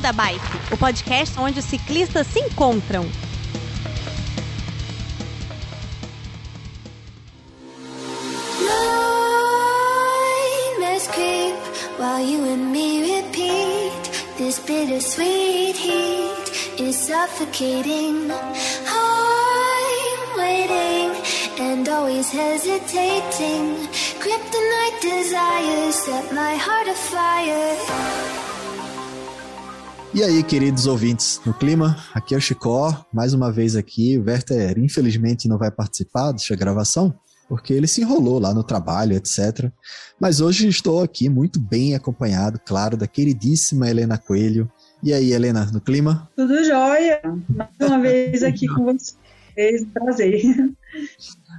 Beco 0.00 0.02
da 0.02 0.12
Bike, 0.12 0.44
o 0.72 0.76
podcast 0.76 1.38
onde 1.38 1.60
os 1.60 1.64
ciclistas 1.64 2.26
se 2.26 2.40
encontram. 2.40 3.06
And 21.62 21.88
always 21.88 22.30
hesitating. 22.30 23.86
Kryptonite 24.18 25.00
desires 25.02 25.94
set 25.94 26.32
my 26.32 26.56
heart 26.56 26.88
afire. 26.88 28.39
E 30.12 30.24
aí, 30.24 30.42
queridos 30.42 30.86
ouvintes 30.86 31.40
no 31.46 31.54
clima, 31.54 31.96
aqui 32.12 32.34
é 32.34 32.36
o 32.36 32.40
Chicó, 32.40 33.06
mais 33.12 33.32
uma 33.32 33.52
vez 33.52 33.76
aqui. 33.76 34.18
O 34.18 34.24
Werther, 34.24 34.76
infelizmente, 34.76 35.46
não 35.46 35.56
vai 35.56 35.70
participar 35.70 36.32
desta 36.32 36.56
gravação, 36.56 37.14
porque 37.48 37.72
ele 37.72 37.86
se 37.86 38.00
enrolou 38.00 38.40
lá 38.40 38.52
no 38.52 38.64
trabalho, 38.64 39.14
etc. 39.14 39.70
Mas 40.18 40.40
hoje 40.40 40.66
estou 40.66 41.00
aqui 41.00 41.28
muito 41.28 41.60
bem 41.60 41.94
acompanhado, 41.94 42.60
claro, 42.66 42.96
da 42.96 43.06
queridíssima 43.06 43.88
Helena 43.88 44.18
Coelho. 44.18 44.68
E 45.00 45.12
aí, 45.12 45.32
Helena, 45.32 45.70
no 45.72 45.80
clima? 45.80 46.28
Tudo 46.34 46.64
jóia! 46.64 47.20
Mais 47.48 47.70
uma 47.80 48.00
vez 48.00 48.42
aqui 48.42 48.66
com 48.66 48.86
vocês, 48.86 49.86
prazer. 49.94 50.42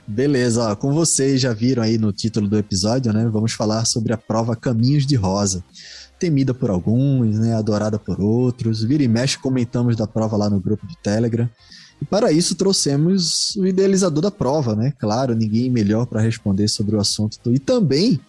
Beleza, 0.05 0.72
ó, 0.72 0.76
com 0.76 0.94
vocês 0.94 1.40
já 1.40 1.54
viram 1.54 1.84
aí 1.84 1.98
no 1.98 2.12
título 2.12 2.49
do 2.49 2.58
episódio, 2.58 3.13
né? 3.13 3.30
Vamos 3.32 3.54
falar 3.54 3.86
sobre 3.86 4.12
a 4.12 4.18
prova 4.18 4.58
Caminhos 4.58 5.05
de 5.05 5.16
Rosa 5.16 5.63
temida 6.22 6.54
por 6.54 6.70
alguns, 6.70 7.40
né, 7.40 7.55
adorada 7.55 7.98
por 7.98 8.22
outros. 8.22 8.84
Vira 8.84 9.02
e 9.02 9.08
mexe, 9.08 9.40
comentamos 9.40 9.96
da 9.96 10.05
prova 10.05 10.38
lá 10.38 10.48
no 10.48 10.60
grupo 10.60 10.86
do 10.86 10.96
Telegram. 11.02 11.50
E 12.00 12.05
para 12.05 12.32
isso 12.32 12.54
trouxemos 12.54 13.55
o 13.55 13.66
idealizador 13.66 14.22
da 14.22 14.30
prova, 14.30 14.76
né? 14.76 14.94
Claro, 14.99 15.34
ninguém 15.34 15.68
melhor 15.72 16.05
para 16.05 16.22
responder 16.22 16.68
sobre 16.68 16.96
o 16.96 16.99
assunto. 16.99 17.40
E 17.52 17.58
também 17.58 18.20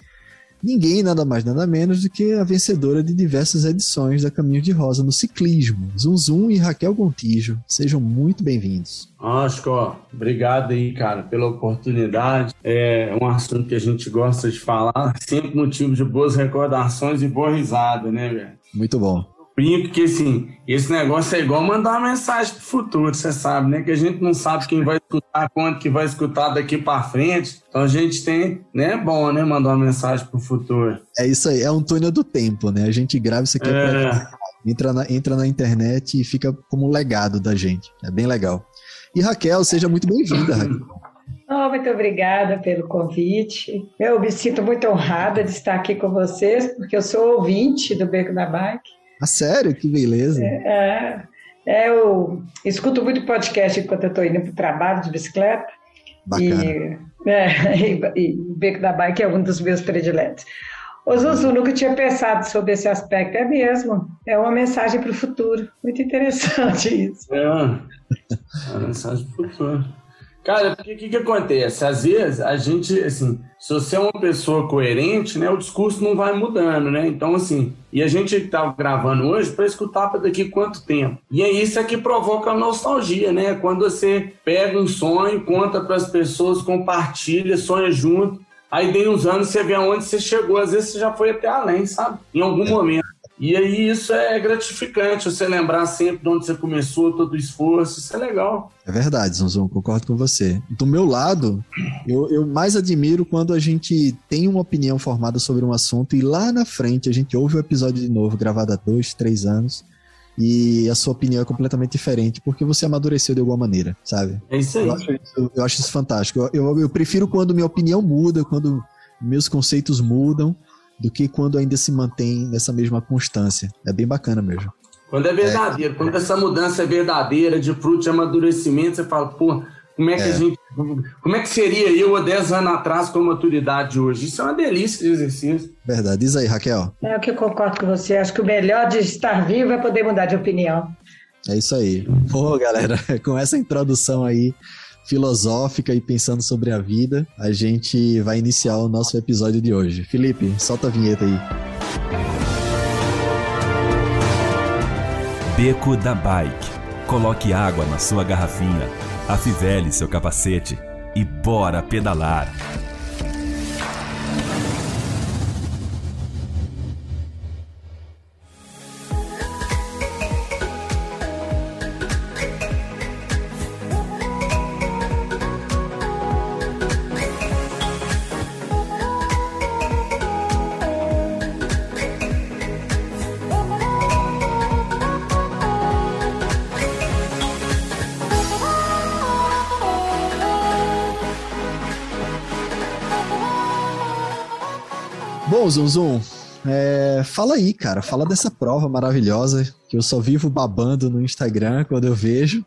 ninguém 0.63 1.03
nada 1.03 1.25
mais 1.25 1.45
nada 1.45 1.67
menos 1.67 2.03
do 2.03 2.11
que 2.11 2.33
a 2.35 2.45
vencedora 2.45 3.03
de 3.03 3.13
diversas 3.13 3.65
edições 3.65 4.23
da 4.23 4.31
Caminho 4.31 4.63
de 4.63 4.73
Rosa 4.73 5.03
no 5.03 5.13
ciclismo, 5.13 5.91
Zum 5.99 6.17
Zum 6.17 6.51
e 6.51 6.59
Raquel 6.59 6.95
Gontijo. 6.95 7.59
Sejam 7.67 8.01
muito 8.01 8.45
bem-vindos. 8.45 9.13
Ó, 9.19 9.97
obrigado 10.13 10.73
aí, 10.73 10.93
cara, 10.93 11.23
pela 11.23 11.47
oportunidade. 11.47 12.55
É 12.63 13.17
um 13.21 13.27
assunto 13.27 13.69
que 13.69 13.75
a 13.75 13.81
gente 13.81 14.09
gosta 14.11 14.51
de 14.51 14.59
falar, 14.59 15.17
sempre 15.21 15.55
motivo 15.55 15.95
de 15.95 16.05
boas 16.05 16.37
recordações 16.37 17.23
e 17.23 17.29
boa 17.29 17.55
risada, 17.55 18.11
né, 18.11 18.29
velho? 18.29 18.53
Muito 18.75 18.99
bom 18.99 19.32
brinco 19.57 19.91
que 19.91 20.05
assim, 20.05 20.51
esse 20.67 20.91
negócio 20.91 21.37
é 21.37 21.41
igual 21.41 21.63
mandar 21.63 21.99
uma 21.99 22.11
mensagem 22.11 22.55
pro 22.55 22.63
futuro, 22.63 23.15
você 23.15 23.33
sabe, 23.33 23.71
né? 23.71 23.83
Que 23.83 23.91
a 23.91 23.97
gente 23.97 24.23
não 24.23 24.35
sabe 24.35 24.67
quem 24.67 24.85
vai 24.85 24.97
escutar, 24.97 25.49
quanto 25.51 25.79
que 25.79 25.91
vai 25.91 26.05
escutar 26.05 26.51
daqui 26.51 26.79
para 26.79 27.03
frente. 27.03 27.63
Então 27.69 27.83
a 27.83 27.87
gente 27.87 28.25
tem, 28.25 28.61
né? 28.75 28.93
É 28.93 28.97
bom, 28.97 29.33
né? 29.33 29.43
Mandar 29.45 29.71
uma 29.71 29.85
mensagem 29.85 30.27
pro 30.27 30.41
futuro. 30.41 30.99
É 31.19 31.27
isso 31.27 31.49
aí, 31.49 31.63
é 31.63 31.71
um 31.71 31.83
túnel 31.83 32.11
do 32.11 32.25
tempo, 32.25 32.71
né? 32.71 32.85
A 32.85 32.93
gente 32.93 33.19
grava 33.19 33.45
isso 33.45 33.57
aqui 33.57 33.69
é. 33.69 34.11
pra... 34.11 34.31
entra, 34.67 34.93
na, 34.93 35.11
entra 35.11 35.37
na 35.37 35.47
internet 35.47 36.21
e 36.21 36.25
fica 36.25 36.53
como 36.71 36.91
legado 36.91 37.41
da 37.41 37.55
gente. 37.55 37.91
É 38.05 38.11
bem 38.11 38.27
legal. 38.27 38.65
E 39.15 39.21
Raquel, 39.21 39.63
seja 39.65 39.89
muito 39.89 40.07
bem-vinda, 40.07 40.57
Raquel. 40.57 41.03
Oh, 41.49 41.69
muito 41.69 41.89
obrigada 41.91 42.59
pelo 42.59 42.89
convite. 42.89 43.87
Eu 44.01 44.19
me 44.19 44.31
sinto 44.31 44.63
muito 44.63 44.89
honrada 44.89 45.45
de 45.45 45.51
estar 45.51 45.75
aqui 45.75 45.95
com 45.95 46.11
vocês, 46.11 46.67
porque 46.77 46.97
eu 46.97 47.03
sou 47.03 47.37
ouvinte 47.37 47.95
do 47.95 48.07
Beco 48.07 48.35
da 48.35 48.47
Bike. 48.47 49.02
Ah, 49.23 49.27
sério? 49.27 49.73
Que 49.73 49.87
beleza. 49.87 50.43
É, 50.43 51.23
é, 51.65 51.89
eu 51.89 52.43
escuto 52.65 53.05
muito 53.05 53.25
podcast 53.25 53.79
enquanto 53.79 54.03
eu 54.03 54.09
estou 54.09 54.25
indo 54.25 54.41
para 54.41 54.51
o 54.51 54.55
trabalho 54.55 55.03
de 55.03 55.11
bicicleta. 55.13 55.69
Bacana. 56.27 56.65
E, 56.65 56.99
é, 57.27 58.19
e, 58.19 58.35
o 58.35 58.55
Beco 58.57 58.81
da 58.81 58.93
Bike 58.93 59.23
é 59.23 59.29
um 59.29 59.41
dos 59.41 59.61
meus 59.61 59.81
prediletos. 59.81 60.45
Ô 61.07 61.17
Zuzu, 61.17 61.53
nunca 61.53 61.73
tinha 61.73 61.95
pensado 61.95 62.49
sobre 62.49 62.73
esse 62.73 62.89
aspecto. 62.89 63.37
É 63.37 63.45
mesmo. 63.45 64.09
É 64.27 64.37
uma 64.37 64.51
mensagem 64.51 65.01
para 65.01 65.11
o 65.13 65.15
futuro. 65.15 65.69
Muito 65.85 66.03
interessante 66.03 66.89
isso. 67.07 67.33
É, 67.33 67.45
é 67.45 68.71
uma 68.71 68.89
mensagem 68.89 69.25
para 69.37 69.47
o 69.47 69.51
futuro. 69.51 69.85
Cara, 70.45 70.75
porque 70.75 70.95
o 70.95 70.97
que, 70.97 71.09
que 71.09 71.17
acontece? 71.17 71.85
Às 71.85 72.03
vezes 72.03 72.41
a 72.41 72.57
gente, 72.57 72.99
assim, 73.01 73.41
se 73.59 73.73
você 73.73 73.95
é 73.95 74.01
uma 74.01 74.13
pessoa 74.13 74.69
coerente, 74.69 75.39
né, 75.39 75.49
o 75.49 75.57
discurso 75.57 76.03
não 76.03 76.17
vai 76.17 76.33
mudando, 76.33 76.91
né? 76.91 77.07
Então, 77.07 77.37
assim, 77.37 77.73
e 77.93 78.03
a 78.03 78.09
gente 78.09 78.35
está 78.35 78.67
gravando 78.77 79.25
hoje 79.25 79.53
para 79.53 79.67
escutar 79.67 80.09
para 80.09 80.21
daqui 80.21 80.47
quanto 80.47 80.85
tempo. 80.85 81.19
E 81.31 81.43
é 81.43 81.51
isso 81.51 81.79
é 81.79 81.85
que 81.85 81.97
provoca 81.97 82.51
a 82.51 82.57
nostalgia, 82.57 83.33
né? 83.33 83.55
Quando 83.55 83.85
você 83.85 84.33
pega 84.45 84.81
um 84.81 84.89
sonho, 84.89 85.45
conta 85.45 85.81
para 85.81 85.95
as 85.95 86.11
pessoas, 86.11 86.61
compartilha, 86.61 87.57
sonha 87.57 87.93
junto. 87.93 88.41
Aí, 88.69 88.91
dentro 88.91 89.13
uns 89.13 89.27
anos, 89.27 89.49
você 89.49 89.63
vê 89.63 89.75
aonde 89.75 90.03
você 90.03 90.19
chegou. 90.19 90.57
Às 90.57 90.73
vezes, 90.73 90.91
você 90.91 90.99
já 90.99 91.13
foi 91.13 91.31
até 91.31 91.47
além, 91.47 91.87
sabe? 91.87 92.19
Em 92.35 92.41
algum 92.41 92.67
momento. 92.67 93.05
E 93.43 93.57
aí 93.57 93.89
isso 93.89 94.13
é 94.13 94.39
gratificante, 94.39 95.29
você 95.29 95.49
lembrar 95.49 95.85
sempre 95.87 96.23
de 96.23 96.29
onde 96.29 96.47
você 96.47 96.55
começou, 96.55 97.11
todo 97.17 97.33
o 97.33 97.37
esforço, 97.37 97.99
isso 97.99 98.15
é 98.15 98.17
legal. 98.17 98.71
É 98.87 98.93
verdade, 98.93 99.37
Zonzon, 99.37 99.69
concordo 99.69 100.07
com 100.07 100.17
você. 100.17 100.63
Do 100.71 100.87
meu 100.87 101.05
lado, 101.05 101.61
eu, 102.07 102.31
eu 102.31 102.47
mais 102.47 102.77
admiro 102.77 103.25
quando 103.25 103.53
a 103.53 103.59
gente 103.59 104.17
tem 104.29 104.47
uma 104.47 104.61
opinião 104.61 104.97
formada 104.97 105.41
sobre 105.41 105.65
um 105.65 105.73
assunto 105.73 106.15
e 106.15 106.21
lá 106.21 106.53
na 106.53 106.65
frente 106.65 107.09
a 107.09 107.13
gente 107.13 107.37
ouve 107.37 107.57
o 107.57 107.59
episódio 107.59 108.01
de 108.01 108.09
novo, 108.09 108.37
gravado 108.37 108.75
há 108.75 108.77
dois, 108.77 109.13
três 109.13 109.45
anos, 109.45 109.85
e 110.39 110.89
a 110.89 110.95
sua 110.95 111.13
opinião 111.13 111.43
é 111.43 111.45
completamente 111.45 111.91
diferente, 111.91 112.41
porque 112.41 112.65
você 112.65 112.87
amadureceu 112.87 113.35
de 113.35 113.41
alguma 113.41 113.59
maneira, 113.59 113.97
sabe? 114.05 114.41
É 114.51 114.59
isso 114.59 114.79
aí. 114.79 114.87
Eu 114.87 114.95
acho 114.95 115.13
isso, 115.13 115.51
eu 115.57 115.65
acho 115.65 115.81
isso 115.81 115.91
fantástico. 115.91 116.49
Eu, 116.53 116.65
eu, 116.65 116.79
eu 116.79 116.89
prefiro 116.89 117.27
quando 117.27 117.53
minha 117.53 117.67
opinião 117.67 118.01
muda, 118.01 118.45
quando 118.45 118.81
meus 119.21 119.49
conceitos 119.49 120.01
mudam, 120.01 120.55
do 121.03 121.11
que 121.11 121.27
quando 121.27 121.59
ainda 121.59 121.77
se 121.77 121.91
mantém 121.91 122.47
nessa 122.47 122.73
mesma 122.73 123.03
constância. 123.03 123.69
É 123.85 123.93
bem 123.93 124.07
bacana 124.07 124.41
mesmo. 124.41 124.73
Quando 125.11 125.27
é 125.27 125.35
verdadeiro, 125.35 125.93
é. 125.93 125.97
quando 125.97 126.15
essa 126.15 126.37
mudança 126.37 126.85
é 126.85 126.87
verdadeira, 126.87 127.61
de 127.61 127.75
fruto 127.75 128.01
de 128.01 128.09
amadurecimento, 128.09 128.97
você 128.97 129.05
fala, 129.05 129.29
pô, 129.29 129.63
como 129.97 130.11
é 130.11 130.17
que 130.17 130.23
é. 130.23 130.27
a 130.27 130.33
gente. 130.33 130.59
Como 131.23 131.37
é 131.37 131.41
que 131.41 131.49
seria 131.49 131.91
eu 131.91 132.17
há 132.17 132.21
10 132.21 132.53
anos 132.53 132.73
atrás 132.73 133.11
com 133.11 133.19
a 133.19 133.23
maturidade 133.23 134.01
hoje? 134.01 134.27
Isso 134.27 134.41
é 134.41 134.45
uma 134.45 134.55
delícia 134.55 135.07
de 135.07 135.13
exercício. 135.13 135.71
Verdade. 135.85 136.19
Diz 136.19 136.35
aí, 136.35 136.47
Raquel. 136.47 136.95
É 137.03 137.17
o 137.17 137.21
que 137.21 137.31
eu 137.31 137.35
concordo 137.35 137.79
com 137.79 137.87
você. 137.87 138.17
Acho 138.17 138.33
que 138.33 138.41
o 138.41 138.45
melhor 138.45 138.89
de 138.89 138.99
estar 138.99 139.47
vivo 139.47 139.73
é 139.73 139.79
poder 139.79 140.03
mudar 140.03 140.25
de 140.25 140.37
opinião. 140.37 140.89
É 141.49 141.57
isso 141.57 141.75
aí. 141.75 142.09
Pô, 142.31 142.57
galera, 142.59 142.97
com 143.23 143.37
essa 143.37 143.59
introdução 143.59 144.25
aí, 144.25 144.55
filosófica 145.05 145.95
e 145.95 146.01
pensando 146.01 146.43
sobre 146.43 146.71
a 146.71 146.79
vida, 146.79 147.27
a 147.39 147.53
gente 147.53 148.21
vai 148.21 148.39
iniciar 148.39 148.77
o 148.79 148.89
nosso 148.89 149.17
episódio 149.17 149.61
de 149.61 149.73
hoje. 149.73 150.05
Felipe, 150.05 150.55
solta 150.59 150.87
a 150.87 150.91
vinheta 150.91 151.25
aí. 151.25 151.39
Beco 155.57 155.97
da 155.97 156.15
Bike. 156.15 156.71
Coloque 157.07 157.53
água 157.53 157.85
na 157.87 157.99
sua 157.99 158.25
garrafinha, 158.25 158.89
afivele 159.29 159.93
seu 159.93 160.09
capacete 160.09 160.79
e 161.15 161.25
bora 161.25 161.83
pedalar. 161.83 162.51
Zum 195.73 195.89
Zum, 195.89 196.21
é, 196.67 197.23
fala 197.25 197.55
aí, 197.55 197.73
cara. 197.73 198.03
Fala 198.03 198.27
dessa 198.27 198.51
prova 198.51 198.89
maravilhosa 198.91 199.75
que 199.89 199.97
eu 199.97 200.03
só 200.03 200.21
vivo 200.21 200.51
babando 200.51 201.09
no 201.09 201.23
Instagram 201.23 201.85
quando 201.85 202.07
eu 202.07 202.15
vejo. 202.15 202.63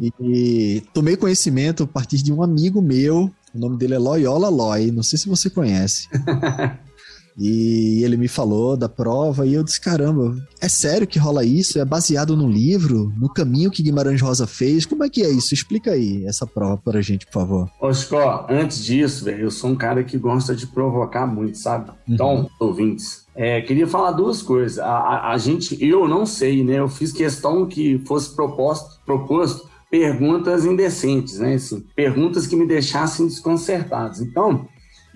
E, 0.00 0.12
e, 0.20 0.82
tomei 0.94 1.16
conhecimento 1.16 1.82
a 1.82 1.86
partir 1.86 2.18
de 2.18 2.32
um 2.32 2.40
amigo 2.40 2.80
meu. 2.80 3.28
O 3.52 3.58
nome 3.58 3.76
dele 3.76 3.94
é 3.94 3.98
Loyola 3.98 4.48
Loy. 4.48 4.92
Não 4.92 5.02
sei 5.02 5.18
se 5.18 5.28
você 5.28 5.50
conhece. 5.50 6.08
E 7.38 8.02
ele 8.02 8.16
me 8.16 8.26
falou 8.26 8.76
da 8.76 8.88
prova 8.88 9.46
e 9.46 9.54
eu 9.54 9.62
disse: 9.62 9.80
caramba, 9.80 10.36
é 10.60 10.68
sério 10.68 11.06
que 11.06 11.18
rola 11.18 11.44
isso? 11.44 11.78
É 11.78 11.84
baseado 11.84 12.36
no 12.36 12.48
livro? 12.48 13.12
No 13.16 13.32
caminho 13.32 13.70
que 13.70 13.82
Guimarães 13.82 14.20
Rosa 14.20 14.46
fez? 14.46 14.84
Como 14.84 15.04
é 15.04 15.08
que 15.08 15.22
é 15.22 15.30
isso? 15.30 15.54
Explica 15.54 15.92
aí 15.92 16.24
essa 16.26 16.44
prova 16.46 16.76
pra 16.76 17.00
gente, 17.00 17.26
por 17.26 17.32
favor. 17.34 17.70
Oscar, 17.80 18.46
antes 18.50 18.84
disso, 18.84 19.24
velho, 19.24 19.44
eu 19.44 19.50
sou 19.50 19.70
um 19.70 19.76
cara 19.76 20.02
que 20.02 20.18
gosta 20.18 20.54
de 20.54 20.66
provocar 20.66 21.26
muito, 21.26 21.58
sabe? 21.58 21.92
Então, 22.08 22.40
uhum. 22.40 22.48
ouvintes, 22.58 23.24
é, 23.36 23.60
queria 23.60 23.86
falar 23.86 24.10
duas 24.12 24.42
coisas. 24.42 24.80
A, 24.80 24.88
a, 24.88 25.32
a, 25.32 25.38
gente, 25.38 25.76
eu 25.84 26.08
não 26.08 26.26
sei, 26.26 26.64
né? 26.64 26.80
Eu 26.80 26.88
fiz 26.88 27.12
questão 27.12 27.66
que 27.66 28.00
fosse 28.04 28.34
proposto, 28.34 29.00
proposto 29.06 29.68
perguntas 29.88 30.64
indecentes, 30.64 31.38
né? 31.38 31.54
Assim, 31.54 31.84
perguntas 31.94 32.48
que 32.48 32.56
me 32.56 32.66
deixassem 32.66 33.26
desconcertados. 33.26 34.20
Então, 34.20 34.66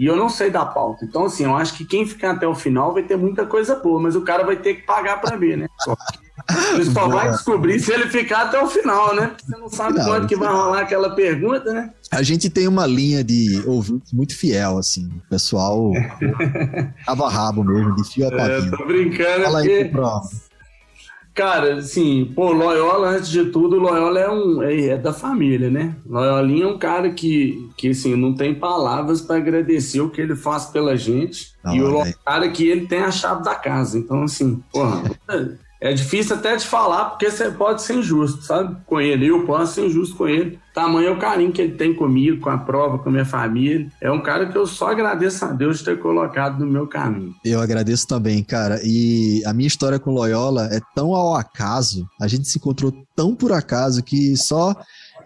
e 0.02 0.06
eu 0.06 0.16
não 0.16 0.28
sei 0.28 0.50
da 0.50 0.66
pauta. 0.66 1.04
Então, 1.04 1.26
assim, 1.26 1.44
eu 1.44 1.54
acho 1.56 1.75
que 1.75 1.84
quem 1.84 2.04
ficar 2.04 2.32
até 2.32 2.44
o 2.44 2.56
final 2.56 2.93
vai 2.93 3.04
ter 3.04 3.16
muita 3.16 3.46
coisa 3.46 3.76
boa, 3.76 4.00
mas 4.00 4.16
o 4.16 4.22
cara 4.22 4.43
vai 4.43 4.56
ter 4.56 4.75
que 4.75 4.82
pagar 4.82 5.20
para 5.20 5.37
ver, 5.37 5.56
né? 5.56 5.69
Você 6.72 6.90
só 6.90 7.06
vai 7.06 7.31
descobrir 7.31 7.78
se 7.78 7.93
ele 7.93 8.08
ficar 8.08 8.46
até 8.46 8.60
o 8.60 8.66
final, 8.66 9.14
né? 9.14 9.31
Você 9.40 9.56
não 9.56 9.69
sabe 9.69 9.99
não, 9.99 10.04
quanto 10.04 10.26
que 10.26 10.34
vai 10.34 10.52
rolar 10.52 10.81
aquela 10.81 11.14
pergunta, 11.14 11.72
né? 11.72 11.93
A 12.10 12.20
gente 12.20 12.50
tem 12.50 12.66
uma 12.66 12.84
linha 12.84 13.22
de 13.22 13.62
ouvintes 13.64 14.12
muito 14.12 14.37
fiel, 14.37 14.76
assim. 14.76 15.08
O 15.25 15.28
pessoal 15.31 15.93
tava 17.06 17.31
rabo 17.31 17.62
mesmo, 17.62 17.94
de 17.94 18.02
fio 18.02 18.26
a 18.26 18.43
É, 18.43 18.60
tô 18.76 18.84
brincando, 18.84 19.44
Fala 19.44 19.60
aí, 19.60 19.84
porque... 19.84 20.51
Cara, 21.34 21.76
assim, 21.76 22.31
pô, 22.34 22.52
Loyola, 22.52 23.08
antes 23.08 23.31
de 23.31 23.46
tudo, 23.46 23.79
Loyola 23.79 24.20
é, 24.20 24.31
um, 24.31 24.62
é, 24.62 24.87
é 24.88 24.99
da 24.99 25.14
família, 25.14 25.70
né? 25.70 25.96
Loyolinha 26.06 26.64
é 26.64 26.69
um 26.69 26.79
cara 26.79 27.11
que, 27.11 27.70
que 27.76 27.90
assim, 27.90 28.14
não 28.14 28.34
tem 28.34 28.55
palavras 28.55 29.23
para 29.23 29.37
agradecer 29.37 30.00
o 30.00 30.11
que 30.11 30.20
ele 30.20 30.37
faz 30.37 30.67
pela 30.67 30.94
gente. 30.94 31.52
Não, 31.64 31.75
e 31.75 31.82
o 31.82 32.02
é. 32.02 32.12
cara 32.25 32.50
que 32.50 32.67
ele 32.69 32.87
tem 32.87 33.00
a 33.00 33.11
chave 33.11 33.43
da 33.43 33.55
casa. 33.55 33.99
Então, 33.99 34.25
assim, 34.25 34.62
porra, 34.70 35.02
é 35.82 35.93
difícil 35.93 36.37
até 36.37 36.55
de 36.55 36.64
falar, 36.64 37.06
porque 37.06 37.29
você 37.29 37.50
pode 37.50 37.82
ser 37.82 37.94
injusto, 37.94 38.43
sabe? 38.43 38.76
Com 38.87 39.00
ele. 39.00 39.26
Eu 39.26 39.44
posso 39.44 39.75
ser 39.75 39.87
injusto 39.87 40.14
com 40.14 40.29
ele. 40.29 40.61
Tamanho 40.73 41.08
é 41.08 41.11
o 41.11 41.19
carinho 41.19 41.50
que 41.50 41.61
ele 41.61 41.75
tem 41.75 41.93
comigo, 41.93 42.40
com 42.40 42.50
a 42.50 42.56
prova, 42.56 43.00
com 43.00 43.08
a 43.08 43.12
minha 43.12 43.25
família. 43.25 43.88
É 44.00 44.08
um 44.08 44.23
cara 44.23 44.46
que 44.46 44.56
eu 44.56 44.64
só 44.64 44.93
agradeço 44.93 45.44
a 45.44 45.49
Deus 45.49 45.79
de 45.79 45.87
ter 45.87 45.99
colocado 45.99 46.64
no 46.64 46.70
meu 46.70 46.87
caminho. 46.87 47.34
Eu 47.44 47.61
agradeço 47.61 48.06
também, 48.06 48.44
cara. 48.44 48.81
E 48.84 49.43
a 49.44 49.52
minha 49.52 49.67
história 49.67 49.99
com 49.99 50.12
Loyola 50.12 50.69
é 50.70 50.81
tão 50.94 51.17
ao 51.17 51.34
acaso, 51.34 52.06
a 52.20 52.28
gente 52.28 52.49
se 52.49 52.58
encontrou 52.58 52.94
tão 53.17 53.35
por 53.35 53.50
acaso 53.50 54.05
que 54.05 54.37
só 54.37 54.76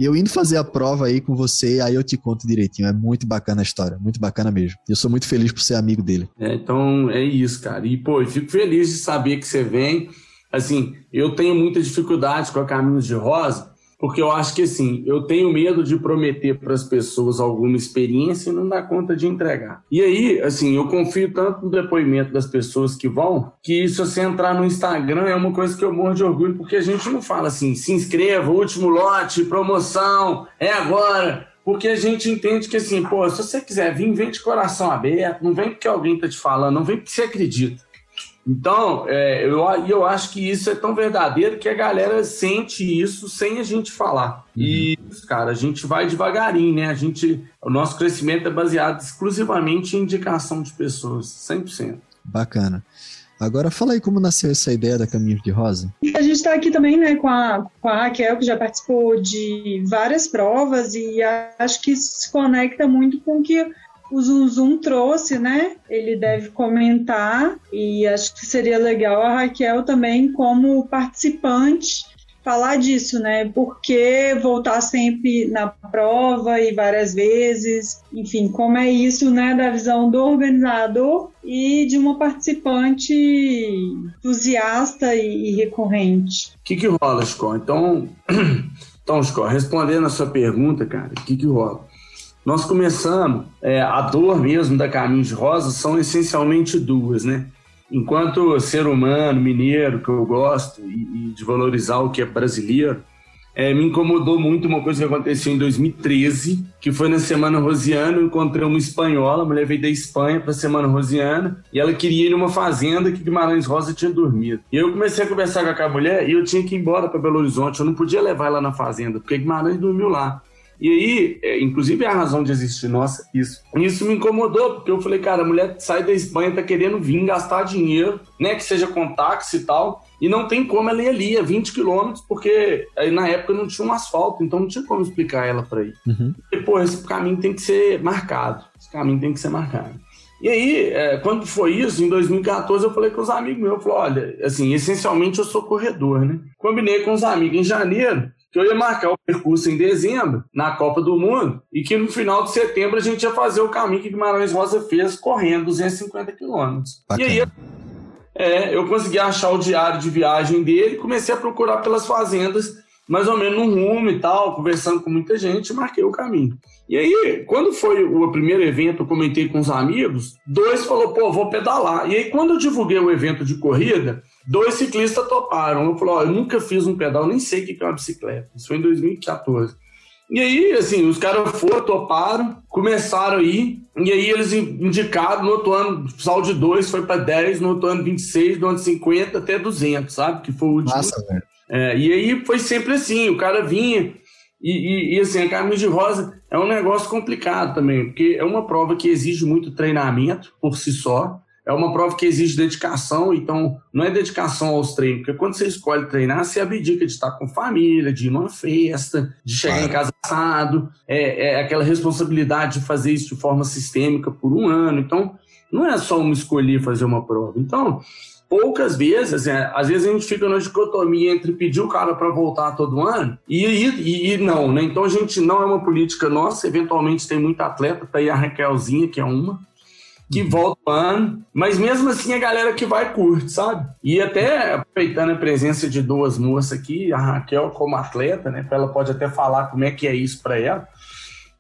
eu 0.00 0.16
indo 0.16 0.30
fazer 0.30 0.56
a 0.56 0.64
prova 0.64 1.06
aí 1.06 1.20
com 1.20 1.36
você, 1.36 1.80
aí 1.82 1.94
eu 1.94 2.02
te 2.02 2.16
conto 2.16 2.46
direitinho. 2.46 2.88
É 2.88 2.94
muito 2.94 3.26
bacana 3.26 3.60
a 3.60 3.62
história, 3.62 3.98
muito 3.98 4.18
bacana 4.18 4.50
mesmo. 4.50 4.78
Eu 4.88 4.96
sou 4.96 5.10
muito 5.10 5.26
feliz 5.26 5.52
por 5.52 5.60
ser 5.60 5.74
amigo 5.74 6.02
dele. 6.02 6.30
É, 6.40 6.54
então 6.54 7.10
é 7.10 7.22
isso, 7.22 7.60
cara. 7.60 7.86
E, 7.86 7.98
pô, 7.98 8.22
eu 8.22 8.26
fico 8.26 8.50
feliz 8.50 8.88
de 8.88 8.96
saber 8.96 9.36
que 9.36 9.46
você 9.46 9.62
vem 9.62 10.08
assim, 10.52 10.96
eu 11.12 11.34
tenho 11.34 11.54
muita 11.54 11.80
dificuldade 11.80 12.50
com 12.52 12.60
a 12.60 12.64
Caminhos 12.64 13.06
de 13.06 13.14
Rosa, 13.14 13.74
porque 13.98 14.20
eu 14.20 14.30
acho 14.30 14.54
que 14.54 14.62
assim, 14.62 15.02
eu 15.06 15.22
tenho 15.22 15.52
medo 15.52 15.82
de 15.82 15.98
prometer 15.98 16.58
para 16.58 16.74
as 16.74 16.84
pessoas 16.84 17.40
alguma 17.40 17.76
experiência 17.76 18.50
e 18.50 18.52
não 18.52 18.68
dar 18.68 18.82
conta 18.82 19.16
de 19.16 19.26
entregar. 19.26 19.82
E 19.90 20.02
aí, 20.02 20.40
assim, 20.42 20.76
eu 20.76 20.86
confio 20.88 21.32
tanto 21.32 21.64
no 21.64 21.70
depoimento 21.70 22.32
das 22.32 22.46
pessoas 22.46 22.94
que 22.94 23.08
vão, 23.08 23.52
que 23.62 23.88
se 23.88 23.96
você 23.96 24.20
entrar 24.20 24.54
no 24.54 24.66
Instagram 24.66 25.22
é 25.22 25.34
uma 25.34 25.52
coisa 25.52 25.76
que 25.76 25.84
eu 25.84 25.92
morro 25.92 26.14
de 26.14 26.24
orgulho, 26.24 26.56
porque 26.56 26.76
a 26.76 26.82
gente 26.82 27.08
não 27.08 27.22
fala 27.22 27.48
assim, 27.48 27.74
se 27.74 27.92
inscreva, 27.92 28.50
último 28.50 28.88
lote, 28.88 29.44
promoção, 29.44 30.46
é 30.60 30.70
agora. 30.70 31.48
Porque 31.64 31.88
a 31.88 31.96
gente 31.96 32.30
entende 32.30 32.68
que 32.68 32.76
assim, 32.76 33.02
pô, 33.02 33.28
se 33.28 33.42
você 33.42 33.60
quiser 33.60 33.92
vir, 33.92 34.12
vem 34.12 34.30
de 34.30 34.40
coração 34.40 34.88
aberto, 34.88 35.42
não 35.42 35.52
vem 35.52 35.70
porque 35.70 35.88
alguém 35.88 36.16
tá 36.16 36.28
te 36.28 36.38
falando, 36.38 36.76
não 36.76 36.84
vem 36.84 36.96
porque 36.96 37.10
você 37.10 37.22
acredita. 37.22 37.82
Então, 38.46 39.06
é, 39.08 39.44
eu, 39.44 39.58
eu 39.88 40.06
acho 40.06 40.30
que 40.30 40.48
isso 40.48 40.70
é 40.70 40.74
tão 40.76 40.94
verdadeiro 40.94 41.58
que 41.58 41.68
a 41.68 41.74
galera 41.74 42.22
sente 42.22 42.84
isso 42.84 43.28
sem 43.28 43.58
a 43.58 43.64
gente 43.64 43.90
falar. 43.90 44.44
Uhum. 44.56 44.62
E, 44.62 44.98
cara, 45.26 45.50
a 45.50 45.54
gente 45.54 45.84
vai 45.84 46.06
devagarinho, 46.06 46.74
né? 46.74 46.86
A 46.86 46.94
gente, 46.94 47.44
o 47.60 47.68
nosso 47.68 47.98
crescimento 47.98 48.46
é 48.46 48.50
baseado 48.50 49.00
exclusivamente 49.00 49.96
em 49.96 50.02
indicação 50.02 50.62
de 50.62 50.72
pessoas, 50.72 51.26
100%. 51.26 51.96
Bacana. 52.24 52.84
Agora 53.38 53.70
fala 53.70 53.92
aí 53.92 54.00
como 54.00 54.18
nasceu 54.18 54.50
essa 54.50 54.72
ideia 54.72 54.96
da 54.96 55.06
Caminhos 55.06 55.42
de 55.42 55.50
Rosa. 55.50 55.92
A 56.14 56.22
gente 56.22 56.36
está 56.36 56.54
aqui 56.54 56.70
também 56.70 56.96
né, 56.96 57.16
com, 57.16 57.28
a, 57.28 57.66
com 57.80 57.88
a 57.88 58.04
Raquel, 58.04 58.38
que 58.38 58.46
já 58.46 58.56
participou 58.56 59.20
de 59.20 59.84
várias 59.86 60.26
provas, 60.26 60.94
e 60.94 61.20
acho 61.58 61.82
que 61.82 61.90
isso 61.90 62.20
se 62.20 62.32
conecta 62.32 62.88
muito 62.88 63.20
com 63.20 63.40
o 63.40 63.42
que 63.42 63.70
o 64.10 64.48
Zum 64.48 64.78
trouxe, 64.78 65.38
né? 65.38 65.76
Ele 65.88 66.16
deve 66.16 66.50
comentar 66.50 67.56
e 67.72 68.06
acho 68.06 68.34
que 68.34 68.46
seria 68.46 68.78
legal 68.78 69.22
a 69.22 69.40
Raquel 69.40 69.82
também 69.82 70.32
como 70.32 70.86
participante 70.86 72.16
falar 72.46 72.76
disso, 72.76 73.18
né? 73.18 73.44
Por 73.46 73.80
que 73.80 74.38
voltar 74.40 74.80
sempre 74.80 75.48
na 75.48 75.66
prova 75.66 76.60
e 76.60 76.72
várias 76.72 77.12
vezes, 77.12 78.00
enfim, 78.12 78.46
como 78.46 78.78
é 78.78 78.88
isso, 78.88 79.32
né, 79.32 79.52
da 79.52 79.68
visão 79.68 80.08
do 80.08 80.22
organizador 80.22 81.30
e 81.42 81.84
de 81.86 81.98
uma 81.98 82.16
participante 82.16 83.12
entusiasta 83.12 85.12
e, 85.16 85.50
e 85.50 85.56
recorrente. 85.56 86.52
O 86.54 86.62
que 86.62 86.76
que 86.76 86.86
rola, 86.86 87.26
Scott? 87.26 87.60
Então, 87.60 88.08
então, 89.02 89.20
Scott, 89.24 89.52
respondendo 89.52 90.06
a 90.06 90.10
sua 90.10 90.28
pergunta, 90.28 90.86
cara, 90.86 91.10
o 91.18 91.24
que 91.24 91.36
que 91.36 91.46
rola? 91.46 91.84
Nós 92.46 92.64
começamos, 92.64 93.46
é, 93.60 93.82
a 93.82 94.02
dor 94.02 94.40
mesmo 94.40 94.78
da 94.78 94.88
Caminhos 94.88 95.26
de 95.26 95.34
Rosa 95.34 95.72
são 95.72 95.98
essencialmente 95.98 96.78
duas, 96.78 97.24
né? 97.24 97.46
Enquanto 97.90 98.60
ser 98.60 98.86
humano, 98.86 99.40
mineiro, 99.40 99.98
que 99.98 100.08
eu 100.08 100.24
gosto, 100.24 100.80
e, 100.80 101.30
e 101.30 101.34
de 101.34 101.44
valorizar 101.44 101.98
o 101.98 102.10
que 102.10 102.22
é 102.22 102.24
brasileiro, 102.24 103.02
é, 103.52 103.74
me 103.74 103.86
incomodou 103.86 104.38
muito 104.38 104.68
uma 104.68 104.80
coisa 104.80 105.04
que 105.04 105.12
aconteceu 105.12 105.54
em 105.54 105.58
2013, 105.58 106.64
que 106.80 106.92
foi 106.92 107.08
na 107.08 107.18
Semana 107.18 107.58
Rosiana, 107.58 108.18
eu 108.18 108.26
encontrei 108.26 108.64
uma 108.64 108.78
espanhola, 108.78 109.42
a 109.42 109.46
mulher 109.46 109.66
veio 109.66 109.82
da 109.82 109.88
Espanha 109.88 110.38
para 110.38 110.52
a 110.52 110.54
Semana 110.54 110.86
Rosiana, 110.86 111.64
e 111.72 111.80
ela 111.80 111.92
queria 111.94 112.26
ir 112.26 112.30
numa 112.30 112.48
fazenda 112.48 113.10
que 113.10 113.24
Guimarães 113.24 113.66
Rosa 113.66 113.92
tinha 113.92 114.12
dormido. 114.12 114.60
E 114.70 114.76
eu 114.76 114.92
comecei 114.92 115.24
a 115.24 115.28
conversar 115.28 115.64
com 115.64 115.70
aquela 115.70 115.88
mulher 115.88 116.28
e 116.28 116.32
eu 116.32 116.44
tinha 116.44 116.62
que 116.62 116.76
ir 116.76 116.78
embora 116.78 117.08
para 117.08 117.18
Belo 117.18 117.40
Horizonte, 117.40 117.80
eu 117.80 117.86
não 117.86 117.94
podia 117.94 118.22
levar 118.22 118.46
ela 118.46 118.60
na 118.60 118.72
fazenda, 118.72 119.18
porque 119.18 119.36
Guimarães 119.36 119.78
dormiu 119.78 120.08
lá. 120.08 120.42
E 120.80 120.88
aí, 120.88 121.38
é, 121.42 121.60
inclusive 121.60 122.04
é 122.04 122.08
a 122.08 122.14
razão 122.14 122.42
de 122.42 122.52
existir 122.52 122.88
nossa, 122.88 123.28
isso. 123.34 123.62
Isso 123.76 124.04
me 124.04 124.14
incomodou, 124.14 124.74
porque 124.74 124.90
eu 124.90 125.00
falei, 125.00 125.18
cara, 125.18 125.42
a 125.42 125.46
mulher 125.46 125.76
sai 125.78 126.04
da 126.04 126.12
Espanha, 126.12 126.54
tá 126.54 126.62
querendo 126.62 126.98
vir 126.98 127.24
gastar 127.24 127.62
dinheiro, 127.62 128.20
né, 128.38 128.54
que 128.54 128.64
seja 128.64 128.86
com 128.86 129.14
táxi 129.14 129.58
e 129.58 129.60
tal, 129.60 130.04
e 130.20 130.28
não 130.28 130.48
tem 130.48 130.66
como 130.66 130.88
ela 130.88 131.02
ir 131.02 131.08
ali, 131.08 131.38
a 131.38 131.42
20 131.42 131.72
quilômetros, 131.72 132.24
porque 132.26 132.86
aí 132.96 133.10
na 133.10 133.28
época 133.28 133.54
não 133.54 133.66
tinha 133.66 133.86
um 133.86 133.92
asfalto, 133.92 134.42
então 134.44 134.60
não 134.60 134.68
tinha 134.68 134.84
como 134.84 135.02
explicar 135.02 135.46
ela 135.46 135.62
para 135.62 135.82
ir. 135.82 135.94
Uhum. 136.06 136.34
E, 136.52 136.56
pô, 136.58 136.80
esse 136.80 137.04
caminho 137.06 137.38
tem 137.38 137.52
que 137.52 137.62
ser 137.62 138.02
marcado, 138.02 138.64
esse 138.78 138.90
caminho 138.90 139.20
tem 139.20 139.32
que 139.32 139.40
ser 139.40 139.48
marcado. 139.48 140.06
E 140.40 140.48
aí, 140.50 140.90
é, 140.90 141.16
quando 141.16 141.46
foi 141.46 141.74
isso, 141.74 142.04
em 142.04 142.08
2014, 142.10 142.84
eu 142.84 142.92
falei 142.92 143.10
com 143.10 143.22
os 143.22 143.30
amigos 143.30 143.62
meus, 143.62 143.74
eu 143.74 143.80
falei, 143.80 143.98
olha, 143.98 144.38
assim, 144.44 144.74
essencialmente 144.74 145.38
eu 145.38 145.44
sou 145.44 145.62
corredor, 145.62 146.20
né? 146.20 146.38
Combinei 146.58 147.02
com 147.02 147.12
os 147.12 147.24
amigos 147.24 147.58
em 147.58 147.64
janeiro, 147.64 148.30
que 148.56 148.60
eu 148.60 148.64
ia 148.64 148.74
marcar 148.74 149.10
o 149.10 149.18
percurso 149.18 149.70
em 149.70 149.76
dezembro, 149.76 150.42
na 150.54 150.70
Copa 150.70 151.02
do 151.02 151.18
Mundo, 151.18 151.60
e 151.70 151.82
que 151.82 151.94
no 151.98 152.08
final 152.08 152.42
de 152.42 152.52
setembro 152.52 152.96
a 152.96 153.02
gente 153.02 153.22
ia 153.22 153.32
fazer 153.32 153.60
o 153.60 153.68
caminho 153.68 154.00
que 154.00 154.08
Guimarães 154.08 154.50
Rosa 154.50 154.80
fez, 154.88 155.14
correndo 155.14 155.66
250 155.66 156.32
quilômetros. 156.32 157.04
E 157.18 157.22
aí 157.22 157.42
é, 158.34 158.74
eu 158.74 158.88
consegui 158.88 159.18
achar 159.18 159.50
o 159.50 159.58
diário 159.58 160.00
de 160.00 160.08
viagem 160.08 160.62
dele, 160.62 160.96
comecei 160.96 161.34
a 161.34 161.38
procurar 161.38 161.82
pelas 161.82 162.06
fazendas, 162.06 162.72
mais 163.06 163.28
ou 163.28 163.36
menos 163.36 163.58
no 163.58 163.74
rumo 163.74 164.08
e 164.08 164.20
tal, 164.20 164.54
conversando 164.54 165.02
com 165.02 165.10
muita 165.10 165.36
gente, 165.36 165.74
marquei 165.74 166.02
o 166.02 166.10
caminho. 166.10 166.56
E 166.88 166.96
aí, 166.96 167.44
quando 167.46 167.74
foi 167.74 168.04
o 168.04 168.32
primeiro 168.32 168.62
evento, 168.62 169.02
eu 169.02 169.06
comentei 169.06 169.50
com 169.50 169.58
os 169.58 169.68
amigos, 169.68 170.38
dois 170.46 170.86
falou, 170.86 171.12
pô, 171.12 171.30
vou 171.30 171.50
pedalar. 171.50 172.10
E 172.10 172.16
aí, 172.16 172.30
quando 172.30 172.54
eu 172.54 172.58
divulguei 172.58 172.98
o 172.98 173.10
evento 173.10 173.44
de 173.44 173.58
corrida, 173.58 174.22
Dois 174.46 174.74
ciclistas 174.74 175.28
toparam. 175.28 175.84
Eu 175.84 175.96
falei, 175.96 176.14
ó, 176.14 176.22
eu 176.22 176.32
nunca 176.32 176.60
fiz 176.60 176.86
um 176.86 176.96
pedal, 176.96 177.26
nem 177.26 177.38
sei 177.38 177.62
o 177.62 177.66
que 177.66 177.76
é 177.80 177.86
uma 177.86 177.94
bicicleta. 177.94 178.50
Isso 178.54 178.68
foi 178.68 178.76
em 178.76 178.82
2014. 178.82 179.74
E 180.30 180.40
aí, 180.40 180.72
assim, 180.72 181.08
os 181.08 181.18
caras 181.18 181.50
foram, 181.60 181.84
toparam, 181.84 182.60
começaram 182.68 183.38
aí, 183.38 183.78
e 183.96 184.12
aí 184.12 184.28
eles 184.28 184.52
indicaram, 184.52 185.44
no 185.44 185.52
outro 185.52 185.72
ano, 185.72 186.08
sal 186.18 186.42
de 186.42 186.52
2 186.52 186.90
foi 186.90 187.06
para 187.06 187.18
10, 187.18 187.60
no 187.60 187.70
outro 187.70 187.88
ano 187.88 188.02
26, 188.02 188.58
no 188.58 188.68
ano 188.68 188.78
50 188.78 189.38
até 189.38 189.56
200, 189.56 190.12
sabe? 190.12 190.42
Que 190.42 190.52
foi 190.52 190.68
o 190.68 190.72
último. 190.72 190.96
Nossa, 190.96 191.24
velho. 191.28 191.42
É, 191.68 191.96
e 191.96 192.12
aí 192.12 192.44
foi 192.44 192.58
sempre 192.58 192.94
assim, 192.94 193.28
o 193.28 193.36
cara 193.36 193.64
vinha, 193.64 194.14
e, 194.60 194.70
e, 194.70 195.16
e, 195.16 195.20
assim, 195.20 195.42
a 195.42 195.48
Caminho 195.48 195.76
de 195.76 195.86
Rosa 195.86 196.40
é 196.50 196.58
um 196.58 196.66
negócio 196.66 197.08
complicado 197.08 197.74
também, 197.74 198.06
porque 198.06 198.36
é 198.38 198.44
uma 198.44 198.66
prova 198.66 198.96
que 198.96 199.08
exige 199.08 199.44
muito 199.44 199.74
treinamento 199.74 200.54
por 200.60 200.76
si 200.76 200.92
só, 200.92 201.40
é 201.66 201.72
uma 201.72 201.92
prova 201.92 202.16
que 202.16 202.24
exige 202.24 202.56
dedicação, 202.56 203.34
então 203.34 203.76
não 203.92 204.04
é 204.04 204.10
dedicação 204.10 204.68
aos 204.68 204.94
treinos, 204.94 205.24
porque 205.24 205.36
quando 205.36 205.54
você 205.54 205.66
escolhe 205.66 206.06
treinar, 206.06 206.44
você 206.44 206.60
abdica 206.60 207.04
de 207.04 207.12
estar 207.12 207.32
com 207.32 207.48
família, 207.48 208.12
de 208.12 208.28
ir 208.28 208.30
numa 208.30 208.48
festa, 208.48 209.34
de 209.44 209.52
chegar 209.52 209.82
em 209.82 209.88
casa 209.88 210.12
assado, 210.24 210.88
é, 211.08 211.54
é 211.54 211.60
aquela 211.60 211.82
responsabilidade 211.82 212.78
de 212.78 212.86
fazer 212.86 213.10
isso 213.10 213.34
de 213.34 213.40
forma 213.40 213.64
sistêmica 213.64 214.30
por 214.30 214.52
um 214.52 214.68
ano. 214.68 215.00
Então, 215.00 215.36
Não 215.72 215.84
é 215.84 215.98
só 215.98 216.20
uma 216.20 216.32
escolher 216.32 216.80
fazer 216.80 217.04
uma 217.04 217.26
prova. 217.26 217.54
Então, 217.56 218.00
poucas 218.48 218.96
vezes, 218.96 219.34
assim, 219.34 219.50
às 219.74 219.88
vezes 219.88 220.08
a 220.08 220.12
gente 220.12 220.24
fica 220.24 220.48
na 220.48 220.58
dicotomia 220.58 221.32
entre 221.32 221.52
pedir 221.52 221.80
o 221.80 221.88
cara 221.88 222.14
para 222.14 222.30
voltar 222.30 222.76
todo 222.76 223.00
ano 223.00 223.36
e, 223.48 223.64
e, 223.64 224.32
e, 224.32 224.38
não, 224.38 224.72
né? 224.72 224.82
Então 224.82 225.02
a 225.04 225.08
gente 225.08 225.40
não 225.40 225.60
é 225.60 225.66
uma 225.66 225.84
política 225.84 226.28
nossa, 226.28 226.68
eventualmente 226.68 227.26
tem 227.26 227.40
muita 227.40 227.66
atleta, 227.66 228.06
tá 228.06 228.18
aí 228.18 228.30
a 228.30 228.36
Raquelzinha, 228.36 229.08
que 229.08 229.20
é 229.20 229.24
uma, 229.24 229.58
que 230.30 230.42
uhum. 230.42 230.50
volta 230.50 230.80
o 230.86 230.90
ano, 230.90 231.44
mas 231.52 231.78
mesmo 231.78 232.10
assim 232.10 232.34
a 232.34 232.38
galera 232.38 232.72
que 232.72 232.84
vai 232.84 233.12
curte, 233.12 233.50
sabe? 233.50 233.88
E 234.02 234.20
até 234.20 234.74
aproveitando 234.74 235.30
a 235.30 235.36
presença 235.36 235.88
de 235.88 236.02
duas 236.02 236.36
moças 236.36 236.78
aqui, 236.78 237.12
a 237.12 237.18
Raquel 237.18 237.70
como 237.70 237.96
atleta, 237.96 238.50
né? 238.50 238.66
Ela 238.70 238.88
pode 238.88 239.12
até 239.12 239.28
falar 239.28 239.66
como 239.66 239.84
é 239.84 239.90
que 239.90 240.06
é 240.06 240.14
isso 240.14 240.42
para 240.42 240.58
ela. 240.58 240.88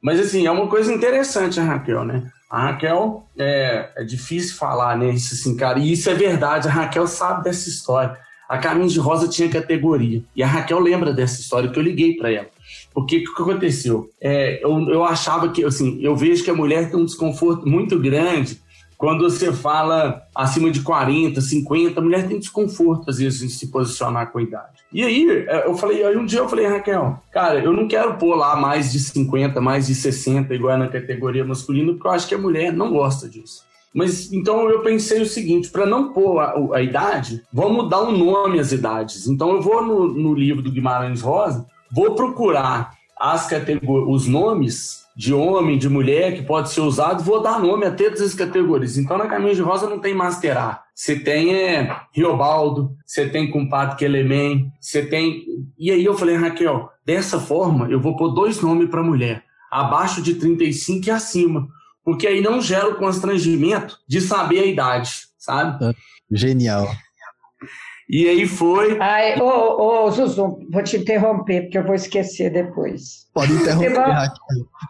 Mas 0.02 0.20
assim, 0.20 0.46
é 0.46 0.50
uma 0.50 0.68
coisa 0.68 0.92
interessante 0.92 1.60
a 1.60 1.64
Raquel, 1.64 2.04
né? 2.04 2.30
A 2.50 2.66
Raquel, 2.66 3.26
é, 3.38 3.90
é 3.96 4.04
difícil 4.04 4.56
falar, 4.56 4.96
né? 4.96 5.10
Isso 5.10 5.34
assim, 5.34 5.56
cara, 5.56 5.78
e 5.78 5.92
isso 5.92 6.10
é 6.10 6.14
verdade, 6.14 6.68
a 6.68 6.70
Raquel 6.70 7.06
sabe 7.06 7.44
dessa 7.44 7.68
história. 7.68 8.16
A 8.48 8.58
Caminhos 8.58 8.92
de 8.92 9.00
Rosa 9.00 9.28
tinha 9.28 9.48
categoria. 9.48 10.22
E 10.34 10.42
a 10.42 10.46
Raquel 10.46 10.78
lembra 10.78 11.12
dessa 11.12 11.40
história 11.40 11.68
que 11.68 11.78
eu 11.78 11.82
liguei 11.82 12.16
para 12.16 12.30
ela. 12.30 12.46
Porque 12.96 13.18
o 13.18 13.34
que 13.34 13.42
aconteceu? 13.42 14.08
É, 14.18 14.64
eu, 14.64 14.70
eu 14.88 15.04
achava 15.04 15.50
que, 15.50 15.62
assim, 15.62 15.98
eu 16.00 16.16
vejo 16.16 16.42
que 16.42 16.50
a 16.50 16.54
mulher 16.54 16.90
tem 16.90 16.98
um 16.98 17.04
desconforto 17.04 17.68
muito 17.68 17.98
grande 17.98 18.58
quando 18.96 19.28
você 19.28 19.52
fala 19.52 20.22
acima 20.34 20.70
de 20.70 20.80
40, 20.80 21.38
50, 21.38 22.00
a 22.00 22.02
mulher 22.02 22.26
tem 22.26 22.38
desconforto, 22.38 23.10
às 23.10 23.18
vezes, 23.18 23.42
em 23.42 23.50
se 23.50 23.70
posicionar 23.70 24.32
com 24.32 24.38
a 24.38 24.42
idade. 24.42 24.78
E 24.90 25.04
aí, 25.04 25.28
é, 25.46 25.66
eu 25.66 25.76
falei, 25.76 26.02
aí 26.06 26.16
um 26.16 26.24
dia 26.24 26.38
eu 26.38 26.48
falei, 26.48 26.66
Raquel, 26.66 27.20
cara, 27.30 27.62
eu 27.62 27.70
não 27.70 27.86
quero 27.86 28.14
pôr 28.14 28.34
lá 28.34 28.56
mais 28.56 28.92
de 28.92 28.98
50, 28.98 29.60
mais 29.60 29.88
de 29.88 29.94
60, 29.94 30.54
igual 30.54 30.78
na 30.78 30.88
categoria 30.88 31.44
masculina, 31.44 31.92
porque 31.92 32.08
eu 32.08 32.12
acho 32.12 32.26
que 32.26 32.34
a 32.34 32.38
mulher 32.38 32.72
não 32.72 32.90
gosta 32.90 33.28
disso. 33.28 33.62
Mas 33.92 34.32
então 34.32 34.70
eu 34.70 34.80
pensei 34.80 35.20
o 35.20 35.26
seguinte: 35.26 35.68
para 35.68 35.84
não 35.84 36.14
pôr 36.14 36.38
a, 36.38 36.54
a, 36.74 36.82
idade, 36.82 37.42
vamos 37.52 37.90
dar 37.90 38.02
um 38.02 38.12
nome 38.12 38.58
às 38.58 38.72
idades. 38.72 39.26
Então 39.26 39.52
eu 39.52 39.60
vou 39.60 39.82
no, 39.82 40.06
no 40.06 40.34
livro 40.34 40.62
do 40.62 40.70
Guimarães 40.70 41.20
Rosa, 41.20 41.66
vou 41.90 42.14
procurar 42.14 42.92
as 43.18 43.48
os 44.06 44.26
nomes 44.26 45.06
de 45.16 45.32
homem, 45.32 45.78
de 45.78 45.88
mulher 45.88 46.34
que 46.34 46.42
pode 46.42 46.70
ser 46.70 46.82
usado, 46.82 47.24
vou 47.24 47.40
dar 47.40 47.58
nome 47.58 47.86
a 47.86 47.90
todas 47.90 48.20
as 48.20 48.34
categorias. 48.34 48.98
Então, 48.98 49.16
na 49.16 49.26
Caminho 49.26 49.54
de 49.54 49.62
Rosa 49.62 49.88
não 49.88 49.98
tem 49.98 50.14
Master 50.14 50.58
A. 50.58 50.82
Você 50.94 51.18
tem 51.18 51.54
é, 51.54 52.00
Riobaldo, 52.12 52.94
você 53.04 53.26
tem 53.26 53.50
Compadre 53.50 53.96
Kelemen, 53.96 54.70
você 54.78 55.06
tem... 55.06 55.42
E 55.78 55.90
aí 55.90 56.04
eu 56.04 56.16
falei, 56.18 56.36
Raquel, 56.36 56.90
dessa 57.04 57.40
forma 57.40 57.88
eu 57.88 57.98
vou 57.98 58.14
pôr 58.14 58.34
dois 58.34 58.60
nomes 58.60 58.90
para 58.90 59.02
mulher, 59.02 59.42
abaixo 59.72 60.20
de 60.20 60.34
35 60.34 61.06
e 61.06 61.10
acima, 61.10 61.66
porque 62.04 62.26
aí 62.26 62.42
não 62.42 62.60
gera 62.60 62.90
o 62.90 62.96
constrangimento 62.96 63.98
de 64.06 64.20
saber 64.20 64.60
a 64.60 64.66
idade, 64.66 65.10
sabe? 65.38 65.94
Genial. 66.30 66.86
E 68.08 68.28
aí 68.28 68.46
foi. 68.46 68.96
Ai, 69.00 69.40
ô, 69.40 70.04
ô, 70.04 70.10
Zuzu, 70.10 70.60
vou 70.70 70.82
te 70.82 70.96
interromper, 70.96 71.62
porque 71.62 71.78
eu 71.78 71.84
vou 71.84 71.94
esquecer 71.94 72.50
depois. 72.50 73.26
Pode 73.34 73.52
interromper. 73.52 74.30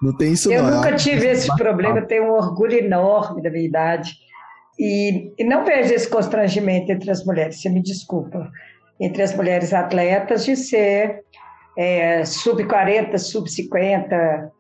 Não 0.02 0.14
tem 0.16 0.32
isso, 0.32 0.52
eu 0.52 0.62
não. 0.62 0.68
Eu 0.68 0.76
nunca 0.76 0.94
tive 0.96 1.26
esse 1.26 1.54
problema, 1.56 1.99
eu 1.99 2.06
tenho 2.06 2.25
um 2.25 2.32
orgulho 2.32 2.75
enorme 2.75 3.42
da 3.42 3.50
minha 3.50 3.64
idade. 3.64 4.12
E, 4.78 5.32
e 5.38 5.44
não 5.44 5.64
vejo 5.64 5.94
esse 5.94 6.08
constrangimento 6.08 6.92
entre 6.92 7.11
as 7.11 7.25
mulheres, 7.25 7.61
você 7.61 7.70
me 7.70 7.82
desculpa, 7.82 8.50
entre 9.00 9.23
as 9.23 9.35
mulheres 9.35 9.73
atletas 9.73 10.44
de 10.44 10.54
ser 10.54 11.23
é, 11.78 12.23
sub-40, 12.23 13.16
sub-50. 13.16 14.50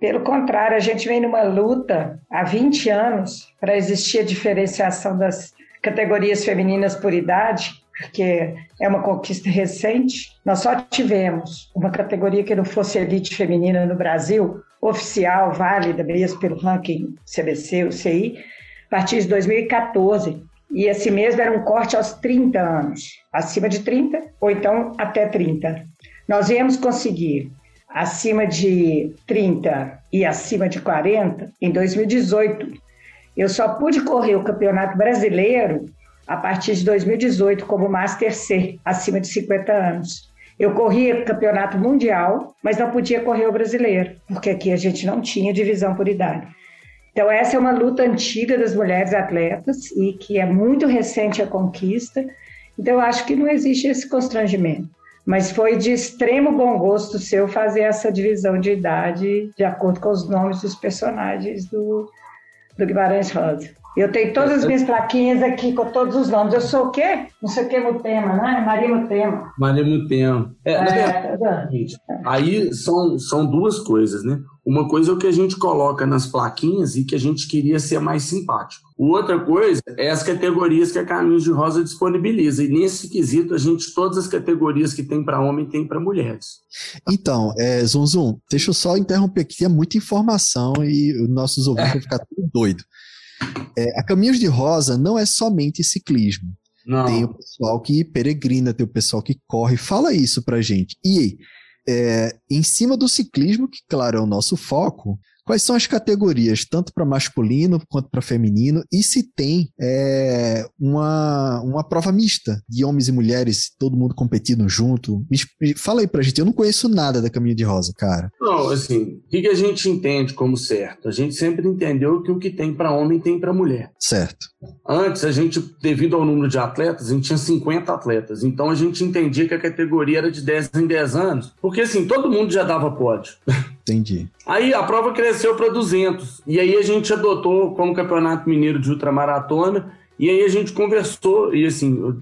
Pelo 0.00 0.20
contrário, 0.20 0.78
a 0.78 0.80
gente 0.80 1.06
vem 1.06 1.20
numa 1.20 1.42
luta 1.42 2.18
há 2.30 2.42
20 2.44 2.88
anos 2.88 3.52
para 3.60 3.76
existir 3.76 4.20
a 4.20 4.24
diferenciação 4.24 5.18
das 5.18 5.52
categorias 5.82 6.42
femininas 6.42 6.94
por 6.94 7.12
idade 7.12 7.70
porque 8.00 8.54
é 8.80 8.88
uma 8.88 9.02
conquista 9.02 9.50
recente. 9.50 10.32
Nós 10.44 10.60
só 10.60 10.76
tivemos 10.76 11.70
uma 11.74 11.90
categoria 11.90 12.44
que 12.44 12.54
não 12.54 12.64
fosse 12.64 12.98
elite 12.98 13.34
feminina 13.34 13.84
no 13.84 13.96
Brasil, 13.96 14.60
oficial, 14.80 15.52
válida 15.52 16.04
mesmo 16.04 16.38
pelo 16.38 16.56
ranking 16.56 17.14
CBC, 17.26 17.84
o 17.84 17.92
CI, 17.92 18.38
a 18.86 18.96
partir 18.96 19.22
de 19.22 19.28
2014. 19.28 20.42
E 20.70 20.84
esse 20.84 21.10
mesmo 21.10 21.40
era 21.40 21.56
um 21.56 21.64
corte 21.64 21.96
aos 21.96 22.12
30 22.14 22.60
anos, 22.60 23.18
acima 23.32 23.68
de 23.68 23.80
30 23.80 24.22
ou 24.40 24.50
então 24.50 24.92
até 24.98 25.26
30. 25.26 25.84
Nós 26.28 26.48
viemos 26.48 26.76
conseguir 26.76 27.50
acima 27.88 28.46
de 28.46 29.14
30 29.26 29.98
e 30.12 30.24
acima 30.24 30.68
de 30.68 30.80
40 30.80 31.50
em 31.60 31.70
2018. 31.72 32.70
Eu 33.36 33.48
só 33.48 33.74
pude 33.74 34.02
correr 34.02 34.36
o 34.36 34.44
Campeonato 34.44 34.96
Brasileiro 34.96 35.86
a 36.28 36.36
partir 36.36 36.74
de 36.74 36.84
2018 36.84 37.64
como 37.64 37.88
Master 37.88 38.34
C, 38.34 38.78
acima 38.84 39.18
de 39.18 39.28
50 39.28 39.72
anos. 39.72 40.28
Eu 40.58 40.74
corria 40.74 41.24
campeonato 41.24 41.78
mundial, 41.78 42.54
mas 42.62 42.76
não 42.76 42.90
podia 42.90 43.22
correr 43.22 43.46
o 43.46 43.52
brasileiro, 43.52 44.16
porque 44.28 44.50
aqui 44.50 44.70
a 44.70 44.76
gente 44.76 45.06
não 45.06 45.22
tinha 45.22 45.54
divisão 45.54 45.94
por 45.94 46.06
idade. 46.06 46.46
Então, 47.12 47.30
essa 47.30 47.56
é 47.56 47.58
uma 47.58 47.72
luta 47.72 48.02
antiga 48.02 48.58
das 48.58 48.74
mulheres 48.74 49.14
atletas 49.14 49.90
e 49.92 50.12
que 50.12 50.38
é 50.38 50.44
muito 50.44 50.86
recente 50.86 51.40
a 51.40 51.46
conquista. 51.46 52.24
Então, 52.78 52.94
eu 52.94 53.00
acho 53.00 53.24
que 53.24 53.34
não 53.34 53.48
existe 53.48 53.88
esse 53.88 54.08
constrangimento. 54.08 54.88
Mas 55.24 55.50
foi 55.50 55.76
de 55.76 55.92
extremo 55.92 56.52
bom 56.52 56.78
gosto 56.78 57.18
seu 57.18 57.48
fazer 57.48 57.82
essa 57.82 58.12
divisão 58.12 58.60
de 58.60 58.72
idade 58.72 59.50
de 59.56 59.64
acordo 59.64 60.00
com 60.00 60.10
os 60.10 60.28
nomes 60.28 60.60
dos 60.60 60.74
personagens 60.74 61.66
do, 61.66 62.10
do 62.76 62.86
Guimarães 62.86 63.30
Rosa. 63.30 63.77
Eu 63.98 64.12
tenho 64.12 64.32
todas 64.32 64.58
as 64.58 64.64
minhas 64.64 64.84
plaquinhas 64.84 65.42
aqui 65.42 65.72
com 65.72 65.86
todos 65.86 66.14
os 66.14 66.28
nomes. 66.28 66.54
Eu 66.54 66.60
sou 66.60 66.86
o 66.86 66.90
quê? 66.92 67.26
Não 67.42 67.48
sei 67.48 67.64
o 67.64 67.68
que 67.68 67.80
Mutema, 67.80 68.36
né? 68.36 68.62
Maria 68.64 68.88
Mutema. 68.94 69.52
Maria 69.58 69.84
Mutema. 69.84 70.54
É, 70.64 70.72
é, 70.74 71.20
verdade, 71.26 71.96
é. 72.08 72.20
Aí 72.24 72.72
são, 72.72 73.18
são 73.18 73.44
duas 73.44 73.80
coisas, 73.80 74.22
né? 74.22 74.40
Uma 74.64 74.86
coisa 74.86 75.10
é 75.10 75.14
o 75.14 75.18
que 75.18 75.26
a 75.26 75.32
gente 75.32 75.56
coloca 75.56 76.06
nas 76.06 76.26
plaquinhas 76.26 76.94
e 76.94 77.04
que 77.04 77.16
a 77.16 77.18
gente 77.18 77.48
queria 77.48 77.80
ser 77.80 77.98
mais 77.98 78.22
simpático. 78.22 78.86
Outra 78.96 79.40
coisa 79.40 79.82
é 79.96 80.10
as 80.10 80.22
categorias 80.22 80.92
que 80.92 80.98
a 81.00 81.04
Caminhos 81.04 81.42
de 81.42 81.50
Rosa 81.50 81.82
disponibiliza. 81.82 82.62
E 82.62 82.68
nesse 82.68 83.08
quesito, 83.08 83.52
a 83.52 83.58
gente, 83.58 83.92
todas 83.92 84.16
as 84.16 84.28
categorias 84.28 84.94
que 84.94 85.02
tem 85.02 85.24
para 85.24 85.40
homem, 85.40 85.66
tem 85.66 85.84
para 85.84 85.98
mulheres. 85.98 86.58
Então, 87.10 87.52
é, 87.58 87.84
Zum 87.84 88.06
Zum, 88.06 88.38
deixa 88.48 88.70
eu 88.70 88.74
só 88.74 88.96
interromper 88.96 89.40
aqui, 89.40 89.64
é 89.64 89.68
muita 89.68 89.96
informação 89.96 90.72
e 90.84 91.20
os 91.20 91.28
nossos 91.28 91.66
ouvintes 91.66 91.92
vão 91.92 92.02
ficar 92.02 92.18
tudo 92.18 92.48
doido. 92.52 92.84
É, 93.76 93.98
a 93.98 94.02
Caminhos 94.02 94.38
de 94.38 94.46
Rosa 94.46 94.96
não 94.98 95.18
é 95.18 95.24
somente 95.24 95.84
ciclismo. 95.84 96.52
Não. 96.86 97.04
Tem 97.04 97.24
o 97.24 97.34
pessoal 97.34 97.80
que 97.80 98.04
peregrina, 98.04 98.72
tem 98.72 98.84
o 98.84 98.88
pessoal 98.88 99.22
que 99.22 99.38
corre. 99.46 99.76
Fala 99.76 100.14
isso 100.14 100.42
pra 100.42 100.62
gente. 100.62 100.96
E 101.04 101.36
é, 101.88 102.36
em 102.50 102.62
cima 102.62 102.96
do 102.96 103.08
ciclismo, 103.08 103.68
que 103.68 103.80
claro 103.88 104.18
é 104.18 104.20
o 104.20 104.26
nosso 104.26 104.56
foco, 104.56 105.18
Quais 105.48 105.62
são 105.62 105.74
as 105.74 105.86
categorias, 105.86 106.66
tanto 106.66 106.92
para 106.92 107.06
masculino 107.06 107.80
quanto 107.88 108.10
para 108.10 108.20
feminino, 108.20 108.84
e 108.92 109.02
se 109.02 109.22
tem 109.22 109.70
é, 109.80 110.66
uma, 110.78 111.62
uma 111.62 111.82
prova 111.82 112.12
mista 112.12 112.62
de 112.68 112.84
homens 112.84 113.08
e 113.08 113.12
mulheres, 113.12 113.70
todo 113.78 113.96
mundo 113.96 114.14
competindo 114.14 114.68
junto? 114.68 115.24
Me, 115.30 115.74
fala 115.74 116.02
aí 116.02 116.06
pra 116.06 116.20
gente, 116.20 116.38
eu 116.38 116.44
não 116.44 116.52
conheço 116.52 116.86
nada 116.86 117.22
da 117.22 117.30
Caminho 117.30 117.56
de 117.56 117.64
Rosa, 117.64 117.94
cara. 117.96 118.30
Não, 118.38 118.68
assim, 118.68 119.22
o 119.26 119.28
que, 119.30 119.40
que 119.40 119.48
a 119.48 119.54
gente 119.54 119.88
entende 119.88 120.34
como 120.34 120.54
certo? 120.54 121.08
A 121.08 121.12
gente 121.12 121.34
sempre 121.34 121.66
entendeu 121.66 122.22
que 122.22 122.30
o 122.30 122.38
que 122.38 122.50
tem 122.50 122.74
para 122.74 122.92
homem 122.92 123.18
tem 123.18 123.40
para 123.40 123.50
mulher. 123.50 123.90
Certo. 123.98 124.48
Antes, 124.86 125.24
a 125.24 125.32
gente, 125.32 125.64
devido 125.80 126.14
ao 126.14 126.26
número 126.26 126.48
de 126.48 126.58
atletas, 126.58 127.10
a 127.10 127.14
gente 127.14 127.24
tinha 127.24 127.38
50 127.38 127.90
atletas, 127.90 128.44
então 128.44 128.68
a 128.68 128.74
gente 128.74 129.02
entendia 129.02 129.48
que 129.48 129.54
a 129.54 129.58
categoria 129.58 130.18
era 130.18 130.30
de 130.30 130.42
10 130.42 130.72
em 130.74 130.86
10 130.86 131.16
anos, 131.16 131.54
porque 131.58 131.80
assim, 131.80 132.06
todo 132.06 132.30
mundo 132.30 132.52
já 132.52 132.64
dava 132.64 132.90
pódio. 132.90 133.32
Entendi. 133.88 134.28
Aí 134.48 134.72
a 134.72 134.82
prova 134.82 135.12
cresceu 135.12 135.54
para 135.56 135.68
200. 135.68 136.40
E 136.46 136.58
aí 136.58 136.74
a 136.74 136.80
gente 136.80 137.12
adotou 137.12 137.74
como 137.74 137.92
Campeonato 137.92 138.48
Mineiro 138.48 138.78
de 138.78 138.90
Ultramaratona. 138.90 139.92
E 140.18 140.30
aí 140.30 140.42
a 140.42 140.48
gente 140.48 140.72
conversou, 140.72 141.54
e 141.54 141.66
assim, 141.66 142.16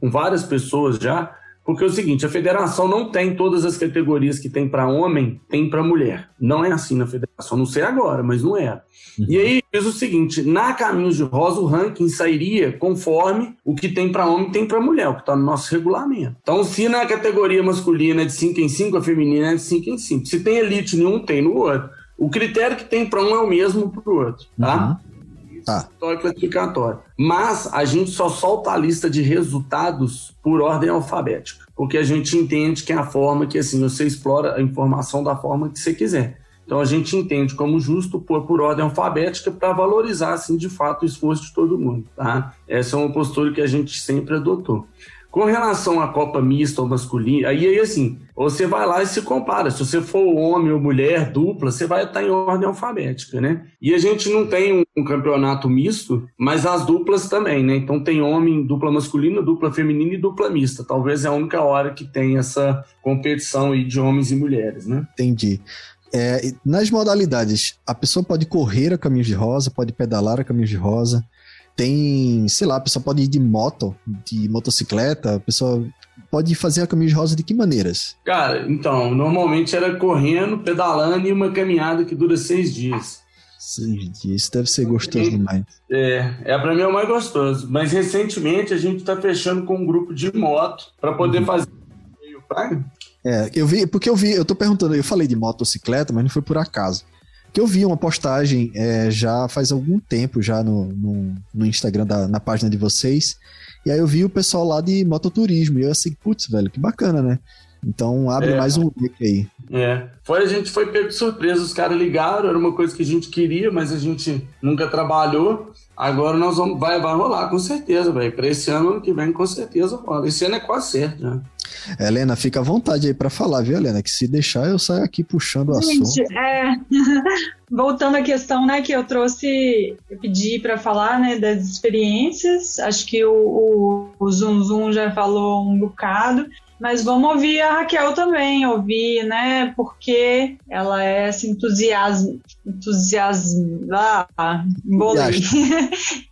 com 0.00 0.08
várias 0.08 0.44
pessoas 0.44 0.96
já, 0.96 1.36
porque 1.66 1.82
é 1.82 1.86
o 1.88 1.90
seguinte, 1.90 2.24
a 2.24 2.28
federação 2.28 2.86
não 2.86 3.10
tem 3.10 3.34
todas 3.34 3.64
as 3.64 3.76
categorias 3.76 4.38
que 4.38 4.48
tem 4.48 4.68
para 4.68 4.86
homem, 4.86 5.40
tem 5.48 5.68
para 5.68 5.82
mulher. 5.82 6.30
Não 6.40 6.64
é 6.64 6.70
assim 6.70 6.96
na 6.96 7.08
federação, 7.08 7.58
não 7.58 7.66
sei 7.66 7.82
agora, 7.82 8.22
mas 8.22 8.40
não 8.40 8.56
é. 8.56 8.80
Uhum. 9.18 9.26
E 9.28 9.36
aí 9.36 9.62
fiz 9.74 9.84
o 9.84 9.90
seguinte, 9.90 10.42
na 10.42 10.72
Caminhos 10.74 11.16
de 11.16 11.24
Rosa 11.24 11.60
o 11.60 11.66
ranking 11.66 12.08
sairia 12.08 12.70
conforme 12.70 13.56
o 13.64 13.74
que 13.74 13.88
tem 13.88 14.12
para 14.12 14.26
homem 14.26 14.52
tem 14.52 14.64
para 14.64 14.80
mulher, 14.80 15.08
o 15.08 15.14
que 15.14 15.20
está 15.20 15.34
no 15.34 15.44
nosso 15.44 15.74
regulamento. 15.74 16.36
Então 16.40 16.62
se 16.62 16.88
na 16.88 17.04
categoria 17.04 17.62
masculina 17.64 18.22
é 18.22 18.26
de 18.26 18.32
5 18.32 18.60
em 18.60 18.68
5, 18.68 18.96
a 18.96 19.02
feminina 19.02 19.50
é 19.50 19.54
de 19.56 19.62
5 19.62 19.90
em 19.90 19.98
5. 19.98 20.26
Se 20.26 20.40
tem 20.44 20.58
elite 20.58 20.96
nenhum, 20.96 21.18
tem 21.18 21.42
no 21.42 21.56
outro. 21.56 21.90
O 22.16 22.30
critério 22.30 22.76
que 22.76 22.84
tem 22.84 23.04
para 23.04 23.22
um 23.22 23.30
é 23.30 23.38
o 23.40 23.48
mesmo 23.48 23.90
para 23.90 24.08
o 24.08 24.16
outro, 24.24 24.46
tá? 24.58 24.88
Uhum. 24.88 25.05
Tá. 25.66 25.88
classificatório. 26.20 27.00
Mas 27.18 27.68
a 27.72 27.84
gente 27.84 28.12
só 28.12 28.28
solta 28.28 28.70
a 28.70 28.76
lista 28.76 29.10
de 29.10 29.20
resultados 29.20 30.32
por 30.40 30.60
ordem 30.60 30.88
alfabética, 30.88 31.66
porque 31.74 31.98
a 31.98 32.04
gente 32.04 32.36
entende 32.36 32.84
que 32.84 32.92
é 32.92 32.96
a 32.96 33.04
forma 33.04 33.48
que 33.48 33.58
assim 33.58 33.80
você 33.80 34.06
explora 34.06 34.54
a 34.54 34.62
informação 34.62 35.24
da 35.24 35.34
forma 35.34 35.68
que 35.68 35.80
você 35.80 35.92
quiser. 35.92 36.38
Então 36.64 36.78
a 36.80 36.84
gente 36.84 37.16
entende 37.16 37.54
como 37.54 37.80
justo 37.80 38.20
pôr 38.20 38.46
por 38.46 38.60
ordem 38.60 38.84
alfabética 38.84 39.50
para 39.50 39.72
valorizar, 39.72 40.34
assim, 40.34 40.56
de 40.56 40.68
fato, 40.68 41.02
o 41.02 41.06
esforço 41.06 41.46
de 41.46 41.52
todo 41.52 41.78
mundo, 41.78 42.06
tá? 42.14 42.54
Essa 42.68 42.96
é 42.96 42.98
uma 42.98 43.12
postura 43.12 43.52
que 43.52 43.60
a 43.60 43.66
gente 43.66 43.98
sempre 44.00 44.36
adotou. 44.36 44.86
Com 45.36 45.44
relação 45.44 46.00
à 46.00 46.08
Copa 46.08 46.40
mista 46.40 46.80
ou 46.80 46.88
masculina, 46.88 47.48
aí, 47.48 47.66
aí 47.66 47.78
assim, 47.78 48.18
você 48.34 48.66
vai 48.66 48.86
lá 48.86 49.02
e 49.02 49.06
se 49.06 49.20
compara. 49.20 49.70
Se 49.70 49.84
você 49.84 50.00
for 50.00 50.24
homem 50.34 50.72
ou 50.72 50.80
mulher, 50.80 51.30
dupla, 51.30 51.70
você 51.70 51.86
vai 51.86 52.04
estar 52.04 52.22
em 52.22 52.30
ordem 52.30 52.66
alfabética, 52.66 53.38
né? 53.38 53.66
E 53.78 53.92
a 53.92 53.98
gente 53.98 54.30
não 54.30 54.46
tem 54.46 54.82
um, 54.96 55.04
campeonato 55.04 55.68
misto, 55.68 56.26
mas 56.38 56.64
as 56.64 56.86
duplas 56.86 57.28
também, 57.28 57.62
né? 57.62 57.76
Então 57.76 58.02
tem 58.02 58.22
homem, 58.22 58.66
dupla 58.66 58.90
masculina, 58.90 59.42
dupla 59.42 59.70
feminina 59.70 60.14
e 60.14 60.16
dupla 60.16 60.48
mista. 60.48 60.82
Talvez 60.82 61.26
é 61.26 61.28
a 61.28 61.32
única 61.32 61.60
hora 61.60 61.92
que 61.92 62.10
tem 62.10 62.38
essa 62.38 62.82
competição 63.02 63.72
aí 63.72 63.84
de 63.84 64.00
homens 64.00 64.32
e 64.32 64.36
mulheres, 64.36 64.86
né? 64.86 65.06
Entendi. 65.12 65.60
É, 66.14 66.50
nas 66.64 66.90
modalidades, 66.90 67.78
a 67.86 67.94
pessoa 67.94 68.24
pode 68.24 68.46
correr 68.46 68.94
a 68.94 68.96
caminho 68.96 69.24
de 69.26 69.34
rosa, 69.34 69.70
pode 69.70 69.92
pedalar 69.92 70.40
a 70.40 70.44
caminho 70.44 70.66
de 70.66 70.76
rosa, 70.76 71.22
tem, 71.76 72.48
sei 72.48 72.66
lá, 72.66 72.76
a 72.76 72.80
pessoa 72.80 73.02
pode 73.02 73.22
ir 73.22 73.28
de 73.28 73.38
moto, 73.38 73.94
de 74.24 74.48
motocicleta, 74.48 75.36
a 75.36 75.40
pessoa 75.40 75.86
pode 76.30 76.54
fazer 76.54 76.82
a 76.82 76.86
de 76.86 77.12
rosa 77.12 77.36
de 77.36 77.42
que 77.42 77.52
maneiras? 77.52 78.16
Cara, 78.24 78.66
então, 78.66 79.14
normalmente 79.14 79.76
era 79.76 79.94
correndo, 79.96 80.58
pedalando 80.58 81.28
e 81.28 81.32
uma 81.32 81.52
caminhada 81.52 82.04
que 82.04 82.14
dura 82.14 82.36
seis 82.36 82.74
dias. 82.74 83.20
Seis 83.58 84.20
dias, 84.20 84.42
isso 84.42 84.52
deve 84.52 84.70
ser 84.70 84.86
gostoso 84.86 85.30
demais. 85.30 85.64
É, 85.90 86.34
é 86.44 86.58
para 86.58 86.74
mim 86.74 86.80
é 86.80 86.86
o 86.86 86.92
mais 86.92 87.06
gostoso. 87.06 87.66
Mas 87.70 87.92
recentemente 87.92 88.72
a 88.72 88.78
gente 88.78 88.98
está 88.98 89.16
fechando 89.20 89.64
com 89.66 89.76
um 89.76 89.86
grupo 89.86 90.14
de 90.14 90.34
moto 90.34 90.92
para 90.98 91.12
poder 91.12 91.40
uhum. 91.40 91.46
fazer 91.46 91.68
É, 93.24 93.50
eu 93.54 93.66
vi, 93.66 93.86
porque 93.86 94.08
eu 94.08 94.16
vi, 94.16 94.32
eu 94.32 94.44
tô 94.44 94.54
perguntando, 94.54 94.94
eu 94.94 95.04
falei 95.04 95.26
de 95.26 95.36
motocicleta, 95.36 96.12
mas 96.12 96.24
não 96.24 96.30
foi 96.30 96.42
por 96.42 96.56
acaso 96.56 97.04
que 97.56 97.60
eu 97.60 97.66
vi 97.66 97.86
uma 97.86 97.96
postagem 97.96 98.70
é, 98.74 99.10
já 99.10 99.48
faz 99.48 99.72
algum 99.72 99.98
tempo 99.98 100.42
já 100.42 100.62
no, 100.62 100.92
no, 100.92 101.34
no 101.54 101.64
Instagram, 101.64 102.04
da, 102.04 102.28
na 102.28 102.38
página 102.38 102.68
de 102.68 102.76
vocês, 102.76 103.38
e 103.86 103.90
aí 103.90 103.98
eu 103.98 104.06
vi 104.06 104.26
o 104.26 104.28
pessoal 104.28 104.62
lá 104.62 104.82
de 104.82 105.02
mototurismo, 105.06 105.78
e 105.78 105.84
eu 105.84 105.90
assim, 105.90 106.12
putz, 106.12 106.48
velho, 106.50 106.70
que 106.70 106.78
bacana, 106.78 107.22
né? 107.22 107.38
Então 107.82 108.30
abre 108.30 108.50
é. 108.50 108.58
mais 108.58 108.76
um 108.76 108.90
leque 109.00 109.24
aí. 109.24 109.48
É. 109.70 110.08
Foi, 110.22 110.42
a 110.42 110.46
gente 110.46 110.70
foi 110.70 110.86
pego 110.86 111.08
de 111.08 111.14
surpresa, 111.14 111.62
os 111.62 111.72
caras 111.72 111.98
ligaram, 111.98 112.48
era 112.48 112.58
uma 112.58 112.72
coisa 112.72 112.94
que 112.94 113.02
a 113.02 113.06
gente 113.06 113.28
queria, 113.28 113.70
mas 113.70 113.92
a 113.92 113.98
gente 113.98 114.46
nunca 114.62 114.86
trabalhou. 114.86 115.72
Agora 115.96 116.36
nós 116.36 116.56
vamos, 116.56 116.78
vai, 116.78 117.00
vai 117.00 117.14
rolar, 117.14 117.48
com 117.48 117.58
certeza, 117.58 118.12
velho. 118.12 118.32
Para 118.32 118.48
esse 118.48 118.70
ano, 118.70 118.90
ano 118.90 119.00
que 119.00 119.12
vem, 119.12 119.32
com 119.32 119.46
certeza 119.46 119.96
rola. 119.96 120.28
Esse 120.28 120.44
ano 120.44 120.56
é 120.56 120.60
quase 120.60 120.90
certo, 120.92 121.22
né? 121.22 121.40
Helena, 121.98 122.36
fica 122.36 122.60
à 122.60 122.62
vontade 122.62 123.06
aí 123.06 123.14
para 123.14 123.30
falar, 123.30 123.62
viu, 123.62 123.76
Helena? 123.76 124.02
Que 124.02 124.10
se 124.10 124.28
deixar, 124.28 124.68
eu 124.68 124.78
saio 124.78 125.04
aqui 125.04 125.24
puxando 125.24 125.70
o 125.70 125.80
Gente, 125.80 126.02
assunto. 126.02 126.32
É... 126.32 126.74
Voltando 127.70 128.16
à 128.16 128.22
questão, 128.22 128.64
né, 128.64 128.80
que 128.80 128.92
eu 128.92 129.02
trouxe, 129.04 129.96
eu 130.08 130.18
pedi 130.18 130.58
para 130.58 130.78
falar, 130.78 131.18
né, 131.18 131.36
das 131.38 131.64
experiências. 131.64 132.78
Acho 132.78 133.06
que 133.06 133.24
o, 133.24 133.32
o, 133.32 134.10
o 134.20 134.30
Zum 134.30 134.62
Zum 134.62 134.92
já 134.92 135.10
falou 135.10 135.68
um 135.68 135.78
bocado. 135.78 136.46
Mas 136.80 137.02
vamos 137.02 137.30
ouvir 137.30 137.60
a 137.60 137.78
Raquel 137.78 138.12
também, 138.12 138.66
ouvir, 138.66 139.24
né? 139.24 139.72
Porque 139.76 140.56
ela 140.68 141.02
é 141.02 141.28
essa 141.28 141.46
entusiasma, 141.46 142.36
entusiasma, 142.66 144.28
ah, 144.36 144.64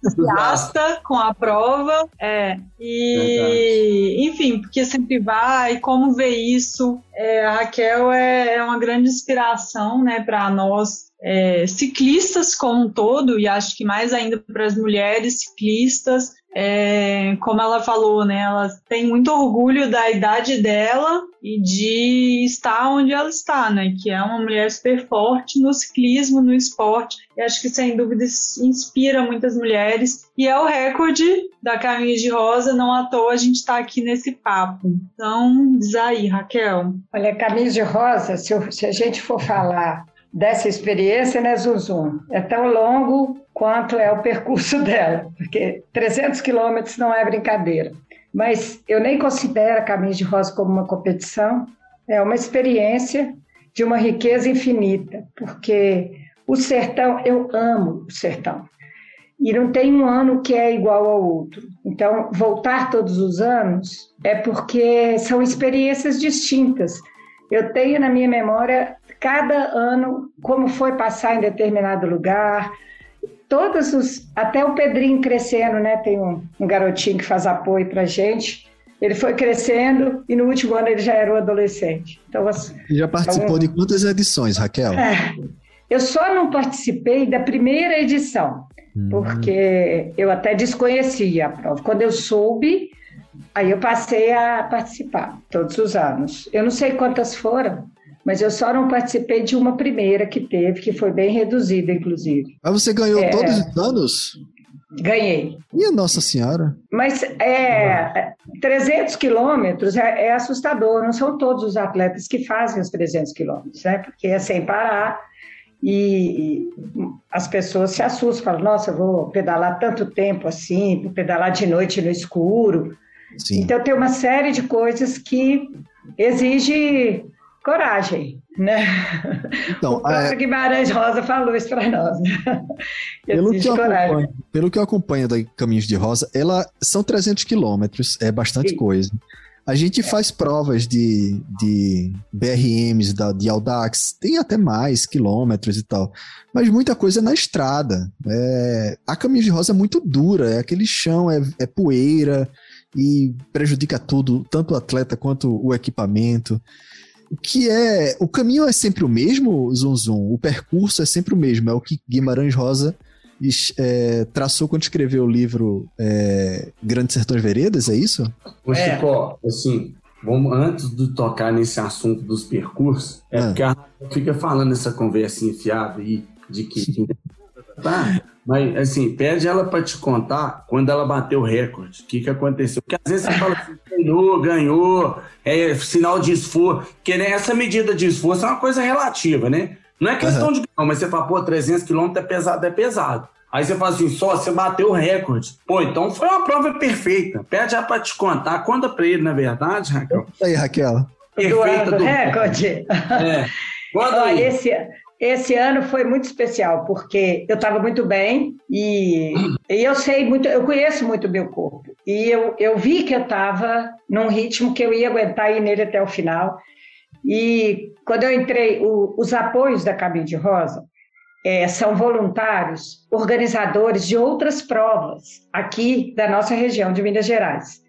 entusiasta 0.02 1.00
com 1.04 1.16
a 1.16 1.32
prova, 1.32 2.08
é. 2.20 2.58
E, 2.78 3.16
Verdade. 3.16 4.28
enfim, 4.28 4.60
porque 4.60 4.84
sempre 4.84 5.18
vai, 5.18 5.78
como 5.80 6.12
ver 6.12 6.36
isso. 6.36 7.00
É, 7.14 7.46
a 7.46 7.52
Raquel 7.52 8.12
é, 8.12 8.56
é 8.56 8.62
uma 8.62 8.78
grande 8.78 9.08
inspiração, 9.08 10.02
né, 10.02 10.20
para 10.20 10.50
nós 10.50 11.04
é, 11.22 11.66
ciclistas 11.66 12.54
como 12.54 12.84
um 12.84 12.90
todo, 12.90 13.40
e 13.40 13.48
acho 13.48 13.74
que 13.76 13.84
mais 13.84 14.12
ainda 14.12 14.38
para 14.38 14.66
as 14.66 14.76
mulheres 14.76 15.40
ciclistas, 15.40 16.34
é, 16.54 17.36
como 17.40 17.60
ela 17.60 17.82
falou, 17.82 18.24
né, 18.24 18.38
ela 18.40 18.68
tem 18.88 19.06
muito 19.06 19.30
orgulho 19.30 19.90
da 19.90 20.08
idade 20.10 20.62
dela 20.62 21.22
e 21.42 21.60
de 21.60 22.44
estar 22.44 22.88
onde 22.90 23.12
ela 23.12 23.28
está, 23.28 23.68
né, 23.70 23.92
que 24.00 24.10
é 24.10 24.22
uma 24.22 24.38
mulher 24.38 24.70
super 24.70 25.06
forte 25.08 25.60
no 25.60 25.74
ciclismo, 25.74 26.40
no 26.40 26.54
esporte, 26.54 27.16
e 27.36 27.42
acho 27.42 27.60
que 27.60 27.68
sem 27.68 27.96
dúvida 27.96 28.24
inspira 28.24 29.22
muitas 29.22 29.56
mulheres, 29.56 30.30
e 30.38 30.46
é 30.46 30.58
o 30.58 30.66
recorde 30.66 31.24
da 31.62 31.76
Caminho 31.76 32.16
de 32.16 32.30
Rosa, 32.30 32.72
não 32.72 32.92
à 32.92 33.04
toa 33.06 33.32
a 33.32 33.36
gente 33.36 33.56
está 33.56 33.78
aqui 33.78 34.00
nesse 34.00 34.32
papo. 34.32 34.88
Então, 35.14 35.76
diz 35.78 35.94
aí, 35.94 36.28
Raquel. 36.28 36.94
Olha, 37.12 37.34
Caminho 37.34 37.70
de 37.70 37.80
Rosa, 37.80 38.36
se, 38.36 38.52
eu, 38.52 38.70
se 38.70 38.86
a 38.86 38.92
gente 38.92 39.20
for 39.20 39.40
falar 39.40 40.06
dessa 40.32 40.68
experiência, 40.68 41.40
né, 41.40 41.56
Zuzum? 41.56 42.18
É 42.30 42.40
tão 42.40 42.66
longo 42.66 43.43
quanto 43.54 43.96
é 43.96 44.10
o 44.12 44.20
percurso 44.20 44.82
dela, 44.84 45.30
porque 45.38 45.82
300 45.92 46.40
quilômetros 46.40 46.98
não 46.98 47.14
é 47.14 47.24
brincadeira. 47.24 47.92
Mas 48.34 48.82
eu 48.88 49.00
nem 49.00 49.18
considero 49.18 49.78
a 49.78 49.84
Caminho 49.84 50.12
de 50.12 50.24
Rosa 50.24 50.54
como 50.54 50.72
uma 50.72 50.86
competição, 50.86 51.66
é 52.08 52.20
uma 52.20 52.34
experiência 52.34 53.32
de 53.72 53.84
uma 53.84 53.96
riqueza 53.96 54.48
infinita, 54.50 55.24
porque 55.36 56.10
o 56.46 56.56
sertão, 56.56 57.20
eu 57.24 57.48
amo 57.54 58.04
o 58.06 58.10
sertão. 58.10 58.68
E 59.40 59.52
não 59.52 59.70
tem 59.72 59.92
um 59.92 60.06
ano 60.06 60.42
que 60.42 60.54
é 60.54 60.74
igual 60.74 61.06
ao 61.06 61.24
outro. 61.24 61.62
Então, 61.84 62.30
voltar 62.32 62.90
todos 62.90 63.18
os 63.18 63.40
anos 63.40 64.14
é 64.22 64.34
porque 64.36 65.18
são 65.18 65.42
experiências 65.42 66.20
distintas. 66.20 66.98
Eu 67.50 67.72
tenho 67.72 68.00
na 68.00 68.08
minha 68.08 68.28
memória 68.28 68.96
cada 69.20 69.54
ano 69.54 70.30
como 70.42 70.68
foi 70.68 70.96
passar 70.96 71.36
em 71.36 71.40
determinado 71.40 72.06
lugar, 72.06 72.70
todos 73.54 73.94
os 73.94 74.28
até 74.34 74.64
o 74.64 74.74
Pedrinho 74.74 75.20
crescendo, 75.20 75.78
né? 75.78 75.96
Tem 75.98 76.20
um, 76.20 76.42
um 76.58 76.66
garotinho 76.66 77.18
que 77.18 77.24
faz 77.24 77.46
apoio 77.46 77.88
para 77.88 78.04
gente. 78.04 78.66
Ele 79.00 79.14
foi 79.14 79.34
crescendo 79.34 80.24
e 80.28 80.34
no 80.34 80.46
último 80.46 80.74
ano 80.74 80.88
ele 80.88 81.00
já 81.00 81.12
era 81.12 81.32
um 81.32 81.36
adolescente. 81.36 82.20
Então, 82.28 82.42
você 82.42 82.74
já 82.90 83.06
participou 83.06 83.56
então, 83.56 83.58
de 83.60 83.68
quantas 83.68 84.02
edições, 84.02 84.56
Raquel? 84.56 84.92
É, 84.94 85.36
eu 85.88 86.00
só 86.00 86.34
não 86.34 86.50
participei 86.50 87.26
da 87.26 87.38
primeira 87.38 88.00
edição, 88.00 88.66
hum. 88.96 89.08
porque 89.10 90.10
eu 90.16 90.32
até 90.32 90.52
desconhecia 90.54 91.46
a 91.46 91.50
prova. 91.50 91.82
Quando 91.82 92.02
eu 92.02 92.10
soube, 92.10 92.90
aí 93.54 93.70
eu 93.70 93.78
passei 93.78 94.32
a 94.32 94.64
participar 94.64 95.38
todos 95.48 95.78
os 95.78 95.94
anos. 95.94 96.48
Eu 96.52 96.64
não 96.64 96.70
sei 96.72 96.92
quantas 96.92 97.36
foram, 97.36 97.88
mas 98.24 98.40
eu 98.40 98.50
só 98.50 98.72
não 98.72 98.88
participei 98.88 99.42
de 99.42 99.54
uma 99.54 99.76
primeira 99.76 100.26
que 100.26 100.40
teve, 100.40 100.80
que 100.80 100.92
foi 100.92 101.12
bem 101.12 101.32
reduzida, 101.32 101.92
inclusive. 101.92 102.56
Mas 102.62 102.82
você 102.82 102.92
ganhou 102.92 103.22
é, 103.22 103.28
todos 103.28 103.58
os 103.58 103.76
anos? 103.76 104.38
Ganhei. 105.00 105.58
Minha 105.72 105.90
Nossa 105.90 106.20
Senhora. 106.20 106.76
Mas 106.90 107.22
é, 107.22 108.32
300 108.60 109.16
quilômetros 109.16 109.96
é, 109.96 110.26
é, 110.26 110.32
assustador, 110.32 111.02
não 111.02 111.12
são 111.12 111.36
todos 111.36 111.64
os 111.64 111.76
atletas 111.76 112.26
que 112.26 112.44
fazem 112.44 112.80
os 112.80 112.90
300 112.90 113.32
quilômetros, 113.32 113.84
né? 113.84 113.98
Porque 113.98 114.28
é 114.28 114.38
sem 114.38 114.64
parar 114.64 115.20
e 115.82 116.70
as 117.30 117.46
pessoas 117.46 117.90
se 117.90 118.02
assustam, 118.02 118.44
falam, 118.44 118.62
nossa, 118.62 118.90
eu 118.90 118.96
vou 118.96 119.30
pedalar 119.30 119.78
tanto 119.78 120.06
tempo 120.06 120.48
assim, 120.48 121.02
vou 121.02 121.12
pedalar 121.12 121.52
de 121.52 121.66
noite 121.66 122.00
no 122.00 122.10
escuro. 122.10 122.96
Sim. 123.36 123.60
Então 123.60 123.82
tem 123.82 123.92
uma 123.92 124.08
série 124.08 124.52
de 124.52 124.62
coisas 124.62 125.18
que 125.18 125.68
exige 126.16 127.26
coragem, 127.64 128.42
né? 128.58 128.84
Então, 129.70 129.94
o 129.94 130.00
próprio 130.00 130.32
é... 130.32 130.36
Guimarães 130.36 130.90
Rosa 130.90 131.22
falou 131.22 131.56
isso 131.56 131.68
para 131.68 131.88
nós. 131.88 132.20
Né? 132.20 132.64
Pelo 133.26 133.50
que, 133.52 133.66
eu 133.66 133.76
pelo 134.52 134.70
que 134.70 134.78
eu 134.78 134.82
acompanho 134.82 135.26
da 135.26 135.42
Caminhos 135.56 135.86
de 135.86 135.96
Rosa, 135.96 136.28
ela 136.34 136.68
são 136.82 137.02
300 137.02 137.42
quilômetros, 137.44 138.18
é 138.20 138.30
bastante 138.30 138.70
Sim. 138.70 138.76
coisa. 138.76 139.10
A 139.66 139.74
gente 139.74 140.02
faz 140.02 140.30
provas 140.30 140.86
de, 140.86 141.40
de 141.58 142.12
BRMs, 142.30 143.14
da, 143.14 143.32
de 143.32 143.48
Audax, 143.48 144.12
tem 144.12 144.36
até 144.36 144.58
mais 144.58 145.06
quilômetros 145.06 145.78
e 145.78 145.82
tal, 145.82 146.12
mas 146.52 146.68
muita 146.68 146.94
coisa 146.94 147.20
é 147.20 147.22
na 147.22 147.32
estrada. 147.32 148.12
É, 148.28 148.98
a 149.06 149.16
Caminhos 149.16 149.46
de 149.46 149.50
Rosa 149.50 149.72
é 149.72 149.74
muito 149.74 150.02
dura, 150.04 150.50
é 150.50 150.58
aquele 150.58 150.84
chão, 150.84 151.30
é, 151.30 151.40
é 151.58 151.66
poeira 151.66 152.46
e 152.94 153.34
prejudica 153.54 153.98
tudo, 153.98 154.44
tanto 154.50 154.74
o 154.74 154.76
atleta 154.76 155.16
quanto 155.16 155.58
o 155.64 155.74
equipamento 155.74 156.60
que 157.42 157.68
é. 157.68 158.16
O 158.20 158.28
caminho 158.28 158.64
é 158.64 158.72
sempre 158.72 159.04
o 159.04 159.08
mesmo, 159.08 159.74
Zum 159.74 159.96
Zum? 159.96 160.32
O 160.32 160.38
percurso 160.38 161.02
é 161.02 161.06
sempre 161.06 161.34
o 161.34 161.36
mesmo, 161.36 161.70
é 161.70 161.72
o 161.72 161.80
que 161.80 162.00
Guimarães 162.08 162.54
Rosa 162.54 162.96
é, 163.76 164.26
traçou 164.32 164.68
quando 164.68 164.82
escreveu 164.82 165.24
o 165.24 165.30
livro 165.30 165.88
é, 165.98 166.72
Grandes 166.82 167.14
Sertões 167.14 167.42
Veredas, 167.42 167.88
é 167.88 167.96
isso? 167.96 168.22
Ô, 168.64 168.74
Chico, 168.74 169.38
é. 169.42 169.48
assim, 169.48 169.94
vamos, 170.22 170.52
antes 170.52 170.94
de 170.94 171.08
tocar 171.08 171.52
nesse 171.52 171.80
assunto 171.80 172.22
dos 172.22 172.44
percursos, 172.44 173.22
é 173.30 173.38
ah. 173.38 173.46
porque 173.46 173.62
a 173.62 173.76
fica 174.10 174.34
falando 174.34 174.72
essa 174.72 174.92
conversa 174.92 175.44
enfiada 175.44 176.00
aí 176.00 176.24
de 176.48 176.64
que. 176.64 177.06
tá? 177.82 178.22
Mas, 178.46 178.76
assim, 178.76 179.14
pede 179.16 179.48
ela 179.48 179.64
para 179.64 179.82
te 179.82 179.96
contar 179.96 180.64
quando 180.68 180.90
ela 180.90 181.06
bateu 181.06 181.40
o 181.40 181.44
recorde. 181.44 182.02
O 182.02 182.06
que, 182.06 182.20
que 182.20 182.30
aconteceu? 182.30 182.82
Porque 182.82 182.96
às 183.02 183.10
vezes 183.10 183.26
você 183.26 183.32
fala 183.38 183.54
assim, 183.54 183.78
ganhou, 183.90 184.40
ganhou, 184.40 185.18
é 185.44 185.74
sinal 185.74 186.18
de 186.18 186.32
esforço. 186.32 186.92
Porque 186.94 187.16
né, 187.16 187.30
essa 187.30 187.54
medida 187.54 187.94
de 187.94 188.06
esforço 188.06 188.44
é 188.44 188.48
uma 188.48 188.60
coisa 188.60 188.82
relativa, 188.82 189.48
né? 189.48 189.78
Não 189.98 190.10
é 190.10 190.16
questão 190.16 190.48
uhum. 190.48 190.52
de 190.52 190.64
não, 190.76 190.84
mas 190.84 190.98
você 190.98 191.08
fala, 191.08 191.26
pô, 191.26 191.42
300 191.42 191.84
quilômetros 191.84 192.24
é 192.24 192.28
pesado, 192.28 192.66
é 192.66 192.70
pesado. 192.70 193.28
Aí 193.50 193.64
você 193.64 193.76
fala 193.76 193.94
assim, 193.94 194.08
só, 194.08 194.36
você 194.36 194.50
bateu 194.50 194.90
o 194.90 194.92
recorde. 194.92 195.54
Pô, 195.64 195.80
então 195.80 196.10
foi 196.10 196.26
uma 196.26 196.44
prova 196.44 196.74
perfeita. 196.74 197.44
Pede 197.48 197.72
já 197.72 197.82
pra 197.82 198.00
te 198.00 198.14
contar. 198.16 198.58
Conta 198.64 198.88
pra 198.88 199.06
ele, 199.06 199.22
na 199.22 199.32
verdade, 199.32 199.92
Raquel. 199.92 200.26
Aí, 200.42 200.54
Raquel. 200.54 201.06
Perfeita 201.34 201.92
do... 201.92 202.04
recorde. 202.04 202.84
É. 203.10 203.46
Olha, 203.96 204.22
aí. 204.24 204.42
esse, 204.42 204.72
esse 205.20 205.54
ano 205.54 205.82
foi 205.82 206.04
muito 206.04 206.24
especial, 206.24 206.84
porque 206.84 207.46
eu 207.48 207.54
estava 207.54 207.78
muito 207.78 208.04
bem 208.04 208.56
e, 208.70 209.32
e, 209.70 209.84
eu 209.84 209.94
sei 209.94 210.24
muito, 210.24 210.48
eu 210.48 210.64
conheço 210.64 211.06
muito 211.06 211.26
o 211.26 211.30
meu 211.30 211.48
corpo. 211.48 211.94
E 212.06 212.30
eu, 212.30 212.54
eu 212.58 212.76
vi 212.76 213.04
que 213.04 213.14
eu 213.14 213.22
estava 213.22 213.90
num 214.08 214.28
ritmo 214.28 214.74
que 214.74 214.82
eu 214.82 214.92
ia 214.92 215.08
aguentar 215.08 215.52
ir 215.52 215.60
nele 215.60 215.82
até 215.82 216.02
o 216.02 216.06
final. 216.06 216.58
E 217.24 217.92
quando 218.04 218.24
eu 218.24 218.32
entrei, 218.32 218.80
o, 218.84 219.14
os 219.16 219.32
apoios 219.32 219.84
da 219.84 219.94
Cabine 219.94 220.24
de 220.24 220.36
Rosa 220.36 220.84
é, 221.46 221.68
são 221.68 221.94
voluntários, 221.94 223.06
organizadores 223.10 224.06
de 224.06 224.16
outras 224.16 224.62
provas 224.62 225.46
aqui 225.52 226.12
da 226.16 226.28
nossa 226.28 226.54
região 226.54 226.92
de 226.92 227.02
Minas 227.02 227.26
Gerais. 227.26 227.83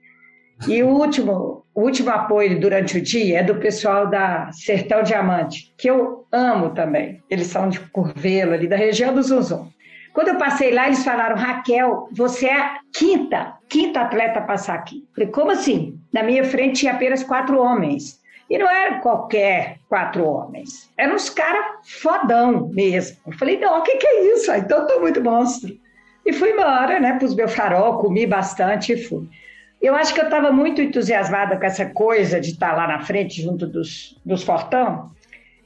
E 0.67 0.81
o 0.81 0.87
último, 0.87 1.63
o 1.73 1.81
último 1.81 2.09
apoio 2.09 2.59
durante 2.59 2.97
o 2.97 3.01
dia 3.01 3.39
é 3.39 3.43
do 3.43 3.55
pessoal 3.55 4.07
da 4.07 4.49
Sertão 4.51 5.03
Diamante, 5.03 5.73
que 5.77 5.89
eu 5.89 6.25
amo 6.31 6.69
também. 6.69 7.21
Eles 7.29 7.47
são 7.47 7.69
de 7.69 7.79
Curvelo, 7.79 8.53
ali 8.53 8.67
da 8.67 8.77
região 8.77 9.13
do 9.13 9.21
Zuzum. 9.21 9.67
Quando 10.13 10.29
eu 10.29 10.37
passei 10.37 10.71
lá, 10.71 10.87
eles 10.87 11.03
falaram: 11.03 11.35
Raquel, 11.35 12.07
você 12.11 12.47
é 12.47 12.57
a 12.57 12.79
quinta, 12.93 13.53
quinta 13.67 13.99
atleta 13.99 14.39
a 14.39 14.43
passar 14.43 14.75
aqui. 14.75 15.05
Falei: 15.13 15.29
como 15.29 15.51
assim? 15.51 15.99
Na 16.13 16.23
minha 16.23 16.45
frente 16.45 16.79
tinha 16.79 16.93
apenas 16.93 17.21
quatro 17.21 17.59
homens. 17.59 18.23
E 18.49 18.57
não 18.57 18.69
eram 18.69 19.01
qualquer 19.01 19.79
quatro 19.89 20.23
homens, 20.23 20.91
eram 20.97 21.15
uns 21.15 21.29
caras 21.31 21.65
fodão 21.83 22.69
mesmo. 22.69 23.17
Eu 23.27 23.33
falei: 23.33 23.59
não, 23.59 23.79
o 23.79 23.83
que, 23.83 23.97
que 23.97 24.07
é 24.07 24.33
isso? 24.33 24.51
Então 24.53 24.79
eu 24.79 24.87
tô 24.87 24.99
muito 25.01 25.21
monstro. 25.21 25.75
E 26.25 26.31
fui 26.31 26.51
embora, 26.51 26.99
né? 26.99 27.19
Pus 27.19 27.35
meu 27.35 27.47
farol, 27.47 27.99
comi 27.99 28.25
bastante 28.25 28.93
e 28.93 28.97
fui. 28.97 29.27
Eu 29.85 29.95
acho 29.95 30.15
que 30.15 30.19
eu 30.19 30.25
estava 30.25 30.51
muito 30.51 30.81
entusiasmada 30.81 31.57
com 31.57 31.63
essa 31.63 31.85
coisa 31.85 32.41
de 32.41 32.53
estar 32.53 32.71
tá 32.71 32.75
lá 32.75 32.87
na 32.87 33.01
frente, 33.01 33.39
junto 33.39 33.67
dos, 33.67 34.19
dos 34.25 34.41
fortão, 34.41 35.11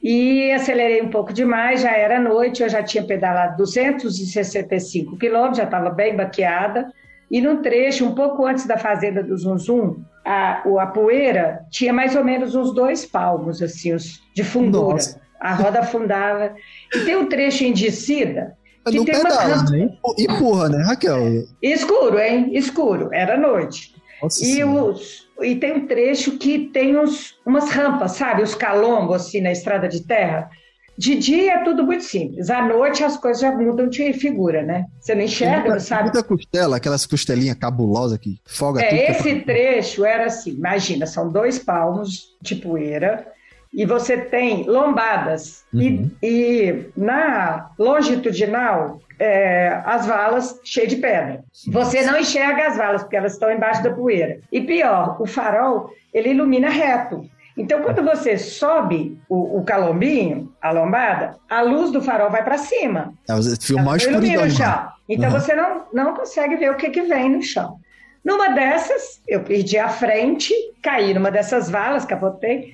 e 0.02 0.52
acelerei 0.52 1.00
um 1.00 1.08
pouco 1.08 1.32
demais, 1.32 1.80
já 1.80 1.92
era 1.92 2.20
noite, 2.20 2.62
eu 2.62 2.68
já 2.68 2.82
tinha 2.82 3.02
pedalado 3.02 3.56
265 3.56 5.16
quilômetros, 5.16 5.56
já 5.56 5.64
estava 5.64 5.88
bem 5.88 6.14
baqueada, 6.14 6.92
e 7.30 7.40
num 7.40 7.62
trecho, 7.62 8.04
um 8.04 8.14
pouco 8.14 8.44
antes 8.44 8.66
da 8.66 8.76
fazenda 8.76 9.22
do 9.22 9.34
Zunzum, 9.38 10.02
a, 10.22 10.64
a 10.80 10.86
poeira 10.88 11.64
tinha 11.70 11.90
mais 11.90 12.14
ou 12.14 12.22
menos 12.22 12.54
uns 12.54 12.74
dois 12.74 13.06
palmos, 13.06 13.62
assim, 13.62 13.96
de 14.34 14.44
fundura. 14.44 14.96
Nossa. 14.96 15.18
A 15.40 15.54
roda 15.54 15.80
afundava. 15.80 16.54
E 16.94 16.98
tem 17.06 17.16
um 17.16 17.26
trecho 17.26 17.64
em 17.64 17.72
descida 17.72 18.54
que 18.90 18.96
não 18.96 19.04
tem 19.04 19.14
pedala, 19.14 19.56
uma... 19.56 19.70
né? 19.70 19.92
Empurra, 20.18 20.68
né, 20.68 20.82
Raquel? 20.84 21.46
Escuro, 21.62 22.18
hein? 22.18 22.50
Escuro. 22.52 23.10
Era 23.12 23.36
noite. 23.36 23.89
Nossa 24.22 24.44
e, 24.44 24.64
os, 24.64 25.28
e 25.40 25.56
tem 25.56 25.72
um 25.72 25.86
trecho 25.86 26.38
que 26.38 26.70
tem 26.72 26.96
uns, 26.96 27.38
umas 27.44 27.70
rampas, 27.70 28.12
sabe? 28.12 28.42
Os 28.42 28.54
calombos, 28.54 29.16
assim, 29.16 29.40
na 29.40 29.52
estrada 29.52 29.88
de 29.88 30.02
terra. 30.02 30.50
De 30.98 31.16
dia 31.16 31.54
é 31.54 31.64
tudo 31.64 31.82
muito 31.82 32.04
simples. 32.04 32.50
À 32.50 32.62
noite 32.62 33.02
as 33.02 33.16
coisas 33.16 33.40
já 33.40 33.50
mudam 33.50 33.88
de 33.88 34.12
figura, 34.12 34.62
né? 34.62 34.84
Você 35.00 35.14
não 35.14 35.22
enxerga, 35.22 35.56
muita, 35.60 35.72
não 35.72 35.80
sabe? 35.80 36.02
Muita 36.04 36.22
costela, 36.22 36.76
aquelas 36.76 37.06
costelinhas 37.06 37.56
cabulosas 37.56 38.18
que 38.18 38.38
folga 38.44 38.82
é, 38.82 38.88
tudo. 38.88 38.98
É 38.98 39.10
esse 39.10 39.40
trecho 39.40 40.04
era 40.04 40.26
assim, 40.26 40.50
imagina, 40.50 41.06
são 41.06 41.30
dois 41.30 41.58
palmos 41.58 42.36
de 42.42 42.54
poeira 42.56 43.26
e 43.72 43.86
você 43.86 44.16
tem 44.16 44.64
lombadas. 44.64 45.64
Uhum. 45.72 46.10
E, 46.22 46.26
e, 46.26 46.86
na 46.96 47.70
longitudinal, 47.78 49.00
é, 49.20 49.82
as 49.84 50.06
valas 50.06 50.58
cheias 50.64 50.88
de 50.88 50.96
pedra. 50.96 51.44
Você 51.68 52.02
não 52.02 52.18
enxerga 52.18 52.68
as 52.68 52.76
valas, 52.78 53.02
porque 53.02 53.16
elas 53.16 53.34
estão 53.34 53.52
embaixo 53.52 53.82
da 53.82 53.90
poeira. 53.90 54.40
E 54.50 54.62
pior, 54.62 55.20
o 55.20 55.26
farol, 55.26 55.90
ele 56.12 56.30
ilumina 56.30 56.70
reto. 56.70 57.28
Então, 57.54 57.82
quando 57.82 58.02
você 58.02 58.38
sobe 58.38 59.20
o, 59.28 59.58
o 59.58 59.64
calombinho, 59.64 60.50
a 60.62 60.70
lombada, 60.70 61.36
a 61.50 61.60
luz 61.60 61.90
do 61.90 62.00
farol 62.00 62.30
vai 62.30 62.42
para 62.42 62.56
cima. 62.56 63.12
É, 63.28 63.34
filmar 63.60 64.00
ilumina 64.00 64.44
o 64.44 64.50
chão. 64.50 64.88
Então, 65.06 65.30
uhum. 65.30 65.38
você 65.38 65.54
não, 65.54 65.84
não 65.92 66.14
consegue 66.14 66.56
ver 66.56 66.70
o 66.70 66.76
que, 66.76 66.88
que 66.88 67.02
vem 67.02 67.28
no 67.28 67.42
chão. 67.42 67.76
Numa 68.24 68.48
dessas, 68.48 69.20
eu 69.28 69.42
perdi 69.42 69.76
a 69.76 69.88
frente, 69.88 70.54
caí 70.82 71.12
numa 71.12 71.30
dessas 71.30 71.68
valas, 71.68 72.06
capotei. 72.06 72.72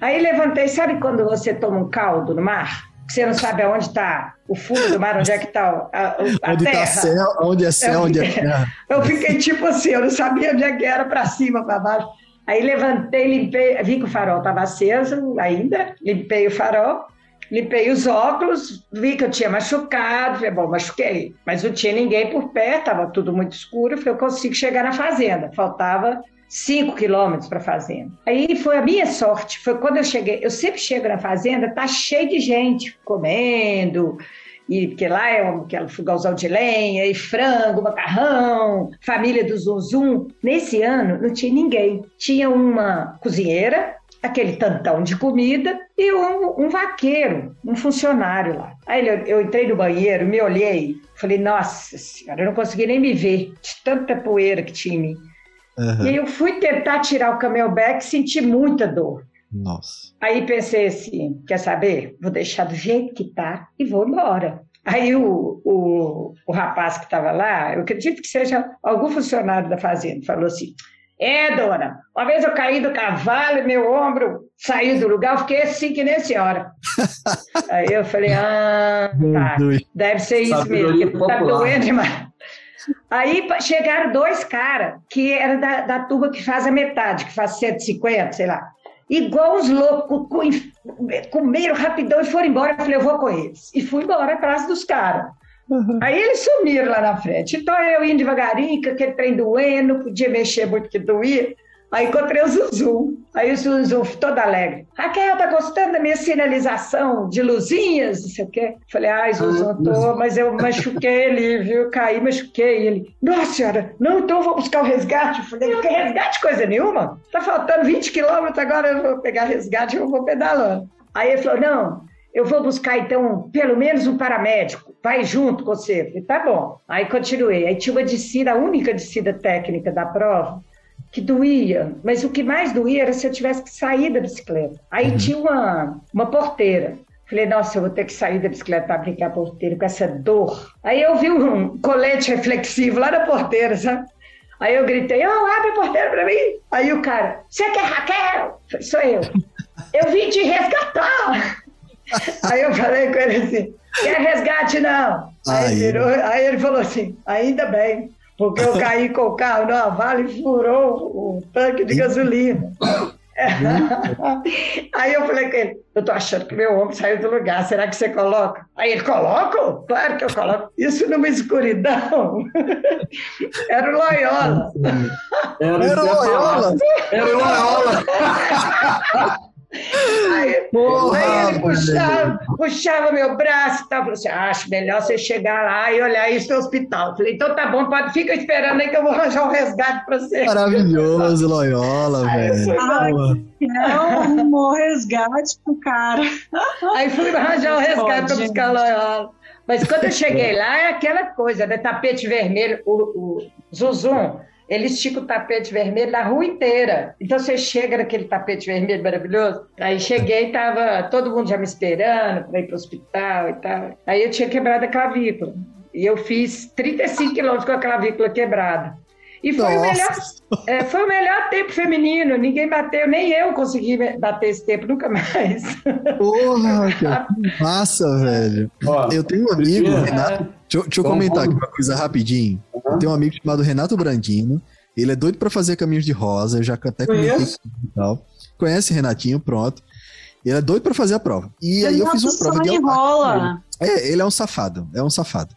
Aí 0.00 0.20
levantei, 0.20 0.68
sabe 0.68 1.00
quando 1.00 1.24
você 1.24 1.54
toma 1.54 1.78
um 1.78 1.88
caldo 1.88 2.34
no 2.34 2.42
mar? 2.42 2.87
Que 3.08 3.14
você 3.14 3.26
não 3.26 3.34
sabe 3.34 3.62
aonde 3.62 3.86
está 3.86 4.34
o 4.46 4.54
fundo 4.54 4.90
do 4.90 5.00
mar, 5.00 5.16
onde 5.16 5.32
é 5.32 5.38
que 5.38 5.46
está 5.46 5.88
a, 5.92 6.08
a, 6.08 6.16
onde 6.20 6.38
tá 6.38 6.56
terra. 6.56 6.80
Tá 6.80 6.86
céu, 6.86 7.36
onde 7.40 7.64
é 7.64 7.70
céu, 7.72 7.92
eu, 7.94 8.00
onde 8.02 8.20
é 8.20 8.30
terra. 8.30 8.66
Eu 8.88 9.02
fiquei 9.02 9.38
tipo 9.38 9.66
assim, 9.66 9.90
eu 9.90 10.02
não 10.02 10.10
sabia 10.10 10.52
onde 10.52 10.62
é 10.62 10.76
que 10.76 10.84
era, 10.84 11.04
para 11.06 11.24
cima, 11.24 11.64
para 11.64 11.78
baixo. 11.78 12.08
Aí 12.46 12.62
levantei, 12.62 13.26
limpei, 13.28 13.82
vi 13.82 13.98
que 13.98 14.04
o 14.04 14.08
farol 14.08 14.38
estava 14.38 14.62
aceso 14.62 15.38
ainda, 15.38 15.94
limpei 16.00 16.46
o 16.46 16.50
farol, 16.50 17.04
limpei 17.50 17.90
os 17.90 18.06
óculos, 18.06 18.86
vi 18.90 19.16
que 19.16 19.24
eu 19.24 19.30
tinha 19.30 19.50
machucado, 19.50 20.36
falei, 20.36 20.50
bom, 20.50 20.66
machuquei, 20.66 21.34
mas 21.44 21.62
não 21.62 21.72
tinha 21.72 21.92
ninguém 21.92 22.30
por 22.30 22.48
perto, 22.48 22.78
estava 22.78 23.06
tudo 23.08 23.34
muito 23.34 23.52
escuro, 23.52 23.98
falei, 23.98 24.14
eu 24.14 24.18
consigo 24.18 24.54
chegar 24.54 24.82
na 24.82 24.92
fazenda, 24.92 25.50
faltava 25.54 26.22
5 26.48 26.96
quilômetros 26.96 27.48
para 27.48 27.58
a 27.58 27.62
fazenda. 27.62 28.10
Aí 28.26 28.56
foi 28.56 28.78
a 28.78 28.82
minha 28.82 29.06
sorte, 29.06 29.58
foi 29.58 29.78
quando 29.78 29.98
eu 29.98 30.04
cheguei, 30.04 30.40
eu 30.42 30.50
sempre 30.50 30.80
chego 30.80 31.06
na 31.06 31.18
fazenda, 31.18 31.70
tá 31.74 31.86
cheio 31.86 32.28
de 32.28 32.40
gente 32.40 32.98
comendo, 33.04 34.16
e 34.68 34.88
porque 34.88 35.08
lá 35.08 35.30
é 35.30 35.50
um, 35.50 35.62
aquele 35.62 35.88
fogãozão 35.88 36.34
de 36.34 36.46
lenha, 36.46 37.06
e 37.06 37.14
frango, 37.14 37.82
macarrão, 37.82 38.90
família 39.00 39.44
do 39.44 39.56
Zunzum. 39.56 40.28
Nesse 40.42 40.82
ano 40.82 41.20
não 41.22 41.32
tinha 41.32 41.52
ninguém. 41.52 42.04
Tinha 42.18 42.50
uma 42.50 43.18
cozinheira, 43.22 43.96
aquele 44.22 44.56
tantão 44.56 45.02
de 45.02 45.16
comida 45.16 45.78
e 45.96 46.12
um, 46.12 46.66
um 46.66 46.68
vaqueiro, 46.68 47.56
um 47.64 47.74
funcionário 47.74 48.58
lá. 48.58 48.74
Aí 48.86 49.06
eu, 49.06 49.18
eu, 49.24 49.40
entrei 49.40 49.66
no 49.66 49.76
banheiro, 49.76 50.26
me 50.26 50.40
olhei, 50.40 50.96
falei, 51.16 51.38
nossa 51.38 51.96
senhora, 51.96 52.42
eu 52.42 52.46
não 52.46 52.54
consegui 52.54 52.86
nem 52.86 53.00
me 53.00 53.14
ver, 53.14 53.54
de 53.62 53.82
tanta 53.82 54.16
poeira 54.16 54.62
que 54.62 54.72
tinha 54.72 54.96
em 54.96 55.00
mim. 55.00 55.16
Uhum. 55.78 56.04
E 56.04 56.08
aí 56.08 56.16
eu 56.16 56.26
fui 56.26 56.58
tentar 56.58 57.00
tirar 57.00 57.34
o 57.34 57.38
camelback, 57.38 58.04
senti 58.04 58.40
muita 58.40 58.86
dor. 58.86 59.24
Nossa. 59.50 60.12
Aí 60.20 60.44
pensei 60.44 60.88
assim, 60.88 61.42
quer 61.46 61.58
saber? 61.58 62.16
Vou 62.20 62.30
deixar 62.30 62.64
do 62.64 62.74
jeito 62.74 63.14
que 63.14 63.32
tá 63.32 63.68
e 63.78 63.84
vou 63.84 64.06
embora. 64.06 64.60
Aí 64.84 65.14
o, 65.14 65.60
o, 65.64 66.34
o 66.46 66.52
rapaz 66.52 66.98
que 66.98 67.04
estava 67.04 67.30
lá, 67.30 67.74
eu 67.74 67.82
acredito 67.82 68.22
que 68.22 68.28
seja 68.28 68.70
algum 68.82 69.10
funcionário 69.10 69.68
da 69.68 69.78
fazenda, 69.78 70.24
falou 70.24 70.46
assim, 70.46 70.74
é, 71.20 71.56
dona, 71.56 71.98
uma 72.16 72.24
vez 72.24 72.44
eu 72.44 72.52
caí 72.52 72.80
do 72.80 72.92
cavalo 72.92 73.58
e 73.58 73.62
meu 73.64 73.92
ombro 73.92 74.48
saiu 74.56 75.00
do 75.00 75.08
lugar, 75.08 75.34
eu 75.34 75.38
fiquei 75.38 75.62
assim 75.62 75.92
que 75.92 76.04
nem 76.04 76.14
a 76.14 76.20
senhora. 76.20 76.70
Aí 77.70 77.88
eu 77.90 78.04
falei, 78.04 78.32
ah, 78.32 79.10
tá, 79.32 79.56
deve 79.94 80.20
ser 80.20 80.40
isso 80.40 80.68
mesmo, 80.68 81.26
tá 81.26 81.38
doendo 81.38 81.84
demais. 81.84 82.27
Aí 83.10 83.48
chegaram 83.60 84.12
dois 84.12 84.44
caras, 84.44 85.00
que 85.08 85.32
era 85.32 85.56
da, 85.56 85.80
da 85.82 85.98
turma 86.00 86.30
que 86.30 86.44
faz 86.44 86.66
a 86.66 86.70
metade, 86.70 87.24
que 87.24 87.34
faz 87.34 87.58
150, 87.58 88.32
sei 88.32 88.46
lá. 88.46 88.70
Igual 89.10 89.56
os 89.56 89.68
loucos, 89.68 90.28
comeram 91.30 91.74
rapidão 91.74 92.20
e 92.20 92.26
foram 92.26 92.46
embora. 92.46 92.72
Eu 92.72 92.76
falei, 92.76 92.96
eu 92.96 93.00
vou 93.00 93.18
com 93.18 93.28
eles. 93.30 93.70
E 93.74 93.80
fui 93.80 94.04
embora 94.04 94.34
atrás 94.34 94.66
dos 94.66 94.84
caras. 94.84 95.30
Uhum. 95.68 95.98
Aí 96.02 96.18
eles 96.18 96.40
sumiram 96.40 96.90
lá 96.90 97.00
na 97.00 97.16
frente. 97.16 97.56
Então 97.56 97.74
eu 97.82 98.04
indo 98.04 98.18
devagarinho, 98.18 98.82
com 98.82 98.90
aquele 98.90 99.12
trem 99.12 99.36
doendo, 99.36 99.94
não 99.94 100.02
podia 100.02 100.28
mexer 100.28 100.66
muito 100.66 100.88
que 100.88 100.98
doía. 100.98 101.54
Aí 101.90 102.06
encontrei 102.06 102.42
o 102.42 102.48
Zuzu. 102.48 103.18
Aí 103.34 103.52
o 103.52 103.56
Zuzu, 103.56 104.02
todo 104.18 104.38
alegre. 104.38 104.86
Raquel, 104.96 105.36
tá 105.36 105.46
gostando 105.46 105.92
da 105.92 106.00
minha 106.00 106.16
sinalização 106.16 107.28
de 107.28 107.42
luzinhas? 107.42 108.22
Não 108.22 108.28
sei 108.28 108.44
o 108.44 108.48
quê. 108.48 108.74
Falei, 108.90 109.10
ai, 109.10 109.32
Zuzu, 109.32 109.70
ah, 109.70 109.74
tô, 109.74 110.16
mas 110.16 110.36
eu 110.36 110.52
machuquei 110.54 111.24
ele, 111.24 111.58
viu? 111.58 111.90
Caí, 111.90 112.20
machuquei 112.20 112.86
ele. 112.86 113.14
Nossa 113.22 113.52
senhora, 113.52 113.94
não, 113.98 114.20
então 114.20 114.38
eu 114.38 114.44
vou 114.44 114.56
buscar 114.56 114.82
o 114.82 114.86
resgate. 114.86 115.42
Falei, 115.48 115.74
que 115.80 115.88
resgate 115.88 116.40
coisa 116.40 116.66
nenhuma? 116.66 117.20
Tá 117.32 117.40
faltando 117.40 117.84
20 117.84 118.12
quilômetros, 118.12 118.58
agora 118.58 118.88
eu 118.88 119.02
vou 119.02 119.18
pegar 119.20 119.44
resgate 119.44 119.96
e 119.96 119.98
eu 119.98 120.08
vou 120.08 120.24
pedalando. 120.24 120.88
Aí 121.14 121.32
ele 121.32 121.42
falou, 121.42 121.60
não, 121.60 122.08
eu 122.34 122.44
vou 122.44 122.62
buscar 122.62 122.98
então 122.98 123.48
pelo 123.50 123.76
menos 123.76 124.06
um 124.06 124.16
paramédico, 124.16 124.94
vai 125.02 125.24
junto 125.24 125.64
com 125.64 125.74
você. 125.74 126.04
Falei, 126.04 126.22
tá 126.22 126.38
bom. 126.40 126.78
Aí 126.86 127.06
continuei. 127.06 127.66
Aí 127.66 127.76
tinha 127.76 127.94
uma 127.94 128.04
descida, 128.04 128.52
a 128.52 128.56
única 128.56 128.92
descida 128.92 129.32
técnica 129.32 129.90
da 129.90 130.06
prova, 130.06 130.62
que 131.10 131.20
doía, 131.20 131.92
mas 132.04 132.22
o 132.24 132.30
que 132.30 132.42
mais 132.42 132.72
doía 132.72 133.02
era 133.02 133.12
se 133.12 133.26
eu 133.26 133.32
tivesse 133.32 133.62
que 133.62 133.70
sair 133.70 134.12
da 134.12 134.20
bicicleta. 134.20 134.78
Aí 134.90 135.10
uhum. 135.10 135.16
tinha 135.16 135.38
uma, 135.38 136.00
uma 136.12 136.26
porteira. 136.26 136.98
Falei, 137.28 137.46
nossa, 137.46 137.76
eu 137.76 137.82
vou 137.82 137.90
ter 137.90 138.04
que 138.04 138.12
sair 138.12 138.38
da 138.38 138.48
bicicleta 138.48 138.86
para 138.86 138.98
brincar 138.98 139.26
a 139.26 139.30
porteira 139.30 139.76
com 139.76 139.84
essa 139.84 140.08
dor. 140.08 140.74
Aí 140.82 141.02
eu 141.02 141.16
vi 141.16 141.30
um 141.30 141.78
colete 141.78 142.30
reflexivo 142.34 142.98
lá 142.98 143.10
na 143.10 143.20
porteira, 143.20 143.76
sabe? 143.76 144.06
Aí 144.60 144.74
eu 144.74 144.86
gritei, 144.86 145.24
oh, 145.26 145.46
abre 145.46 145.70
a 145.70 145.74
porteira 145.74 146.10
para 146.10 146.24
mim. 146.24 146.58
Aí 146.70 146.92
o 146.92 147.02
cara, 147.02 147.42
você 147.48 147.70
quer 147.70 147.84
Raquel? 147.84 148.60
Falei, 148.70 148.86
sou 148.86 149.00
eu. 149.00 149.20
Eu 149.92 150.10
vim 150.10 150.30
te 150.30 150.42
resgatar. 150.42 151.62
Aí 152.50 152.62
eu 152.62 152.74
falei 152.74 153.12
com 153.12 153.18
ele 153.18 153.36
assim, 153.36 153.74
quer 154.02 154.20
resgate 154.20 154.80
não? 154.80 155.30
Aí, 155.46 155.66
Aí. 155.66 155.74
virou, 155.74 156.08
aí 156.08 156.46
ele 156.46 156.58
falou 156.58 156.80
assim, 156.80 157.16
ainda 157.26 157.66
bem, 157.66 158.10
porque 158.38 158.62
eu 158.62 158.78
caí 158.78 159.08
com 159.08 159.22
o 159.22 159.36
carro 159.36 159.66
no 159.66 159.96
vale 159.96 160.30
e 160.30 160.42
furou 160.42 160.94
o 160.96 161.42
tanque 161.52 161.84
de 161.84 161.96
gasolina. 161.96 162.72
Aí 164.94 165.12
eu 165.12 165.26
falei 165.26 165.50
com 165.50 165.56
ele, 165.56 165.80
eu 165.94 166.04
tô 166.04 166.12
achando 166.12 166.46
que 166.46 166.54
meu 166.54 166.78
ombro 166.78 166.94
saiu 166.94 167.20
do 167.20 167.30
lugar, 167.30 167.64
será 167.66 167.86
que 167.86 167.94
você 167.94 168.08
coloca? 168.08 168.66
Aí 168.76 168.92
ele, 168.92 169.02
coloco? 169.02 169.84
Claro 169.86 170.16
que 170.16 170.24
eu 170.24 170.34
coloco. 170.34 170.72
Isso 170.78 171.08
numa 171.08 171.28
escuridão. 171.28 172.44
Era 173.70 173.88
o 173.88 173.92
Loyola. 173.92 174.72
Era, 175.60 175.84
Era 175.84 176.02
o 176.02 176.06
Loyola? 176.06 176.76
Era 177.12 177.26
o 177.26 177.38
Loyola. 177.38 178.04
Aí, 179.70 180.68
Porra, 180.72 181.18
aí 181.18 181.48
ele 181.50 181.60
puxava, 181.60 182.40
puxava 182.56 183.12
meu 183.12 183.36
braço 183.36 183.84
e 183.84 183.88
tal. 183.88 184.00
Falou 184.00 184.14
assim: 184.14 184.28
acho 184.28 184.70
melhor 184.70 185.02
você 185.02 185.18
chegar 185.18 185.62
lá 185.62 185.92
e 185.92 186.00
olhar 186.00 186.30
isso 186.30 186.50
no 186.50 186.58
hospital. 186.58 187.14
Falei, 187.16 187.34
então 187.34 187.54
tá 187.54 187.66
bom, 187.66 187.84
pode, 187.84 188.12
fica 188.14 188.34
esperando 188.34 188.80
aí 188.80 188.88
que 188.88 188.96
eu 188.96 189.02
vou 189.02 189.12
arranjar 189.12 189.46
um 189.46 189.50
resgate 189.50 190.06
pra 190.06 190.18
você. 190.18 190.46
Maravilhoso, 190.46 191.46
Loyola, 191.46 192.24
velho. 192.24 192.66
Não, 193.60 194.20
arrumou 194.20 194.72
resgate 194.72 195.58
pro 195.62 195.74
cara. 195.80 196.22
Aí 196.94 197.10
fui 197.10 197.34
arranjar 197.34 197.76
um 197.76 197.80
resgate 197.80 198.00
Pode, 198.00 198.26
para 198.26 198.36
buscar 198.36 198.72
Loyola. 198.72 199.30
Mas 199.66 199.84
quando 199.84 200.04
eu 200.04 200.12
cheguei 200.12 200.56
lá, 200.56 200.78
é 200.78 200.88
aquela 200.88 201.26
coisa, 201.26 201.66
né? 201.66 201.76
Tapete 201.76 202.26
vermelho, 202.26 202.80
o, 202.86 202.92
o 202.92 203.50
Zuzum, 203.74 204.40
ele 204.68 204.86
estica 204.86 205.20
o 205.20 205.26
tapete 205.26 205.72
vermelho 205.72 206.12
na 206.12 206.22
rua 206.22 206.44
inteira. 206.44 207.14
Então 207.20 207.38
você 207.38 207.56
chega 207.56 207.96
naquele 207.96 208.24
tapete 208.24 208.66
vermelho 208.66 209.02
maravilhoso. 209.02 209.66
Aí 209.80 209.98
cheguei, 209.98 210.52
tava 210.52 211.04
todo 211.04 211.30
mundo 211.30 211.48
já 211.48 211.56
me 211.56 211.64
esperando 211.64 212.48
para 212.48 212.60
ir 212.60 212.64
para 212.64 212.74
o 212.74 212.76
hospital 212.76 213.48
e 213.48 213.52
tal. 213.54 213.98
Aí 214.06 214.22
eu 214.22 214.30
tinha 214.30 214.48
quebrado 214.48 214.84
a 214.84 214.88
clavícula. 214.88 215.54
E 215.94 216.04
eu 216.04 216.16
fiz 216.16 216.66
35 216.76 217.34
quilômetros 217.34 217.64
com 217.64 217.72
a 217.72 217.78
clavícula 217.78 218.28
quebrada. 218.28 218.96
E 219.42 219.52
foi 219.52 219.76
o, 219.76 219.80
melhor, 219.80 220.16
é, 220.66 220.84
foi 220.84 221.04
o 221.04 221.08
melhor 221.08 221.48
tempo 221.50 221.72
feminino. 221.72 222.36
Ninguém 222.36 222.68
bateu, 222.68 223.06
nem 223.08 223.30
eu 223.32 223.52
consegui 223.54 223.96
bater 224.18 224.48
esse 224.50 224.66
tempo, 224.66 224.86
nunca 224.86 225.08
mais. 225.08 225.62
Porra, 226.18 226.88
que 226.98 227.62
massa, 227.62 228.18
velho. 228.18 228.70
Ó, 228.84 229.08
Eu 229.12 229.22
tenho 229.24 229.44
um 229.48 229.52
amigo, 229.52 229.86
Cristina. 229.86 230.04
Renato. 230.04 230.44
Deixa, 230.44 230.48
eu- 230.74 230.82
deixa 230.82 231.00
eu 231.00 231.04
comentar 231.04 231.44
aqui 231.44 231.54
uma 231.54 231.66
coisa 231.68 231.94
rapidinho. 231.94 232.62
Eu 232.74 232.98
tenho 232.98 233.12
um 233.12 233.14
amigo 233.14 233.34
chamado 233.42 233.62
Renato 233.62 233.96
Brandino. 233.96 234.60
Ele 234.96 235.12
é 235.12 235.16
doido 235.16 235.38
pra 235.38 235.48
fazer 235.50 235.76
caminhos 235.76 236.04
de 236.04 236.12
rosa. 236.12 236.58
Eu 236.58 236.62
já 236.64 236.74
até 236.74 237.06
comentei 237.06 237.28
e 237.84 237.88
tal. 237.94 238.26
Conhece 238.58 238.92
Renatinho, 238.92 239.38
pronto. 239.38 239.82
Ele 240.44 240.56
é 240.56 240.60
doido 240.60 240.82
pra 240.82 240.94
fazer 240.94 241.14
a 241.14 241.20
prova. 241.20 241.50
E 241.62 241.84
aí 241.86 241.98
eu 241.98 242.06
fiz 242.10 242.24
uma 242.24 242.36
prova 242.38 242.60
de 242.60 242.70
enrola. 242.70 243.62
É, 243.80 244.08
ele 244.10 244.20
é 244.22 244.24
um 244.24 244.30
safado. 244.30 244.88
É 244.94 245.02
um 245.02 245.10
safado. 245.10 245.54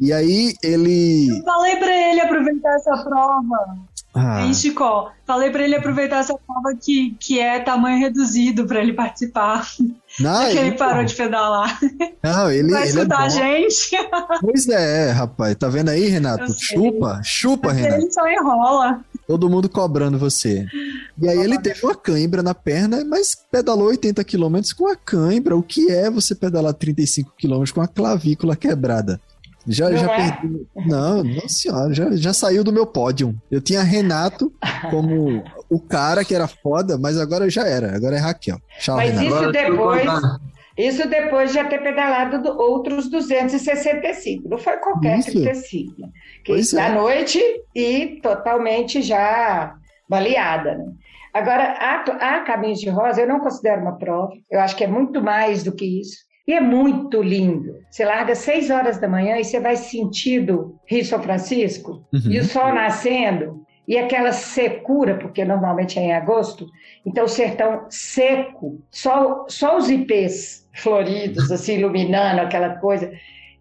E 0.00 0.12
aí 0.12 0.54
ele. 0.62 1.28
Eu 1.28 1.42
falei 1.44 1.76
pra 1.76 1.92
ele 2.10 2.20
aproveitar 2.20 2.74
essa 2.76 2.96
prova. 3.04 3.78
Ah, 4.14 4.42
Hein, 4.42 4.54
Chico? 4.54 5.10
Falei 5.26 5.50
pra 5.50 5.62
ele 5.62 5.76
aproveitar 5.76 6.18
essa 6.18 6.34
prova 6.34 6.74
que, 6.80 7.14
que 7.20 7.38
é 7.38 7.60
tamanho 7.60 7.98
reduzido 7.98 8.66
pra 8.66 8.80
ele 8.80 8.92
participar. 8.94 9.66
não, 10.18 10.48
que 10.50 10.56
ele 10.58 10.72
parou 10.72 11.04
de 11.04 11.14
pedalar. 11.14 11.78
não, 12.22 12.50
ele, 12.50 12.70
Vai 12.72 12.84
é 12.84 12.86
escutar 12.86 13.18
bom. 13.18 13.24
a 13.24 13.28
gente. 13.28 13.90
Pois 14.40 14.66
é, 14.68 15.10
rapaz. 15.10 15.54
Tá 15.56 15.68
vendo 15.68 15.90
aí, 15.90 16.08
Renato? 16.08 16.52
Chupa, 16.58 17.20
chupa, 17.22 17.72
Renato. 17.72 18.02
Ele 18.02 18.10
só 18.10 18.26
enrola. 18.26 19.04
Todo 19.26 19.50
mundo 19.50 19.68
cobrando 19.68 20.18
você. 20.18 20.66
E 21.20 21.28
aí 21.28 21.38
ele 21.38 21.58
teve 21.60 21.84
uma 21.84 21.94
cãibra 21.94 22.42
na 22.42 22.54
perna, 22.54 23.04
mas 23.04 23.36
pedalou 23.52 23.88
80 23.88 24.24
km 24.24 24.56
com 24.76 24.88
a 24.88 24.96
cãibra. 24.96 25.54
O 25.54 25.62
que 25.62 25.90
é 25.90 26.10
você 26.10 26.34
pedalar 26.34 26.72
35 26.72 27.34
km 27.38 27.62
com 27.74 27.82
a 27.82 27.86
clavícula 27.86 28.56
quebrada? 28.56 29.20
Já, 29.68 29.90
Não 29.90 29.96
já 29.98 30.12
é? 30.12 30.16
perdi. 30.32 30.66
Não, 30.86 31.22
não 31.22 31.48
senhora, 31.48 31.92
já, 31.92 32.10
já 32.16 32.32
saiu 32.32 32.64
do 32.64 32.72
meu 32.72 32.86
pódio. 32.86 33.34
Eu 33.50 33.60
tinha 33.60 33.82
Renato 33.82 34.52
como 34.90 35.42
o 35.68 35.78
cara 35.80 36.24
que 36.24 36.34
era 36.34 36.48
foda, 36.48 36.96
mas 36.98 37.18
agora 37.18 37.48
já 37.50 37.66
era. 37.66 37.94
Agora 37.94 38.16
é 38.16 38.18
Raquel. 38.18 38.58
Tchau, 38.80 38.96
Mas 38.96 39.10
Renato. 39.18 39.42
isso 39.42 39.52
depois-. 39.52 40.10
Isso 40.78 41.08
depois 41.08 41.48
de 41.50 41.56
já 41.56 41.64
ter 41.64 41.82
pedalado 41.82 42.40
do- 42.40 42.56
outros 42.56 43.10
265. 43.10 44.48
Não 44.48 44.58
foi 44.58 44.76
qualquer 44.76 45.18
Isso. 45.18 45.32
35. 45.32 46.00
né? 46.00 46.08
Que 46.44 46.52
Pois 46.52 46.72
da 46.72 46.86
é. 46.86 46.94
noite 46.94 47.40
e 47.74 48.20
totalmente 48.22 49.02
já 49.02 49.74
baleada. 50.08 50.76
Né? 50.78 50.84
Agora, 51.34 51.64
a, 51.78 52.36
a 52.36 52.40
Caminhos 52.44 52.80
de 52.80 52.88
Rosa, 52.88 53.20
eu 53.22 53.28
não 53.28 53.40
considero 53.40 53.82
uma 53.82 53.98
prova. 53.98 54.32
Eu 54.50 54.60
acho 54.60 54.76
que 54.76 54.84
é 54.84 54.88
muito 54.88 55.20
mais 55.20 55.62
do 55.64 55.72
que 55.72 56.00
isso. 56.00 56.27
E 56.48 56.54
é 56.54 56.60
muito 56.60 57.22
lindo. 57.22 57.74
Você 57.90 58.06
larga 58.06 58.34
seis 58.34 58.70
horas 58.70 58.98
da 58.98 59.06
manhã 59.06 59.36
e 59.36 59.44
você 59.44 59.60
vai 59.60 59.76
sentindo 59.76 60.74
Rio 60.86 61.04
São 61.04 61.22
Francisco 61.22 62.02
Uhum. 62.10 62.32
e 62.32 62.38
o 62.40 62.44
sol 62.44 62.72
nascendo 62.72 63.62
e 63.86 63.98
aquela 63.98 64.32
secura, 64.32 65.14
porque 65.16 65.44
normalmente 65.44 65.98
é 65.98 66.02
em 66.02 66.12
agosto, 66.12 66.66
então 67.06 67.24
o 67.24 67.28
sertão 67.28 67.86
seco, 67.88 68.78
só, 68.90 69.46
só 69.48 69.78
os 69.78 69.90
ipês 69.90 70.68
floridos, 70.74 71.50
assim, 71.50 71.76
iluminando 71.80 72.40
aquela 72.40 72.76
coisa, 72.76 73.10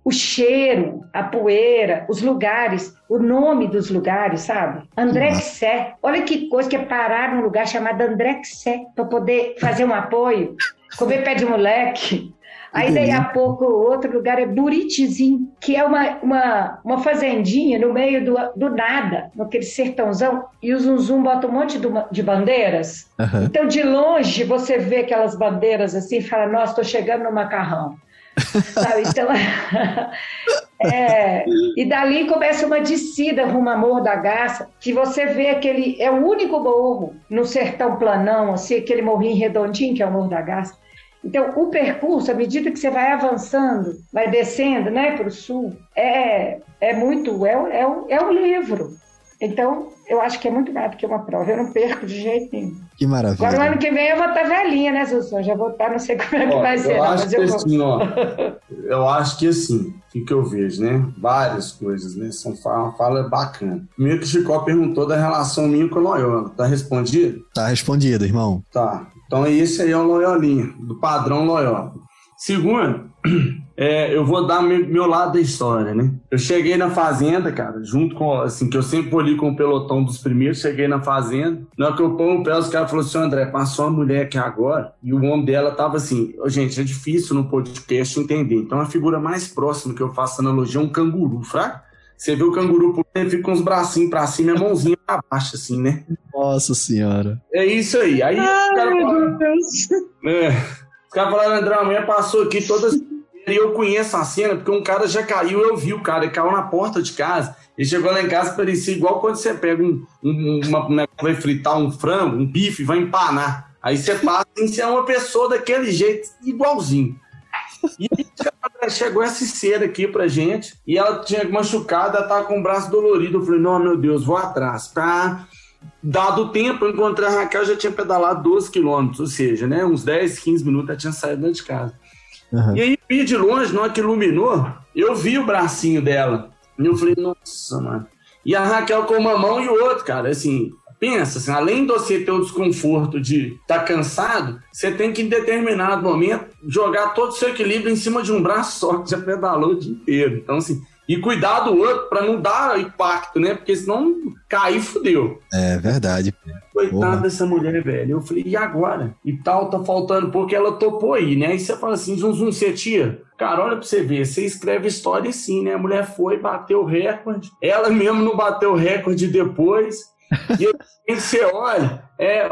o 0.03 0.11
cheiro, 0.11 1.01
a 1.13 1.23
poeira, 1.23 2.05
os 2.09 2.21
lugares, 2.21 2.93
o 3.09 3.19
nome 3.19 3.67
dos 3.67 3.89
lugares, 3.89 4.41
sabe? 4.41 4.87
Andrexé. 4.97 5.93
Olha 6.01 6.21
que 6.21 6.47
coisa 6.47 6.69
que 6.69 6.75
é 6.77 6.85
parar 6.85 7.35
num 7.35 7.41
lugar 7.41 7.67
chamado 7.67 8.01
Andrexé 8.01 8.85
para 8.95 9.03
poder 9.05 9.55
fazer 9.59 9.83
um 9.83 9.93
apoio, 9.93 10.55
comer 10.97 11.23
pé 11.23 11.35
de 11.35 11.45
moleque. 11.45 12.33
Aí 12.73 12.93
daí 12.93 13.11
a 13.11 13.23
pouco 13.23 13.65
outro 13.65 14.11
lugar 14.11 14.39
é 14.39 14.45
Buritizinho, 14.45 15.51
que 15.59 15.75
é 15.75 15.83
uma, 15.83 16.17
uma, 16.21 16.79
uma 16.83 16.97
fazendinha 16.99 17.79
no 17.79 17.93
meio 17.93 18.23
do, 18.23 18.35
do 18.55 18.69
nada, 18.69 19.31
naquele 19.35 19.63
sertãozão, 19.63 20.45
e 20.61 20.73
o 20.73 20.79
Zunzum 20.79 21.23
bota 21.23 21.47
um 21.47 21.51
monte 21.51 21.79
de, 21.79 21.87
de 22.11 22.23
bandeiras. 22.23 23.09
Aham. 23.19 23.45
Então, 23.45 23.67
de 23.67 23.83
longe, 23.83 24.43
você 24.43 24.77
vê 24.77 24.97
aquelas 24.97 25.35
bandeiras 25.35 25.95
assim 25.95 26.17
e 26.17 26.21
fala, 26.21 26.47
nossa, 26.47 26.71
estou 26.71 26.83
chegando 26.83 27.23
no 27.23 27.31
macarrão. 27.31 27.95
Sabe? 28.73 29.03
Então, 29.07 29.27
é, 30.79 31.45
e 31.75 31.85
dali 31.85 32.25
começa 32.27 32.67
uma 32.67 32.79
descida 32.79 33.45
rumo 33.45 33.69
a 33.69 33.77
Morro 33.77 34.01
da 34.01 34.15
Garça, 34.15 34.69
que 34.79 34.93
você 34.93 35.25
vê 35.25 35.49
aquele, 35.49 35.99
é 35.99 36.11
o 36.11 36.23
único 36.23 36.59
morro 36.59 37.15
no 37.29 37.45
sertão 37.45 37.95
planão, 37.95 38.53
assim, 38.53 38.75
aquele 38.75 39.01
morrinho 39.01 39.37
redondinho 39.37 39.95
que 39.95 40.03
é 40.03 40.05
o 40.05 40.11
Morro 40.11 40.29
da 40.29 40.41
Garça. 40.41 40.75
Então, 41.23 41.51
o 41.55 41.67
percurso, 41.69 42.31
à 42.31 42.33
medida 42.33 42.71
que 42.71 42.79
você 42.79 42.89
vai 42.89 43.11
avançando, 43.11 43.95
vai 44.13 44.29
descendo 44.29 44.89
né, 44.91 45.17
para 45.17 45.27
o 45.27 45.31
sul, 45.31 45.75
é, 45.95 46.59
é 46.79 46.93
muito, 46.95 47.45
é, 47.45 47.57
um- 47.57 47.67
é, 47.67 48.15
é 48.15 48.21
um 48.23 48.31
livro. 48.31 48.91
Então, 49.39 49.89
eu 50.09 50.19
acho 50.19 50.39
que 50.39 50.47
é 50.47 50.51
muito 50.51 50.73
mais 50.73 50.89
do 50.89 50.97
que 50.97 51.05
uma 51.05 51.19
prova. 51.19 51.51
Eu 51.51 51.57
não 51.57 51.71
perco 51.71 52.07
de 52.07 52.19
jeito 52.21 52.49
nenhum. 52.51 52.75
Que 52.97 53.05
maravilha. 53.05 53.47
Agora, 53.47 53.63
o 53.63 53.67
ano 53.71 53.77
que 53.77 53.91
vem, 53.91 54.07
eu 54.07 54.17
vou 54.17 54.25
estar 54.29 54.43
velhinha, 54.47 54.91
né, 54.91 55.05
Sussun? 55.05 55.43
Já 55.43 55.53
vou 55.53 55.69
estar, 55.69 55.91
não 55.91 55.99
sei 55.99 56.17
como 56.17 56.41
é 56.41 56.47
que 56.47 56.53
Ó, 56.53 56.61
vai 56.61 56.77
ser, 56.79 56.95
eu 56.97 57.03
acho 57.03 57.23
mas 57.23 57.33
que 57.33 57.39
eu 57.39 57.47
vou. 57.47 57.55
assim, 57.55 57.79
ó, 57.81 57.99
eu 58.85 59.07
acho 59.07 59.37
que 59.37 59.47
assim, 59.47 59.77
o 59.89 59.93
que, 60.11 60.21
que 60.21 60.33
eu 60.33 60.43
vejo, 60.43 60.81
né? 60.83 61.05
Várias 61.19 61.71
coisas, 61.71 62.15
né? 62.15 62.31
São 62.31 62.53
uma 62.65 62.93
fala 62.93 63.29
bacana. 63.29 63.83
Primeiro 63.95 64.19
que 64.21 64.25
o 64.25 64.29
Chicó 64.29 64.59
perguntou 64.59 65.05
da 65.05 65.15
relação 65.17 65.67
minha 65.67 65.87
com 65.87 65.99
o 65.99 66.01
Loyola. 66.01 66.49
Tá 66.57 66.65
respondido? 66.65 67.41
Tá 67.53 67.67
respondido, 67.67 68.25
irmão. 68.25 68.63
Tá. 68.73 69.05
Então 69.27 69.45
esse 69.45 69.81
aí 69.81 69.91
é 69.91 69.97
o 69.97 70.03
Loyolinha, 70.03 70.73
do 70.79 70.99
padrão 70.99 71.45
Loyola. 71.45 71.93
Segundo, 72.37 73.09
é, 73.75 74.15
eu 74.15 74.23
vou 74.23 74.45
dar 74.45 74.61
meu, 74.61 74.87
meu 74.87 75.07
lado 75.07 75.33
da 75.33 75.39
história, 75.39 75.93
né? 75.93 76.13
Eu 76.29 76.37
cheguei 76.37 76.77
na 76.77 76.89
fazenda, 76.89 77.51
cara, 77.51 77.83
junto 77.83 78.15
com, 78.15 78.41
assim, 78.41 78.69
que 78.69 78.77
eu 78.77 78.83
sempre 78.83 79.09
vou 79.09 79.19
ali 79.19 79.35
com 79.35 79.49
o 79.49 79.55
pelotão 79.55 80.03
dos 80.03 80.19
primeiros, 80.19 80.61
cheguei 80.61 80.87
na 80.87 81.01
fazenda. 81.01 81.61
Na 81.77 81.87
hora 81.87 81.95
que 81.95 82.01
eu 82.01 82.15
ponho 82.15 82.39
o 82.39 82.43
pé, 82.43 82.55
os 82.55 82.69
caras 82.69 82.89
falaram 82.89 83.07
assim, 83.07 83.17
André, 83.17 83.47
passou 83.47 83.85
uma 83.87 83.97
mulher 83.97 84.23
aqui 84.23 84.37
agora, 84.37 84.93
e 85.03 85.13
o 85.13 85.17
homem 85.23 85.45
dela 85.45 85.71
tava 85.71 85.97
assim, 85.97 86.33
"Ô, 86.39 86.47
gente, 86.47 86.79
é 86.79 86.83
difícil 86.83 87.35
no 87.35 87.49
podcast 87.49 88.19
entender. 88.19 88.55
Então 88.55 88.79
a 88.79 88.85
figura 88.85 89.19
mais 89.19 89.47
próxima 89.47 89.93
que 89.93 90.01
eu 90.01 90.13
faço 90.13 90.39
analogia 90.41 90.79
é 90.79 90.83
um 90.83 90.89
canguru, 90.89 91.41
fraco? 91.41 91.86
Você 92.17 92.35
vê 92.35 92.43
o 92.43 92.51
canguru 92.51 92.93
pulando, 92.93 93.05
ele 93.13 93.29
fica 93.29 93.43
com 93.43 93.51
os 93.51 93.61
bracinhos 93.61 94.09
pra 94.09 94.25
cima 94.25 94.51
e 94.51 94.55
a 94.55 94.59
mãozinha 94.59 94.97
pra 95.05 95.21
baixo, 95.29 95.55
assim, 95.55 95.79
né? 95.79 96.03
Nossa 96.33 96.73
senhora. 96.73 97.39
É 97.53 97.63
isso 97.63 97.97
aí. 97.99 98.23
Aí 98.23 98.39
os 98.39 98.45
Ai, 98.45 98.75
caras 98.75 98.93
falaram, 98.93 99.37
é. 100.25 100.49
Os 101.05 101.13
caras 101.13 101.31
falaram, 101.31 101.55
André, 101.55 101.75
a 101.75 101.83
mulher 101.83 102.05
passou 102.07 102.43
aqui 102.43 102.65
todas. 102.65 102.95
E 102.95 103.55
eu 103.55 103.71
conheço 103.71 104.17
a 104.17 104.25
cena, 104.25 104.55
porque 104.55 104.71
um 104.71 104.83
cara 104.83 105.07
já 105.07 105.23
caiu, 105.23 105.61
eu 105.61 105.77
vi 105.77 105.93
o 105.93 106.01
cara, 106.01 106.25
ele 106.25 106.33
caiu 106.33 106.51
na 106.51 106.63
porta 106.63 107.01
de 107.01 107.13
casa. 107.13 107.55
Ele 107.77 107.87
chegou 107.87 108.11
lá 108.11 108.21
em 108.21 108.27
casa, 108.27 108.53
parecia 108.53 108.95
igual 108.95 109.21
quando 109.21 109.35
você 109.35 109.53
pega 109.53 109.81
um, 109.81 110.03
um, 110.23 110.61
uma, 110.67 110.89
né, 110.89 111.05
vai 111.21 111.35
fritar 111.35 111.77
um 111.77 111.91
frango, 111.91 112.35
um 112.35 112.45
bife, 112.45 112.83
vai 112.83 112.97
empanar. 112.97 113.71
Aí 113.81 113.95
você 113.95 114.15
passa 114.15 114.47
e 114.57 114.67
você 114.67 114.81
é 114.81 114.87
uma 114.87 115.05
pessoa 115.05 115.47
daquele 115.47 115.91
jeito, 115.91 116.27
igualzinho. 116.43 117.15
E 117.99 118.09
chegou 118.89 119.21
essa 119.21 119.45
cera 119.45 119.85
aqui 119.85 120.07
pra 120.07 120.27
gente, 120.27 120.75
e 120.85 120.97
ela 120.97 121.19
tinha 121.19 121.47
machucada, 121.47 122.19
ela 122.19 122.27
tava 122.27 122.45
com 122.45 122.59
o 122.59 122.63
braço 122.63 122.89
dolorido. 122.89 123.39
Eu 123.39 123.45
falei, 123.45 123.59
não, 123.59 123.79
meu 123.79 123.97
Deus, 123.97 124.23
vou 124.23 124.37
atrás. 124.37 124.87
Pra 124.87 125.47
dado 126.01 126.43
o 126.43 126.49
tempo, 126.49 126.85
eu 126.85 126.91
encontrei 126.91 127.27
a 127.27 127.31
Raquel, 127.31 127.65
já 127.65 127.75
tinha 127.75 127.91
pedalado 127.91 128.43
12 128.43 128.71
quilômetros, 128.71 129.19
ou 129.19 129.27
seja, 129.27 129.67
né, 129.67 129.85
uns 129.85 130.03
10, 130.03 130.39
15 130.39 130.65
minutos 130.65 130.89
ela 130.89 130.97
tinha 130.97 131.13
saído 131.13 131.51
de 131.51 131.63
casa. 131.63 131.93
Uhum. 132.51 132.77
E 132.77 132.81
aí, 132.81 132.97
vi 133.09 133.25
de 133.25 133.35
longe, 133.35 133.73
na 133.73 133.81
hora 133.81 133.91
que 133.91 133.99
iluminou, 133.99 134.65
eu 134.95 135.15
vi 135.15 135.37
o 135.37 135.45
bracinho 135.45 136.01
dela. 136.01 136.49
E 136.79 136.85
eu 136.85 136.95
falei, 136.95 137.15
nossa, 137.17 137.81
mano. 137.81 138.07
E 138.45 138.55
a 138.55 138.63
Raquel 138.63 139.03
com 139.03 139.15
uma 139.15 139.37
mão 139.37 139.61
e 139.61 139.67
o 139.67 139.83
outro, 139.83 140.05
cara, 140.05 140.29
assim, 140.29 140.71
pensa, 140.99 141.39
assim, 141.39 141.51
além 141.51 141.85
de 141.85 141.93
você 141.93 142.19
ter 142.19 142.31
o 142.31 142.41
desconforto 142.41 143.19
de 143.19 143.57
estar 143.61 143.79
tá 143.79 143.83
cansado, 143.83 144.61
você 144.71 144.91
tem 144.91 145.11
que, 145.11 145.21
em 145.21 145.29
determinado 145.29 146.03
momento, 146.03 146.45
jogar 146.67 147.09
todo 147.09 147.29
o 147.29 147.33
seu 147.33 147.49
equilíbrio 147.49 147.91
em 147.91 147.95
cima 147.95 148.21
de 148.21 148.31
um 148.31 148.41
braço 148.41 148.79
só, 148.79 148.99
que 148.99 149.09
já 149.11 149.17
pedalou 149.17 149.71
o 149.71 149.79
dia 149.79 149.91
inteiro. 149.91 150.37
Então, 150.37 150.57
assim, 150.57 150.81
e 151.07 151.17
cuidar 151.17 151.61
do 151.61 151.77
outro 151.77 152.09
para 152.09 152.25
não 152.25 152.41
dar 152.41 152.77
impacto, 152.79 153.39
né? 153.39 153.53
Porque 153.53 153.73
senão 153.75 154.13
cair, 154.49 154.81
fudeu. 154.81 155.39
É 155.53 155.77
verdade. 155.77 156.33
Coitada 156.73 157.21
dessa 157.21 157.45
mulher, 157.45 157.81
velho. 157.81 158.11
Eu 158.11 158.21
falei, 158.21 158.43
e 158.45 158.57
agora? 158.57 159.15
E 159.23 159.33
tal, 159.37 159.69
tá 159.69 159.79
faltando, 159.83 160.31
porque 160.31 160.53
ela 160.53 160.73
topou 160.73 161.13
aí, 161.13 161.37
né? 161.37 161.47
Aí 161.47 161.59
você 161.59 161.77
fala 161.77 161.93
assim, 161.93 162.17
zum, 162.17 162.33
zum, 162.33 162.51
você 162.51 162.73
tia, 162.73 163.21
Cara, 163.37 163.63
olha 163.63 163.75
pra 163.75 163.85
você 163.85 164.01
ver, 164.01 164.25
você 164.25 164.43
escreve 164.43 164.87
história 164.87 165.29
assim, 165.29 165.63
né? 165.63 165.75
A 165.75 165.77
mulher 165.77 166.07
foi, 166.15 166.39
bateu 166.39 166.81
o 166.81 166.85
recorde, 166.85 167.51
ela 167.61 167.87
mesmo 167.89 168.23
não 168.23 168.35
bateu 168.35 168.71
o 168.71 168.75
recorde 168.75 169.27
depois, 169.27 170.05
e 171.07 171.15
você 171.15 171.43
olha, 171.45 172.03
é, 172.19 172.49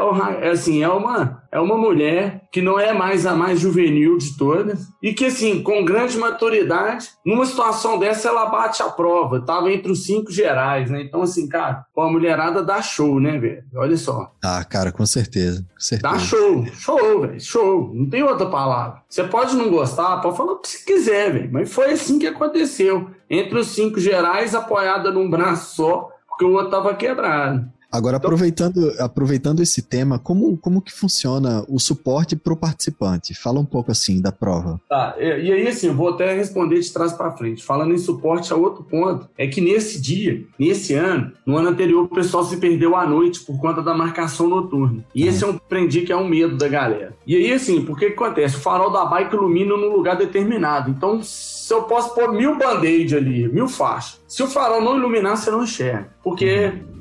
assim, 0.50 0.82
é 0.82 0.88
uma, 0.88 1.42
é 1.50 1.60
uma 1.60 1.76
mulher 1.76 2.42
que 2.52 2.62
não 2.62 2.78
é 2.78 2.92
mais 2.92 3.26
a 3.26 3.34
mais 3.34 3.60
juvenil 3.60 4.16
de 4.16 4.36
todas 4.36 4.86
e 5.02 5.12
que, 5.12 5.26
assim, 5.26 5.62
com 5.62 5.84
grande 5.84 6.16
maturidade, 6.16 7.08
numa 7.24 7.44
situação 7.44 7.98
dessa, 7.98 8.28
ela 8.28 8.46
bate 8.46 8.82
a 8.82 8.88
prova. 8.88 9.44
Tava 9.44 9.70
entre 9.72 9.92
os 9.92 10.06
cinco 10.06 10.30
gerais, 10.30 10.90
né? 10.90 11.02
Então, 11.02 11.22
assim, 11.22 11.48
cara, 11.48 11.84
a 11.96 12.08
mulherada 12.08 12.62
dá 12.62 12.80
show, 12.80 13.20
né, 13.20 13.38
velho? 13.38 13.64
Olha 13.74 13.96
só. 13.96 14.32
Ah, 14.42 14.64
cara, 14.64 14.92
com 14.92 15.04
certeza. 15.04 15.62
Com 15.62 15.80
certeza. 15.80 16.14
Dá 16.14 16.18
show, 16.18 16.66
show, 16.66 17.20
velho, 17.22 17.40
show. 17.40 17.90
Não 17.92 18.08
tem 18.08 18.22
outra 18.22 18.46
palavra. 18.46 19.02
Você 19.08 19.24
pode 19.24 19.54
não 19.56 19.70
gostar, 19.70 20.20
pode 20.20 20.36
falar 20.36 20.52
o 20.52 20.58
que 20.60 20.68
você 20.68 20.84
quiser, 20.84 21.32
velho. 21.32 21.52
Mas 21.52 21.72
foi 21.72 21.92
assim 21.92 22.18
que 22.18 22.26
aconteceu. 22.26 23.10
Entre 23.28 23.58
os 23.58 23.68
cinco 23.68 23.98
gerais, 23.98 24.54
apoiada 24.54 25.10
num 25.10 25.28
braço 25.28 25.74
só, 25.74 26.15
porque 26.36 26.44
o 26.44 26.52
outro 26.52 26.70
tava 26.70 26.94
quebrado. 26.94 27.72
Agora, 27.90 28.16
então- 28.16 28.28
aproveitando, 28.28 28.92
aproveitando 28.98 29.60
esse 29.60 29.82
tema, 29.82 30.18
como, 30.18 30.56
como 30.56 30.82
que 30.82 30.92
funciona 30.92 31.64
o 31.68 31.78
suporte 31.78 32.36
para 32.36 32.52
o 32.52 32.56
participante? 32.56 33.34
Fala 33.34 33.60
um 33.60 33.64
pouco 33.64 33.90
assim 33.90 34.20
da 34.20 34.32
prova. 34.32 34.80
Tá, 34.88 35.14
e, 35.18 35.24
e 35.24 35.52
aí 35.52 35.68
assim, 35.68 35.88
eu 35.88 35.94
vou 35.94 36.10
até 36.10 36.34
responder 36.34 36.80
de 36.80 36.92
trás 36.92 37.12
para 37.12 37.32
frente. 37.32 37.64
Falando 37.64 37.94
em 37.94 37.98
suporte, 37.98 38.52
a 38.52 38.56
outro 38.56 38.84
ponto 38.84 39.28
é 39.38 39.46
que 39.46 39.60
nesse 39.60 40.00
dia, 40.00 40.44
nesse 40.58 40.94
ano, 40.94 41.32
no 41.44 41.56
ano 41.56 41.68
anterior, 41.68 42.04
o 42.04 42.08
pessoal 42.08 42.44
se 42.44 42.56
perdeu 42.56 42.96
à 42.96 43.06
noite 43.06 43.40
por 43.40 43.58
conta 43.58 43.82
da 43.82 43.94
marcação 43.94 44.48
noturna. 44.48 45.04
E 45.14 45.22
uhum. 45.22 45.28
esse 45.28 45.44
é 45.44 45.46
um 45.46 45.56
prendi 45.56 46.02
que 46.02 46.12
é 46.12 46.16
um 46.16 46.28
medo 46.28 46.56
da 46.56 46.68
galera. 46.68 47.14
E 47.26 47.36
aí 47.36 47.52
assim, 47.52 47.82
por 47.82 47.98
que 47.98 48.06
acontece? 48.06 48.56
O 48.56 48.60
farol 48.60 48.90
da 48.90 49.04
bike 49.04 49.34
ilumina 49.34 49.76
num 49.76 49.92
lugar 49.94 50.16
determinado. 50.16 50.90
Então, 50.90 51.22
se 51.22 51.72
eu 51.72 51.82
posso 51.84 52.14
pôr 52.14 52.32
mil 52.32 52.56
band-aid 52.58 53.16
ali, 53.16 53.48
mil 53.48 53.68
faixas, 53.68 54.20
se 54.26 54.42
o 54.42 54.46
farol 54.46 54.80
não 54.80 54.96
iluminar, 54.96 55.36
você 55.36 55.50
não 55.50 55.64
enxerga. 55.64 56.10
Porque 56.22 56.66
uhum 56.66 56.95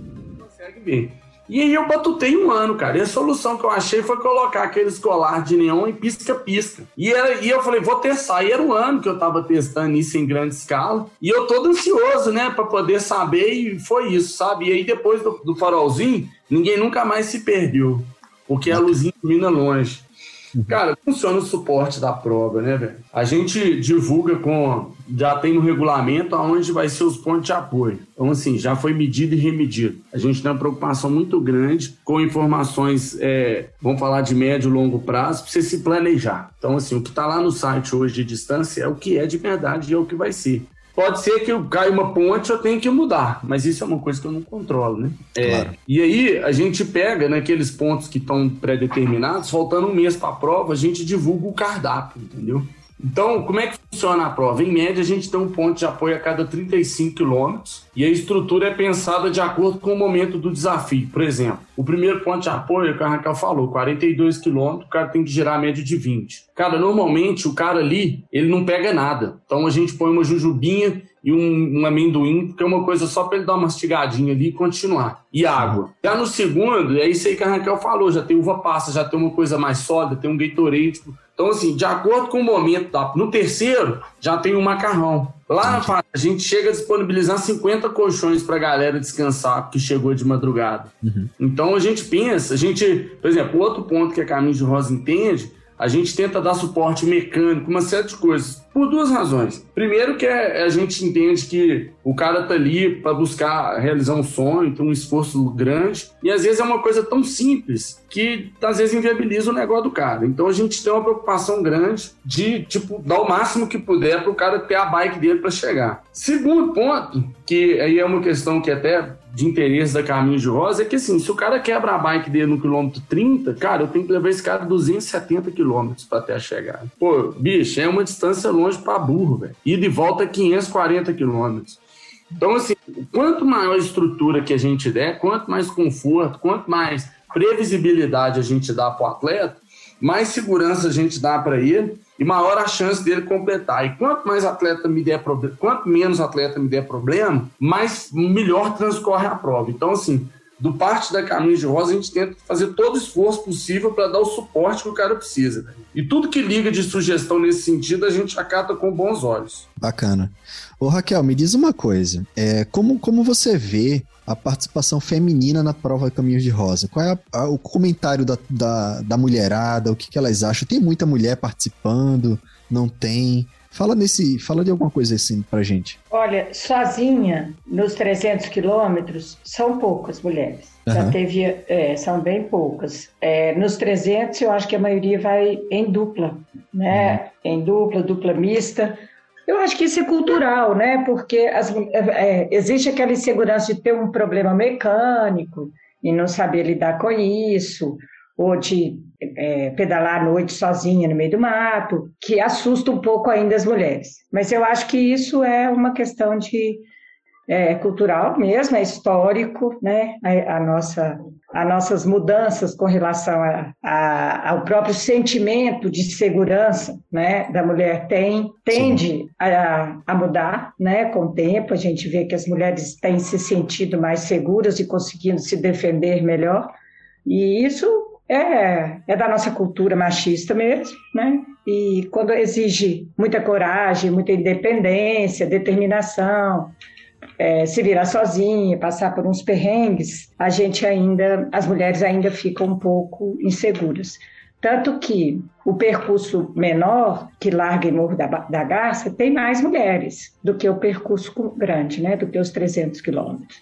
ver. 0.85 1.11
E 1.47 1.61
aí 1.61 1.73
eu 1.73 1.87
batutei 1.87 2.35
um 2.35 2.51
ano, 2.51 2.75
cara. 2.75 2.97
E 2.97 3.01
a 3.01 3.05
solução 3.05 3.55
que 3.57 3.63
eu 3.63 3.69
achei 3.69 4.01
foi 4.01 4.17
colocar 4.17 4.63
aqueles 4.63 4.97
colar 4.97 5.43
de 5.43 5.55
neon 5.55 5.87
em 5.87 5.93
pisca-pisca. 5.93 6.83
E, 6.97 7.11
e 7.41 7.49
eu 7.49 7.61
falei, 7.61 7.81
vou 7.81 7.97
testar. 7.97 8.43
E 8.43 8.51
era 8.51 8.61
um 8.61 8.73
ano 8.73 8.99
que 8.99 9.07
eu 9.07 9.19
tava 9.19 9.43
testando 9.43 9.95
isso 9.95 10.17
em 10.17 10.25
grande 10.25 10.55
escala. 10.55 11.05
E 11.21 11.29
eu 11.29 11.45
todo 11.45 11.69
ansioso, 11.69 12.31
né, 12.31 12.49
para 12.49 12.65
poder 12.65 12.99
saber. 12.99 13.53
E 13.53 13.79
foi 13.79 14.13
isso, 14.13 14.35
sabe? 14.35 14.69
E 14.69 14.71
aí 14.71 14.83
depois 14.83 15.21
do, 15.21 15.39
do 15.45 15.55
farolzinho, 15.55 16.27
ninguém 16.49 16.77
nunca 16.77 17.05
mais 17.05 17.27
se 17.27 17.41
perdeu. 17.41 18.01
Porque 18.47 18.71
a 18.71 18.79
luzinha 18.79 19.13
ilumina 19.23 19.49
longe. 19.49 20.03
Cara, 20.63 20.97
funciona 21.03 21.37
o 21.37 21.41
suporte 21.41 21.99
da 21.99 22.13
prova, 22.13 22.61
né, 22.61 22.77
velho? 22.77 22.95
A 23.13 23.23
gente 23.23 23.79
divulga 23.79 24.37
com. 24.37 24.91
Já 25.15 25.37
tem 25.37 25.53
no 25.53 25.61
regulamento 25.61 26.35
aonde 26.35 26.71
vai 26.71 26.89
ser 26.89 27.03
os 27.03 27.17
pontos 27.17 27.45
de 27.45 27.53
apoio. 27.53 27.99
Então, 28.13 28.31
assim, 28.31 28.57
já 28.57 28.75
foi 28.75 28.93
medido 28.93 29.35
e 29.35 29.37
remedido. 29.37 29.97
A 30.13 30.17
gente 30.17 30.41
tem 30.41 30.49
uma 30.49 30.57
preocupação 30.57 31.09
muito 31.09 31.39
grande 31.39 31.97
com 32.03 32.19
informações, 32.21 33.17
é, 33.19 33.69
vamos 33.81 33.99
falar 33.99 34.21
de 34.21 34.33
médio 34.33 34.69
e 34.69 34.73
longo 34.73 34.99
prazo, 34.99 35.43
para 35.43 35.51
você 35.51 35.61
se 35.61 35.79
planejar. 35.79 36.51
Então, 36.57 36.77
assim, 36.77 36.95
o 36.95 37.01
que 37.01 37.09
está 37.09 37.27
lá 37.27 37.41
no 37.41 37.51
site 37.51 37.95
hoje 37.95 38.15
de 38.15 38.23
distância 38.23 38.83
é 38.83 38.87
o 38.87 38.95
que 38.95 39.17
é 39.17 39.25
de 39.25 39.37
verdade 39.37 39.91
e 39.91 39.93
é 39.93 39.97
o 39.97 40.05
que 40.05 40.15
vai 40.15 40.31
ser. 40.31 40.65
Pode 40.95 41.21
ser 41.21 41.39
que 41.41 41.51
eu 41.51 41.65
caia 41.65 41.91
uma 41.91 42.13
ponte, 42.13 42.49
eu 42.49 42.57
tenha 42.57 42.79
que 42.79 42.89
mudar, 42.89 43.41
mas 43.43 43.65
isso 43.65 43.83
é 43.83 43.87
uma 43.87 43.99
coisa 43.99 44.21
que 44.21 44.25
eu 44.25 44.31
não 44.31 44.41
controlo, 44.41 44.97
né? 44.97 45.11
É, 45.35 45.49
claro. 45.49 45.77
E 45.85 46.01
aí 46.01 46.37
a 46.37 46.51
gente 46.53 46.85
pega 46.85 47.27
naqueles 47.27 47.69
pontos 47.69 48.07
que 48.07 48.17
estão 48.17 48.47
pré-determinados, 48.49 49.49
faltando 49.49 49.87
um 49.87 49.93
mês 49.93 50.15
para 50.15 50.29
a 50.29 50.33
prova, 50.33 50.71
a 50.71 50.75
gente 50.75 51.03
divulga 51.03 51.47
o 51.47 51.53
cardápio, 51.53 52.21
entendeu? 52.21 52.65
Então, 53.05 53.43
como 53.43 53.59
é 53.59 53.67
que 53.67 53.77
funciona 53.91 54.25
a 54.25 54.29
prova? 54.31 54.63
Em 54.63 54.73
média, 54.73 55.03
a 55.03 55.05
gente 55.05 55.29
tem 55.29 55.39
um 55.39 55.51
ponto 55.51 55.77
de 55.77 55.85
apoio 55.85 56.15
a 56.15 56.19
cada 56.19 56.43
35 56.43 57.15
quilômetros 57.15 57.85
e 57.95 58.03
a 58.03 58.09
estrutura 58.09 58.69
é 58.69 58.73
pensada 58.73 59.29
de 59.29 59.39
acordo 59.39 59.79
com 59.79 59.93
o 59.93 59.97
momento 59.97 60.39
do 60.39 60.51
desafio. 60.51 61.07
Por 61.13 61.21
exemplo, 61.21 61.59
o 61.77 61.83
primeiro 61.83 62.21
ponto 62.21 62.41
de 62.41 62.49
apoio, 62.49 62.97
que 62.97 63.03
a 63.03 63.07
Raquel 63.07 63.35
falou, 63.35 63.67
42 63.67 64.39
quilômetros, 64.39 64.87
o 64.87 64.89
cara 64.89 65.07
tem 65.09 65.23
que 65.23 65.29
girar 65.29 65.55
a 65.55 65.61
média 65.61 65.83
de 65.83 65.95
20. 65.95 66.45
Cara, 66.55 66.79
normalmente 66.79 67.47
o 67.47 67.53
cara 67.53 67.79
ali, 67.79 68.23
ele 68.33 68.49
não 68.49 68.65
pega 68.65 68.91
nada. 68.91 69.37
Então 69.45 69.67
a 69.67 69.69
gente 69.69 69.93
põe 69.93 70.09
uma 70.09 70.23
jujubinha 70.23 71.03
e 71.23 71.31
um, 71.31 71.81
um 71.81 71.85
amendoim, 71.85 72.47
porque 72.47 72.63
é 72.63 72.65
uma 72.65 72.83
coisa 72.83 73.05
só 73.07 73.23
para 73.23 73.37
ele 73.37 73.47
dar 73.47 73.53
uma 73.53 73.63
mastigadinha 73.63 74.33
ali 74.33 74.49
e 74.49 74.51
continuar. 74.51 75.25
E 75.33 75.45
água. 75.45 75.91
Já 76.03 76.15
no 76.15 76.25
segundo, 76.25 76.99
é 76.99 77.07
isso 77.07 77.27
aí 77.27 77.35
que 77.35 77.43
a 77.43 77.49
Raquel 77.49 77.77
falou, 77.77 78.11
já 78.11 78.21
tem 78.21 78.37
uva 78.37 78.59
passa, 78.59 78.91
já 78.91 79.03
tem 79.03 79.19
uma 79.19 79.31
coisa 79.31 79.57
mais 79.57 79.79
sólida, 79.79 80.15
tem 80.15 80.29
um 80.29 80.37
Gatorade, 80.37 80.91
tipo, 80.91 81.15
então, 81.35 81.49
assim, 81.49 81.75
de 81.75 81.83
acordo 81.83 82.29
com 82.29 82.39
o 82.39 82.43
momento, 82.43 82.89
da... 82.91 83.11
no 83.13 83.29
terceiro, 83.29 84.01
já 84.21 84.37
tem 84.37 84.55
o 84.55 84.59
um 84.59 84.61
macarrão. 84.61 85.33
Lá 85.47 85.69
na 85.69 86.03
a 86.11 86.17
gente 86.17 86.41
chega 86.41 86.69
a 86.69 86.71
disponibilizar 86.71 87.37
50 87.37 87.89
colchões 87.89 88.41
para 88.41 88.55
a 88.55 88.59
galera 88.59 88.99
descansar, 88.99 89.63
porque 89.63 89.77
chegou 89.77 90.13
de 90.13 90.25
madrugada. 90.25 90.91
Uhum. 91.03 91.27
Então, 91.37 91.75
a 91.75 91.79
gente 91.79 92.05
pensa, 92.05 92.53
a 92.53 92.57
gente, 92.57 93.11
por 93.21 93.29
exemplo, 93.29 93.59
outro 93.59 93.83
ponto 93.83 94.15
que 94.15 94.21
a 94.21 94.25
Caminho 94.25 94.53
de 94.53 94.63
Rosa 94.63 94.93
entende 94.93 95.51
a 95.77 95.87
gente 95.87 96.15
tenta 96.15 96.41
dar 96.41 96.53
suporte 96.53 97.05
mecânico, 97.05 97.69
uma 97.69 97.81
série 97.81 98.07
de 98.07 98.15
coisas, 98.15 98.63
por 98.73 98.89
duas 98.89 99.09
razões. 99.09 99.65
Primeiro 99.73 100.17
que 100.17 100.25
é, 100.25 100.63
a 100.63 100.69
gente 100.69 101.03
entende 101.05 101.45
que 101.45 101.91
o 102.03 102.15
cara 102.15 102.43
tá 102.43 102.53
ali 102.53 102.95
para 102.95 103.13
buscar 103.13 103.77
realizar 103.79 104.15
um 104.15 104.23
sonho, 104.23 104.73
tem 104.73 104.85
um 104.85 104.91
esforço 104.91 105.49
grande, 105.51 106.09
e 106.23 106.31
às 106.31 106.43
vezes 106.43 106.59
é 106.59 106.63
uma 106.63 106.81
coisa 106.81 107.03
tão 107.03 107.23
simples 107.23 108.03
que 108.09 108.51
às 108.61 108.77
vezes 108.77 108.95
inviabiliza 108.95 109.51
o 109.51 109.53
negócio 109.53 109.85
do 109.85 109.91
cara. 109.91 110.25
Então 110.25 110.47
a 110.47 110.53
gente 110.53 110.83
tem 110.83 110.91
uma 110.91 111.03
preocupação 111.03 111.61
grande 111.61 112.11
de, 112.25 112.63
tipo, 112.63 113.01
dar 113.05 113.21
o 113.21 113.27
máximo 113.27 113.67
que 113.67 113.77
puder 113.77 114.21
para 114.23 114.31
o 114.31 114.35
cara 114.35 114.59
ter 114.59 114.75
a 114.75 114.85
bike 114.85 115.19
dele 115.19 115.39
para 115.39 115.51
chegar. 115.51 116.03
Segundo 116.11 116.73
ponto, 116.73 117.23
que 117.45 117.79
aí 117.79 117.99
é 117.99 118.05
uma 118.05 118.21
questão 118.21 118.61
que 118.61 118.71
até 118.71 119.15
de 119.35 119.45
interesse 119.45 119.93
da 119.93 120.01
Caminho 120.01 120.39
de 120.39 120.47
Rosa 120.47 120.81
é 120.81 120.85
que, 120.85 120.95
assim, 120.95 121.19
se 121.19 121.29
o 121.29 121.35
cara 121.35 121.59
quebra 121.59 121.91
a 121.91 121.97
bike 121.97 122.29
dele 122.29 122.45
no 122.45 122.61
quilômetro 122.61 123.01
30, 123.09 123.53
cara, 123.55 123.83
eu 123.83 123.87
tenho 123.87 124.05
que 124.05 124.11
levar 124.11 124.29
esse 124.29 124.41
cara 124.41 124.65
270 124.65 125.51
quilômetros 125.51 126.05
para 126.05 126.19
até 126.19 126.33
a 126.33 126.39
chegada. 126.39 126.85
Pô, 126.97 127.33
bicho, 127.37 127.81
é 127.81 127.87
uma 127.87 128.05
distância 128.05 128.49
longe 128.49 128.77
para 128.77 128.97
burro, 128.97 129.39
velho. 129.39 129.55
E 129.65 129.75
de 129.75 129.89
volta 129.89 130.25
540 130.25 131.13
quilômetros. 131.13 131.77
Então, 132.31 132.55
assim, 132.55 132.75
quanto 133.11 133.43
maior 133.43 133.75
estrutura 133.77 134.41
que 134.41 134.53
a 134.53 134.57
gente 134.57 134.89
der, 134.89 135.19
quanto 135.19 135.51
mais 135.51 135.69
conforto, 135.69 136.39
quanto 136.39 136.71
mais 136.71 137.09
previsibilidade 137.33 138.39
a 138.39 138.43
gente 138.43 138.71
dá 138.71 138.89
para 138.89 139.05
o 139.05 139.09
atleta, 139.09 139.57
mais 139.99 140.29
segurança 140.29 140.87
a 140.87 140.91
gente 140.91 141.19
dá 141.19 141.39
para 141.39 141.59
ele 141.59 141.99
e 142.19 142.23
maior 142.23 142.57
a 142.57 142.67
chance 142.67 143.03
dele 143.03 143.23
completar. 143.23 143.85
E 143.85 143.95
quanto 143.97 144.27
mais 144.27 144.45
atleta 144.45 144.87
me 144.87 145.03
der 145.03 145.23
problema, 145.23 145.55
quanto 145.57 145.89
menos 145.89 146.19
atleta 146.19 146.59
me 146.59 146.67
der 146.67 146.87
problema, 146.87 147.49
mais 147.59 148.09
melhor 148.11 148.77
transcorre 148.77 149.25
a 149.25 149.35
prova. 149.35 149.69
Então, 149.69 149.91
assim, 149.91 150.27
do 150.59 150.73
parte 150.73 151.11
da 151.11 151.23
Caminho 151.23 151.57
de 151.57 151.65
Rosa, 151.65 151.91
a 151.91 151.95
gente 151.95 152.11
tenta 152.11 152.35
fazer 152.47 152.67
todo 152.67 152.95
o 152.95 152.97
esforço 152.97 153.43
possível 153.43 153.91
para 153.91 154.07
dar 154.07 154.19
o 154.19 154.25
suporte 154.25 154.83
que 154.83 154.89
o 154.89 154.93
cara 154.93 155.15
precisa. 155.15 155.67
E 155.93 156.01
tudo 156.03 156.29
que 156.29 156.41
liga 156.41 156.71
de 156.71 156.81
sugestão 156.83 157.39
nesse 157.39 157.63
sentido, 157.63 158.05
a 158.05 158.09
gente 158.09 158.39
acata 158.39 158.73
com 158.75 158.91
bons 158.91 159.23
olhos. 159.23 159.67
Bacana. 159.77 160.31
Ô 160.79 160.87
Raquel, 160.87 161.21
me 161.23 161.35
diz 161.35 161.53
uma 161.53 161.73
coisa. 161.73 162.25
É, 162.35 162.63
como, 162.65 162.97
como 162.99 163.23
você 163.23 163.57
vê 163.57 164.03
a 164.25 164.35
participação 164.35 164.99
feminina 164.99 165.61
na 165.61 165.73
prova 165.73 166.09
Caminhos 166.09 166.43
de 166.43 166.49
Rosa? 166.49 166.87
Qual 166.87 167.05
é 167.05 167.11
a, 167.11 167.39
a, 167.39 167.49
o 167.49 167.57
comentário 167.57 168.25
da, 168.25 168.37
da, 168.49 169.01
da 169.01 169.17
mulherada? 169.17 169.91
O 169.91 169.95
que, 169.95 170.09
que 170.09 170.17
elas 170.17 170.43
acham? 170.43 170.67
Tem 170.67 170.79
muita 170.79 171.05
mulher 171.05 171.37
participando? 171.37 172.39
Não 172.69 172.89
tem? 172.89 173.47
Fala 173.75 173.93
nesse, 173.93 174.39
fala 174.39 174.63
de 174.63 174.71
alguma 174.71 174.89
coisa 174.89 175.15
assim 175.15 175.41
pra 175.41 175.61
gente. 175.61 175.99
Olha, 176.09 176.47
sozinha, 176.53 177.53
nos 177.67 177.93
300 177.93 178.47
quilômetros, 178.47 179.37
são 179.43 179.77
poucas 179.77 180.21
mulheres. 180.21 180.69
Uhum. 180.87 180.93
Já 180.93 181.11
teve, 181.11 181.43
é, 181.67 181.95
são 181.97 182.21
bem 182.21 182.43
poucas. 182.43 183.09
É, 183.19 183.53
nos 183.55 183.75
300, 183.75 184.41
eu 184.41 184.51
acho 184.51 184.65
que 184.67 184.77
a 184.77 184.79
maioria 184.79 185.19
vai 185.19 185.59
em 185.69 185.91
dupla, 185.91 186.37
né? 186.73 187.15
Uhum. 187.43 187.51
Em 187.51 187.63
dupla, 187.65 188.01
dupla 188.01 188.33
mista. 188.33 188.97
Eu 189.47 189.59
acho 189.59 189.77
que 189.77 189.83
isso 189.85 189.99
é 189.99 190.03
cultural, 190.03 190.75
né? 190.75 191.03
Porque 191.05 191.37
as, 191.39 191.73
é, 191.75 191.89
é, 191.93 192.47
existe 192.51 192.89
aquela 192.89 193.11
insegurança 193.11 193.73
de 193.73 193.81
ter 193.81 193.93
um 193.93 194.11
problema 194.11 194.53
mecânico 194.53 195.71
e 196.03 196.11
não 196.11 196.27
saber 196.27 196.63
lidar 196.63 196.97
com 196.97 197.11
isso, 197.11 197.95
ou 198.37 198.55
de 198.57 198.99
é, 199.37 199.69
pedalar 199.71 200.21
à 200.21 200.23
noite 200.25 200.53
sozinha 200.53 201.07
no 201.07 201.15
meio 201.15 201.31
do 201.31 201.39
mato, 201.39 202.09
que 202.21 202.39
assusta 202.39 202.91
um 202.91 202.99
pouco 202.99 203.29
ainda 203.29 203.55
as 203.55 203.65
mulheres. 203.65 204.09
Mas 204.31 204.51
eu 204.51 204.63
acho 204.63 204.87
que 204.87 204.97
isso 204.97 205.43
é 205.43 205.69
uma 205.69 205.93
questão 205.93 206.37
de 206.37 206.79
é, 207.47 207.75
cultural 207.75 208.37
mesmo, 208.37 208.75
é 208.75 208.81
histórico, 208.81 209.77
né? 209.81 210.15
A, 210.23 210.57
a, 210.57 210.59
nossa, 210.59 211.19
as 211.53 211.67
nossas 211.67 212.05
mudanças 212.05 212.75
com 212.75 212.85
relação 212.85 213.41
a, 213.41 213.73
a, 213.83 214.49
ao 214.49 214.63
próprio 214.63 214.93
sentimento 214.93 215.89
de 215.89 216.03
segurança, 216.03 216.99
né? 217.11 217.49
Da 217.51 217.63
mulher 217.63 218.07
tem 218.07 218.51
tende 218.63 219.27
a, 219.39 219.97
a, 220.07 220.15
mudar, 220.15 220.73
né? 220.79 221.05
Com 221.05 221.25
o 221.25 221.33
tempo 221.33 221.73
a 221.73 221.77
gente 221.77 222.07
vê 222.09 222.25
que 222.25 222.35
as 222.35 222.47
mulheres 222.47 222.95
têm 222.95 223.19
se 223.19 223.37
sentido 223.37 223.99
mais 223.99 224.21
seguras 224.21 224.79
e 224.79 224.87
conseguindo 224.87 225.39
se 225.39 225.55
defender 225.57 226.23
melhor, 226.23 226.71
e 227.25 227.63
isso 227.63 227.85
é, 228.27 229.01
é 229.07 229.15
da 229.15 229.27
nossa 229.27 229.51
cultura 229.51 229.95
machista 229.95 230.53
mesmo, 230.55 230.95
né? 231.13 231.41
E 231.67 232.07
quando 232.11 232.31
exige 232.31 233.07
muita 233.17 233.41
coragem, 233.41 234.11
muita 234.11 234.31
independência, 234.31 235.47
determinação, 235.47 236.71
é, 237.37 237.65
se 237.65 237.81
virar 237.81 238.05
sozinha, 238.05 238.77
passar 238.77 239.13
por 239.13 239.25
uns 239.25 239.41
perrengues, 239.41 240.31
a 240.37 240.49
gente 240.49 240.85
ainda, 240.85 241.47
as 241.51 241.67
mulheres 241.67 242.01
ainda 242.01 242.31
ficam 242.31 242.67
um 242.67 242.79
pouco 242.79 243.37
inseguras. 243.41 244.17
Tanto 244.61 244.97
que 244.99 245.43
o 245.63 245.75
percurso 245.75 246.51
menor, 246.55 247.29
que 247.39 247.51
larga 247.51 247.87
em 247.87 247.91
Morro 247.91 248.17
da, 248.17 248.25
da 248.25 248.63
Garça, 248.63 249.11
tem 249.11 249.31
mais 249.31 249.61
mulheres 249.61 250.35
do 250.43 250.55
que 250.55 250.67
o 250.67 250.77
percurso 250.77 251.31
grande, 251.55 252.01
né? 252.01 252.17
Do 252.17 252.27
que 252.27 252.39
os 252.39 252.49
300 252.49 252.99
quilômetros. 253.01 253.61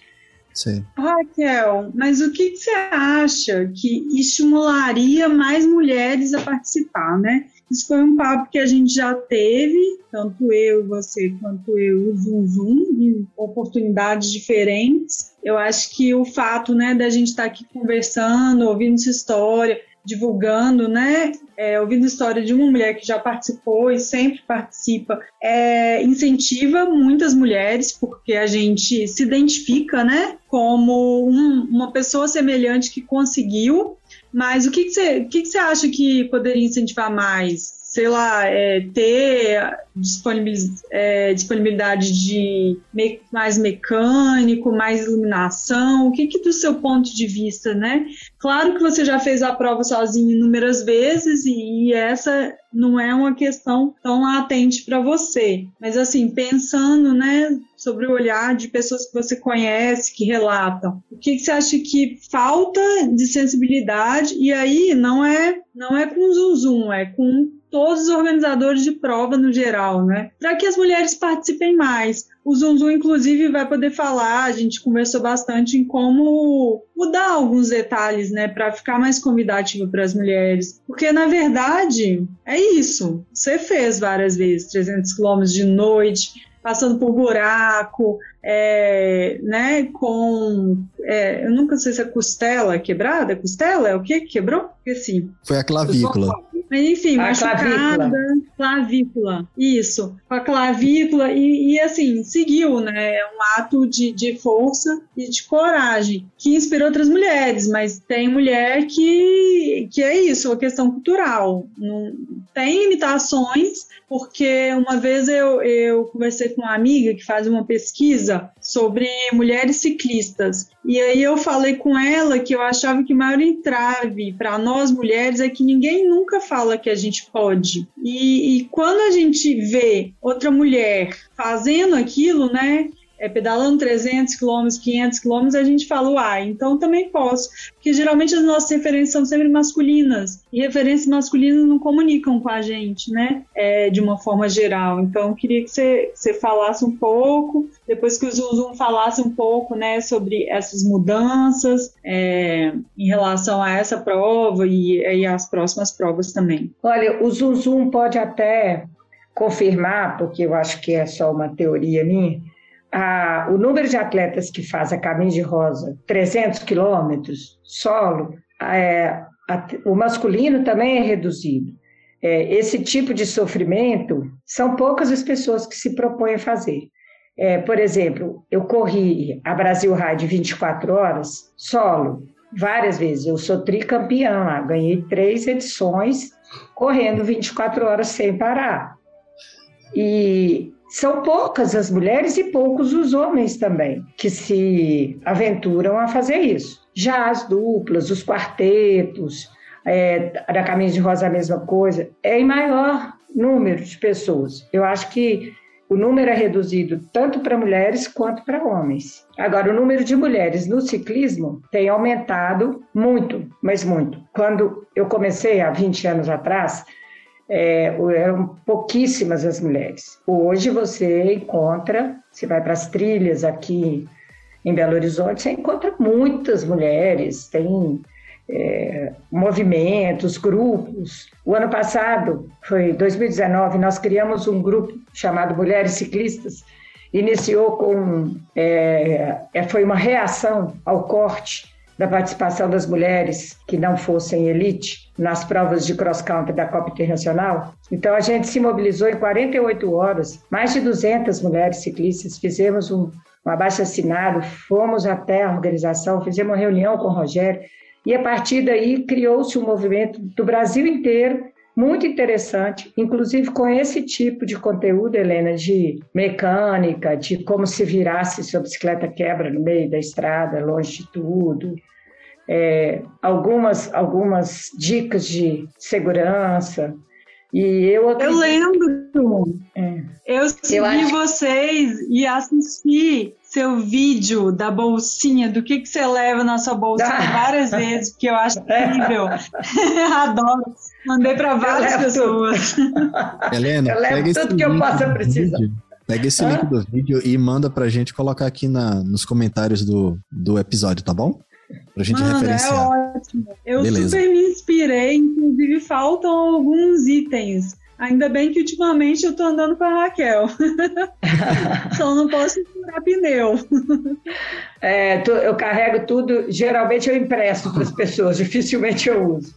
Sim. 0.54 0.84
Raquel, 0.96 1.90
mas 1.94 2.20
o 2.20 2.32
que, 2.32 2.50
que, 2.50 2.56
você 2.56 2.70
acha 2.70 3.70
que 3.74 4.06
estimularia 4.18 5.28
mais 5.28 5.66
mulheres 5.66 6.32
a 6.32 6.40
participar, 6.40 7.18
né? 7.18 7.46
Isso 7.70 7.86
foi 7.88 8.02
um 8.02 8.16
papo 8.16 8.50
que 8.50 8.58
a 8.58 8.66
gente 8.66 8.92
já 8.92 9.14
teve, 9.14 9.78
tanto 10.10 10.52
eu, 10.52 10.86
você, 10.86 11.30
quanto 11.40 11.78
eu, 11.78 12.10
o 12.10 12.16
Zoom 12.16 12.46
Zoom, 12.46 12.86
em 13.00 13.26
oportunidades 13.36 14.30
diferentes. 14.30 15.34
Eu 15.42 15.58
acho 15.58 15.90
que 15.96 16.14
o 16.14 16.24
fato, 16.24 16.74
né, 16.74 16.94
da 16.94 17.08
gente 17.08 17.28
estar 17.28 17.44
tá 17.44 17.48
aqui 17.48 17.64
conversando, 17.72 18.68
ouvindo 18.68 18.94
essa 18.94 19.10
história, 19.10 19.80
divulgando, 20.04 20.86
né? 20.86 21.32
É, 21.56 21.80
ouvindo 21.80 22.04
a 22.04 22.08
história 22.08 22.44
de 22.44 22.52
uma 22.52 22.66
mulher 22.66 22.94
que 22.94 23.06
já 23.06 23.18
participou 23.18 23.90
e 23.90 23.98
sempre 23.98 24.42
participa, 24.46 25.20
é, 25.42 26.02
incentiva 26.02 26.84
muitas 26.84 27.32
mulheres, 27.32 27.92
porque 27.92 28.34
a 28.34 28.46
gente 28.46 29.08
se 29.08 29.22
identifica, 29.22 30.04
né? 30.04 30.36
Como 30.48 31.28
um, 31.28 31.66
uma 31.70 31.92
pessoa 31.92 32.28
semelhante 32.28 32.90
que 32.90 33.00
conseguiu. 33.00 33.96
Mas 34.34 34.66
o 34.66 34.70
que, 34.72 34.90
você, 34.90 35.18
o 35.18 35.28
que, 35.28 35.42
que 35.42 35.48
você 35.48 35.58
acha 35.58 35.88
que 35.88 36.24
poderia 36.24 36.64
incentivar 36.64 37.08
mais? 37.08 37.83
Sei 37.94 38.08
lá, 38.08 38.44
é, 38.44 38.80
ter 38.92 39.72
é, 40.90 41.32
disponibilidade 41.32 42.12
de 42.12 42.76
me, 42.92 43.20
mais 43.32 43.56
mecânico, 43.56 44.72
mais 44.72 45.06
iluminação? 45.06 46.08
O 46.08 46.10
que, 46.10 46.26
que 46.26 46.40
do 46.40 46.52
seu 46.52 46.74
ponto 46.74 47.14
de 47.14 47.24
vista, 47.28 47.72
né? 47.72 48.06
Claro 48.36 48.74
que 48.74 48.80
você 48.80 49.04
já 49.04 49.20
fez 49.20 49.42
a 49.42 49.54
prova 49.54 49.84
sozinho 49.84 50.32
inúmeras 50.32 50.82
vezes 50.82 51.46
e, 51.46 51.52
e 51.52 51.92
essa 51.92 52.52
não 52.72 52.98
é 52.98 53.14
uma 53.14 53.32
questão 53.32 53.94
tão 54.02 54.22
latente 54.22 54.82
para 54.82 54.98
você, 54.98 55.64
mas 55.80 55.96
assim 55.96 56.28
pensando, 56.30 57.14
né, 57.14 57.56
sobre 57.76 58.08
o 58.08 58.10
olhar 58.10 58.56
de 58.56 58.66
pessoas 58.66 59.06
que 59.06 59.14
você 59.14 59.36
conhece, 59.36 60.12
que 60.12 60.24
relatam, 60.24 61.00
o 61.08 61.16
que, 61.16 61.36
que 61.36 61.38
você 61.38 61.52
acha 61.52 61.78
que 61.78 62.18
falta 62.28 62.80
de 63.12 63.26
sensibilidade? 63.28 64.34
E 64.36 64.52
aí 64.52 64.96
não 64.96 65.24
é 65.24 65.60
não 65.72 65.96
é 65.96 66.06
com 66.06 66.32
zoom 66.32 66.56
zoom, 66.56 66.92
é 66.92 67.06
com 67.06 67.52
todos 67.74 68.04
os 68.04 68.08
organizadores 68.08 68.84
de 68.84 68.92
prova 68.92 69.36
no 69.36 69.52
geral, 69.52 70.06
né? 70.06 70.30
Para 70.38 70.54
que 70.54 70.64
as 70.64 70.76
mulheres 70.76 71.12
participem 71.12 71.74
mais. 71.74 72.28
O 72.44 72.54
Zunzum, 72.54 72.88
inclusive, 72.88 73.48
vai 73.48 73.68
poder 73.68 73.90
falar, 73.90 74.44
a 74.44 74.52
gente 74.52 74.80
conversou 74.80 75.20
bastante 75.20 75.76
em 75.76 75.84
como 75.84 76.84
mudar 76.96 77.32
alguns 77.32 77.70
detalhes, 77.70 78.30
né, 78.30 78.46
para 78.46 78.70
ficar 78.70 78.96
mais 78.96 79.18
convidativo 79.18 79.90
para 79.90 80.04
as 80.04 80.14
mulheres. 80.14 80.80
Porque, 80.86 81.10
na 81.10 81.26
verdade, 81.26 82.24
é 82.46 82.56
isso. 82.56 83.26
Você 83.32 83.58
fez 83.58 83.98
várias 83.98 84.36
vezes 84.36 84.68
300 84.68 85.12
quilômetros 85.12 85.52
de 85.52 85.64
noite, 85.64 86.46
passando 86.62 86.96
por 86.96 87.12
buraco, 87.12 88.20
é, 88.40 89.40
né, 89.42 89.88
com, 89.92 90.78
é, 91.02 91.44
eu 91.44 91.50
nunca 91.50 91.76
sei 91.76 91.92
se 91.92 92.02
é 92.02 92.04
costela 92.04 92.78
quebrada, 92.78 93.34
costela 93.34 93.88
é 93.88 93.96
o 93.96 94.02
que 94.02 94.20
que 94.20 94.26
quebrou? 94.28 94.70
Esqueci. 94.86 95.28
Foi 95.42 95.58
a 95.58 95.64
clavícula. 95.64 96.32
Mas 96.70 96.80
enfim, 96.80 97.18
a 97.18 97.22
machucada, 97.22 97.64
clavícula. 97.66 98.18
clavícula. 98.56 99.48
Isso, 99.56 100.16
com 100.28 100.34
a 100.34 100.40
clavícula 100.40 101.32
e, 101.32 101.74
e, 101.74 101.80
assim, 101.80 102.22
seguiu, 102.24 102.80
né? 102.80 103.16
É 103.16 103.26
um 103.26 103.60
ato 103.60 103.86
de, 103.86 104.12
de 104.12 104.36
força 104.36 105.02
e 105.16 105.28
de 105.28 105.44
coragem 105.44 106.26
que 106.36 106.54
inspirou 106.54 106.88
outras 106.88 107.08
mulheres, 107.08 107.68
mas 107.68 107.98
tem 107.98 108.28
mulher 108.28 108.86
que, 108.86 109.88
que 109.92 110.02
é 110.02 110.20
isso, 110.20 110.48
uma 110.48 110.56
questão 110.56 110.90
cultural. 110.90 111.66
Não, 111.76 112.12
tem 112.52 112.84
limitações, 112.84 113.86
porque 114.08 114.70
uma 114.74 114.96
vez 114.96 115.28
eu, 115.28 115.62
eu 115.62 116.04
conversei 116.04 116.50
com 116.50 116.62
uma 116.62 116.74
amiga 116.74 117.14
que 117.14 117.24
faz 117.24 117.46
uma 117.46 117.64
pesquisa 117.64 118.50
sobre 118.60 119.08
mulheres 119.32 119.76
ciclistas. 119.76 120.68
E 120.84 121.00
aí 121.00 121.22
eu 121.22 121.36
falei 121.36 121.76
com 121.76 121.98
ela 121.98 122.38
que 122.38 122.54
eu 122.54 122.60
achava 122.60 123.02
que 123.02 123.14
o 123.14 123.16
maior 123.16 123.40
entrave 123.40 124.32
para 124.34 124.58
nós 124.58 124.90
mulheres 124.90 125.40
é 125.40 125.48
que 125.48 125.64
ninguém 125.64 126.08
nunca 126.08 126.40
fala 126.54 126.78
que 126.78 126.88
a 126.88 126.94
gente 126.94 127.26
pode. 127.32 127.88
E, 128.00 128.58
e 128.58 128.64
quando 128.66 129.00
a 129.00 129.10
gente 129.10 129.56
vê 129.56 130.12
outra 130.22 130.52
mulher 130.52 131.10
fazendo 131.36 131.96
aquilo, 131.96 132.52
né? 132.52 132.90
É, 133.18 133.28
pedalando 133.28 133.78
300 133.78 134.36
quilômetros, 134.36 134.78
500 134.78 135.18
quilômetros, 135.18 135.54
a 135.54 135.64
gente 135.64 135.86
fala, 135.86 136.32
ah, 136.32 136.40
então 136.40 136.78
também 136.78 137.08
posso. 137.08 137.50
Porque 137.74 137.92
geralmente 137.92 138.34
as 138.34 138.42
nossas 138.42 138.70
referências 138.70 139.12
são 139.12 139.24
sempre 139.24 139.48
masculinas, 139.48 140.42
e 140.52 140.60
referências 140.60 141.06
masculinas 141.06 141.66
não 141.66 141.78
comunicam 141.78 142.40
com 142.40 142.48
a 142.48 142.62
gente, 142.62 143.10
né, 143.10 143.42
é, 143.54 143.90
de 143.90 144.00
uma 144.00 144.18
forma 144.18 144.48
geral. 144.48 145.00
Então, 145.00 145.28
eu 145.28 145.34
queria 145.34 145.62
que 145.62 145.68
você, 145.68 146.12
você 146.14 146.34
falasse 146.34 146.84
um 146.84 146.96
pouco, 146.96 147.68
depois 147.86 148.18
que 148.18 148.26
o 148.26 148.32
Zoom 148.32 148.74
falasse 148.74 149.20
um 149.20 149.30
pouco, 149.30 149.74
né, 149.74 150.00
sobre 150.00 150.48
essas 150.48 150.82
mudanças 150.82 151.94
é, 152.04 152.72
em 152.96 153.06
relação 153.06 153.62
a 153.62 153.70
essa 153.70 153.98
prova 153.98 154.66
e, 154.66 154.98
e 155.00 155.26
as 155.26 155.48
próximas 155.48 155.90
provas 155.90 156.32
também. 156.32 156.72
Olha, 156.82 157.22
o 157.22 157.30
Zoom 157.30 157.90
pode 157.90 158.18
até 158.18 158.86
confirmar, 159.34 160.16
porque 160.16 160.42
eu 160.42 160.54
acho 160.54 160.80
que 160.80 160.94
é 160.94 161.06
só 161.06 161.32
uma 161.32 161.48
teoria 161.48 162.04
minha, 162.04 162.40
a, 162.94 163.48
o 163.50 163.58
número 163.58 163.88
de 163.88 163.96
atletas 163.96 164.52
que 164.52 164.62
faz 164.62 164.92
a 164.92 164.98
caminho 164.98 165.32
de 165.32 165.40
rosa 165.40 165.98
300 166.06 166.60
quilômetros 166.60 167.58
solo, 167.64 168.36
é, 168.62 169.20
a, 169.50 169.66
o 169.84 169.96
masculino 169.96 170.62
também 170.62 170.98
é 170.98 171.02
reduzido. 171.02 171.72
É, 172.22 172.54
esse 172.54 172.84
tipo 172.84 173.12
de 173.12 173.26
sofrimento 173.26 174.30
são 174.46 174.76
poucas 174.76 175.10
as 175.10 175.24
pessoas 175.24 175.66
que 175.66 175.74
se 175.74 175.96
propõem 175.96 176.34
a 176.34 176.38
fazer. 176.38 176.82
É, 177.36 177.58
por 177.58 177.80
exemplo, 177.80 178.46
eu 178.48 178.62
corri 178.64 179.40
a 179.44 179.54
Brasil 179.54 179.92
Ride 179.92 180.24
24 180.24 180.94
horas 180.94 181.52
solo, 181.56 182.22
várias 182.56 182.96
vezes. 182.96 183.26
Eu 183.26 183.36
sou 183.36 183.64
tricampeã 183.64 184.38
lá, 184.38 184.60
ganhei 184.60 185.02
três 185.02 185.48
edições 185.48 186.30
correndo 186.76 187.24
24 187.24 187.84
horas 187.84 188.06
sem 188.06 188.38
parar. 188.38 188.94
E 189.96 190.73
são 190.88 191.22
poucas 191.22 191.74
as 191.74 191.90
mulheres 191.90 192.36
e 192.36 192.44
poucos 192.44 192.92
os 192.92 193.14
homens 193.14 193.56
também 193.56 194.04
que 194.16 194.30
se 194.30 195.18
aventuram 195.24 195.98
a 195.98 196.06
fazer 196.08 196.38
isso. 196.38 196.82
Já 196.94 197.30
as 197.30 197.48
duplas, 197.48 198.10
os 198.10 198.22
quartetos, 198.22 199.50
é, 199.84 200.42
da 200.52 200.62
Caminho 200.62 200.92
de 200.92 201.00
Rosa 201.00 201.26
a 201.26 201.30
mesma 201.30 201.60
coisa, 201.60 202.08
é 202.22 202.38
em 202.38 202.44
maior 202.44 203.14
número 203.34 203.82
de 203.82 203.98
pessoas. 203.98 204.68
Eu 204.72 204.84
acho 204.84 205.10
que 205.10 205.52
o 205.88 205.96
número 205.96 206.30
é 206.30 206.34
reduzido 206.34 207.00
tanto 207.12 207.40
para 207.40 207.58
mulheres 207.58 208.08
quanto 208.08 208.44
para 208.44 208.64
homens. 208.64 209.26
Agora, 209.38 209.70
o 209.70 209.74
número 209.74 210.02
de 210.02 210.16
mulheres 210.16 210.66
no 210.66 210.80
ciclismo 210.80 211.60
tem 211.70 211.88
aumentado 211.88 212.82
muito, 212.94 213.46
mas 213.62 213.84
muito. 213.84 214.18
Quando 214.32 214.86
eu 214.96 215.06
comecei 215.06 215.60
há 215.60 215.70
20 215.70 216.06
anos 216.06 216.28
atrás, 216.28 216.84
é, 217.48 217.94
eram 218.16 218.56
pouquíssimas 218.66 219.44
as 219.44 219.60
mulheres. 219.60 220.18
Hoje 220.26 220.70
você 220.70 221.34
encontra, 221.34 222.16
você 222.30 222.46
vai 222.46 222.62
para 222.62 222.72
as 222.72 222.88
trilhas 222.88 223.44
aqui 223.44 224.08
em 224.64 224.74
Belo 224.74 224.94
Horizonte, 224.94 225.42
você 225.42 225.50
encontra 225.50 225.94
muitas 225.98 226.64
mulheres, 226.64 227.48
tem 227.48 228.00
é, 228.48 229.12
movimentos, 229.30 230.38
grupos. 230.38 231.30
O 231.44 231.54
ano 231.54 231.68
passado, 231.68 232.48
foi 232.62 232.92
2019, 232.92 233.78
nós 233.78 233.98
criamos 233.98 234.48
um 234.48 234.62
grupo 234.62 234.94
chamado 235.12 235.54
Mulheres 235.54 235.92
Ciclistas, 235.92 236.64
iniciou 237.12 237.76
com, 237.76 238.34
é, 238.56 239.36
é, 239.52 239.62
foi 239.64 239.84
uma 239.84 239.94
reação 239.94 240.74
ao 240.84 241.04
corte 241.04 241.73
da 241.98 242.08
participação 242.08 242.68
das 242.68 242.86
mulheres 242.86 243.56
que 243.66 243.76
não 243.76 243.96
fossem 243.96 244.48
elite 244.48 245.12
nas 245.18 245.44
provas 245.44 245.86
de 245.86 245.94
cross-country 245.94 246.52
da 246.52 246.66
Copa 246.66 246.90
Internacional. 246.90 247.74
Então, 247.90 248.14
a 248.14 248.20
gente 248.20 248.48
se 248.48 248.58
mobilizou 248.58 249.08
em 249.08 249.16
48 249.16 249.92
horas, 249.92 250.44
mais 250.50 250.72
de 250.72 250.80
200 250.80 251.40
mulheres 251.42 251.78
ciclistas, 251.78 252.38
fizemos 252.38 252.90
um, 252.90 253.10
um 253.46 253.50
abaixo-assinado, 253.50 254.42
fomos 254.42 255.06
até 255.06 255.44
a 255.44 255.52
organização, 255.52 256.22
fizemos 256.22 256.52
uma 256.52 256.58
reunião 256.58 256.98
com 256.98 257.06
o 257.06 257.12
Rogério, 257.12 257.60
e 258.04 258.14
a 258.14 258.22
partir 258.22 258.62
daí 258.62 259.04
criou-se 259.04 259.58
um 259.58 259.64
movimento 259.64 260.20
do 260.20 260.44
Brasil 260.44 260.86
inteiro 260.86 261.53
muito 261.76 262.06
interessante, 262.06 262.92
inclusive 262.96 263.50
com 263.50 263.68
esse 263.68 264.02
tipo 264.02 264.46
de 264.46 264.56
conteúdo, 264.56 265.16
Helena, 265.16 265.54
de 265.54 266.00
mecânica, 266.14 267.16
de 267.16 267.42
como 267.42 267.66
se 267.66 267.84
virasse 267.84 268.44
se 268.44 268.56
a 268.56 268.60
bicicleta 268.60 269.08
quebra 269.08 269.50
no 269.50 269.60
meio 269.60 269.90
da 269.90 269.98
estrada, 269.98 270.64
longe 270.64 270.98
de 270.98 271.12
tudo, 271.12 271.74
é, 272.48 273.02
algumas, 273.20 273.92
algumas 273.92 274.70
dicas 274.78 275.26
de 275.26 275.68
segurança. 275.78 276.94
E 277.52 277.86
eu, 277.86 278.10
eu 278.18 278.36
lembro. 278.36 279.60
É. 279.76 280.02
Eu 280.26 280.48
segui 280.48 281.02
eu 281.02 281.08
vocês 281.08 282.00
e 282.10 282.26
assisti 282.26 283.34
seu 283.42 283.76
vídeo 283.76 284.50
da 284.50 284.70
bolsinha, 284.70 285.48
do 285.48 285.62
que, 285.62 285.78
que 285.78 285.86
você 285.86 286.04
leva 286.04 286.42
na 286.42 286.58
sua 286.58 286.74
bolsa 286.74 287.06
várias 287.06 287.70
vezes, 287.70 288.10
porque 288.10 288.28
eu 288.28 288.34
acho 288.34 288.58
incrível. 288.58 289.28
Adoro. 290.16 290.74
Mandei 291.06 291.34
para 291.34 291.54
várias 291.56 291.96
pessoas. 291.96 292.76
Helena, 293.52 293.90
eu 293.92 294.00
levo 294.00 294.32
tudo 294.32 294.56
que 294.56 294.64
eu 294.64 294.78
possa 294.78 295.08
precisar. 295.10 295.58
Pega 296.06 296.26
esse 296.26 296.44
link 296.44 296.66
do 296.66 296.82
vídeo 296.82 297.20
e 297.24 297.36
manda 297.38 297.70
pra 297.70 297.88
gente 297.88 298.12
colocar 298.12 298.46
aqui 298.46 298.68
na, 298.68 299.02
nos 299.02 299.24
comentários 299.24 299.84
do, 299.84 300.18
do 300.30 300.58
episódio, 300.58 301.02
tá 301.02 301.14
bom? 301.14 301.40
Pra 301.94 302.04
gente 302.04 302.20
Mano, 302.20 302.30
é 302.30 302.40
referenciar. 302.40 302.74
É 302.74 303.16
ótimo. 303.16 303.46
Eu 303.64 303.82
Beleza. 303.82 304.10
super 304.10 304.28
me 304.28 304.42
inspirei, 304.50 305.16
inclusive 305.16 305.80
faltam 305.80 306.30
alguns 306.30 307.06
itens. 307.06 307.74
Ainda 307.98 308.28
bem 308.28 308.52
que 308.52 308.58
ultimamente 308.58 309.24
eu 309.24 309.34
tô 309.34 309.44
andando 309.44 309.76
com 309.76 309.84
a 309.84 310.02
Raquel. 310.02 310.48
Só 311.96 312.14
não 312.14 312.28
posso 312.28 312.62
furar 312.72 313.02
pneu. 313.02 313.58
É, 314.82 315.22
eu 315.28 315.54
carrego 315.54 316.04
tudo, 316.06 316.50
geralmente 316.50 317.08
eu 317.08 317.16
empresto 317.16 317.72
para 317.72 317.82
as 317.82 317.92
pessoas, 317.92 318.36
dificilmente 318.36 319.08
eu 319.08 319.36
uso. 319.36 319.54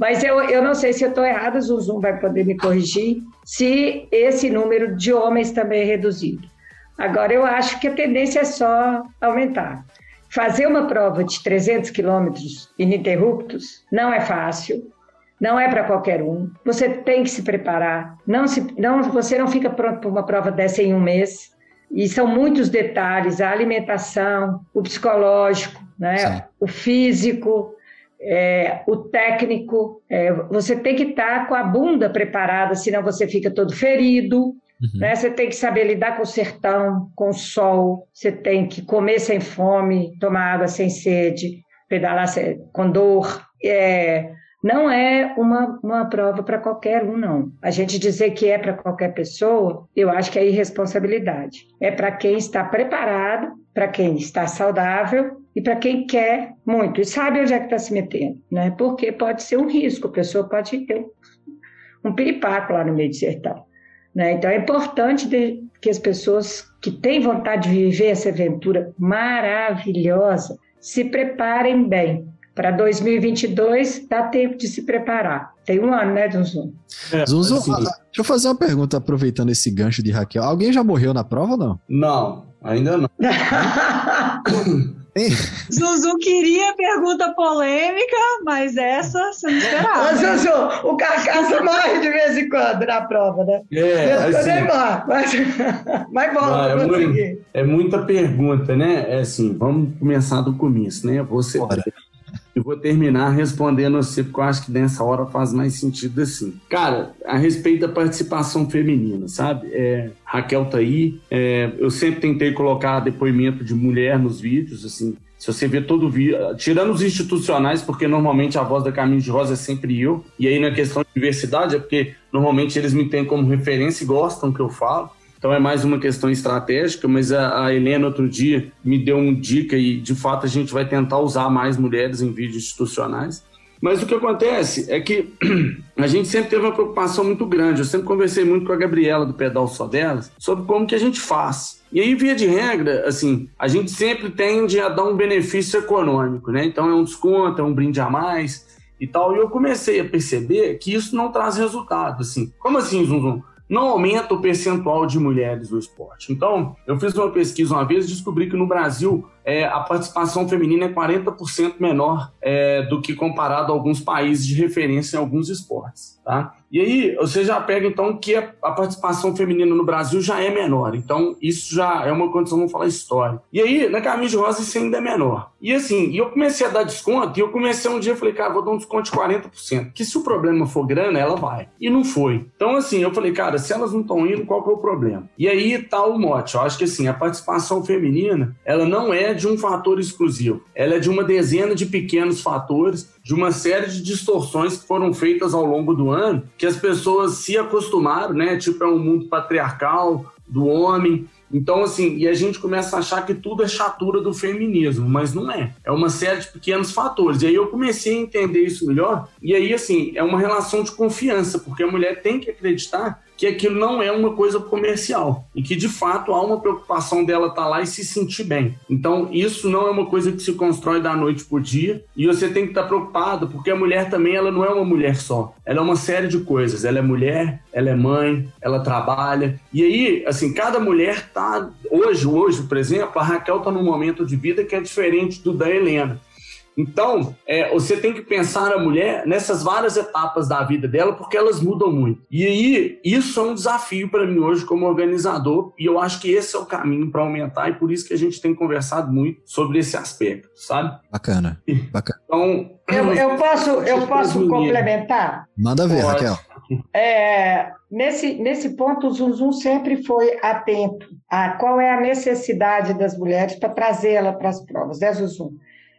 Mas 0.00 0.24
eu, 0.24 0.40
eu 0.44 0.64
não 0.64 0.74
sei 0.74 0.94
se 0.94 1.04
eu 1.04 1.10
estou 1.10 1.26
errada, 1.26 1.58
o 1.58 1.60
Zuzum 1.60 2.00
vai 2.00 2.18
poder 2.18 2.46
me 2.46 2.56
corrigir, 2.56 3.22
se 3.44 4.08
esse 4.10 4.48
número 4.48 4.96
de 4.96 5.12
homens 5.12 5.52
também 5.52 5.82
é 5.82 5.84
reduzido. 5.84 6.48
Agora, 6.96 7.34
eu 7.34 7.44
acho 7.44 7.78
que 7.78 7.86
a 7.86 7.94
tendência 7.94 8.40
é 8.40 8.44
só 8.44 9.02
aumentar. 9.20 9.84
Fazer 10.30 10.66
uma 10.66 10.86
prova 10.86 11.22
de 11.22 11.42
300 11.42 11.90
quilômetros 11.90 12.72
ininterruptos 12.78 13.84
não 13.92 14.10
é 14.10 14.20
fácil, 14.20 14.90
não 15.38 15.60
é 15.60 15.68
para 15.68 15.84
qualquer 15.84 16.22
um. 16.22 16.50
Você 16.64 16.88
tem 16.88 17.22
que 17.22 17.30
se 17.30 17.42
preparar. 17.42 18.16
Não 18.26 18.46
se, 18.46 18.74
não, 18.78 19.02
você 19.02 19.36
não 19.36 19.48
fica 19.48 19.68
pronto 19.68 20.00
para 20.00 20.08
uma 20.08 20.24
prova 20.24 20.50
dessa 20.50 20.82
em 20.82 20.94
um 20.94 21.00
mês. 21.00 21.52
E 21.90 22.08
são 22.08 22.26
muitos 22.26 22.68
detalhes: 22.68 23.40
a 23.40 23.50
alimentação, 23.50 24.60
o 24.72 24.82
psicológico, 24.82 25.82
né? 25.98 26.44
o 26.58 26.66
físico, 26.66 27.74
é, 28.20 28.82
o 28.86 28.96
técnico, 28.96 30.02
é, 30.08 30.32
você 30.32 30.76
tem 30.76 30.94
que 30.94 31.04
estar 31.04 31.40
tá 31.40 31.44
com 31.46 31.54
a 31.54 31.62
bunda 31.62 32.10
preparada, 32.10 32.74
senão 32.74 33.02
você 33.02 33.26
fica 33.26 33.50
todo 33.50 33.74
ferido. 33.74 34.54
Uhum. 34.80 35.00
Né? 35.00 35.14
Você 35.14 35.30
tem 35.30 35.48
que 35.48 35.56
saber 35.56 35.84
lidar 35.84 36.16
com 36.16 36.22
o 36.22 36.26
sertão, 36.26 37.10
com 37.14 37.30
o 37.30 37.34
sol, 37.34 38.08
você 38.12 38.30
tem 38.30 38.66
que 38.66 38.82
comer 38.82 39.18
sem 39.18 39.40
fome, 39.40 40.16
tomar 40.18 40.54
água 40.54 40.68
sem 40.68 40.88
sede, 40.88 41.62
pedalar 41.88 42.26
com 42.72 42.90
dor. 42.90 43.46
É, 43.62 44.32
não 44.62 44.90
é 44.90 45.34
uma, 45.38 45.78
uma 45.82 46.04
prova 46.06 46.42
para 46.42 46.58
qualquer 46.58 47.02
um, 47.04 47.16
não. 47.16 47.50
A 47.62 47.70
gente 47.70 47.98
dizer 47.98 48.30
que 48.30 48.48
é 48.48 48.58
para 48.58 48.74
qualquer 48.74 49.14
pessoa, 49.14 49.86
eu 49.96 50.10
acho 50.10 50.30
que 50.30 50.38
é 50.38 50.46
irresponsabilidade. 50.46 51.66
É 51.80 51.90
para 51.90 52.12
quem 52.12 52.36
está 52.36 52.64
preparado, 52.64 53.52
para 53.72 53.88
quem 53.88 54.16
está 54.16 54.46
saudável 54.46 55.39
e 55.54 55.60
para 55.60 55.76
quem 55.76 56.06
quer 56.06 56.54
muito 56.64 57.00
e 57.00 57.04
sabe 57.04 57.40
onde 57.40 57.52
é 57.52 57.58
que 57.58 57.64
está 57.64 57.78
se 57.78 57.92
metendo, 57.92 58.40
né? 58.50 58.70
Porque 58.70 59.10
pode 59.10 59.42
ser 59.42 59.56
um 59.58 59.66
risco, 59.66 60.06
a 60.06 60.12
pessoa 60.12 60.48
pode 60.48 60.86
ter 60.86 61.04
um 62.04 62.12
piripaco 62.12 62.72
lá 62.72 62.84
no 62.84 62.94
meio 62.94 63.10
do 63.10 63.16
sertão. 63.16 63.64
Né? 64.14 64.32
Então 64.32 64.50
é 64.50 64.56
importante 64.56 65.28
de, 65.28 65.62
que 65.80 65.90
as 65.90 65.98
pessoas 65.98 66.64
que 66.80 66.90
têm 66.90 67.20
vontade 67.20 67.68
de 67.68 67.74
viver 67.74 68.06
essa 68.06 68.28
aventura 68.28 68.92
maravilhosa 68.98 70.56
se 70.80 71.04
preparem 71.04 71.88
bem. 71.88 72.28
Para 72.54 72.72
2022 72.72 74.06
dá 74.08 74.24
tempo 74.24 74.56
de 74.56 74.66
se 74.66 74.82
preparar. 74.82 75.54
Tem 75.64 75.78
um 75.78 75.94
ano, 75.94 76.14
né, 76.14 76.28
Zunzun? 76.30 76.72
É, 77.12 77.24
Zunzun, 77.24 77.56
assim, 77.56 77.72
deixa 77.72 77.94
eu 78.18 78.24
fazer 78.24 78.48
uma 78.48 78.56
pergunta 78.56 78.96
aproveitando 78.96 79.50
esse 79.50 79.70
gancho 79.70 80.02
de 80.02 80.10
Raquel. 80.10 80.42
Alguém 80.42 80.72
já 80.72 80.82
morreu 80.82 81.14
na 81.14 81.22
prova 81.24 81.52
ou 81.52 81.58
não? 81.58 81.80
Não, 81.88 82.46
ainda 82.62 82.98
não. 82.98 83.08
Zuzu 85.72 86.18
queria 86.18 86.74
pergunta 86.74 87.32
polêmica, 87.32 88.16
mas 88.44 88.76
essa 88.76 89.32
você 89.32 89.46
não 89.48 89.58
esperava. 89.58 90.12
Ô, 90.12 90.16
Zuzu, 90.16 90.88
o 90.88 90.96
Carcaça 90.96 91.62
morre 91.64 92.00
de 92.00 92.10
vez 92.10 92.36
em 92.38 92.48
quando 92.48 92.86
na 92.86 93.02
prova, 93.02 93.44
né? 93.44 93.62
É, 93.72 94.12
assim, 94.12 94.62
morre, 94.62 95.02
mas, 95.06 95.32
mas 96.12 96.34
não, 96.34 96.64
é, 96.64 96.86
muito, 96.86 97.42
é 97.54 97.64
muita 97.64 97.98
pergunta, 98.02 98.76
né? 98.76 99.06
É 99.08 99.20
assim, 99.20 99.56
vamos 99.56 99.98
começar 99.98 100.40
do 100.42 100.54
começo, 100.54 101.06
né? 101.06 101.22
Você, 101.22 101.58
Bora. 101.58 101.82
Eu 102.60 102.64
vou 102.64 102.76
terminar 102.76 103.30
respondendo 103.30 103.96
você, 103.96 104.22
porque 104.22 104.38
eu 104.38 104.44
acho 104.44 104.66
que 104.66 104.70
nessa 104.70 105.02
hora 105.02 105.24
faz 105.24 105.50
mais 105.50 105.80
sentido 105.80 106.20
assim. 106.20 106.60
Cara, 106.68 107.14
a 107.24 107.38
respeito 107.38 107.80
da 107.80 107.88
participação 107.88 108.68
feminina, 108.68 109.26
sabe? 109.28 109.68
É, 109.72 110.10
Raquel 110.22 110.66
tá 110.66 110.76
aí. 110.76 111.18
É, 111.30 111.72
eu 111.78 111.90
sempre 111.90 112.20
tentei 112.20 112.52
colocar 112.52 113.00
depoimento 113.00 113.64
de 113.64 113.74
mulher 113.74 114.18
nos 114.18 114.40
vídeos, 114.40 114.84
assim. 114.84 115.16
Se 115.38 115.46
você 115.46 115.66
vê 115.66 115.80
todo 115.80 116.06
o 116.06 116.10
vídeo, 116.10 116.36
tirando 116.58 116.92
os 116.92 117.00
institucionais, 117.00 117.80
porque 117.80 118.06
normalmente 118.06 118.58
a 118.58 118.62
voz 118.62 118.84
da 118.84 118.92
Caminho 118.92 119.22
de 119.22 119.30
Rosa 119.30 119.54
é 119.54 119.56
sempre 119.56 119.98
eu, 119.98 120.22
e 120.38 120.46
aí 120.46 120.60
na 120.60 120.70
questão 120.70 121.02
de 121.02 121.08
diversidade 121.14 121.76
é 121.76 121.78
porque 121.78 122.12
normalmente 122.30 122.78
eles 122.78 122.92
me 122.92 123.08
têm 123.08 123.24
como 123.24 123.48
referência 123.48 124.04
e 124.04 124.06
gostam 124.06 124.52
que 124.52 124.60
eu 124.60 124.68
falo. 124.68 125.08
Então 125.40 125.54
é 125.54 125.58
mais 125.58 125.84
uma 125.84 125.98
questão 125.98 126.28
estratégica, 126.28 127.08
mas 127.08 127.32
a, 127.32 127.64
a, 127.64 127.74
Helena 127.74 128.06
outro 128.06 128.28
dia 128.28 128.70
me 128.84 129.02
deu 129.02 129.16
uma 129.16 129.34
dica 129.34 129.74
e 129.74 129.96
de 129.96 130.14
fato 130.14 130.44
a 130.44 130.48
gente 130.48 130.70
vai 130.70 130.86
tentar 130.86 131.18
usar 131.18 131.48
mais 131.48 131.78
mulheres 131.78 132.20
em 132.20 132.30
vídeos 132.30 132.64
institucionais. 132.64 133.42
Mas 133.80 134.02
o 134.02 134.06
que 134.06 134.14
acontece 134.14 134.92
é 134.92 135.00
que 135.00 135.32
a 135.96 136.06
gente 136.06 136.28
sempre 136.28 136.50
teve 136.50 136.62
uma 136.62 136.74
preocupação 136.74 137.24
muito 137.24 137.46
grande. 137.46 137.80
Eu 137.80 137.86
sempre 137.86 138.06
conversei 138.06 138.44
muito 138.44 138.66
com 138.66 138.72
a 138.74 138.76
Gabriela 138.76 139.24
do 139.24 139.32
Pedal 139.32 139.66
Só 139.66 139.86
Delas 139.86 140.30
sobre 140.38 140.66
como 140.66 140.86
que 140.86 140.94
a 140.94 140.98
gente 140.98 141.18
faz. 141.18 141.80
E 141.90 142.02
aí, 142.02 142.14
via 142.14 142.34
de 142.34 142.44
regra, 142.44 143.08
assim, 143.08 143.48
a 143.58 143.66
gente 143.66 143.90
sempre 143.90 144.28
tende 144.28 144.78
a 144.78 144.90
dar 144.90 145.04
um 145.04 145.16
benefício 145.16 145.78
econômico, 145.78 146.52
né? 146.52 146.66
Então 146.66 146.86
é 146.86 146.94
um 146.94 147.02
desconto, 147.02 147.62
é 147.62 147.64
um 147.64 147.72
brinde 147.72 147.98
a 147.98 148.10
mais 148.10 148.78
e 149.00 149.06
tal. 149.06 149.34
E 149.34 149.38
eu 149.38 149.48
comecei 149.48 150.00
a 150.00 150.04
perceber 150.04 150.74
que 150.74 150.92
isso 150.92 151.16
não 151.16 151.32
traz 151.32 151.56
resultado, 151.56 152.20
assim. 152.20 152.52
Como 152.58 152.76
assim, 152.76 153.06
Zum 153.06 153.22
Zum? 153.22 153.42
Não 153.70 153.88
aumenta 153.88 154.34
o 154.34 154.40
percentual 154.40 155.06
de 155.06 155.16
mulheres 155.20 155.70
no 155.70 155.78
esporte. 155.78 156.32
Então, 156.32 156.74
eu 156.84 156.98
fiz 156.98 157.14
uma 157.14 157.30
pesquisa 157.30 157.72
uma 157.72 157.84
vez 157.84 158.04
e 158.04 158.08
descobri 158.08 158.50
que 158.50 158.56
no 158.56 158.66
Brasil 158.66 159.24
é, 159.44 159.64
a 159.64 159.78
participação 159.78 160.48
feminina 160.48 160.86
é 160.86 160.92
40% 160.92 161.74
menor 161.78 162.32
é, 162.42 162.82
do 162.82 163.00
que 163.00 163.14
comparado 163.14 163.72
a 163.72 163.74
alguns 163.76 164.00
países 164.00 164.44
de 164.44 164.56
referência 164.56 165.16
em 165.16 165.20
alguns 165.20 165.48
esportes. 165.48 166.20
Tá? 166.24 166.52
E 166.70 166.80
aí 166.80 167.14
você 167.16 167.44
já 167.44 167.60
pega 167.60 167.86
então 167.86 168.16
que 168.16 168.34
a, 168.36 168.42
participação 168.42 169.34
feminina 169.34 169.74
no 169.74 169.84
Brasil 169.84 170.20
já 170.20 170.40
é 170.40 170.50
menor. 170.50 170.94
Então 170.94 171.36
isso 171.42 171.74
já 171.74 172.04
é 172.06 172.12
uma 172.12 172.30
condição, 172.30 172.58
vamos 172.58 172.72
falar 172.72 172.86
história. 172.86 173.40
E 173.52 173.60
aí 173.60 173.88
na 173.88 174.00
camisa 174.00 174.30
de 174.30 174.36
rosa 174.36 174.62
isso 174.62 174.78
ainda 174.78 174.98
é 174.98 175.00
menor. 175.00 175.50
E 175.60 175.72
assim, 175.72 176.14
eu 176.16 176.30
comecei 176.30 176.66
a 176.66 176.70
dar 176.70 176.84
desconto 176.84 177.38
e 177.38 177.42
eu 177.42 177.48
comecei 177.50 177.90
um 177.90 177.98
dia, 177.98 178.16
falei, 178.16 178.32
cara, 178.32 178.52
vou 178.52 178.64
dar 178.64 178.70
um 178.70 178.76
desconto 178.76 179.10
de 179.10 179.16
40%. 179.16 179.92
Que 179.92 180.04
se 180.04 180.16
o 180.16 180.22
problema 180.22 180.66
for 180.66 180.86
grana, 180.86 181.18
ela 181.18 181.36
vai. 181.36 181.68
E 181.80 181.90
não 181.90 182.04
foi. 182.04 182.46
Então 182.54 182.76
assim, 182.76 183.02
eu 183.02 183.12
falei, 183.12 183.32
cara, 183.32 183.58
se 183.58 183.72
elas 183.72 183.92
não 183.92 184.00
estão 184.00 184.26
indo, 184.26 184.46
qual 184.46 184.62
que 184.62 184.70
é 184.70 184.72
o 184.72 184.78
problema? 184.78 185.28
E 185.36 185.48
aí 185.48 185.82
tá 185.82 186.04
o 186.04 186.18
mote. 186.18 186.54
Eu 186.54 186.60
acho 186.62 186.78
que 186.78 186.84
assim, 186.84 187.08
a 187.08 187.14
participação 187.14 187.84
feminina, 187.84 188.56
ela 188.64 188.84
não 188.84 189.12
é 189.12 189.34
de 189.34 189.48
um 189.48 189.58
fator 189.58 189.98
exclusivo. 189.98 190.62
Ela 190.74 190.94
é 190.94 190.98
de 190.98 191.10
uma 191.10 191.24
dezena 191.24 191.74
de 191.74 191.86
pequenos 191.86 192.40
fatores, 192.40 193.12
de 193.22 193.34
uma 193.34 193.52
série 193.52 193.90
de 193.90 194.02
distorções 194.02 194.78
que 194.78 194.86
foram 194.86 195.12
feitas 195.12 195.54
ao 195.54 195.64
longo 195.64 195.94
do 195.94 196.10
ano, 196.10 196.42
que 196.56 196.66
as 196.66 196.76
pessoas 196.76 197.34
se 197.34 197.56
acostumaram, 197.56 198.34
né? 198.34 198.56
Tipo, 198.56 198.84
é 198.84 198.86
um 198.86 198.98
mundo 198.98 199.26
patriarcal 199.26 200.32
do 200.46 200.66
homem. 200.66 201.26
Então, 201.52 201.82
assim, 201.82 202.16
e 202.16 202.28
a 202.28 202.34
gente 202.34 202.58
começa 202.58 202.96
a 202.96 203.00
achar 203.00 203.24
que 203.26 203.34
tudo 203.34 203.62
é 203.62 203.68
chatura 203.68 204.20
do 204.20 204.32
feminismo, 204.32 205.08
mas 205.08 205.34
não 205.34 205.50
é. 205.50 205.74
É 205.84 205.90
uma 205.90 206.08
série 206.08 206.40
de 206.40 206.48
pequenos 206.48 206.92
fatores. 206.92 207.42
E 207.42 207.46
aí 207.46 207.54
eu 207.54 207.68
comecei 207.68 208.16
a 208.16 208.20
entender 208.20 208.60
isso 208.60 208.86
melhor. 208.86 209.28
E 209.42 209.54
aí, 209.54 209.72
assim, 209.72 210.12
é 210.14 210.22
uma 210.22 210.38
relação 210.38 210.82
de 210.82 210.92
confiança, 210.92 211.58
porque 211.58 211.82
a 211.82 211.90
mulher 211.90 212.22
tem 212.22 212.40
que 212.40 212.50
acreditar 212.50 213.22
que 213.40 213.46
aquilo 213.46 213.80
não 213.80 214.02
é 214.02 214.12
uma 214.12 214.34
coisa 214.34 214.60
comercial 214.60 215.48
e 215.54 215.62
que 215.62 215.74
de 215.74 215.88
fato 215.88 216.34
há 216.34 216.44
uma 216.44 216.60
preocupação 216.60 217.24
dela 217.24 217.46
estar 217.46 217.62
tá 217.62 217.68
lá 217.68 217.80
e 217.80 217.86
se 217.86 218.04
sentir 218.04 218.44
bem. 218.44 218.74
Então, 218.88 219.30
isso 219.32 219.70
não 219.70 219.86
é 219.86 219.90
uma 219.90 220.04
coisa 220.04 220.30
que 220.30 220.42
se 220.42 220.52
constrói 220.52 221.00
da 221.00 221.16
noite 221.16 221.46
por 221.46 221.58
dia 221.58 222.04
e 222.14 222.26
você 222.26 222.50
tem 222.50 222.64
que 222.64 222.72
estar 222.72 222.82
tá 222.82 222.88
preocupado 222.88 223.48
porque 223.48 223.70
a 223.70 223.76
mulher 223.76 224.10
também 224.10 224.34
ela 224.34 224.50
não 224.50 224.62
é 224.62 224.68
uma 224.68 224.84
mulher 224.84 225.16
só, 225.16 225.54
ela 225.64 225.78
é 225.78 225.82
uma 225.82 225.96
série 225.96 226.28
de 226.28 226.40
coisas. 226.40 226.84
Ela 226.84 226.98
é 226.98 227.02
mulher, 227.02 227.62
ela 227.72 227.88
é 227.88 227.96
mãe, 227.96 228.46
ela 228.60 228.80
trabalha 228.80 229.58
e 229.72 229.82
aí, 229.82 230.24
assim, 230.26 230.52
cada 230.52 230.78
mulher 230.78 231.30
tá 231.32 231.70
hoje, 231.90 232.26
hoje, 232.26 232.64
por 232.64 232.76
exemplo, 232.76 233.18
a 233.18 233.24
Raquel 233.24 233.56
está 233.56 233.70
num 233.70 233.82
momento 233.82 234.26
de 234.26 234.36
vida 234.36 234.64
que 234.64 234.76
é 234.76 234.80
diferente 234.82 235.40
do 235.40 235.54
da 235.54 235.70
Helena. 235.70 236.20
Então, 236.80 237.34
é, 237.46 237.70
você 237.70 237.96
tem 237.96 238.12
que 238.12 238.22
pensar 238.22 238.72
a 238.72 238.78
mulher 238.78 239.26
nessas 239.26 239.62
várias 239.62 239.96
etapas 239.96 240.48
da 240.48 240.62
vida 240.64 240.88
dela, 240.88 241.12
porque 241.12 241.36
elas 241.36 241.60
mudam 241.60 241.92
muito. 241.92 242.22
E 242.30 242.44
aí, 242.44 243.00
isso 243.04 243.38
é 243.38 243.42
um 243.42 243.54
desafio 243.54 244.08
para 244.08 244.26
mim 244.26 244.38
hoje 244.38 244.64
como 244.64 244.86
organizador, 244.86 245.72
e 245.78 245.84
eu 245.84 245.98
acho 246.00 246.20
que 246.20 246.30
esse 246.30 246.56
é 246.56 246.58
o 246.58 246.66
caminho 246.66 247.10
para 247.10 247.22
aumentar, 247.22 247.68
e 247.68 247.74
por 247.74 247.92
isso 247.92 248.06
que 248.06 248.14
a 248.14 248.18
gente 248.18 248.40
tem 248.40 248.54
conversado 248.54 249.12
muito 249.12 249.42
sobre 249.44 249.78
esse 249.78 249.96
aspecto, 249.96 250.48
sabe? 250.54 250.98
Bacana. 251.10 251.60
Bacana. 251.92 252.20
Então, 252.24 252.70
eu, 252.88 253.12
eu 253.12 253.36
posso, 253.36 253.70
eu 253.70 254.06
posso 254.06 254.48
complementar? 254.48 255.44
Manda 255.56 255.86
ver, 255.86 256.02
Pode. 256.02 256.24
Raquel. 256.24 256.50
É, 256.94 257.72
nesse, 257.90 258.34
nesse 258.34 258.76
ponto, 258.76 259.08
o 259.08 259.10
Zum 259.12 259.32
Zum 259.32 259.52
sempre 259.52 260.04
foi 260.04 260.38
atento 260.40 261.06
a 261.28 261.50
qual 261.50 261.80
é 261.80 261.92
a 261.92 262.00
necessidade 262.00 262.94
das 262.94 263.16
mulheres 263.18 263.56
para 263.56 263.70
trazê-la 263.70 264.32
para 264.32 264.50
as 264.50 264.64
provas, 264.64 265.00
né, 265.00 265.12
Zuzum? 265.12 265.52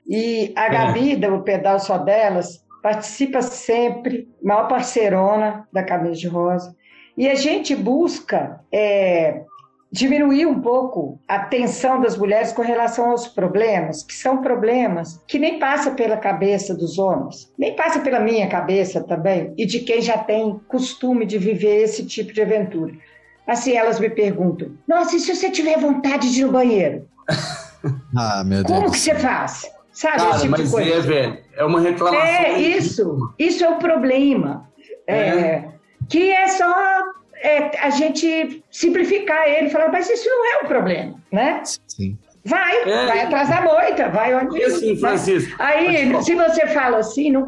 E 0.08 0.52
a. 0.56 0.70
Gabi, 0.70 1.14
é. 1.14 1.16
do 1.16 1.42
pedal 1.42 1.80
só 1.80 1.98
delas, 1.98 2.64
participa 2.82 3.42
sempre, 3.42 4.28
maior 4.42 4.68
parceirona 4.68 5.68
da 5.72 5.84
Camisa 5.84 6.20
de 6.20 6.28
Rosa. 6.28 6.76
E 7.18 7.30
a 7.30 7.36
gente 7.36 7.76
busca 7.76 8.62
é, 8.72 9.42
diminuir 9.92 10.46
um 10.46 10.62
pouco 10.62 11.20
a 11.28 11.40
tensão 11.40 12.00
das 12.00 12.18
mulheres 12.18 12.54
com 12.54 12.62
relação 12.62 13.12
aos 13.12 13.28
problemas, 13.28 14.04
que 14.04 14.14
são 14.14 14.42
problemas 14.42 15.22
que 15.28 15.38
nem 15.38 15.60
passa 15.60 15.92
pela 15.92 16.16
cabeça 16.16 16.74
dos 16.74 16.98
homens, 16.98 17.52
nem 17.58 17.76
passa 17.76 18.00
pela 18.00 18.20
minha 18.20 18.48
cabeça 18.48 19.04
também, 19.04 19.54
e 19.58 19.66
de 19.66 19.80
quem 19.82 20.02
já 20.02 20.18
tem 20.18 20.60
costume 20.68 21.26
de 21.26 21.38
viver 21.38 21.84
esse 21.84 22.06
tipo 22.06 22.32
de 22.32 22.42
aventura. 22.42 22.94
Assim, 23.46 23.76
elas 23.76 24.00
me 24.00 24.10
perguntam: 24.10 24.72
Nossa, 24.88 25.18
e 25.18 25.20
se 25.20 25.36
você 25.36 25.50
tiver 25.50 25.78
vontade 25.78 26.32
de 26.32 26.42
ir 26.42 26.46
no 26.46 26.54
banheiro? 26.54 27.08
ah, 28.16 28.44
meu 28.46 28.64
Deus. 28.64 28.80
Como 28.80 28.92
que 28.92 28.98
você 28.98 29.16
faz? 29.16 29.70
Sabe, 30.02 30.18
Cara, 30.18 30.30
esse 30.32 30.40
tipo 30.40 30.52
mas 30.52 30.64
de 30.64 30.72
coisa. 30.72 30.90
é, 30.90 31.00
velho, 31.00 31.38
é 31.58 31.64
uma 31.64 31.80
reclamação. 31.80 32.28
É, 32.28 32.60
isso, 32.60 33.34
isso 33.38 33.64
é 33.64 33.70
o 33.70 33.78
problema. 33.78 34.68
É. 35.06 35.16
É, 35.16 35.70
que 36.10 36.32
é 36.32 36.48
só 36.48 36.74
é, 37.36 37.78
a 37.80 37.92
gente 37.92 38.64
simplificar 38.72 39.48
ele 39.48 39.68
e 39.68 39.70
falar, 39.70 39.92
mas 39.92 40.10
isso 40.10 40.28
não 40.28 40.54
é 40.54 40.64
o 40.64 40.68
problema, 40.68 41.14
né? 41.32 41.62
Sim. 41.88 42.18
Vai, 42.44 42.76
é. 42.82 43.06
vai 43.06 43.20
atrás 43.20 43.50
da 43.50 43.62
moita, 43.62 44.10
vai 44.10 44.34
onde. 44.34 44.58
E 44.58 44.64
assim, 44.64 44.96
Francisco. 44.96 45.56
Aí, 45.60 46.12
se 46.24 46.34
você 46.34 46.66
fala 46.66 46.98
assim, 46.98 47.30
não, 47.30 47.46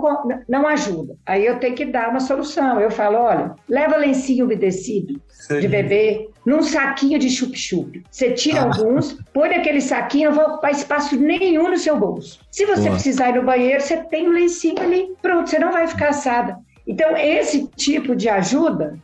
não 0.48 0.68
ajuda. 0.68 1.16
Aí 1.26 1.44
eu 1.44 1.58
tenho 1.60 1.74
que 1.74 1.86
dar 1.86 2.12
uma 2.12 2.20
solução. 2.20 2.80
Eu 2.80 2.92
falo: 2.92 3.18
olha, 3.18 3.56
leva 3.68 3.98
lencinho 3.98 4.46
umedecido 4.46 5.20
Sim. 5.48 5.60
de 5.60 5.68
bebê 5.68 6.30
num 6.46 6.62
saquinho 6.64 7.20
de 7.20 7.30
chup-chup. 7.30 8.02
Você 8.10 8.32
tira 8.32 8.62
ah. 8.62 8.64
alguns, 8.64 9.18
põe 9.34 9.50
naquele 9.50 9.82
saquinho, 9.82 10.30
não 10.30 10.38
vai 10.38 10.46
ocupar 10.46 10.72
espaço 10.72 11.18
nenhum 11.18 11.70
no 11.70 11.78
seu 11.78 12.00
bolso. 12.00 12.40
Se 12.52 12.66
você 12.66 12.84
Boa. 12.84 12.94
precisar 12.94 13.30
ir 13.30 13.36
no 13.36 13.44
banheiro, 13.44 13.82
você 13.82 13.98
tem 13.98 14.28
um 14.28 14.32
lencinho 14.32 14.82
ali, 14.82 15.14
pronto, 15.22 15.50
você 15.50 15.60
não 15.60 15.72
vai 15.72 15.88
ficar 15.88 16.10
assada. 16.10 16.58
Então, 16.88 17.16
esse 17.18 17.68
tipo 17.76 18.16
de 18.16 18.30
ajuda 18.30 18.98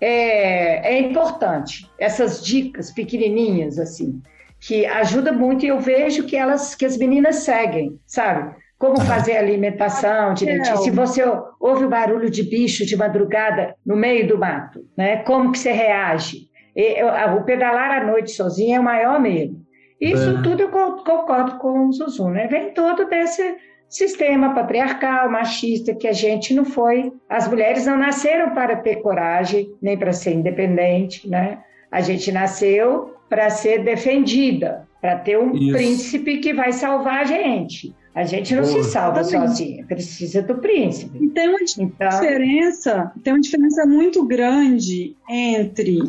é, 0.00 0.94
é 0.94 1.00
importante. 1.00 1.88
Essas 1.98 2.44
dicas 2.44 2.92
pequenininhas, 2.92 3.78
assim 3.78 4.20
que 4.60 4.84
ajuda 4.84 5.32
muito 5.32 5.64
e 5.64 5.68
eu 5.68 5.80
vejo 5.80 6.24
que 6.24 6.36
elas, 6.36 6.74
que 6.74 6.84
as 6.84 6.98
meninas 6.98 7.36
seguem, 7.36 7.98
sabe? 8.06 8.54
Como 8.80 8.98
fazer 9.02 9.36
a 9.36 9.40
alimentação 9.40 10.32
direitinho. 10.32 10.78
Se 10.78 10.90
você 10.90 11.22
ouve 11.60 11.84
o 11.84 11.88
barulho 11.88 12.30
de 12.30 12.42
bicho 12.42 12.86
de 12.86 12.96
madrugada 12.96 13.76
no 13.84 13.94
meio 13.94 14.26
do 14.26 14.38
mato, 14.38 14.80
né? 14.96 15.18
Como 15.18 15.52
que 15.52 15.58
você 15.58 15.70
reage? 15.70 16.48
E, 16.74 17.02
o 17.04 17.44
pedalar 17.44 17.90
à 17.90 18.04
noite 18.06 18.30
sozinho 18.30 18.76
é 18.76 18.80
o 18.80 18.82
maior 18.82 19.20
medo. 19.20 19.60
Isso 20.00 20.30
é. 20.30 20.42
tudo 20.42 20.62
eu 20.62 20.70
concordo 20.70 21.58
com 21.58 21.88
o 21.88 21.92
Zuzu, 21.92 22.30
né? 22.30 22.46
Vem 22.46 22.72
todo 22.72 23.04
desse 23.06 23.54
sistema 23.86 24.54
patriarcal, 24.54 25.30
machista, 25.30 25.94
que 25.94 26.08
a 26.08 26.12
gente 26.14 26.54
não 26.54 26.64
foi. 26.64 27.12
As 27.28 27.46
mulheres 27.46 27.84
não 27.84 27.98
nasceram 27.98 28.54
para 28.54 28.76
ter 28.76 29.02
coragem, 29.02 29.74
nem 29.82 29.98
para 29.98 30.14
ser 30.14 30.32
independente, 30.32 31.28
né? 31.28 31.58
A 31.92 32.00
gente 32.00 32.32
nasceu 32.32 33.14
para 33.28 33.50
ser 33.50 33.84
defendida, 33.84 34.88
para 35.02 35.16
ter 35.16 35.38
um 35.38 35.54
Isso. 35.54 35.76
príncipe 35.76 36.38
que 36.38 36.54
vai 36.54 36.72
salvar 36.72 37.20
a 37.20 37.24
gente. 37.24 37.94
A 38.14 38.24
gente 38.24 38.54
não 38.54 38.62
Boa. 38.62 38.82
se 38.82 38.90
salva 38.90 39.22
sozinha, 39.22 39.86
precisa 39.86 40.42
do 40.42 40.56
príncipe. 40.56 41.24
E 41.24 41.28
tem 41.28 41.48
uma 41.48 41.60
então... 41.78 42.08
diferença, 42.08 43.12
tem 43.22 43.32
uma 43.32 43.40
diferença 43.40 43.86
muito 43.86 44.26
grande 44.26 45.16
entre 45.28 46.00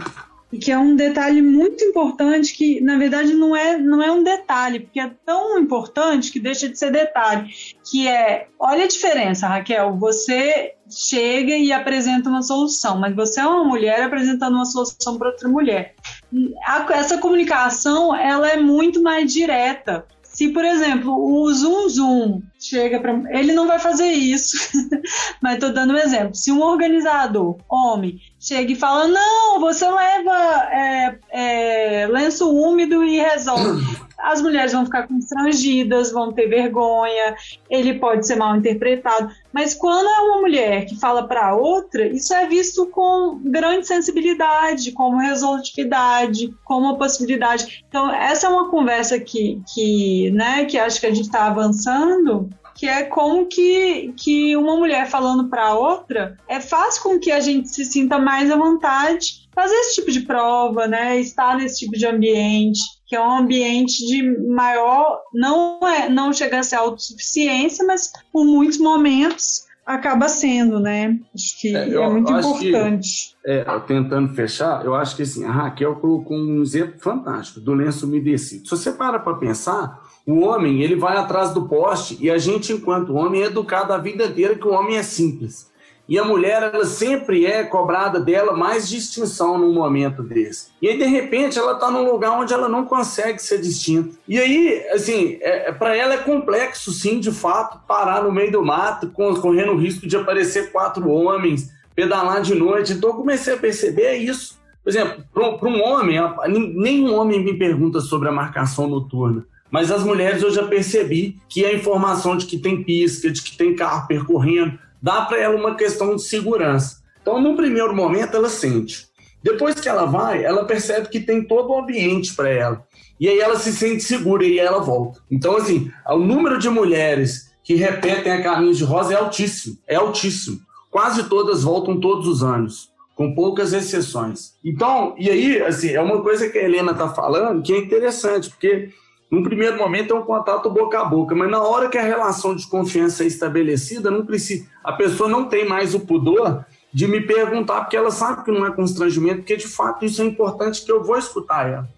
e 0.52 0.58
que 0.58 0.72
é 0.72 0.78
um 0.78 0.96
detalhe 0.96 1.42
muito 1.42 1.84
importante 1.84 2.54
que 2.54 2.82
na 2.82 2.98
verdade 2.98 3.34
não 3.34 3.56
é 3.56 3.78
não 3.78 4.02
é 4.02 4.12
um 4.12 4.24
detalhe 4.24 4.82
porque 4.82 5.00
é 5.00 5.12
tão 5.26 5.58
importante 5.58 6.32
que 6.32 6.40
deixa 6.40 6.68
de 6.68 6.78
ser 6.78 6.92
detalhe 6.92 7.50
que 7.90 8.08
é 8.08 8.48
olha 8.60 8.84
a 8.84 8.88
diferença 8.88 9.48
Raquel 9.48 9.96
você 9.98 10.74
chega 10.90 11.56
e 11.56 11.72
apresenta 11.72 12.30
uma 12.30 12.42
solução 12.42 13.00
mas 13.00 13.16
você 13.16 13.40
é 13.40 13.46
uma 13.46 13.64
mulher 13.64 14.04
apresentando 14.04 14.56
uma 14.56 14.66
solução 14.66 15.18
para 15.18 15.30
outra 15.30 15.48
mulher 15.48 15.96
essa 16.90 17.18
comunicação 17.18 18.14
ela 18.14 18.50
é 18.50 18.58
muito 18.58 19.02
mais 19.02 19.32
direta 19.32 20.06
se, 20.32 20.48
por 20.50 20.64
exemplo, 20.64 21.14
o 21.14 21.54
Zoom 21.54 21.90
Zoom 21.90 22.42
chega 22.58 23.00
para. 23.00 23.22
Ele 23.38 23.52
não 23.52 23.68
vai 23.68 23.80
fazer 23.80 24.08
isso, 24.08 24.56
mas 25.42 25.56
estou 25.56 25.74
dando 25.74 25.94
um 25.94 25.98
exemplo. 25.98 26.34
Se 26.34 26.52
um 26.52 26.62
organizador, 26.62 27.58
homem, 27.70 28.20
chega 28.40 28.72
e 28.72 28.76
fala: 28.76 29.08
Não, 29.08 29.60
você 29.60 29.90
leva 29.90 30.70
é, 30.72 31.18
é, 31.32 32.08
lenço 32.08 32.50
úmido 32.50 33.04
e 33.04 33.18
resolve 33.20 33.84
as 34.24 34.42
mulheres 34.42 34.72
vão 34.72 34.86
ficar 34.86 35.08
constrangidas, 35.08 36.12
vão 36.12 36.32
ter 36.32 36.48
vergonha, 36.48 37.36
ele 37.70 37.96
pode 37.96 38.26
ser 38.26 38.36
mal 38.36 38.56
interpretado. 38.56 39.32
Mas 39.52 39.74
quando 39.74 40.08
é 40.08 40.20
uma 40.22 40.42
mulher 40.42 40.86
que 40.86 41.00
fala 41.00 41.28
para 41.28 41.56
outra, 41.56 42.08
isso 42.08 42.34
é 42.34 42.46
visto 42.48 42.88
com 42.88 43.40
grande 43.44 43.88
sensibilidade, 43.88 44.92
como 44.92 45.18
resolutividade, 45.18 46.54
como 46.64 46.88
uma 46.88 46.98
possibilidade. 46.98 47.84
Então, 47.88 48.12
essa 48.14 48.48
é 48.48 48.50
uma 48.50 48.70
conversa 48.70 49.20
que, 49.20 49.62
que, 49.74 50.32
né, 50.32 50.66
que 50.66 50.78
acho 50.78 51.00
que 51.00 51.08
a 51.08 51.14
gente 51.14 51.26
está 51.26 51.48
avançando 51.48 52.50
que 52.76 52.88
é 52.88 53.04
como 53.04 53.46
que, 53.48 54.14
que 54.18 54.56
uma 54.56 54.76
mulher 54.76 55.08
falando 55.10 55.50
para 55.50 55.76
outra 55.76 56.38
é 56.48 56.60
faz 56.60 56.98
com 56.98 57.20
que 57.20 57.32
a 57.32 57.40
gente 57.40 57.70
se 57.70 57.86
sinta 57.86 58.18
mais 58.18 58.50
à 58.50 58.56
vontade 58.56 59.42
fazer 59.54 59.74
esse 59.76 59.96
tipo 59.96 60.12
de 60.12 60.22
prova, 60.22 60.88
né? 60.88 61.20
Estar 61.20 61.58
nesse 61.58 61.80
tipo 61.80 61.94
de 61.94 62.06
ambiente, 62.06 62.80
que 63.06 63.16
é 63.16 63.22
um 63.22 63.38
ambiente 63.38 64.06
de 64.08 64.24
maior, 64.48 65.20
não 65.34 65.80
é, 65.88 66.10
não 66.10 66.32
chega 66.32 66.60
a 66.60 66.64
ser 66.64 66.76
autossuficiência, 66.76 67.86
mas 67.86 68.12
por 68.32 68.46
muitos 68.46 68.78
momentos 68.78 69.66
acaba 69.86 70.30
sendo, 70.30 70.80
né? 70.80 71.20
Acho 71.34 71.60
que 71.60 71.76
é, 71.76 71.90
eu, 71.90 72.04
é 72.04 72.10
muito 72.10 72.32
importante. 72.32 73.36
Que, 73.44 73.52
é, 73.52 73.80
tentando 73.86 74.34
fechar, 74.34 74.86
eu 74.86 74.96
acho 74.96 75.16
que 75.16 75.24
assim, 75.24 75.44
a 75.44 75.52
Raquel 75.52 75.96
colocou 75.96 76.38
um 76.38 76.62
exemplo 76.62 77.00
fantástico 77.00 77.60
do 77.60 77.74
lenço 77.74 78.06
umedecido. 78.06 78.64
Se 78.64 78.72
você 78.72 78.92
para 78.92 79.20
para 79.20 79.38
pensar, 79.38 80.01
o 80.26 80.42
homem, 80.42 80.82
ele 80.82 80.96
vai 80.96 81.18
atrás 81.18 81.52
do 81.52 81.68
poste 81.68 82.18
e 82.20 82.30
a 82.30 82.38
gente, 82.38 82.74
enquanto 82.74 83.16
homem, 83.16 83.42
é 83.42 83.46
educado 83.46 83.92
a 83.92 83.98
vida 83.98 84.26
inteira 84.26 84.56
que 84.56 84.68
o 84.68 84.74
homem 84.74 84.98
é 84.98 85.04
simples. 85.04 85.72
E 86.08 86.20
a 86.20 86.26
mulher, 86.26 86.62
ela 86.62 86.86
sempre 86.86 87.46
é 87.46 87.64
cobrada 87.64 88.20
dela 88.20 88.54
mais 88.54 88.90
distinção 88.90 89.58
num 89.58 89.74
momento 89.74 90.22
desse. 90.22 90.68
E 90.82 90.90
aí, 90.90 90.98
de 90.98 91.06
repente, 91.06 91.58
ela 91.58 91.74
está 91.74 91.90
num 91.90 92.04
lugar 92.04 92.32
onde 92.32 92.54
ela 92.54 92.68
não 92.68 92.84
consegue 92.84 93.42
ser 93.42 93.62
distinta. 93.62 94.18
E 94.28 94.38
aí, 94.38 94.86
assim, 94.92 95.38
é, 95.42 95.70
é 95.70 95.72
para 95.72 95.96
ela 95.96 96.16
é 96.16 96.18
complexo, 96.18 96.92
sim, 96.92 97.20
de 97.20 97.32
fato, 97.32 97.80
parar 97.88 98.24
no 98.24 98.32
meio 98.32 98.52
do 98.52 98.62
mato, 98.62 99.10
correndo 99.10 99.72
o 99.72 99.78
risco 99.78 100.06
de 100.06 100.18
aparecer 100.18 100.72
quatro 100.72 101.10
homens, 101.10 101.72
pedalar 101.96 102.42
de 102.42 102.56
noite. 102.56 102.92
Então, 102.94 103.12
eu 103.12 103.16
comecei 103.16 103.54
a 103.54 103.58
perceber 103.58 104.16
isso. 104.16 104.60
Por 104.84 104.90
exemplo, 104.90 105.24
para 105.32 105.70
um 105.70 105.82
homem, 105.82 106.18
nenhum 106.76 107.16
homem 107.16 107.42
me 107.42 107.58
pergunta 107.58 108.02
sobre 108.02 108.28
a 108.28 108.34
marcação 108.34 108.86
noturna. 108.86 109.46
Mas 109.72 109.90
as 109.90 110.04
mulheres 110.04 110.44
eu 110.44 110.52
já 110.52 110.68
percebi 110.68 111.38
que 111.48 111.66
a 111.66 111.74
informação 111.74 112.36
de 112.36 112.46
que 112.46 112.58
tem 112.58 112.84
pista, 112.84 113.32
de 113.32 113.42
que 113.42 113.58
tem 113.58 113.76
carro 113.76 114.06
percorrendo, 114.08 114.78
dá 115.02 115.22
para 115.22 115.40
ela 115.40 115.56
uma 115.56 115.76
questão 115.76 116.16
de 116.16 116.22
segurança. 116.22 117.02
Então, 117.22 117.42
no 117.42 117.56
primeiro 117.56 117.96
momento, 117.96 118.36
ela 118.36 118.50
sente. 118.50 119.08
Depois 119.42 119.80
que 119.80 119.88
ela 119.88 120.06
vai, 120.06 120.44
ela 120.44 120.66
percebe 120.66 121.08
que 121.08 121.20
tem 121.20 121.44
todo 121.44 121.70
o 121.70 121.80
ambiente 121.80 122.36
para 122.36 122.50
ela. 122.50 122.86
E 123.20 123.28
aí 123.28 123.40
ela 123.40 123.58
se 123.58 123.72
sente 123.72 124.04
segura 124.04 124.44
e 124.44 124.60
aí 124.60 124.66
ela 124.66 124.82
volta. 124.82 125.20
Então, 125.32 125.56
assim, 125.56 125.92
o 126.08 126.18
número 126.18 126.60
de 126.60 126.70
mulheres 126.70 127.52
que 127.64 127.76
repetem 127.76 128.32
a 128.34 128.44
caminhos 128.44 128.78
de 128.78 128.84
rosa 128.84 129.14
é 129.14 129.18
altíssimo. 129.18 129.78
É 129.88 129.96
altíssimo. 129.96 130.60
Quase 130.90 131.30
todas 131.30 131.64
voltam 131.64 132.00
todos 132.00 132.28
os 132.28 132.44
anos. 132.44 132.92
com 133.22 133.36
poucas 133.36 133.72
exceções. 133.72 134.54
Então, 134.66 135.14
e 135.18 135.30
aí, 135.30 135.62
assim, 135.62 135.90
é 135.90 136.02
uma 136.02 136.24
coisa 136.24 136.50
que 136.50 136.58
a 136.58 136.64
Helena 136.64 136.92
está 136.92 137.08
falando 137.10 137.62
que 137.62 137.72
é 137.72 137.78
interessante, 137.78 138.50
porque 138.50 138.90
num 139.32 139.42
primeiro 139.42 139.78
momento 139.78 140.14
é 140.14 140.20
um 140.20 140.24
contato 140.24 140.70
boca 140.70 141.00
a 141.00 141.06
boca, 141.06 141.34
mas 141.34 141.50
na 141.50 141.62
hora 141.64 141.88
que 141.88 141.98
a 141.98 142.04
relação 142.04 142.54
de 142.54 142.68
confiança 142.68 143.24
é 143.24 143.28
estabelecida, 143.28 144.12
não 144.12 144.26
precisa, 144.26 144.68
a 144.84 144.92
pessoa 144.92 145.30
não 145.30 145.46
tem 145.46 145.66
mais 145.66 145.96
o 145.96 146.02
pudor 146.02 146.66
de 146.94 147.08
me 147.08 147.22
perguntar, 147.22 147.82
porque 147.82 147.96
ela 147.96 148.12
sabe 148.12 148.44
que 148.44 148.52
não 148.52 148.66
é 148.66 148.72
constrangimento, 148.72 149.38
porque 149.38 149.56
de 149.56 149.68
fato 149.68 150.04
isso 150.04 150.22
é 150.22 150.26
importante 150.26 150.84
que 150.84 150.92
eu 150.92 151.02
vou 151.02 151.18
escutar 151.18 151.70
ela. 151.70 151.90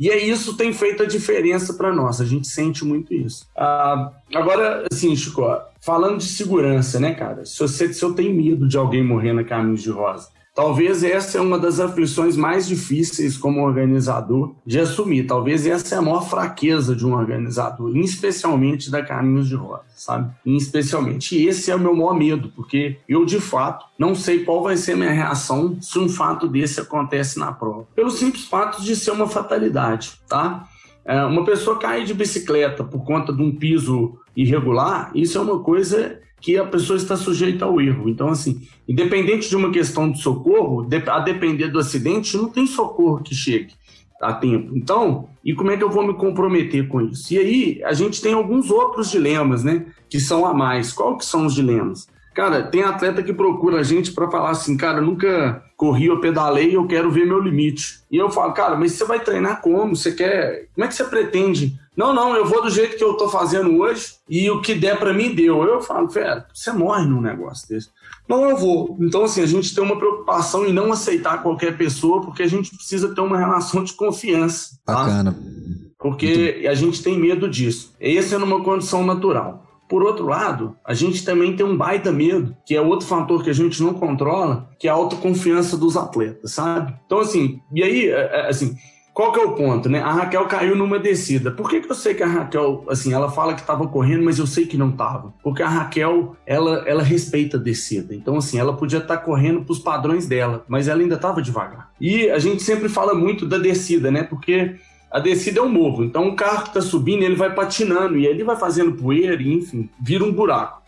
E 0.00 0.10
é 0.10 0.18
isso 0.18 0.56
tem 0.56 0.72
feito 0.72 1.02
a 1.02 1.06
diferença 1.06 1.74
para 1.74 1.94
nós, 1.94 2.20
a 2.20 2.24
gente 2.24 2.48
sente 2.48 2.84
muito 2.84 3.14
isso. 3.14 3.46
Ah, 3.56 4.10
agora, 4.34 4.86
assim, 4.90 5.14
Chico, 5.14 5.42
falando 5.80 6.18
de 6.18 6.24
segurança, 6.24 6.98
né, 6.98 7.14
cara? 7.14 7.44
Se, 7.44 7.58
você, 7.60 7.92
se 7.92 8.02
eu 8.02 8.14
tenho 8.14 8.34
medo 8.34 8.66
de 8.66 8.76
alguém 8.76 9.04
morrer 9.04 9.32
na 9.32 9.44
Caminhos 9.44 9.82
de 9.82 9.90
Rosa, 9.90 10.28
Talvez 10.54 11.04
essa 11.04 11.38
é 11.38 11.40
uma 11.40 11.58
das 11.58 11.78
aflições 11.78 12.36
mais 12.36 12.66
difíceis 12.66 13.36
como 13.36 13.62
organizador 13.62 14.54
de 14.66 14.80
assumir. 14.80 15.26
Talvez 15.26 15.66
essa 15.66 15.94
é 15.94 15.98
a 15.98 16.02
maior 16.02 16.28
fraqueza 16.28 16.94
de 16.94 17.06
um 17.06 17.14
organizador, 17.14 17.96
especialmente 17.96 18.90
da 18.90 19.02
Caminhos 19.02 19.48
de 19.48 19.54
Rosa, 19.54 19.84
sabe? 19.94 20.30
Especialmente. 20.44 21.36
E 21.38 21.46
esse 21.46 21.70
é 21.70 21.76
o 21.76 21.80
meu 21.80 21.94
maior 21.94 22.14
medo, 22.14 22.52
porque 22.54 22.98
eu, 23.08 23.24
de 23.24 23.40
fato, 23.40 23.86
não 23.98 24.14
sei 24.14 24.44
qual 24.44 24.62
vai 24.62 24.76
ser 24.76 24.92
a 24.92 24.96
minha 24.96 25.12
reação 25.12 25.78
se 25.80 25.98
um 25.98 26.08
fato 26.08 26.48
desse 26.48 26.80
acontece 26.80 27.38
na 27.38 27.52
prova. 27.52 27.86
Pelo 27.94 28.10
simples 28.10 28.44
fato 28.44 28.82
de 28.82 28.96
ser 28.96 29.12
uma 29.12 29.28
fatalidade, 29.28 30.20
tá? 30.28 30.66
É, 31.04 31.24
uma 31.24 31.44
pessoa 31.44 31.78
cair 31.78 32.04
de 32.04 32.12
bicicleta 32.12 32.84
por 32.84 33.04
conta 33.04 33.32
de 33.32 33.42
um 33.42 33.54
piso 33.54 34.18
irregular, 34.36 35.10
isso 35.14 35.38
é 35.38 35.40
uma 35.40 35.60
coisa 35.60 36.20
que 36.40 36.56
a 36.56 36.64
pessoa 36.64 36.96
está 36.96 37.16
sujeita 37.16 37.64
ao 37.64 37.80
erro. 37.80 38.08
Então, 38.08 38.28
assim, 38.28 38.62
independente 38.88 39.48
de 39.48 39.56
uma 39.56 39.70
questão 39.70 40.10
de 40.10 40.20
socorro, 40.20 40.86
a 41.08 41.18
depender 41.20 41.68
do 41.68 41.78
acidente, 41.78 42.36
não 42.36 42.48
tem 42.48 42.66
socorro 42.66 43.22
que 43.22 43.34
chegue 43.34 43.74
a 44.20 44.32
tempo. 44.32 44.76
Então, 44.76 45.28
e 45.44 45.54
como 45.54 45.70
é 45.70 45.76
que 45.76 45.84
eu 45.84 45.90
vou 45.90 46.06
me 46.06 46.14
comprometer 46.14 46.88
com 46.88 47.00
isso? 47.00 47.32
E 47.32 47.38
aí, 47.38 47.80
a 47.84 47.92
gente 47.92 48.20
tem 48.20 48.32
alguns 48.32 48.70
outros 48.70 49.10
dilemas, 49.10 49.64
né, 49.64 49.86
que 50.08 50.20
são 50.20 50.44
a 50.44 50.52
mais. 50.52 50.92
Qual 50.92 51.16
que 51.16 51.24
são 51.24 51.46
os 51.46 51.54
dilemas? 51.54 52.06
Cara, 52.34 52.62
tem 52.62 52.82
atleta 52.82 53.22
que 53.22 53.32
procura 53.32 53.80
a 53.80 53.82
gente 53.82 54.12
para 54.12 54.30
falar 54.30 54.50
assim, 54.50 54.76
cara, 54.76 55.00
nunca 55.00 55.64
corri 55.76 56.08
ou 56.08 56.20
pedalei, 56.20 56.76
eu 56.76 56.86
quero 56.86 57.10
ver 57.10 57.26
meu 57.26 57.40
limite. 57.40 58.00
E 58.10 58.16
eu 58.16 58.30
falo, 58.30 58.52
cara, 58.52 58.76
mas 58.76 58.92
você 58.92 59.04
vai 59.04 59.18
treinar 59.18 59.60
como? 59.60 59.96
Você 59.96 60.12
quer. 60.12 60.68
Como 60.74 60.84
é 60.84 60.88
que 60.88 60.94
você 60.94 61.04
pretende 61.04 61.78
não, 62.00 62.14
não, 62.14 62.34
eu 62.34 62.46
vou 62.46 62.62
do 62.62 62.70
jeito 62.70 62.96
que 62.96 63.04
eu 63.04 63.12
tô 63.12 63.28
fazendo 63.28 63.78
hoje 63.78 64.14
e 64.26 64.50
o 64.50 64.62
que 64.62 64.74
der 64.74 64.98
para 64.98 65.12
mim 65.12 65.34
deu. 65.34 65.62
Eu 65.64 65.82
falo, 65.82 66.08
fera, 66.08 66.46
você 66.50 66.72
morre 66.72 67.04
num 67.04 67.20
negócio 67.20 67.68
desse. 67.68 67.90
Não, 68.26 68.48
eu 68.48 68.56
vou. 68.56 68.96
Então, 69.02 69.24
assim, 69.24 69.42
a 69.42 69.46
gente 69.46 69.74
tem 69.74 69.84
uma 69.84 69.98
preocupação 69.98 70.64
em 70.64 70.72
não 70.72 70.90
aceitar 70.90 71.42
qualquer 71.42 71.76
pessoa, 71.76 72.22
porque 72.22 72.42
a 72.42 72.48
gente 72.48 72.74
precisa 72.74 73.14
ter 73.14 73.20
uma 73.20 73.36
relação 73.36 73.84
de 73.84 73.92
confiança. 73.92 74.78
Tá? 74.82 74.94
Bacana. 74.94 75.36
Porque 75.98 76.66
a 76.66 76.72
gente 76.72 77.02
tem 77.02 77.18
medo 77.18 77.46
disso. 77.50 77.94
Essa 78.00 78.36
é 78.36 78.38
numa 78.38 78.64
condição 78.64 79.04
natural. 79.04 79.66
Por 79.86 80.02
outro 80.02 80.24
lado, 80.24 80.74
a 80.82 80.94
gente 80.94 81.22
também 81.22 81.54
tem 81.54 81.66
um 81.66 81.76
baita 81.76 82.10
medo, 82.10 82.56
que 82.64 82.74
é 82.74 82.80
outro 82.80 83.06
fator 83.06 83.44
que 83.44 83.50
a 83.50 83.52
gente 83.52 83.82
não 83.82 83.92
controla, 83.92 84.70
que 84.78 84.88
é 84.88 84.90
a 84.90 84.94
autoconfiança 84.94 85.76
dos 85.76 85.98
atletas, 85.98 86.52
sabe? 86.52 86.94
Então, 87.04 87.18
assim, 87.18 87.60
e 87.74 87.82
aí, 87.82 88.08
é, 88.08 88.30
é, 88.32 88.48
assim, 88.48 88.74
qual 89.20 89.32
que 89.32 89.38
é 89.38 89.44
o 89.44 89.52
ponto, 89.52 89.86
né? 89.86 90.00
A 90.00 90.12
Raquel 90.12 90.46
caiu 90.46 90.74
numa 90.74 90.98
descida. 90.98 91.50
Por 91.50 91.68
que, 91.68 91.82
que 91.82 91.90
eu 91.90 91.94
sei 91.94 92.14
que 92.14 92.22
a 92.22 92.26
Raquel, 92.26 92.86
assim, 92.88 93.12
ela 93.12 93.30
fala 93.30 93.52
que 93.52 93.60
estava 93.60 93.86
correndo, 93.86 94.24
mas 94.24 94.38
eu 94.38 94.46
sei 94.46 94.64
que 94.64 94.78
não 94.78 94.88
estava? 94.88 95.34
Porque 95.42 95.62
a 95.62 95.68
Raquel, 95.68 96.34
ela, 96.46 96.88
ela 96.88 97.02
respeita 97.02 97.58
a 97.58 97.60
descida. 97.60 98.14
Então, 98.14 98.38
assim, 98.38 98.58
ela 98.58 98.72
podia 98.72 98.98
estar 98.98 99.18
tá 99.18 99.22
correndo 99.22 99.60
para 99.60 99.72
os 99.72 99.78
padrões 99.78 100.26
dela, 100.26 100.64
mas 100.66 100.88
ela 100.88 101.02
ainda 101.02 101.16
estava 101.16 101.42
devagar. 101.42 101.90
E 102.00 102.30
a 102.30 102.38
gente 102.38 102.62
sempre 102.62 102.88
fala 102.88 103.12
muito 103.12 103.44
da 103.44 103.58
descida, 103.58 104.10
né? 104.10 104.22
Porque 104.22 104.76
a 105.10 105.20
descida 105.20 105.60
é 105.60 105.62
um 105.62 105.68
morro. 105.68 106.02
Então, 106.02 106.28
o 106.28 106.34
carro 106.34 106.62
que 106.62 106.68
está 106.68 106.80
subindo, 106.80 107.22
ele 107.22 107.34
vai 107.34 107.54
patinando 107.54 108.16
e 108.16 108.24
ele 108.24 108.42
vai 108.42 108.56
fazendo 108.56 108.92
poeira 108.92 109.34
e, 109.42 109.52
enfim, 109.52 109.90
vira 110.00 110.24
um 110.24 110.32
buraco. 110.32 110.79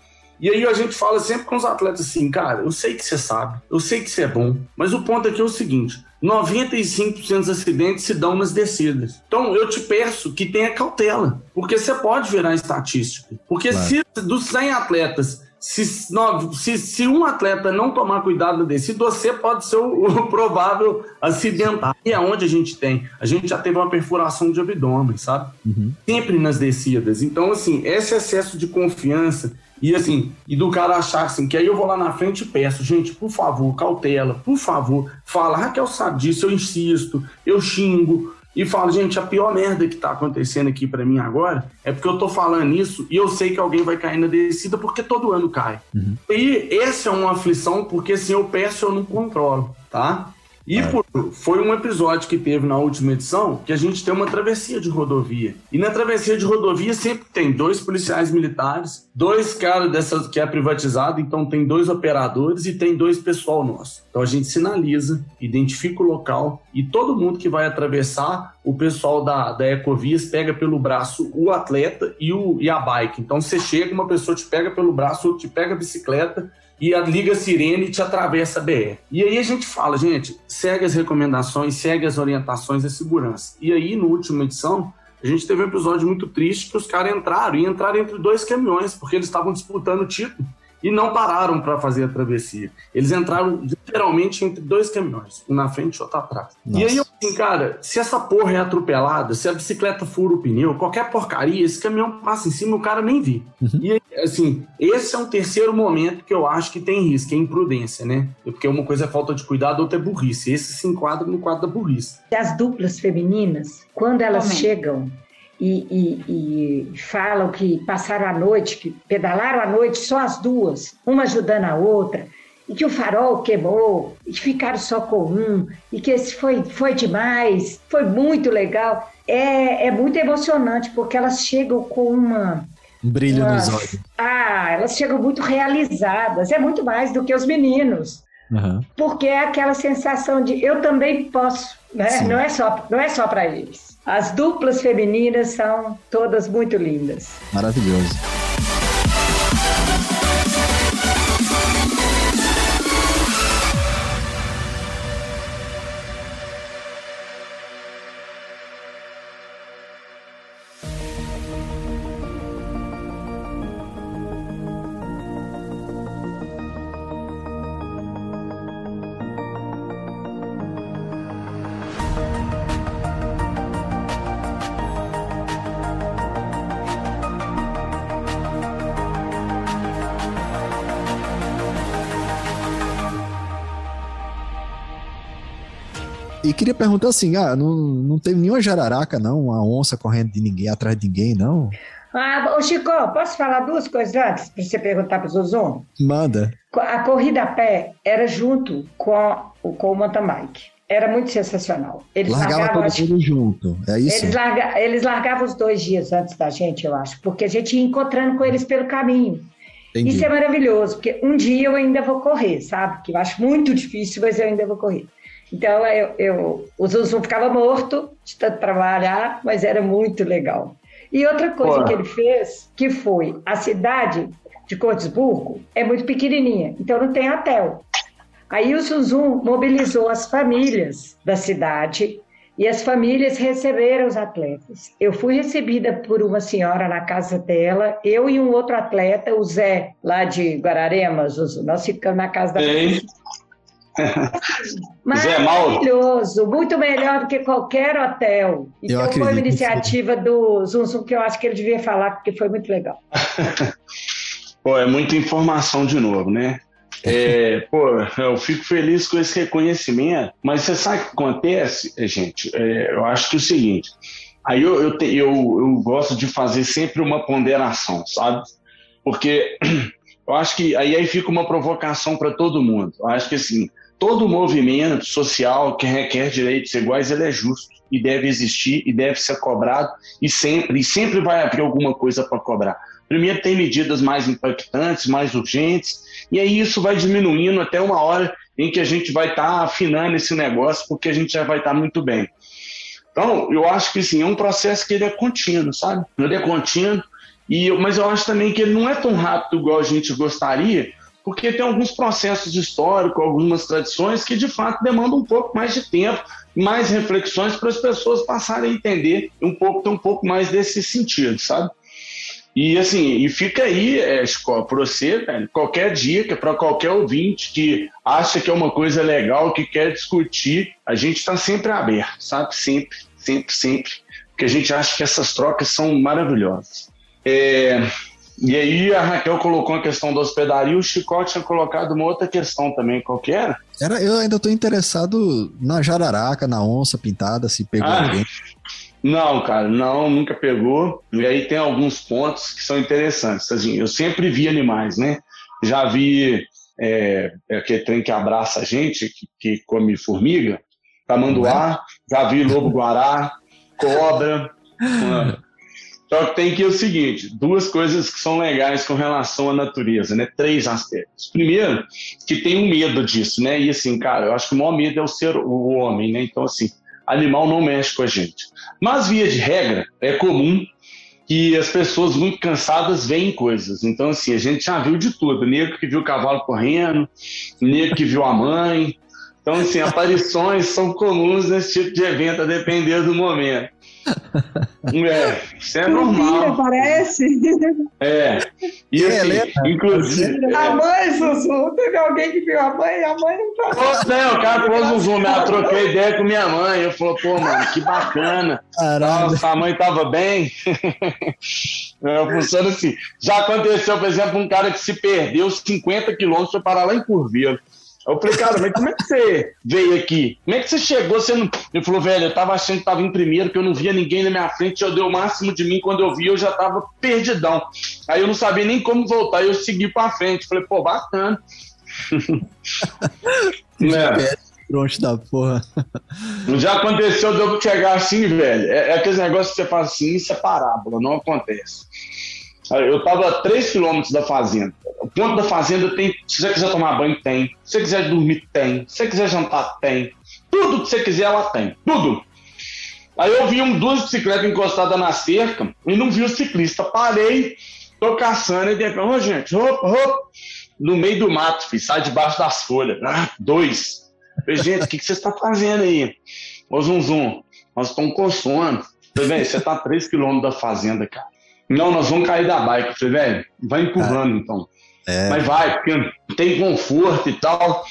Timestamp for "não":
17.70-17.92, 48.92-49.04, 90.90-91.12, 142.22-142.38, 142.90-143.00, 187.56-187.74, 187.74-188.18, 189.18-189.46, 191.34-191.68, 226.98-227.12, 298.72-298.88, 339.02-339.42, 339.68-340.08, 367.48-367.62, 393.38-393.54, 394.08-394.34, 411.34-411.48, 413.62-413.74, 418.26-418.34, 430.98-431.16, 445.96-446.10, 461.76-461.90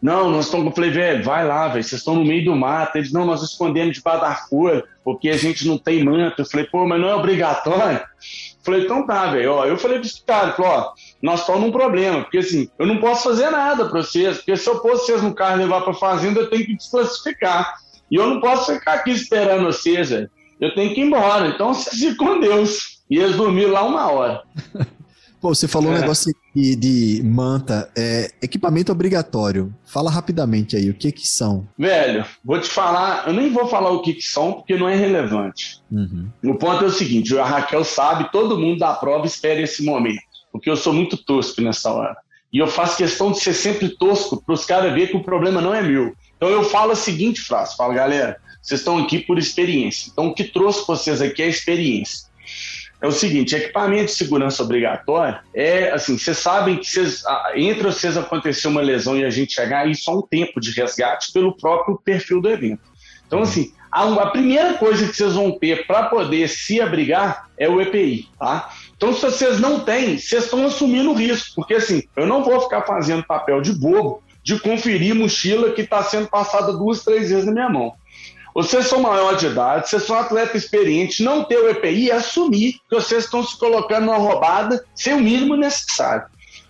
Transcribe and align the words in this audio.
Não, 0.00 0.30
nós 0.30 0.46
estamos. 0.46 0.66
Eu 0.66 0.72
falei, 0.72 0.90
velho, 0.90 1.24
vai 1.24 1.46
lá, 1.46 1.68
velho, 1.68 1.82
vocês 1.82 2.00
estão 2.00 2.14
no 2.14 2.24
meio 2.24 2.44
do 2.44 2.54
mato. 2.54 2.96
Eles, 2.96 3.12
não, 3.12 3.24
nós 3.24 3.42
escondemos 3.42 3.96
debaixo 3.96 4.20
da 4.20 4.34
folha, 4.34 4.84
porque 5.02 5.30
a 5.30 5.36
gente 5.36 5.66
não 5.66 5.78
tem 5.78 6.04
manto. 6.04 6.42
Eu 6.42 6.46
falei, 6.46 6.66
pô, 6.66 6.86
mas 6.86 7.00
não 7.00 7.08
é 7.08 7.14
obrigatório? 7.14 7.98
Eu 7.98 8.64
falei, 8.64 8.84
então 8.84 9.06
tá, 9.06 9.26
velho. 9.28 9.64
Eu 9.64 9.78
falei 9.78 9.98
para 9.98 10.06
esse 10.06 10.22
cara, 10.22 10.54
ó, 10.58 10.92
nós 11.22 11.40
estamos 11.40 11.62
num 11.62 11.72
problema, 11.72 12.20
porque 12.20 12.38
assim, 12.38 12.68
eu 12.78 12.86
não 12.86 12.98
posso 12.98 13.24
fazer 13.24 13.48
nada 13.50 13.86
para 13.86 14.02
vocês, 14.02 14.36
porque 14.36 14.56
se 14.56 14.68
eu 14.68 14.78
pôr 14.80 14.92
vocês 14.92 15.22
no 15.22 15.34
carro 15.34 15.56
e 15.56 15.64
levar 15.64 15.80
para 15.80 15.94
fazenda, 15.94 16.40
eu 16.40 16.50
tenho 16.50 16.66
que 16.66 16.76
desclassificar. 16.76 17.74
E 18.10 18.16
eu 18.16 18.26
não 18.26 18.40
posso 18.40 18.74
ficar 18.74 18.94
aqui 18.94 19.10
esperando 19.10 19.64
vocês, 19.64 20.10
velho. 20.10 20.30
Eu 20.60 20.74
tenho 20.74 20.94
que 20.94 21.00
ir 21.00 21.04
embora. 21.04 21.48
Então 21.48 21.72
vocês 21.72 21.98
ficam 21.98 22.26
com 22.26 22.40
Deus. 22.40 22.93
E 23.10 23.18
eles 23.18 23.36
dormiram 23.36 23.72
lá 23.72 23.84
uma 23.84 24.10
hora. 24.10 24.42
Pô, 25.40 25.54
você 25.54 25.68
falou 25.68 25.92
É. 25.92 25.96
um 25.96 26.00
negócio 26.00 26.32
de, 26.56 26.74
de 26.74 27.22
manta, 27.22 27.90
é, 27.94 28.30
equipamento 28.40 28.90
obrigatório. 28.90 29.74
Fala 29.84 30.10
rapidamente 30.10 30.74
aí, 30.74 30.88
o 30.88 30.94
que 30.94 31.12
que 31.12 31.28
são? 31.28 31.68
Velho, 31.78 32.24
vou 32.42 32.58
te 32.58 32.68
falar, 32.70 33.28
eu 33.28 33.34
nem 33.34 33.52
vou 33.52 33.66
falar 33.68 33.90
o 33.90 34.00
que, 34.00 34.14
que 34.14 34.22
são, 34.22 34.54
porque 34.54 34.74
não 34.74 34.88
é 34.88 34.96
relevante. 34.96 35.82
Uhum. 35.92 36.30
O 36.44 36.54
ponto 36.54 36.82
é 36.84 36.86
o 36.86 36.90
seguinte: 36.90 37.36
a 37.38 37.44
Raquel 37.44 37.84
sabe, 37.84 38.32
todo 38.32 38.58
mundo 38.58 38.78
da 38.78 38.94
prova 38.94 39.26
espera 39.26 39.60
esse 39.60 39.84
momento, 39.84 40.22
porque 40.50 40.70
eu 40.70 40.76
sou 40.76 40.94
muito 40.94 41.18
tosco 41.18 41.60
nessa 41.60 41.92
hora. 41.92 42.16
E 42.50 42.58
eu 42.58 42.66
faço 42.66 42.96
questão 42.96 43.30
de 43.30 43.40
ser 43.40 43.52
sempre 43.52 43.90
tosco 43.90 44.42
para 44.42 44.54
os 44.54 44.64
caras 44.64 44.94
verem 44.94 45.08
que 45.08 45.16
o 45.16 45.24
problema 45.24 45.60
não 45.60 45.74
é 45.74 45.82
meu. 45.82 46.14
Então 46.38 46.48
eu 46.48 46.64
falo 46.64 46.92
a 46.92 46.96
seguinte 46.96 47.42
frase: 47.42 47.76
falo, 47.76 47.92
galera, 47.92 48.38
vocês 48.62 48.80
estão 48.80 48.96
aqui 48.96 49.18
por 49.18 49.36
experiência. 49.38 50.08
Então 50.10 50.28
o 50.28 50.34
que 50.34 50.44
trouxe 50.44 50.86
vocês 50.86 51.20
aqui 51.20 51.42
é 51.42 51.48
experiência. 51.48 52.32
É 53.04 53.06
o 53.06 53.12
seguinte, 53.12 53.54
equipamento 53.54 54.06
de 54.06 54.12
segurança 54.12 54.62
obrigatório 54.62 55.38
é 55.52 55.90
assim, 55.90 56.16
vocês 56.16 56.38
sabem 56.38 56.78
que 56.78 56.86
ah, 57.26 57.52
entre 57.54 57.82
vocês 57.82 58.16
acontecer 58.16 58.66
uma 58.66 58.80
lesão 58.80 59.14
e 59.14 59.26
a 59.26 59.28
gente 59.28 59.52
chegar, 59.52 59.86
isso 59.86 60.10
há 60.10 60.14
um 60.14 60.22
tempo 60.22 60.58
de 60.58 60.70
resgate 60.70 61.30
pelo 61.30 61.54
próprio 61.54 62.00
perfil 62.02 62.40
do 62.40 62.48
evento. 62.48 62.80
Então, 63.26 63.42
assim, 63.42 63.74
a, 63.92 64.04
a 64.04 64.30
primeira 64.30 64.78
coisa 64.78 65.06
que 65.06 65.14
vocês 65.14 65.34
vão 65.34 65.52
ter 65.52 65.86
para 65.86 66.04
poder 66.04 66.48
se 66.48 66.80
abrigar 66.80 67.50
é 67.58 67.68
o 67.68 67.78
EPI, 67.78 68.26
tá? 68.38 68.70
Então, 68.96 69.12
se 69.12 69.20
vocês 69.20 69.60
não 69.60 69.80
têm, 69.80 70.16
vocês 70.16 70.44
estão 70.44 70.64
assumindo 70.64 71.10
o 71.10 71.14
risco, 71.14 71.56
porque 71.56 71.74
assim, 71.74 72.04
eu 72.16 72.26
não 72.26 72.42
vou 72.42 72.58
ficar 72.62 72.86
fazendo 72.86 73.22
papel 73.22 73.60
de 73.60 73.74
bobo 73.74 74.22
de 74.42 74.58
conferir 74.58 75.14
mochila 75.14 75.72
que 75.72 75.82
está 75.82 76.02
sendo 76.02 76.28
passada 76.28 76.72
duas, 76.72 77.04
três 77.04 77.28
vezes 77.28 77.44
na 77.44 77.52
minha 77.52 77.68
mão. 77.68 77.92
Vocês 78.54 78.86
são 78.86 79.00
maior 79.00 79.36
de 79.36 79.46
idade, 79.46 79.88
vocês 79.88 80.04
são 80.04 80.16
atleta 80.16 80.56
experiente, 80.56 81.24
não 81.24 81.42
ter 81.42 81.58
o 81.58 81.68
EPI 81.68 82.10
é 82.10 82.14
assumir 82.14 82.74
que 82.88 82.94
vocês 82.94 83.24
estão 83.24 83.44
se 83.44 83.58
colocando 83.58 84.06
numa 84.06 84.16
roubada 84.16 84.84
sem 84.94 85.12
o 85.12 85.20
mínimo 85.20 85.56
necessário. 85.56 86.26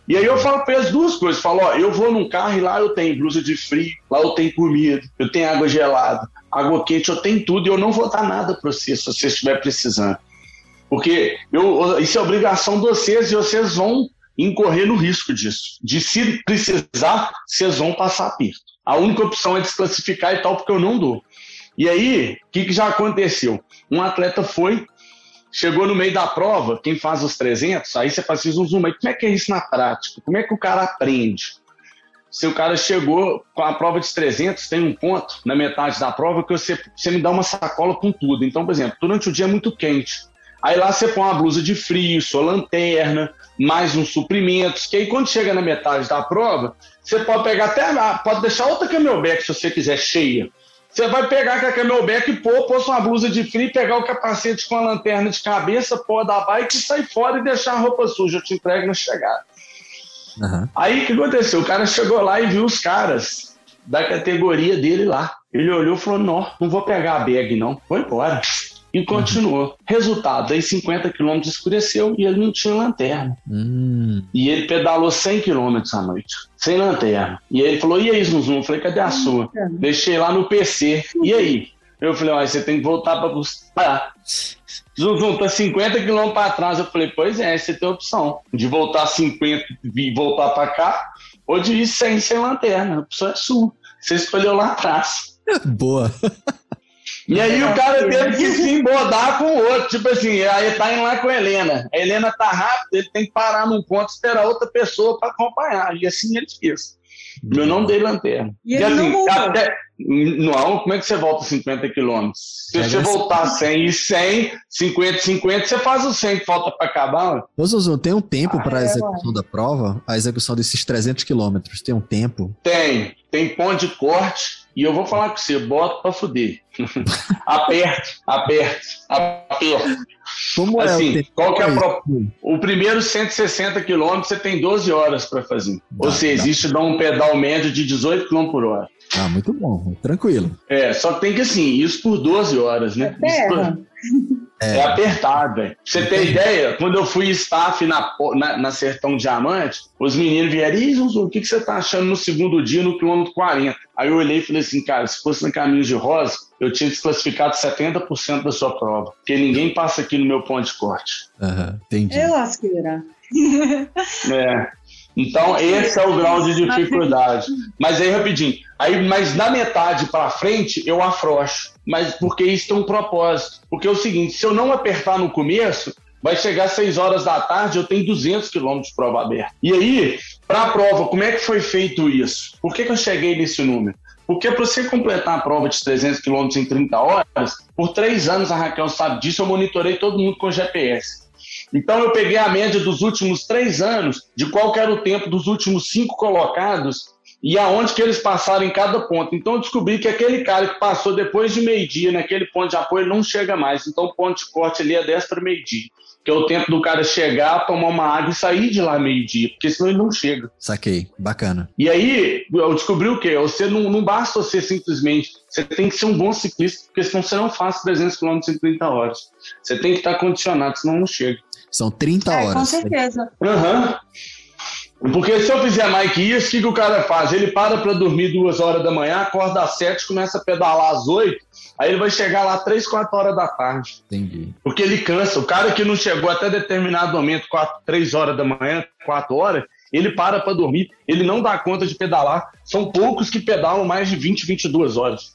E 0.09 0.17
aí 0.17 0.25
eu 0.25 0.39
falo 0.39 0.65
para 0.65 0.75
eles 0.75 0.91
duas 0.91 1.17
coisas, 1.17 1.43
falo, 1.43 1.61
ó, 1.63 1.75
eu 1.75 1.93
vou 1.93 2.11
num 2.11 2.29
carro 2.29 2.57
e 2.57 2.61
lá 2.61 2.79
eu 2.79 2.91
tenho 2.91 3.19
blusa 3.19 3.43
de 3.43 3.57
frio, 3.57 3.91
lá 4.11 4.21
eu 4.21 4.31
tenho 4.31 4.55
comida, 4.55 5.03
eu 5.19 5.31
tenho 5.31 5.49
água 5.49 5.69
gelada, 5.69 6.29
água 6.51 6.85
quente, 6.85 7.11
eu 7.11 7.17
tenho 7.17 7.45
tudo 7.45 7.69
e 7.69 7.71
eu 7.71 7.79
não 7.79 7.93
vou 7.93 8.09
dar 8.09 8.23
nada 8.23 8.55
para 8.55 8.73
vocês 8.73 9.01
se 9.01 9.07
vocês 9.07 9.33
estiverem 9.35 9.61
precisando. 9.61 10.17
Porque 10.89 11.37
eu, 11.53 11.99
isso 11.99 12.19
é 12.19 12.21
obrigação 12.21 12.81
de 12.81 12.87
vocês 12.87 13.31
e 13.31 13.35
vocês 13.35 13.77
vão 13.77 14.09
incorrer 14.39 14.87
no 14.87 14.97
risco 14.97 15.33
disso. 15.35 15.79
De 15.83 16.01
se 16.01 16.43
precisar, 16.45 17.31
vocês 17.47 17.79
vão 17.79 17.93
passar 17.93 18.29
aperto. 18.29 18.61
A 18.85 18.97
única 18.97 19.25
opção 19.25 19.57
é 19.57 19.61
desclassificar 19.61 20.35
e 20.35 20.43
tal, 20.43 20.57
porque 20.57 20.73
eu 20.73 20.79
não 20.79 20.99
dou. 20.99 21.23
E 21.77 21.89
aí, 21.89 22.39
o 22.47 22.51
que, 22.53 22.65
que 22.67 22.73
já 22.73 22.89
aconteceu? 22.89 23.63
Um 23.91 24.01
atleta 24.01 24.43
foi, 24.43 24.87
chegou 25.51 25.87
no 25.87 25.95
meio 25.95 26.13
da 26.13 26.27
prova, 26.27 26.81
quem 26.83 26.99
faz 26.99 27.23
os 27.23 27.37
300, 27.37 27.95
aí 27.97 28.11
você 28.11 28.23
faz 28.23 28.41
assim, 28.41 28.53
zoom, 28.53 28.81
mas 28.81 28.97
como 28.99 29.13
é 29.13 29.15
que 29.15 29.27
é 29.27 29.31
isso 29.31 29.51
na 29.51 29.61
prática? 29.61 30.21
Como 30.25 30.37
é 30.37 30.43
que 30.43 30.55
o 30.55 30.59
cara 30.59 30.83
aprende? 30.83 31.55
Se 32.31 32.49
o 32.49 32.55
cara 32.55 32.77
chegou 32.77 33.45
com 33.55 33.63
a 33.63 33.75
prova 33.75 34.01
de 34.01 34.13
300, 34.13 34.69
tem 34.69 34.83
um 34.83 34.93
ponto 34.93 35.37
na 35.47 35.55
metade 35.55 36.01
da 36.01 36.11
prova 36.11 36.43
que 36.43 36.53
você, 36.53 36.77
você 36.97 37.13
me 37.13 37.23
dá 37.23 37.31
uma 37.31 37.45
sacola 37.45 37.95
com 37.95 38.11
tudo. 38.11 38.45
Então, 38.45 38.65
por 38.65 38.73
exemplo, 38.73 38.97
durante 39.01 39.29
o 39.29 39.33
dia 39.33 39.45
é 39.45 39.49
muito 39.49 39.77
quente. 39.77 40.27
Aí 40.61 40.77
lá 40.77 40.91
você 40.91 41.07
põe 41.07 41.23
uma 41.23 41.35
blusa 41.35 41.63
de 41.63 41.75
frio, 41.75 42.21
sua 42.23 42.43
lanterna, 42.43 43.33
mais 43.61 43.95
uns 43.95 44.13
suprimentos, 44.13 44.87
que 44.87 44.97
aí 44.97 45.07
quando 45.07 45.29
chega 45.29 45.55
na 45.55 45.63
metade 45.63 46.09
da 46.09 46.23
prova, 46.23 46.75
você 47.03 47.21
pode 47.21 47.45
pegar 47.45 47.67
até, 47.67 47.85
pode 48.25 48.41
deixar 48.41 48.67
outra 48.67 48.89
camelback 48.89 49.43
se 49.43 49.55
você 49.55 49.71
quiser 49.71 49.99
cheia. 49.99 50.51
Você 50.95 51.09
vai 51.09 51.27
pegar 51.27 51.59
com 51.59 51.67
a 51.67 51.73
camelback 51.73 52.31
e 52.31 52.37
pôr, 52.37 52.69
pôr 52.69 52.79
uma 52.87 53.01
blusa 53.01 53.29
de 53.29 53.43
frio, 53.43 53.73
pegar 53.73 53.97
o 53.97 54.05
capacete 54.05 54.69
com 54.69 54.77
a 54.77 54.81
lanterna 54.81 55.29
de 55.29 55.43
cabeça, 55.43 55.97
pôr 55.97 56.25
da 56.25 56.43
bike 56.43 56.77
e 56.77 56.81
sair 56.81 57.03
fora 57.03 57.41
e 57.41 57.43
deixar 57.43 57.73
a 57.73 57.79
roupa 57.79 58.07
suja. 58.07 58.39
Eu 58.39 58.43
te 58.43 58.55
entrego 58.55 58.87
na 58.87 58.95
chegada. 58.95 59.45
Uhum. 60.41 60.69
Aí 60.77 61.03
o 61.03 61.07
que 61.07 61.13
aconteceu? 61.13 61.61
O 61.61 61.65
cara 61.65 61.85
chegou 61.85 62.21
lá 62.21 62.41
e 62.41 62.47
viu 62.47 62.65
os 62.65 62.79
caras 62.79 63.57
da 63.85 64.05
categoria 64.05 64.77
dele 64.77 65.05
lá. 65.05 65.35
Ele 65.53 65.69
olhou 65.71 65.97
e 65.97 66.01
falou: 66.01 66.21
Não, 66.21 66.49
não 66.61 66.71
vou 66.71 66.83
pegar 66.83 67.17
a 67.17 67.21
bag, 67.21 67.57
não. 67.57 67.81
Foi 67.89 68.01
embora. 68.01 68.41
E 68.95 69.05
continuou. 69.05 69.65
Uhum. 69.65 69.75
Resultado: 69.89 70.53
aí 70.55 70.63
50 70.63 71.11
quilômetros 71.11 71.53
escureceu 71.53 72.15
e 72.17 72.25
ele 72.25 72.39
não 72.39 72.53
tinha 72.53 72.73
lanterna. 72.73 73.37
Hum. 73.51 74.23
E 74.33 74.49
ele 74.49 74.69
pedalou 74.69 75.11
100 75.11 75.41
quilômetros 75.41 75.93
à 75.93 76.01
noite, 76.01 76.33
sem 76.57 76.79
lanterna. 76.79 77.43
E 77.51 77.61
aí 77.61 77.73
ele 77.73 77.81
falou: 77.81 78.01
E 78.01 78.09
aí, 78.09 78.23
Zuzum? 78.23 78.59
Eu 78.59 78.63
falei: 78.63 78.81
Cadê 78.81 79.01
a 79.01 79.11
sua? 79.11 79.51
Deixei 79.73 80.17
lá 80.17 80.33
no 80.33 80.49
PC. 80.49 81.05
E 81.25 81.35
aí? 81.35 81.69
Eu 82.01 82.15
falei: 82.15 82.35
Ó, 82.35 82.47
você 82.47 82.63
tem 82.63 82.77
que 82.79 82.85
voltar 82.85 83.19
para 83.19 83.31
buscar. 83.31 84.13
Zuzum, 84.99 85.37
tá 85.39 85.49
50 85.49 86.01
quilômetros 86.01 86.35
para 86.35 86.51
trás. 86.53 86.79
Eu 86.79 86.85
falei: 86.85 87.09
Pois 87.09 87.41
é, 87.41 87.59
você 87.59 87.75
tem 87.75 87.89
a 87.89 87.93
opção 87.93 88.39
de 88.53 88.69
voltar 88.69 89.07
50 89.07 89.65
e 89.93 90.15
voltar 90.15 90.51
para 90.51 90.69
cá, 90.69 91.15
ou 91.49 91.59
de 91.59 91.73
ir 91.75 91.87
sem, 91.89 92.21
sem 92.21 92.39
lanterna. 92.39 92.95
A 92.95 93.01
opção 93.01 93.29
é 93.29 93.35
sua. 93.35 93.73
Você 94.01 94.15
escolheu 94.15 94.55
lá 94.55 94.69
atrás. 94.69 95.41
Boa. 95.67 96.13
E 97.29 97.41
aí 97.41 97.63
o 97.63 97.75
cara 97.75 98.09
teve 98.09 98.37
que 98.37 98.53
se 98.53 98.71
embodar 98.71 99.39
com 99.39 99.45
o 99.45 99.73
outro. 99.73 99.89
Tipo 99.89 100.09
assim, 100.11 100.43
aí 100.43 100.75
tá 100.75 100.93
indo 100.93 101.03
lá 101.03 101.19
com 101.19 101.29
a 101.29 101.37
Helena. 101.37 101.89
A 101.93 101.99
Helena 101.99 102.33
tá 102.33 102.51
rápida, 102.51 102.99
ele 102.99 103.11
tem 103.13 103.27
que 103.27 103.33
parar 103.33 103.67
num 103.67 103.83
ponto 103.83 104.11
e 104.11 104.15
esperar 104.15 104.47
outra 104.47 104.69
pessoa 104.69 105.19
para 105.19 105.31
acompanhar. 105.31 105.97
E 105.97 106.07
assim 106.07 106.37
ele 106.37 106.47
fez. 106.61 106.97
Eu 107.53 107.67
não 107.67 107.85
dei 107.85 108.01
lanterna. 108.01 108.55
E 108.65 108.75
ele 108.75 108.95
não 108.95 109.03
assim, 109.03 109.13
voltou. 109.13 109.43
até, 109.43 109.77
não, 109.99 110.79
como 110.79 110.95
é 110.95 110.99
que 110.99 111.07
você 111.07 111.17
volta 111.17 111.45
50 111.45 111.89
quilômetros? 111.91 112.41
Se 112.71 112.79
Pega 112.79 112.89
você 112.89 112.99
voltar 113.01 113.47
100 113.47 113.85
e 113.85 113.93
100, 113.93 114.53
50 114.69 115.19
50, 115.19 115.67
você 115.67 115.79
faz 115.79 116.05
o 116.05 116.15
100 116.15 116.39
que 116.39 116.45
falta 116.45 116.71
para 116.77 116.87
acabar. 116.87 117.45
Ô, 117.57 117.67
Zuzum, 117.67 117.99
tem 117.99 118.13
um 118.13 118.21
tempo 118.21 118.63
para 118.63 118.79
a 118.79 118.83
é, 118.83 118.85
execução 118.85 119.33
da 119.33 119.43
prova? 119.43 120.03
A 120.07 120.17
execução 120.17 120.55
desses 120.57 120.85
300 120.85 121.25
quilômetros 121.25 121.83
tem 121.83 121.95
um 121.95 122.01
tempo? 122.01 122.55
Tem, 122.63 123.15
tem 123.31 123.55
ponto 123.55 123.87
de 123.87 123.95
corte. 123.97 124.64
E 124.77 124.83
eu 124.83 124.93
vou 124.93 125.07
falar 125.07 125.31
com 125.31 125.37
você, 125.37 125.59
bota 125.59 126.03
pra 126.03 126.13
fuder. 126.13 126.61
aperte, 127.47 128.17
aperte, 128.27 128.87
aperte. 129.09 129.97
Como 130.57 130.81
é 130.81 130.85
o 130.85 130.89
Assim, 130.89 131.23
qual 131.35 131.55
que 131.55 131.63
é 131.63 131.65
a 131.67 131.69
Aí, 131.69 131.75
pro... 131.77 132.03
O 132.43 132.59
primeiro 132.59 133.01
160 133.03 133.81
quilômetros 133.83 134.29
você 134.29 134.37
tem 134.37 134.61
12 134.61 134.91
horas 134.93 135.27
para 135.27 135.43
fazer. 135.43 135.79
Ou 135.99 136.09
Dá, 136.09 136.13
seja, 136.13 136.37
dá. 136.37 136.43
existe 136.43 136.69
dá 136.73 136.81
um 136.81 136.97
pedal 136.97 137.37
médio 137.37 137.71
de 137.71 137.85
18 137.87 138.29
km 138.29 138.51
por 138.51 138.65
hora. 138.65 138.89
Ah, 139.17 139.29
muito 139.29 139.53
bom, 139.53 139.95
tranquilo. 140.03 140.51
É, 140.69 140.93
só 140.93 141.15
que 141.15 141.21
tem 141.21 141.35
que 141.35 141.43
assim, 141.43 141.75
isso 141.75 142.03
por 142.03 142.19
12 142.19 142.59
horas, 142.59 142.97
né? 142.97 143.17
É 143.23 143.27
Isso 143.29 143.49
por- 143.49 143.79
É, 144.63 144.83
apertado, 144.83 145.57
velho. 145.57 145.75
Pra 145.75 145.79
você 145.85 146.07
ter 146.07 146.31
ideia, 146.31 146.75
quando 146.75 146.97
eu 146.97 147.05
fui 147.05 147.29
staff 147.31 147.85
na, 147.87 148.15
na, 148.35 148.57
na 148.57 148.71
Sertão 148.71 149.17
Diamante, 149.17 149.81
os 149.99 150.15
meninos 150.15 150.53
vieram, 150.53 150.79
Ih, 150.79 150.95
Zuzu, 150.95 151.25
o 151.25 151.29
que, 151.29 151.41
que 151.41 151.47
você 151.47 151.61
tá 151.61 151.77
achando 151.77 152.07
no 152.07 152.17
segundo 152.17 152.63
dia, 152.63 152.83
no 152.83 152.99
quilômetro 152.99 153.35
40? 153.35 153.77
Aí 153.97 154.09
eu 154.09 154.17
olhei 154.17 154.39
e 154.39 154.43
falei 154.43 154.63
assim, 154.63 154.85
cara, 154.85 155.07
se 155.07 155.23
fosse 155.23 155.45
no 155.45 155.53
Caminhos 155.53 155.87
de 155.87 155.95
Rosa, 155.95 156.37
eu 156.61 156.73
tinha 156.73 156.89
desclassificado 156.89 157.55
70% 157.55 158.43
da 158.43 158.53
sua 158.53 158.77
prova. 158.79 159.13
Porque 159.13 159.37
ninguém 159.37 159.75
passa 159.75 160.01
aqui 160.01 160.17
no 160.17 160.25
meu 160.25 160.43
ponto 160.43 160.67
de 160.67 160.75
corte. 160.75 161.29
Aham, 161.41 161.81
entendi. 161.87 162.19
É 162.19 162.27
lasqueira. 162.29 163.03
É. 164.31 164.69
Então, 165.17 165.57
esse 165.59 165.99
é 165.99 166.07
o 166.07 166.17
grau 166.17 166.43
de 166.43 166.55
dificuldade. 166.55 167.47
Mas 167.79 168.01
aí, 168.01 168.11
rapidinho. 168.11 168.57
Aí, 168.79 169.01
mas 169.07 169.35
na 169.35 169.51
metade 169.51 170.07
para 170.07 170.31
frente, 170.31 170.83
eu 170.87 171.03
afrouxo. 171.03 171.73
Mas 171.87 172.15
porque 172.15 172.45
isso 172.45 172.69
tem 172.69 172.77
um 172.77 172.83
propósito. 172.83 173.61
Porque 173.71 173.87
é 173.87 173.91
o 173.91 173.97
seguinte, 173.97 174.35
se 174.35 174.45
eu 174.45 174.53
não 174.53 174.73
apertar 174.73 175.19
no 175.19 175.31
começo, 175.31 175.95
vai 176.23 176.37
chegar 176.37 176.65
às 176.65 176.73
6 176.73 176.99
horas 176.99 177.25
da 177.25 177.41
tarde, 177.41 177.79
eu 177.79 177.85
tenho 177.85 178.07
200 178.07 178.49
quilômetros 178.49 178.89
de 178.89 178.97
prova 178.97 179.23
aberta. 179.23 179.53
E 179.63 179.73
aí, 179.73 180.19
para 180.49 180.63
a 180.63 180.71
prova, 180.71 181.07
como 181.07 181.23
é 181.23 181.33
que 181.33 181.39
foi 181.39 181.61
feito 181.61 182.09
isso? 182.09 182.57
Por 182.61 182.75
que, 182.75 182.85
que 182.85 182.93
eu 182.93 182.97
cheguei 182.97 183.37
nesse 183.37 183.63
número? 183.63 183.97
Porque 184.27 184.51
para 184.51 184.65
você 184.65 184.85
completar 184.85 185.39
a 185.39 185.43
prova 185.43 185.69
de 185.69 185.79
300 185.81 186.21
quilômetros 186.21 186.57
em 186.57 186.65
30 186.65 186.99
horas, 186.99 187.57
por 187.77 187.93
três 187.93 188.29
anos, 188.29 188.51
a 188.51 188.57
Raquel 188.57 188.89
sabe 188.89 189.21
disso, 189.21 189.43
eu 189.43 189.47
monitorei 189.47 189.97
todo 189.97 190.19
mundo 190.19 190.39
com 190.39 190.51
GPS. 190.51 191.24
Então 191.75 191.99
eu 191.99 192.13
peguei 192.13 192.37
a 192.37 192.49
média 192.49 192.79
dos 192.79 193.03
últimos 193.03 193.47
três 193.47 193.83
anos, 193.83 194.31
de 194.37 194.47
qual 194.47 194.75
era 194.77 194.93
o 194.93 195.03
tempo 195.03 195.29
dos 195.29 195.49
últimos 195.49 195.91
cinco 195.91 196.17
colocados 196.17 197.13
e 197.43 197.59
aonde 197.59 197.93
que 197.93 198.01
eles 198.01 198.19
passaram 198.19 198.65
em 198.65 198.71
cada 198.71 199.01
ponto. 199.01 199.35
Então 199.35 199.55
eu 199.55 199.61
descobri 199.61 199.99
que 199.99 200.09
aquele 200.09 200.45
cara 200.45 200.69
que 200.69 200.79
passou 200.79 201.15
depois 201.15 201.53
de 201.53 201.61
meio-dia 201.61 202.13
naquele 202.13 202.47
ponto 202.47 202.71
de 202.71 202.77
apoio 202.77 203.07
não 203.07 203.23
chega 203.23 203.57
mais. 203.57 203.87
Então 203.87 204.05
o 204.05 204.15
ponto 204.15 204.39
de 204.39 204.51
corte 204.51 204.83
ali 204.83 204.95
é 204.95 205.05
10 205.05 205.27
para 205.27 205.43
meio-dia, 205.43 205.91
que 206.25 206.31
é 206.31 206.35
o 206.35 206.47
tempo 206.47 206.71
do 206.71 206.81
cara 206.81 207.05
chegar, 207.05 207.67
tomar 207.67 207.89
uma 207.89 208.07
água 208.07 208.31
e 208.31 208.35
sair 208.35 208.71
de 208.71 208.81
lá 208.81 208.99
meio-dia, 208.99 209.51
porque 209.51 209.71
senão 209.71 209.91
ele 209.91 209.99
não 209.99 210.11
chega. 210.11 210.51
Saquei, 210.59 211.09
bacana. 211.19 211.69
E 211.79 211.89
aí 211.91 212.47
eu 212.53 212.73
descobri 212.75 213.09
o 213.09 213.21
quê? 213.21 213.37
Você 213.37 213.67
não, 213.67 213.91
não 213.91 214.03
basta 214.03 214.43
você 214.43 214.63
simplesmente, 214.63 215.31
você 215.49 215.63
tem 215.65 215.89
que 215.91 215.97
ser 215.97 216.07
um 216.07 216.17
bom 216.17 216.33
ciclista, 216.33 216.87
porque 216.87 217.05
senão 217.05 217.23
você 217.23 217.37
não 217.37 217.51
faz 217.51 217.83
300 217.83 218.17
km 218.17 218.41
em 218.49 218.59
30 218.59 218.89
horas. 218.89 219.19
Você 219.63 219.79
tem 219.79 219.93
que 219.93 219.99
estar 219.99 220.15
condicionado, 220.15 220.79
senão 220.79 221.01
não 221.01 221.07
chega. 221.07 221.39
São 221.71 221.91
30 221.91 222.33
É, 222.33 222.43
com 222.43 222.49
horas. 222.51 222.69
certeza. 222.69 223.31
Aham. 223.43 223.99
Porque 225.13 225.41
se 225.41 225.53
eu 225.53 225.61
fizer 225.63 225.87
mais 225.89 226.13
que 226.13 226.23
isso, 226.23 226.49
o 226.49 226.51
que, 226.51 226.61
que 226.61 226.67
o 226.67 226.73
cara 226.73 227.03
faz? 227.03 227.33
Ele 227.33 227.49
para 227.49 227.79
para 227.79 227.93
dormir 227.93 228.33
duas 228.33 228.59
horas 228.59 228.83
da 228.83 228.91
manhã, 228.91 229.19
acorda 229.19 229.63
às 229.63 229.77
sete, 229.77 230.07
começa 230.07 230.39
a 230.39 230.41
pedalar 230.41 230.95
às 230.95 231.07
oito, 231.07 231.45
aí 231.79 231.91
ele 231.91 231.99
vai 231.99 232.11
chegar 232.11 232.43
lá 232.43 232.57
três, 232.59 232.87
quatro 232.87 233.17
horas 233.19 233.37
da 233.37 233.47
tarde. 233.47 234.03
Entendi. 234.07 234.49
Porque 234.63 234.83
ele 234.83 234.99
cansa. 234.99 235.39
O 235.39 235.45
cara 235.45 235.73
que 235.73 235.85
não 235.85 235.95
chegou 235.95 236.31
até 236.31 236.49
determinado 236.49 237.13
momento, 237.13 237.47
quatro, 237.51 237.83
três 237.85 238.15
horas 238.15 238.35
da 238.35 238.45
manhã, 238.45 238.83
quatro 239.05 239.37
horas, 239.37 239.65
ele 239.93 240.13
para 240.13 240.41
para 240.41 240.55
dormir, 240.55 240.89
ele 241.07 241.23
não 241.23 241.43
dá 241.43 241.59
conta 241.59 241.87
de 241.87 241.95
pedalar. 241.95 242.51
São 242.65 242.91
poucos 242.91 243.29
que 243.29 243.41
pedalam 243.41 243.85
mais 243.85 244.09
de 244.09 244.17
20, 244.17 244.47
22 244.47 244.97
horas. 244.97 245.33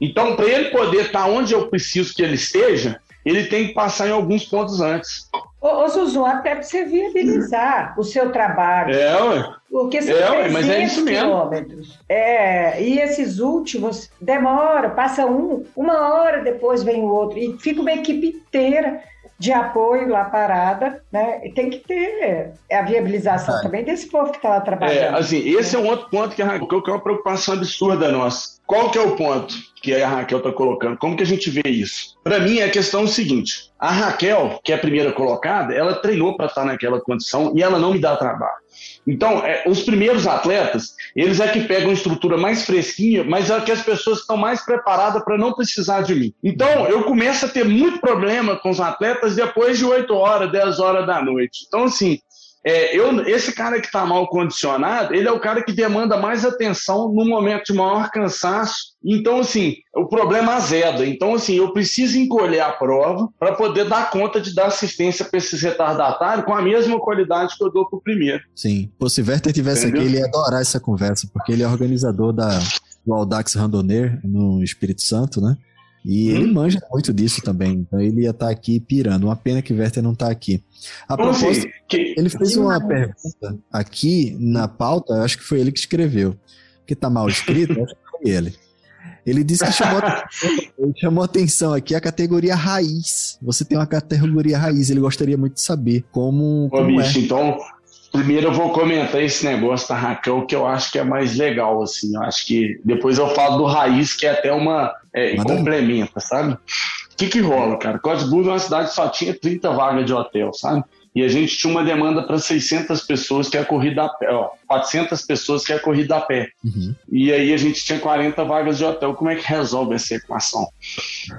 Então, 0.00 0.34
para 0.34 0.46
ele 0.46 0.70
poder 0.70 1.06
estar 1.06 1.26
onde 1.26 1.52
eu 1.52 1.68
preciso 1.68 2.14
que 2.14 2.22
ele 2.22 2.34
esteja, 2.34 2.98
ele 3.24 3.44
tem 3.44 3.68
que 3.68 3.74
passar 3.74 4.08
em 4.08 4.12
alguns 4.12 4.44
pontos 4.44 4.80
antes. 4.80 5.28
Ô, 5.64 5.82
ô 5.84 5.88
Zuzu, 5.88 6.24
até 6.26 6.54
para 6.54 6.62
você 6.62 6.84
viabilizar 6.84 7.94
o 7.98 8.04
seu 8.04 8.30
trabalho. 8.30 8.94
É, 8.94 9.22
ué. 9.22 9.54
Porque 9.70 10.02
são 10.02 10.14
É, 10.14 10.30
ué, 10.30 10.48
mas 10.50 10.68
é 10.68 10.84
isso 10.84 11.02
mesmo. 11.02 11.24
quilômetros. 11.30 11.98
É, 12.06 12.82
e 12.82 13.00
esses 13.00 13.38
últimos 13.38 14.10
demora, 14.20 14.90
passa 14.90 15.24
um, 15.24 15.64
uma 15.74 16.14
hora 16.14 16.42
depois 16.44 16.82
vem 16.82 17.00
o 17.02 17.06
outro. 17.08 17.38
E 17.38 17.56
fica 17.58 17.80
uma 17.80 17.92
equipe 17.92 18.26
inteira 18.26 19.00
de 19.38 19.52
apoio 19.52 20.08
lá 20.10 20.24
parada, 20.26 21.02
né? 21.10 21.40
E 21.44 21.50
tem 21.50 21.70
que 21.70 21.78
ter 21.78 22.52
a 22.70 22.82
viabilização 22.82 23.58
É. 23.58 23.62
também 23.62 23.82
desse 23.84 24.06
povo 24.08 24.30
que 24.30 24.36
está 24.36 24.50
lá 24.50 24.56
É, 24.56 24.60
trabalhando. 24.60 25.16
assim, 25.16 25.38
esse 25.48 25.74
é 25.74 25.78
um 25.78 25.86
outro 25.88 26.08
ponto 26.10 26.36
que, 26.36 26.42
que 26.44 26.90
é 26.90 26.92
uma 26.92 27.00
preocupação 27.00 27.54
absurda 27.54 28.12
nossa. 28.12 28.53
Qual 28.66 28.90
que 28.90 28.98
é 28.98 29.02
o 29.02 29.14
ponto 29.14 29.54
que 29.82 29.94
a 29.94 30.08
Raquel 30.08 30.38
está 30.38 30.50
colocando? 30.50 30.96
Como 30.96 31.16
que 31.16 31.22
a 31.22 31.26
gente 31.26 31.50
vê 31.50 31.62
isso? 31.66 32.16
Para 32.24 32.40
mim, 32.40 32.60
a 32.60 32.70
questão 32.70 33.02
é 33.02 33.04
o 33.04 33.08
seguinte: 33.08 33.70
a 33.78 33.90
Raquel, 33.90 34.58
que 34.64 34.72
é 34.72 34.74
a 34.74 34.78
primeira 34.78 35.12
colocada, 35.12 35.74
ela 35.74 35.94
treinou 35.94 36.36
para 36.36 36.46
estar 36.46 36.64
naquela 36.64 37.00
condição 37.00 37.52
e 37.54 37.62
ela 37.62 37.78
não 37.78 37.92
me 37.92 37.98
dá 37.98 38.16
trabalho. 38.16 38.64
Então, 39.06 39.44
é, 39.44 39.64
os 39.66 39.82
primeiros 39.82 40.26
atletas, 40.26 40.94
eles 41.14 41.38
é 41.38 41.48
que 41.48 41.64
pegam 41.64 41.92
estrutura 41.92 42.36
mais 42.36 42.64
fresquinha, 42.64 43.22
mas 43.22 43.50
é 43.50 43.60
que 43.60 43.70
as 43.70 43.82
pessoas 43.82 44.20
estão 44.20 44.36
mais 44.36 44.64
preparadas 44.64 45.22
para 45.22 45.36
não 45.36 45.52
precisar 45.52 46.00
de 46.00 46.14
mim. 46.14 46.34
Então, 46.42 46.86
eu 46.86 47.04
começo 47.04 47.44
a 47.44 47.48
ter 47.48 47.64
muito 47.64 48.00
problema 48.00 48.56
com 48.56 48.70
os 48.70 48.80
atletas 48.80 49.36
depois 49.36 49.78
de 49.78 49.84
8 49.84 50.12
horas, 50.14 50.50
10 50.50 50.80
horas 50.80 51.06
da 51.06 51.22
noite. 51.22 51.64
Então, 51.68 51.84
assim, 51.84 52.18
é, 52.64 52.96
eu, 52.98 53.20
esse 53.26 53.52
cara 53.52 53.78
que 53.78 53.86
está 53.86 54.06
mal 54.06 54.26
condicionado, 54.28 55.14
ele 55.14 55.28
é 55.28 55.30
o 55.30 55.38
cara 55.38 55.62
que 55.62 55.72
demanda 55.72 56.16
mais 56.16 56.46
atenção 56.46 57.12
no 57.12 57.24
momento 57.26 57.64
de 57.66 57.74
maior 57.74 58.10
cansaço. 58.10 58.94
Então, 59.04 59.40
assim, 59.40 59.74
o 59.94 60.06
problema 60.06 60.54
azeda. 60.54 61.06
Então, 61.06 61.34
assim, 61.34 61.56
eu 61.56 61.74
preciso 61.74 62.18
encolher 62.18 62.60
a 62.60 62.72
prova 62.72 63.28
para 63.38 63.54
poder 63.54 63.86
dar 63.86 64.10
conta 64.10 64.40
de 64.40 64.54
dar 64.54 64.66
assistência 64.66 65.26
para 65.26 65.36
esses 65.36 65.60
retardatários 65.60 66.46
com 66.46 66.54
a 66.54 66.62
mesma 66.62 66.98
qualidade 66.98 67.54
que 67.56 67.62
eu 67.62 67.70
dou 67.70 67.86
para 67.86 67.98
o 67.98 68.02
primeiro. 68.02 68.42
Sim. 68.54 68.90
Pô, 68.98 69.10
se 69.10 69.20
Werther 69.20 69.52
tivesse 69.52 69.86
Entendeu? 69.86 70.00
aqui, 70.00 70.10
ele 70.10 70.18
ia 70.20 70.26
adorar 70.26 70.62
essa 70.62 70.80
conversa, 70.80 71.28
porque 71.30 71.52
ele 71.52 71.62
é 71.62 71.68
organizador 71.68 72.32
da, 72.32 72.58
do 73.04 73.12
Audax 73.12 73.54
Randonner 73.54 74.18
no 74.24 74.64
Espírito 74.64 75.02
Santo, 75.02 75.38
né? 75.38 75.54
E 76.04 76.32
Hum. 76.32 76.36
ele 76.36 76.52
manja 76.52 76.80
muito 76.92 77.12
disso 77.14 77.40
também. 77.42 77.72
Então 77.72 78.00
ele 78.00 78.22
ia 78.22 78.30
estar 78.30 78.50
aqui 78.50 78.78
pirando. 78.78 79.24
Uma 79.24 79.36
pena 79.36 79.62
que 79.62 79.72
o 79.72 79.76
Werther 79.78 80.02
não 80.02 80.12
está 80.12 80.30
aqui. 80.30 80.62
A 81.08 81.16
propósito, 81.16 81.66
assim, 81.66 81.68
que, 81.88 82.14
ele 82.16 82.28
fez 82.28 82.56
uma 82.56 82.78
pergunta 82.78 83.58
aqui 83.72 84.36
na 84.38 84.68
pauta, 84.68 85.14
eu 85.14 85.22
acho 85.22 85.38
que 85.38 85.44
foi 85.44 85.60
ele 85.60 85.72
que 85.72 85.78
escreveu. 85.78 86.36
Porque 86.80 86.94
tá 86.94 87.08
mal 87.08 87.28
escrito, 87.28 87.72
eu 87.72 87.84
acho 87.84 87.94
que 87.94 88.00
foi 88.10 88.30
ele. 88.30 88.54
Ele 89.26 89.42
disse 89.42 89.64
que 89.64 89.72
chamou, 89.72 90.02
ele 90.78 90.92
chamou 90.98 91.24
atenção 91.24 91.72
aqui 91.72 91.94
a 91.94 92.00
categoria 92.00 92.54
raiz. 92.54 93.38
Você 93.40 93.64
tem 93.64 93.78
uma 93.78 93.86
categoria 93.86 94.58
raiz, 94.58 94.90
ele 94.90 95.00
gostaria 95.00 95.38
muito 95.38 95.54
de 95.54 95.62
saber 95.62 96.04
como, 96.12 96.66
Ô, 96.66 96.70
como 96.70 97.00
é. 97.00 97.04
bicho, 97.04 97.18
então, 97.20 97.56
primeiro 98.12 98.48
eu 98.48 98.52
vou 98.52 98.70
comentar 98.72 99.22
esse 99.22 99.46
negócio 99.46 99.88
da 99.88 99.96
Raquel, 99.96 100.44
que 100.44 100.54
eu 100.54 100.66
acho 100.66 100.92
que 100.92 100.98
é 100.98 101.04
mais 101.04 101.36
legal, 101.36 101.82
assim. 101.82 102.14
Eu 102.14 102.22
acho 102.22 102.46
que 102.46 102.78
depois 102.84 103.16
eu 103.16 103.34
falo 103.34 103.56
do 103.56 103.64
Raiz, 103.64 104.12
que 104.12 104.26
é 104.26 104.30
até 104.32 104.52
uma. 104.52 104.92
É, 105.14 105.28
aí. 105.28 105.36
complementa, 105.36 106.18
sabe? 106.20 106.54
O 106.54 107.16
que 107.16 107.28
que 107.28 107.40
rola, 107.40 107.78
cara? 107.78 107.98
Código 107.98 108.42
é 108.42 108.52
uma 108.52 108.58
cidade 108.58 108.88
que 108.88 108.94
só 108.94 109.08
tinha 109.08 109.32
30 109.32 109.70
vagas 109.72 110.04
de 110.04 110.12
hotel, 110.12 110.52
sabe? 110.52 110.82
E 111.14 111.22
a 111.22 111.28
gente 111.28 111.56
tinha 111.56 111.70
uma 111.70 111.84
demanda 111.84 112.24
para 112.24 112.38
600 112.38 113.00
pessoas 113.02 113.48
que 113.48 113.56
é 113.56 113.60
a 113.60 113.64
corrida 113.64 114.02
a 114.02 114.08
pé, 114.08 114.32
ó, 114.32 114.50
400 114.66 115.22
pessoas 115.22 115.64
que 115.64 115.72
é 115.72 115.76
a 115.76 115.80
corrida 115.80 116.16
a 116.16 116.20
pé. 116.20 116.48
Uhum. 116.64 116.92
E 117.08 117.32
aí 117.32 117.54
a 117.54 117.56
gente 117.56 117.84
tinha 117.84 118.00
40 118.00 118.42
vagas 118.42 118.78
de 118.78 118.84
hotel. 118.84 119.14
Como 119.14 119.30
é 119.30 119.36
que 119.36 119.46
resolve 119.46 119.94
essa 119.94 120.16
equação? 120.16 120.66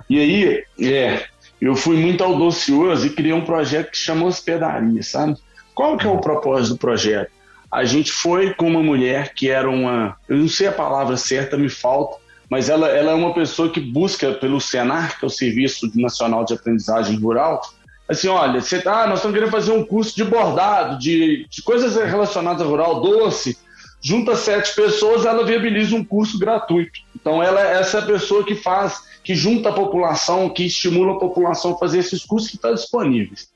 E 0.10 0.18
aí, 0.18 0.64
é, 0.80 1.26
eu 1.60 1.76
fui 1.76 1.98
muito 1.98 2.24
audacioso 2.24 3.06
e 3.06 3.10
criei 3.10 3.34
um 3.34 3.44
projeto 3.44 3.92
que 3.92 3.98
chama 3.98 4.26
Hospedaria, 4.26 5.04
sabe? 5.04 5.36
Qual 5.74 5.98
que 5.98 6.08
é 6.08 6.10
o 6.10 6.20
propósito 6.20 6.76
do 6.76 6.80
projeto? 6.80 7.32
A 7.70 7.84
gente 7.84 8.14
foi 8.14 8.54
com 8.54 8.70
uma 8.70 8.82
mulher 8.82 9.34
que 9.34 9.50
era 9.50 9.70
uma, 9.70 10.16
eu 10.30 10.38
não 10.38 10.48
sei 10.48 10.68
a 10.68 10.72
palavra 10.72 11.18
certa, 11.18 11.58
me 11.58 11.68
falta, 11.68 12.16
mas 12.50 12.70
ela, 12.70 12.88
ela 12.90 13.12
é 13.12 13.16
uma 13.16 13.34
pessoa 13.34 13.70
que 13.70 13.80
busca 13.80 14.34
pelo 14.34 14.62
Senar, 14.62 15.18
que 15.20 15.26
é 15.26 15.28
o 15.28 15.32
Serviço 15.32 15.92
Nacional 15.96 16.46
de 16.46 16.54
Aprendizagem 16.54 17.18
Rural, 17.18 17.62
assim, 18.08 18.28
olha, 18.28 18.62
você 18.62 18.82
tá, 18.82 19.08
nós 19.08 19.20
estamos 19.20 19.36
querendo 19.36 19.52
fazer 19.52 19.72
um 19.72 19.84
curso 19.84 20.16
de 20.16 20.24
bordado, 20.24 21.00
de, 21.00 21.48
de 21.50 21.62
coisas 21.64 21.96
relacionadas 21.96 22.62
ao 22.62 22.70
rural, 22.70 23.02
doce, 23.02 23.58
junta 24.02 24.36
sete 24.36 24.76
pessoas, 24.76 25.26
ela 25.26 25.44
viabiliza 25.44 25.96
um 25.96 26.04
curso 26.04 26.38
gratuito. 26.38 27.00
Então, 27.16 27.42
ela 27.42 27.62
é 27.62 27.80
essa 27.80 28.02
pessoa 28.04 28.44
que 28.44 28.54
faz, 28.54 29.02
que 29.24 29.34
junta 29.34 29.70
a 29.70 29.74
população, 29.74 30.48
que 30.50 30.66
estimula 30.68 31.14
a 31.14 31.20
população 31.20 31.74
a 31.74 31.78
fazer 31.80 32.00
esses 32.00 32.24
cursos 32.24 32.52
que 32.52 32.58
estão 32.58 32.74
disponíveis. 32.76 33.50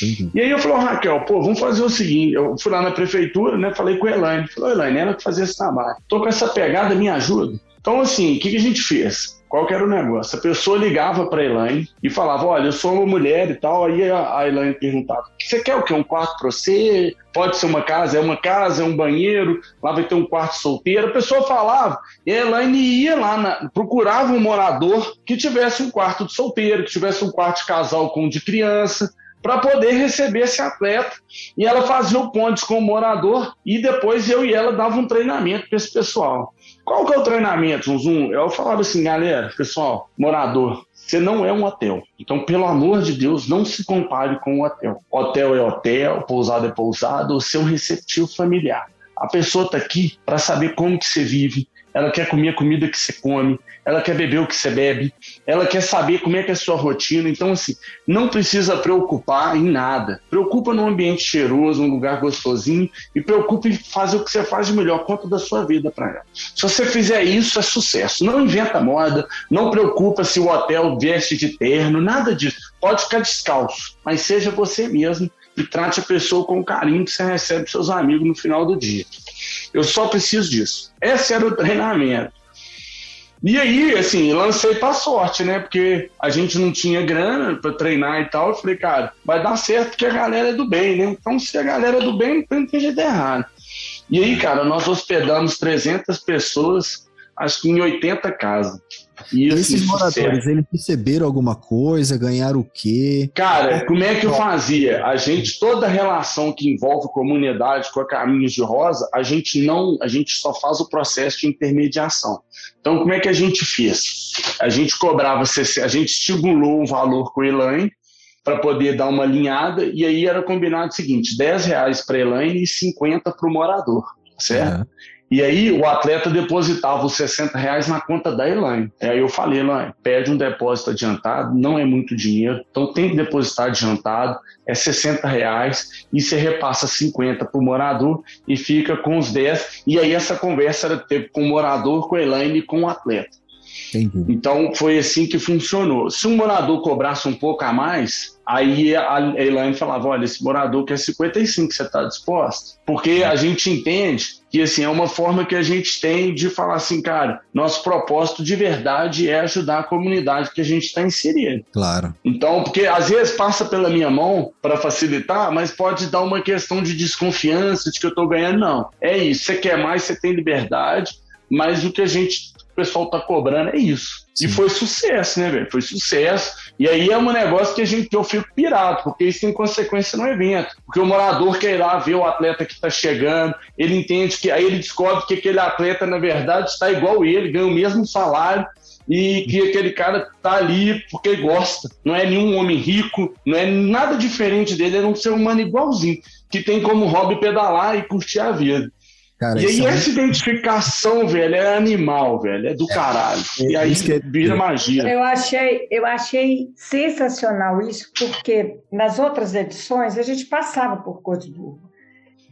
Entendi. 0.00 0.30
E 0.32 0.40
aí 0.40 0.50
eu 0.50 0.58
falei, 0.60 0.76
"Ô, 0.76 0.80
Raquel, 0.80 1.20
pô, 1.22 1.42
vamos 1.42 1.58
fazer 1.58 1.82
o 1.82 1.90
seguinte, 1.90 2.34
eu 2.34 2.54
fui 2.56 2.70
lá 2.70 2.80
na 2.80 2.92
prefeitura, 2.92 3.58
né, 3.58 3.74
falei 3.74 3.96
com 3.96 4.06
a 4.06 4.12
Elaine, 4.12 4.46
falei, 4.46 4.70
"Ô, 4.70 4.72
Elaine, 4.74 4.98
ela 4.98 5.14
que 5.14 5.22
fazia 5.24 5.42
esse 5.42 5.58
trabalho, 5.58 5.96
tô 6.06 6.20
com 6.20 6.28
essa 6.28 6.46
pegada, 6.46 6.94
me 6.94 7.08
ajuda. 7.08 7.58
Então, 7.80 8.00
assim, 8.00 8.36
o 8.36 8.40
que, 8.40 8.50
que 8.50 8.56
a 8.56 8.60
gente 8.60 8.82
fez? 8.82 9.38
Qual 9.48 9.66
que 9.66 9.72
era 9.72 9.82
o 9.82 9.88
negócio? 9.88 10.38
A 10.38 10.42
pessoa 10.42 10.76
ligava 10.76 11.26
para 11.26 11.40
a 11.40 11.44
Elaine 11.44 11.88
e 12.02 12.10
falava, 12.10 12.44
olha, 12.44 12.66
eu 12.66 12.72
sou 12.72 12.92
uma 12.92 13.06
mulher 13.06 13.50
e 13.50 13.54
tal, 13.54 13.86
aí 13.86 14.10
a 14.10 14.46
Elaine 14.46 14.74
perguntava, 14.74 15.24
você 15.40 15.60
quer 15.62 15.74
o 15.74 15.82
quê? 15.82 15.94
Um 15.94 16.02
quarto 16.02 16.36
para 16.38 16.50
você? 16.50 17.14
Pode 17.32 17.56
ser 17.56 17.64
uma 17.64 17.80
casa? 17.80 18.18
É 18.18 18.20
uma 18.20 18.36
casa, 18.36 18.82
é 18.82 18.86
um 18.86 18.94
banheiro, 18.94 19.58
lá 19.82 19.92
vai 19.92 20.04
ter 20.04 20.14
um 20.14 20.26
quarto 20.26 20.56
solteiro. 20.56 21.06
A 21.08 21.12
pessoa 21.12 21.46
falava, 21.46 21.98
e 22.26 22.32
a 22.32 22.40
Elaine 22.42 22.76
ia 22.78 23.16
lá, 23.16 23.38
na- 23.38 23.70
procurava 23.72 24.34
um 24.34 24.40
morador 24.40 25.14
que 25.24 25.34
tivesse 25.36 25.82
um 25.82 25.90
quarto 25.90 26.26
de 26.26 26.34
solteiro, 26.34 26.84
que 26.84 26.90
tivesse 26.90 27.24
um 27.24 27.30
quarto 27.30 27.60
de 27.60 27.66
casal 27.66 28.10
com 28.10 28.24
um 28.24 28.28
de 28.28 28.42
criança, 28.42 29.10
para 29.40 29.58
poder 29.58 29.92
receber 29.92 30.40
esse 30.40 30.60
atleta. 30.60 31.12
E 31.56 31.64
ela 31.64 31.82
fazia 31.82 32.18
o 32.18 32.30
ponte 32.32 32.66
com 32.66 32.78
o 32.78 32.82
morador 32.82 33.54
e 33.64 33.80
depois 33.80 34.28
eu 34.28 34.44
e 34.44 34.52
ela 34.52 34.72
dava 34.72 34.96
um 34.96 35.06
treinamento 35.06 35.68
para 35.68 35.76
esse 35.76 35.92
pessoal. 35.92 36.52
Qual 36.88 37.04
que 37.04 37.12
é 37.12 37.18
o 37.18 37.22
treinamento? 37.22 37.90
Eu 38.32 38.48
falava 38.48 38.80
assim, 38.80 39.04
galera, 39.04 39.52
pessoal, 39.54 40.08
morador, 40.16 40.86
você 40.94 41.20
não 41.20 41.44
é 41.44 41.52
um 41.52 41.62
hotel. 41.62 42.02
Então, 42.18 42.46
pelo 42.46 42.64
amor 42.64 43.02
de 43.02 43.12
Deus, 43.12 43.46
não 43.46 43.62
se 43.62 43.84
compare 43.84 44.40
com 44.40 44.54
um 44.54 44.62
hotel. 44.64 44.96
Hotel 45.10 45.54
é 45.54 45.60
hotel, 45.60 46.22
pousada 46.22 46.66
é 46.66 46.70
pousada, 46.70 47.34
o 47.34 47.42
seu 47.42 47.62
receptivo 47.62 48.26
familiar. 48.26 48.86
A 49.14 49.26
pessoa 49.26 49.66
está 49.66 49.76
aqui 49.76 50.16
para 50.24 50.38
saber 50.38 50.74
como 50.76 50.98
que 50.98 51.04
você 51.04 51.22
vive, 51.22 51.68
ela 51.98 52.12
quer 52.12 52.28
comer 52.28 52.50
a 52.50 52.54
comida 52.54 52.86
que 52.86 52.96
você 52.96 53.12
come, 53.12 53.58
ela 53.84 54.00
quer 54.00 54.14
beber 54.14 54.38
o 54.38 54.46
que 54.46 54.54
você 54.54 54.70
bebe, 54.70 55.12
ela 55.44 55.66
quer 55.66 55.80
saber 55.80 56.20
como 56.20 56.36
é 56.36 56.44
que 56.44 56.50
é 56.50 56.52
a 56.52 56.56
sua 56.56 56.76
rotina. 56.76 57.28
Então, 57.28 57.50
assim, 57.50 57.74
não 58.06 58.28
precisa 58.28 58.76
preocupar 58.76 59.56
em 59.56 59.64
nada. 59.64 60.20
Preocupa 60.30 60.72
num 60.72 60.86
ambiente 60.86 61.24
cheiroso, 61.24 61.82
num 61.82 61.90
lugar 61.90 62.20
gostosinho 62.20 62.88
e 63.16 63.20
preocupe 63.20 63.70
em 63.70 63.72
fazer 63.72 64.16
o 64.16 64.24
que 64.24 64.30
você 64.30 64.44
faz 64.44 64.68
de 64.68 64.74
melhor, 64.74 65.04
conta 65.06 65.26
da 65.26 65.40
sua 65.40 65.64
vida 65.64 65.90
para 65.90 66.08
ela. 66.08 66.22
Se 66.32 66.62
você 66.62 66.86
fizer 66.86 67.24
isso, 67.24 67.58
é 67.58 67.62
sucesso. 67.62 68.24
Não 68.24 68.42
inventa 68.42 68.80
moda, 68.80 69.26
não 69.50 69.70
preocupa 69.70 70.22
se 70.22 70.38
o 70.38 70.48
hotel 70.48 70.96
veste 71.00 71.36
de 71.36 71.58
terno, 71.58 72.00
nada 72.00 72.32
disso. 72.32 72.58
Pode 72.80 73.02
ficar 73.02 73.18
descalço, 73.18 73.98
mas 74.04 74.20
seja 74.20 74.52
você 74.52 74.86
mesmo 74.86 75.28
e 75.56 75.64
trate 75.64 75.98
a 75.98 76.04
pessoa 76.04 76.44
com 76.46 76.60
o 76.60 76.64
carinho 76.64 77.04
que 77.04 77.10
você 77.10 77.24
recebe 77.24 77.68
seus 77.68 77.90
amigos 77.90 78.26
no 78.26 78.34
final 78.36 78.64
do 78.64 78.76
dia. 78.76 79.04
Eu 79.72 79.84
só 79.84 80.08
preciso 80.08 80.50
disso. 80.50 80.92
Esse 81.00 81.34
era 81.34 81.46
o 81.46 81.54
treinamento. 81.54 82.32
E 83.42 83.56
aí, 83.56 83.96
assim, 83.96 84.32
lancei 84.32 84.74
pra 84.74 84.92
sorte, 84.92 85.44
né? 85.44 85.60
Porque 85.60 86.10
a 86.20 86.28
gente 86.28 86.58
não 86.58 86.72
tinha 86.72 87.02
grana 87.02 87.54
pra 87.54 87.72
treinar 87.72 88.20
e 88.20 88.24
tal. 88.24 88.48
Eu 88.48 88.54
falei, 88.56 88.76
cara, 88.76 89.12
vai 89.24 89.40
dar 89.40 89.56
certo 89.56 89.90
porque 89.90 90.06
a 90.06 90.12
galera 90.12 90.48
é 90.48 90.52
do 90.52 90.68
bem, 90.68 90.96
né? 90.96 91.04
Então, 91.04 91.38
se 91.38 91.56
a 91.56 91.62
galera 91.62 91.98
é 91.98 92.00
do 92.00 92.16
bem, 92.16 92.44
não 92.50 92.66
tem 92.66 92.80
jeito 92.80 93.00
errado. 93.00 93.44
E 94.10 94.22
aí, 94.22 94.36
cara, 94.38 94.64
nós 94.64 94.88
hospedamos 94.88 95.58
300 95.58 96.18
pessoas, 96.18 97.06
acho 97.36 97.62
que 97.62 97.68
em 97.68 97.80
80 97.80 98.32
casas. 98.32 98.80
E, 99.32 99.48
assim, 99.48 99.60
Esses 99.60 99.80
sucesso. 99.80 99.86
moradores, 99.86 100.46
eles 100.46 100.64
perceberam 100.70 101.26
alguma 101.26 101.54
coisa, 101.54 102.16
ganharam 102.16 102.60
o 102.60 102.64
quê? 102.64 103.30
Cara, 103.34 103.84
como 103.84 104.02
é 104.02 104.14
que 104.14 104.26
eu 104.26 104.32
fazia? 104.34 105.04
A 105.04 105.16
gente, 105.16 105.58
toda 105.58 105.86
relação 105.86 106.52
que 106.52 106.70
envolve 106.70 107.08
comunidade 107.08 107.90
com 107.92 108.00
a 108.00 108.06
Caminhos 108.06 108.52
de 108.52 108.62
Rosa, 108.62 109.08
a 109.14 109.22
gente 109.22 109.64
não, 109.64 109.98
a 110.00 110.08
gente 110.08 110.32
só 110.32 110.54
faz 110.54 110.80
o 110.80 110.88
processo 110.88 111.40
de 111.40 111.48
intermediação. 111.48 112.40
Então, 112.80 112.98
como 112.98 113.12
é 113.12 113.20
que 113.20 113.28
a 113.28 113.32
gente 113.32 113.64
fez? 113.64 114.32
A 114.60 114.68
gente 114.68 114.98
cobrava, 114.98 115.44
60 115.44 115.84
a 115.84 115.88
gente 115.88 116.08
estimulou 116.08 116.80
um 116.80 116.86
valor 116.86 117.32
com 117.32 117.42
a 117.42 117.46
Elaine 117.46 117.92
para 118.44 118.58
poder 118.58 118.96
dar 118.96 119.08
uma 119.08 119.24
alinhada, 119.24 119.84
e 119.84 120.04
aí 120.04 120.26
era 120.26 120.42
combinado 120.42 120.88
o 120.88 120.94
seguinte: 120.94 121.36
10 121.36 121.66
reais 121.66 122.04
para 122.04 122.18
Elaine 122.18 122.62
e 122.62 122.66
50 122.66 123.30
para 123.30 123.48
o 123.48 123.52
morador, 123.52 124.04
certo? 124.38 124.80
Uhum. 124.80 124.86
E 125.30 125.42
aí 125.42 125.70
o 125.70 125.86
atleta 125.86 126.30
depositava 126.30 127.04
os 127.04 127.14
60 127.14 127.58
reais 127.58 127.86
na 127.86 128.00
conta 128.00 128.34
da 128.34 128.48
Elaine. 128.48 128.90
Aí 129.00 129.18
eu 129.18 129.28
falei, 129.28 129.60
Elaine, 129.60 129.92
pede 130.02 130.30
um 130.30 130.36
depósito 130.36 130.90
adiantado, 130.90 131.54
não 131.54 131.78
é 131.78 131.84
muito 131.84 132.16
dinheiro, 132.16 132.64
então 132.70 132.92
tem 132.92 133.10
que 133.10 133.16
depositar 133.16 133.66
adiantado, 133.66 134.38
é 134.66 134.74
60 134.74 135.28
reais, 135.28 136.06
e 136.12 136.20
você 136.20 136.36
repassa 136.36 136.86
50 136.86 137.44
para 137.44 137.60
o 137.60 137.62
morador 137.62 138.22
e 138.46 138.56
fica 138.56 138.96
com 138.96 139.18
os 139.18 139.32
10. 139.32 139.82
E 139.86 139.98
aí 139.98 140.12
essa 140.12 140.36
conversa 140.36 140.86
era 140.86 140.96
teve 140.96 141.28
com 141.28 141.42
o 141.42 141.48
morador, 141.48 142.08
com 142.08 142.16
a 142.16 142.22
Elaine 142.22 142.58
e 142.58 142.62
com 142.62 142.82
o 142.82 142.88
atleta. 142.88 143.37
Entendi. 143.94 144.24
Então 144.28 144.72
foi 144.74 144.98
assim 144.98 145.26
que 145.26 145.38
funcionou. 145.38 146.10
Se 146.10 146.26
um 146.26 146.36
morador 146.36 146.82
cobrasse 146.82 147.28
um 147.28 147.34
pouco 147.34 147.64
a 147.64 147.72
mais, 147.72 148.38
aí 148.46 148.94
a 148.96 149.34
Elaine 149.36 149.74
falava: 149.74 150.08
olha, 150.08 150.24
esse 150.24 150.42
morador 150.42 150.84
quer 150.84 150.98
55, 150.98 151.72
você 151.72 151.82
está 151.82 152.04
disposto? 152.04 152.78
Porque 152.86 153.22
a 153.24 153.36
gente 153.36 153.70
entende 153.70 154.38
que 154.50 154.62
assim 154.62 154.82
é 154.82 154.88
uma 154.88 155.06
forma 155.06 155.44
que 155.44 155.54
a 155.54 155.62
gente 155.62 156.00
tem 156.00 156.34
de 156.34 156.48
falar 156.48 156.76
assim, 156.76 157.02
cara, 157.02 157.40
nosso 157.52 157.82
propósito 157.82 158.42
de 158.42 158.56
verdade 158.56 159.28
é 159.28 159.40
ajudar 159.40 159.80
a 159.80 159.84
comunidade 159.84 160.50
que 160.52 160.60
a 160.60 160.64
gente 160.64 160.84
está 160.84 161.02
inserindo. 161.02 161.64
Claro. 161.72 162.14
Então, 162.24 162.64
porque 162.64 162.86
às 162.86 163.10
vezes 163.10 163.36
passa 163.36 163.64
pela 163.66 163.90
minha 163.90 164.10
mão 164.10 164.52
para 164.62 164.78
facilitar, 164.78 165.52
mas 165.52 165.70
pode 165.70 166.06
dar 166.06 166.22
uma 166.22 166.40
questão 166.40 166.82
de 166.82 166.94
desconfiança 166.94 167.90
de 167.90 168.00
que 168.00 168.06
eu 168.06 168.10
estou 168.10 168.26
ganhando. 168.26 168.58
Não, 168.58 168.88
é 169.00 169.18
isso. 169.18 169.44
Você 169.44 169.56
quer 169.56 169.76
mais, 169.76 170.04
você 170.04 170.18
tem 170.18 170.32
liberdade, 170.32 171.12
mas 171.50 171.84
o 171.84 171.92
que 171.92 172.02
a 172.02 172.06
gente 172.06 172.52
pessoal 172.78 173.10
tá 173.10 173.18
cobrando 173.18 173.70
é 173.70 173.76
isso. 173.76 174.26
Sim. 174.32 174.46
E 174.46 174.48
foi 174.48 174.68
sucesso, 174.68 175.40
né, 175.40 175.50
velho? 175.50 175.68
Foi 175.70 175.82
sucesso. 175.82 176.72
E 176.78 176.88
aí 176.88 177.10
é 177.10 177.18
um 177.18 177.32
negócio 177.32 177.74
que 177.74 177.82
a 177.82 177.84
gente 177.84 178.08
que 178.08 178.16
eu 178.16 178.22
fico 178.22 178.46
pirado, 178.54 179.02
porque 179.02 179.24
isso 179.24 179.40
tem 179.40 179.52
consequência 179.52 180.16
no 180.16 180.28
evento. 180.28 180.76
Porque 180.86 181.00
o 181.00 181.06
morador 181.06 181.58
quer 181.58 181.74
ir 181.74 181.78
lá 181.78 181.98
ver 181.98 182.14
o 182.14 182.24
atleta 182.24 182.64
que 182.64 182.72
está 182.72 182.88
chegando, 182.88 183.52
ele 183.76 183.96
entende 183.96 184.36
que 184.36 184.48
aí 184.48 184.64
ele 184.64 184.76
descobre 184.76 185.26
que 185.26 185.34
aquele 185.34 185.58
atleta, 185.58 186.06
na 186.06 186.18
verdade, 186.18 186.70
está 186.70 186.90
igual 186.90 187.24
ele, 187.24 187.50
ganha 187.50 187.66
o 187.66 187.70
mesmo 187.70 188.06
salário 188.06 188.64
e 189.08 189.46
que 189.48 189.60
aquele 189.60 189.90
cara 189.90 190.28
tá 190.40 190.52
ali 190.52 191.02
porque 191.10 191.34
gosta. 191.36 191.88
Não 192.04 192.14
é 192.14 192.24
nenhum 192.24 192.56
homem 192.56 192.76
rico, 192.76 193.34
não 193.44 193.58
é 193.58 193.66
nada 193.66 194.16
diferente 194.16 194.76
dele, 194.76 194.98
é 194.98 195.00
um 195.00 195.16
ser 195.16 195.30
humano 195.30 195.60
igualzinho, 195.60 196.18
que 196.48 196.62
tem 196.62 196.80
como 196.80 197.06
hobby 197.06 197.40
pedalar 197.40 197.98
e 197.98 198.02
curtir 198.02 198.38
a 198.38 198.52
vida. 198.52 198.88
Cara, 199.38 199.60
e 199.60 199.66
aí 199.66 199.86
é 199.86 199.88
essa 199.90 200.10
identificação, 200.10 201.28
velho, 201.28 201.54
é 201.54 201.76
animal, 201.76 202.40
velho, 202.40 202.68
é 202.68 202.74
do 202.74 202.90
é. 202.90 202.94
caralho. 202.94 203.40
E 203.60 203.76
aí 203.76 203.92
é... 203.92 204.18
vira 204.18 204.56
magia. 204.56 205.08
Eu 205.08 205.22
achei, 205.22 205.86
eu 205.92 206.04
achei 206.04 206.70
sensacional 206.74 207.80
isso, 207.80 208.10
porque 208.18 208.80
nas 208.90 209.20
outras 209.20 209.54
edições 209.54 210.18
a 210.18 210.22
gente 210.22 210.44
passava 210.46 210.96
por 210.96 211.22
Codburgo. 211.22 211.88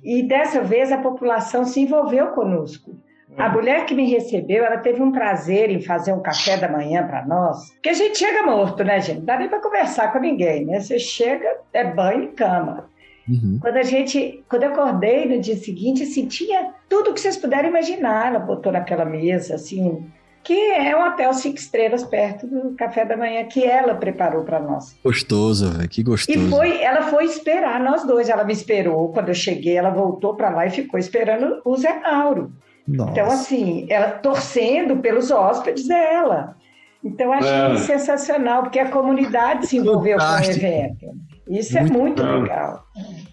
E 0.04 0.22
dessa 0.22 0.62
vez 0.62 0.92
a 0.92 0.98
população 0.98 1.64
se 1.64 1.80
envolveu 1.80 2.28
conosco. 2.28 2.96
A 3.36 3.50
mulher 3.50 3.84
que 3.84 3.94
me 3.94 4.08
recebeu, 4.08 4.64
ela 4.64 4.78
teve 4.78 5.02
um 5.02 5.12
prazer 5.12 5.70
em 5.70 5.82
fazer 5.82 6.12
um 6.12 6.22
café 6.22 6.56
da 6.56 6.68
manhã 6.68 7.06
para 7.06 7.26
nós. 7.26 7.70
Porque 7.72 7.90
a 7.90 7.92
gente 7.92 8.16
chega 8.16 8.44
morto, 8.44 8.82
né, 8.82 8.98
gente? 9.00 9.18
Não 9.18 9.24
dá 9.26 9.36
nem 9.36 9.48
para 9.48 9.60
conversar 9.60 10.10
com 10.12 10.20
ninguém, 10.20 10.64
né? 10.64 10.80
Você 10.80 10.98
chega, 10.98 11.46
é 11.72 11.84
banho 11.84 12.22
e 12.24 12.28
cama. 12.28 12.88
Uhum. 13.28 13.58
Quando 13.60 13.76
a 13.76 13.82
gente, 13.82 14.44
quando 14.48 14.62
eu 14.62 14.70
acordei 14.70 15.26
no 15.26 15.40
dia 15.40 15.56
seguinte, 15.56 16.04
assim, 16.04 16.26
tinha 16.26 16.72
tudo 16.88 17.12
que 17.12 17.20
vocês 17.20 17.36
puderam 17.36 17.68
imaginar, 17.68 18.28
ela 18.28 18.38
botou 18.38 18.70
naquela 18.70 19.04
mesa, 19.04 19.56
assim, 19.56 20.06
que 20.44 20.54
é 20.54 20.96
um 20.96 21.04
hotel 21.08 21.34
cinco 21.34 21.58
estrelas 21.58 22.04
perto 22.04 22.46
do 22.46 22.76
café 22.76 23.04
da 23.04 23.16
manhã 23.16 23.44
que 23.46 23.64
ela 23.64 23.96
preparou 23.96 24.44
para 24.44 24.60
nós. 24.60 24.96
Gostoso, 25.02 25.72
velho, 25.72 25.88
que 25.88 26.04
gostoso. 26.04 26.38
E 26.38 26.48
foi, 26.48 26.80
ela 26.80 27.02
foi 27.02 27.24
esperar 27.24 27.80
nós 27.80 28.06
dois, 28.06 28.28
ela 28.28 28.44
me 28.44 28.52
esperou 28.52 29.08
quando 29.08 29.28
eu 29.28 29.34
cheguei, 29.34 29.76
ela 29.76 29.90
voltou 29.90 30.36
para 30.36 30.50
lá 30.50 30.66
e 30.66 30.70
ficou 30.70 31.00
esperando 31.00 31.60
o 31.64 31.76
Zé 31.76 31.98
Mauro. 32.00 32.52
Nossa. 32.86 33.10
Então 33.10 33.26
assim, 33.26 33.86
ela 33.90 34.10
torcendo 34.10 34.98
pelos 34.98 35.32
hóspedes 35.32 35.88
dela. 35.88 36.56
Então 37.02 37.32
achei 37.32 37.72
é. 37.72 37.76
sensacional 37.78 38.62
porque 38.62 38.78
a 38.78 38.88
comunidade 38.88 39.66
se 39.66 39.78
envolveu 39.78 40.16
Fantástico. 40.18 40.60
com 40.60 40.66
o 40.66 40.68
evento. 40.68 41.06
Isso 41.48 41.76
é 41.78 41.82
muito 41.82 42.22
é 42.22 42.26
muito 42.26 42.42
legal. 42.42 42.84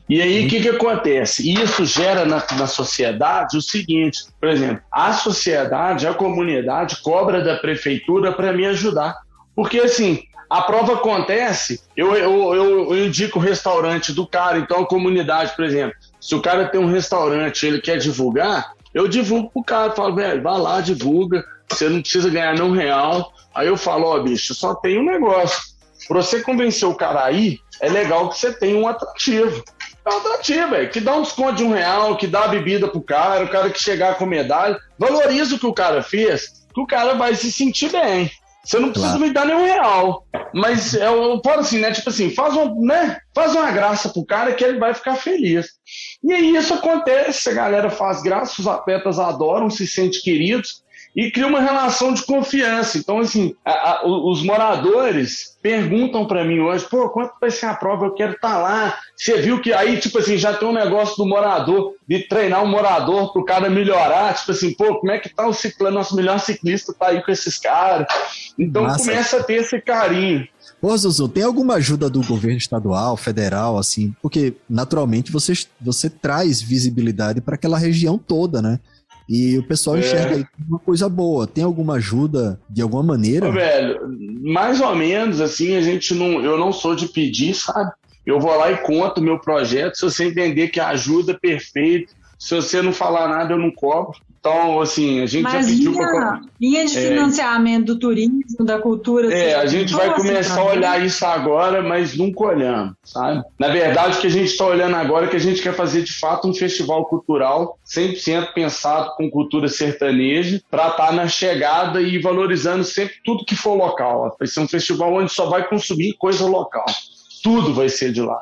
E 0.07 0.22
aí, 0.22 0.45
o 0.45 0.49
que, 0.49 0.61
que 0.61 0.69
acontece? 0.69 1.52
Isso 1.52 1.85
gera 1.85 2.26
na, 2.26 2.44
na 2.57 2.68
sociedade 2.68 3.57
o 3.57 3.61
seguinte: 3.61 4.26
por 4.40 4.49
exemplo, 4.49 4.81
a 4.91 5.14
sociedade, 5.14 6.06
a 6.06 6.14
comunidade 6.14 7.02
cobra 7.02 7.44
da 7.44 7.56
prefeitura 7.57 8.31
para 8.31 8.53
me 8.53 8.65
ajudar. 8.65 9.15
Porque, 9.56 9.80
assim, 9.80 10.23
a 10.49 10.61
prova 10.61 10.94
acontece, 10.94 11.81
eu, 11.98 12.15
eu, 12.15 12.53
eu, 12.53 12.95
eu 12.95 13.06
indico 13.07 13.40
o 13.40 13.41
restaurante 13.41 14.14
do 14.14 14.27
cara, 14.27 14.60
então 14.60 14.81
a 14.81 14.85
comunidade, 14.85 15.56
por 15.56 15.65
exemplo, 15.65 15.95
se 16.19 16.35
o 16.35 16.41
cara 16.41 16.68
tem 16.68 16.80
um 16.80 16.91
restaurante 16.91 17.65
ele 17.65 17.81
quer 17.81 17.98
divulgar, 17.98 18.73
eu 18.94 19.07
divulgo 19.07 19.49
pro 19.49 19.64
cara, 19.64 19.91
falo, 19.91 20.15
velho, 20.15 20.44
vai 20.44 20.60
lá, 20.60 20.80
divulga, 20.80 21.44
você 21.68 21.90
não 21.90 22.02
precisa 22.02 22.30
ganhar 22.30 22.56
não 22.56 22.72
real. 22.72 23.34
Aí 23.53 23.68
eu 23.68 23.76
falo, 23.76 24.06
ó, 24.06 24.18
oh, 24.18 24.23
bicho, 24.23 24.53
só 24.53 24.76
tem 24.76 24.99
um 24.99 25.06
negócio 25.06 25.73
para 26.07 26.22
você 26.22 26.41
convencer 26.41 26.88
o 26.88 26.95
cara 26.95 27.23
aí, 27.23 27.60
é 27.80 27.90
legal 27.90 28.30
que 28.30 28.38
você 28.38 28.52
tenha 28.54 28.78
um 28.78 28.88
atrativo. 28.88 29.64
É 30.06 30.14
um 30.14 30.18
atrativo, 30.18 30.70
velho. 30.70 30.90
Que 30.90 31.00
dá 31.00 31.16
um 31.16 31.22
desconto 31.22 31.56
de 31.56 31.64
um 31.64 31.74
real, 31.74 32.18
que 32.18 32.28
dá 32.28 32.45
a 32.45 32.50
bebida 32.50 32.88
pro 32.88 33.02
cara, 33.02 33.45
o 33.45 33.50
cara 33.50 33.70
que 33.70 33.82
chegar 33.82 34.18
com 34.18 34.26
medalha. 34.26 34.78
Valoriza 34.98 35.56
o 35.56 35.60
que 35.60 35.66
o 35.66 35.74
cara 35.74 36.02
fez, 36.02 36.66
que 36.74 36.82
o 36.82 36.88
cara 36.88 37.16
vai 37.16 37.36
se 37.36 37.52
sentir 37.52 37.91
bem. 37.91 38.30
Você 38.64 38.80
não 38.80 38.91
precisa 38.91 39.18
claro. 39.18 39.28
me 39.28 39.34
dar 39.34 39.45
nenhum 39.45 39.66
real. 39.66 40.26
Mas 40.54 40.95
é 40.95 41.08
eu 41.08 41.41
falo 41.44 41.60
assim, 41.60 41.80
né? 41.80 41.91
Tipo 41.91 42.10
assim, 42.10 42.30
faz, 42.30 42.56
um, 42.56 42.86
né? 42.86 43.18
faz 43.36 43.54
uma 43.54 43.70
graça 43.72 44.08
pro 44.10 44.26
cara 44.26 44.54
que 44.54 44.64
ele 44.64 44.80
vai 44.80 44.94
ficar 44.94 45.16
feliz. 45.16 45.68
E 46.24 46.32
aí 46.32 46.56
isso 46.56 46.74
acontece, 46.74 47.50
a 47.50 47.54
galera 47.54 47.90
faz 47.90 48.22
graça, 48.22 48.62
os 48.62 48.68
atletas 48.68 49.20
adoram, 49.20 49.70
se 49.70 49.86
sentem 49.86 50.22
queridos 50.22 50.82
e 51.15 51.30
cria 51.30 51.48
uma 51.48 51.61
relação 51.61 52.14
de 52.14 52.26
confiança. 52.26 52.98
Então, 52.98 53.19
assim, 53.19 53.56
a, 53.64 53.72
a, 53.72 54.07
os 54.07 54.44
moradores 54.44 55.56
perguntam 55.61 56.26
para 56.26 56.44
mim 56.44 56.60
hoje, 56.60 56.85
pô, 56.90 57.07
quanto 57.10 57.34
vai 57.40 57.52
ser 57.52 57.68
a 57.68 57.76
prova? 57.76 58.06
Eu 58.06 58.14
quero 58.14 58.34
estar 58.34 58.53
tá 58.53 58.57
lá. 58.57 58.98
Você 59.15 59.40
viu 59.40 59.61
que 59.61 59.72
aí, 59.72 59.98
tipo 59.98 60.18
assim, 60.18 60.38
já 60.38 60.53
tem 60.53 60.68
um 60.68 60.73
negócio 60.73 61.15
do 61.15 61.26
morador, 61.26 61.94
de 62.07 62.27
treinar 62.27 62.64
um 62.64 62.68
morador 62.68 63.31
para 63.31 63.41
o 63.41 63.45
cara 63.45 63.69
melhorar, 63.69 64.34
tipo 64.35 64.52
assim, 64.52 64.73
pô, 64.73 64.99
como 64.99 65.11
é 65.11 65.19
que 65.19 65.30
tá 65.30 65.48
o 65.48 65.53
ciclano, 65.53 65.98
nosso 65.98 66.15
melhor 66.15 66.40
ciclista 66.40 66.94
tá 66.94 67.07
aí 67.07 67.22
com 67.22 67.31
esses 67.31 67.57
caras. 67.60 68.07
Então 68.57 68.84
Massa. 68.84 68.98
começa 68.99 69.38
a 69.38 69.44
ter 69.44 69.61
esse 69.61 69.80
carinho. 69.80 70.48
Ô, 70.81 70.98
Zuzu, 70.98 71.30
tem 71.30 71.44
alguma 71.44 71.76
ajuda 71.76 72.10
do 72.10 72.22
governo 72.22 72.57
estadual, 72.57 73.15
federal, 73.15 73.77
assim? 73.77 74.14
Porque, 74.22 74.53
naturalmente, 74.69 75.31
você, 75.31 75.53
você 75.80 76.10
traz 76.10 76.61
visibilidade 76.61 77.40
para 77.40 77.56
aquela 77.56 77.77
região 77.77 78.18
toda, 78.18 78.61
né? 78.61 78.81
E 79.28 79.58
o 79.58 79.64
pessoal 79.64 79.95
é. 79.95 80.00
enxerga 80.00 80.36
aí 80.36 80.45
uma 80.68 80.80
coisa 80.80 81.08
boa. 81.08 81.48
Tem 81.48 81.64
alguma 81.64 81.95
ajuda 81.95 82.60
de 82.70 82.82
alguma 82.82 83.04
maneira? 83.04 83.48
Ô, 83.48 83.52
velho, 83.52 84.00
mais 84.41 84.82
ou 84.82 84.95
menos 84.95 85.40
assim, 85.40 85.76
a 85.76 85.82
gente 85.82 86.14
não. 86.14 86.44
Eu 86.44 86.58
não 86.58 86.72
sou 86.72 86.95
de 86.95 87.08
pedir, 87.08 87.54
sabe? 87.56 87.91
Eu 88.26 88.40
vou 88.40 88.56
lá 88.56 88.72
e 88.72 88.78
conto 88.78 89.20
o 89.20 89.24
meu 89.24 89.40
projeto. 89.40 89.95
Se 89.95 90.04
você 90.04 90.26
entender 90.26 90.70
que 90.70 90.80
a 90.80 90.90
ajuda 90.90 91.34
é 91.34 91.38
perfeita, 91.38 92.14
se 92.40 92.56
você 92.56 92.82
não 92.82 92.94
falar 92.94 93.28
nada, 93.28 93.54
eu 93.54 93.58
não 93.58 93.72
cobro. 93.72 94.18
Então, 94.45 94.82
assim, 94.82 95.22
a 95.22 95.26
gente 95.26 95.44
Mas 95.44 95.53
já 95.53 95.72
pediu 95.72 95.91
linha, 95.94 96.07
pra... 96.10 96.41
linha 96.60 96.86
de 96.86 96.98
é. 96.98 97.07
financiamento 97.07 97.84
é, 97.84 97.86
do 97.86 97.98
turismo, 97.98 98.65
da 98.65 98.78
cultura. 98.78 99.34
É, 99.34 99.56
a 99.56 99.65
gente 99.65 99.94
vai 99.94 100.14
começar 100.14 100.60
a 100.60 100.65
olhar 100.65 101.06
isso 101.06 101.26
agora, 101.26 101.82
mas 101.82 102.18
nunca 102.18 102.44
olhamos, 102.48 102.94
sabe? 103.06 103.41
Na 103.57 103.70
verdade, 103.70 104.18
o 104.18 104.20
que 104.20 104.28
a 104.28 104.30
gente 104.30 104.52
está 104.52 104.65
olhando 104.65 104.98
agora 104.98 105.28
é 105.28 105.30
que 105.30 105.38
a 105.38 105.40
gente 105.40 105.61
quer 105.61 105.74
fazer 105.74 106.03
de 106.03 106.11
fato 106.11 106.45
um 106.45 106.53
festival 106.53 107.06
cultural 107.06 107.80
100% 107.88 108.52
pensado 108.53 109.15
com 109.15 109.32
cultura 109.32 109.70
sertaneja 109.70 110.61
para 110.70 110.90
estar 110.90 111.07
tá 111.07 111.11
na 111.14 111.30
chegada 111.30 112.02
e 112.02 112.20
valorizando 112.20 112.84
sempre 112.84 113.15
tudo 113.24 113.45
que 113.45 113.56
for 113.56 113.76
local. 113.76 114.36
Vai 114.38 114.48
ser 114.49 114.60
um 114.60 114.68
festival 114.68 115.14
onde 115.14 115.32
só 115.32 115.45
vai 115.45 115.65
consumir 115.70 116.18
coisa 116.18 116.45
local. 116.45 116.86
Tudo 117.41 117.74
vai 117.74 117.88
ser 117.88 118.11
de 118.11 118.22
lá. 118.22 118.41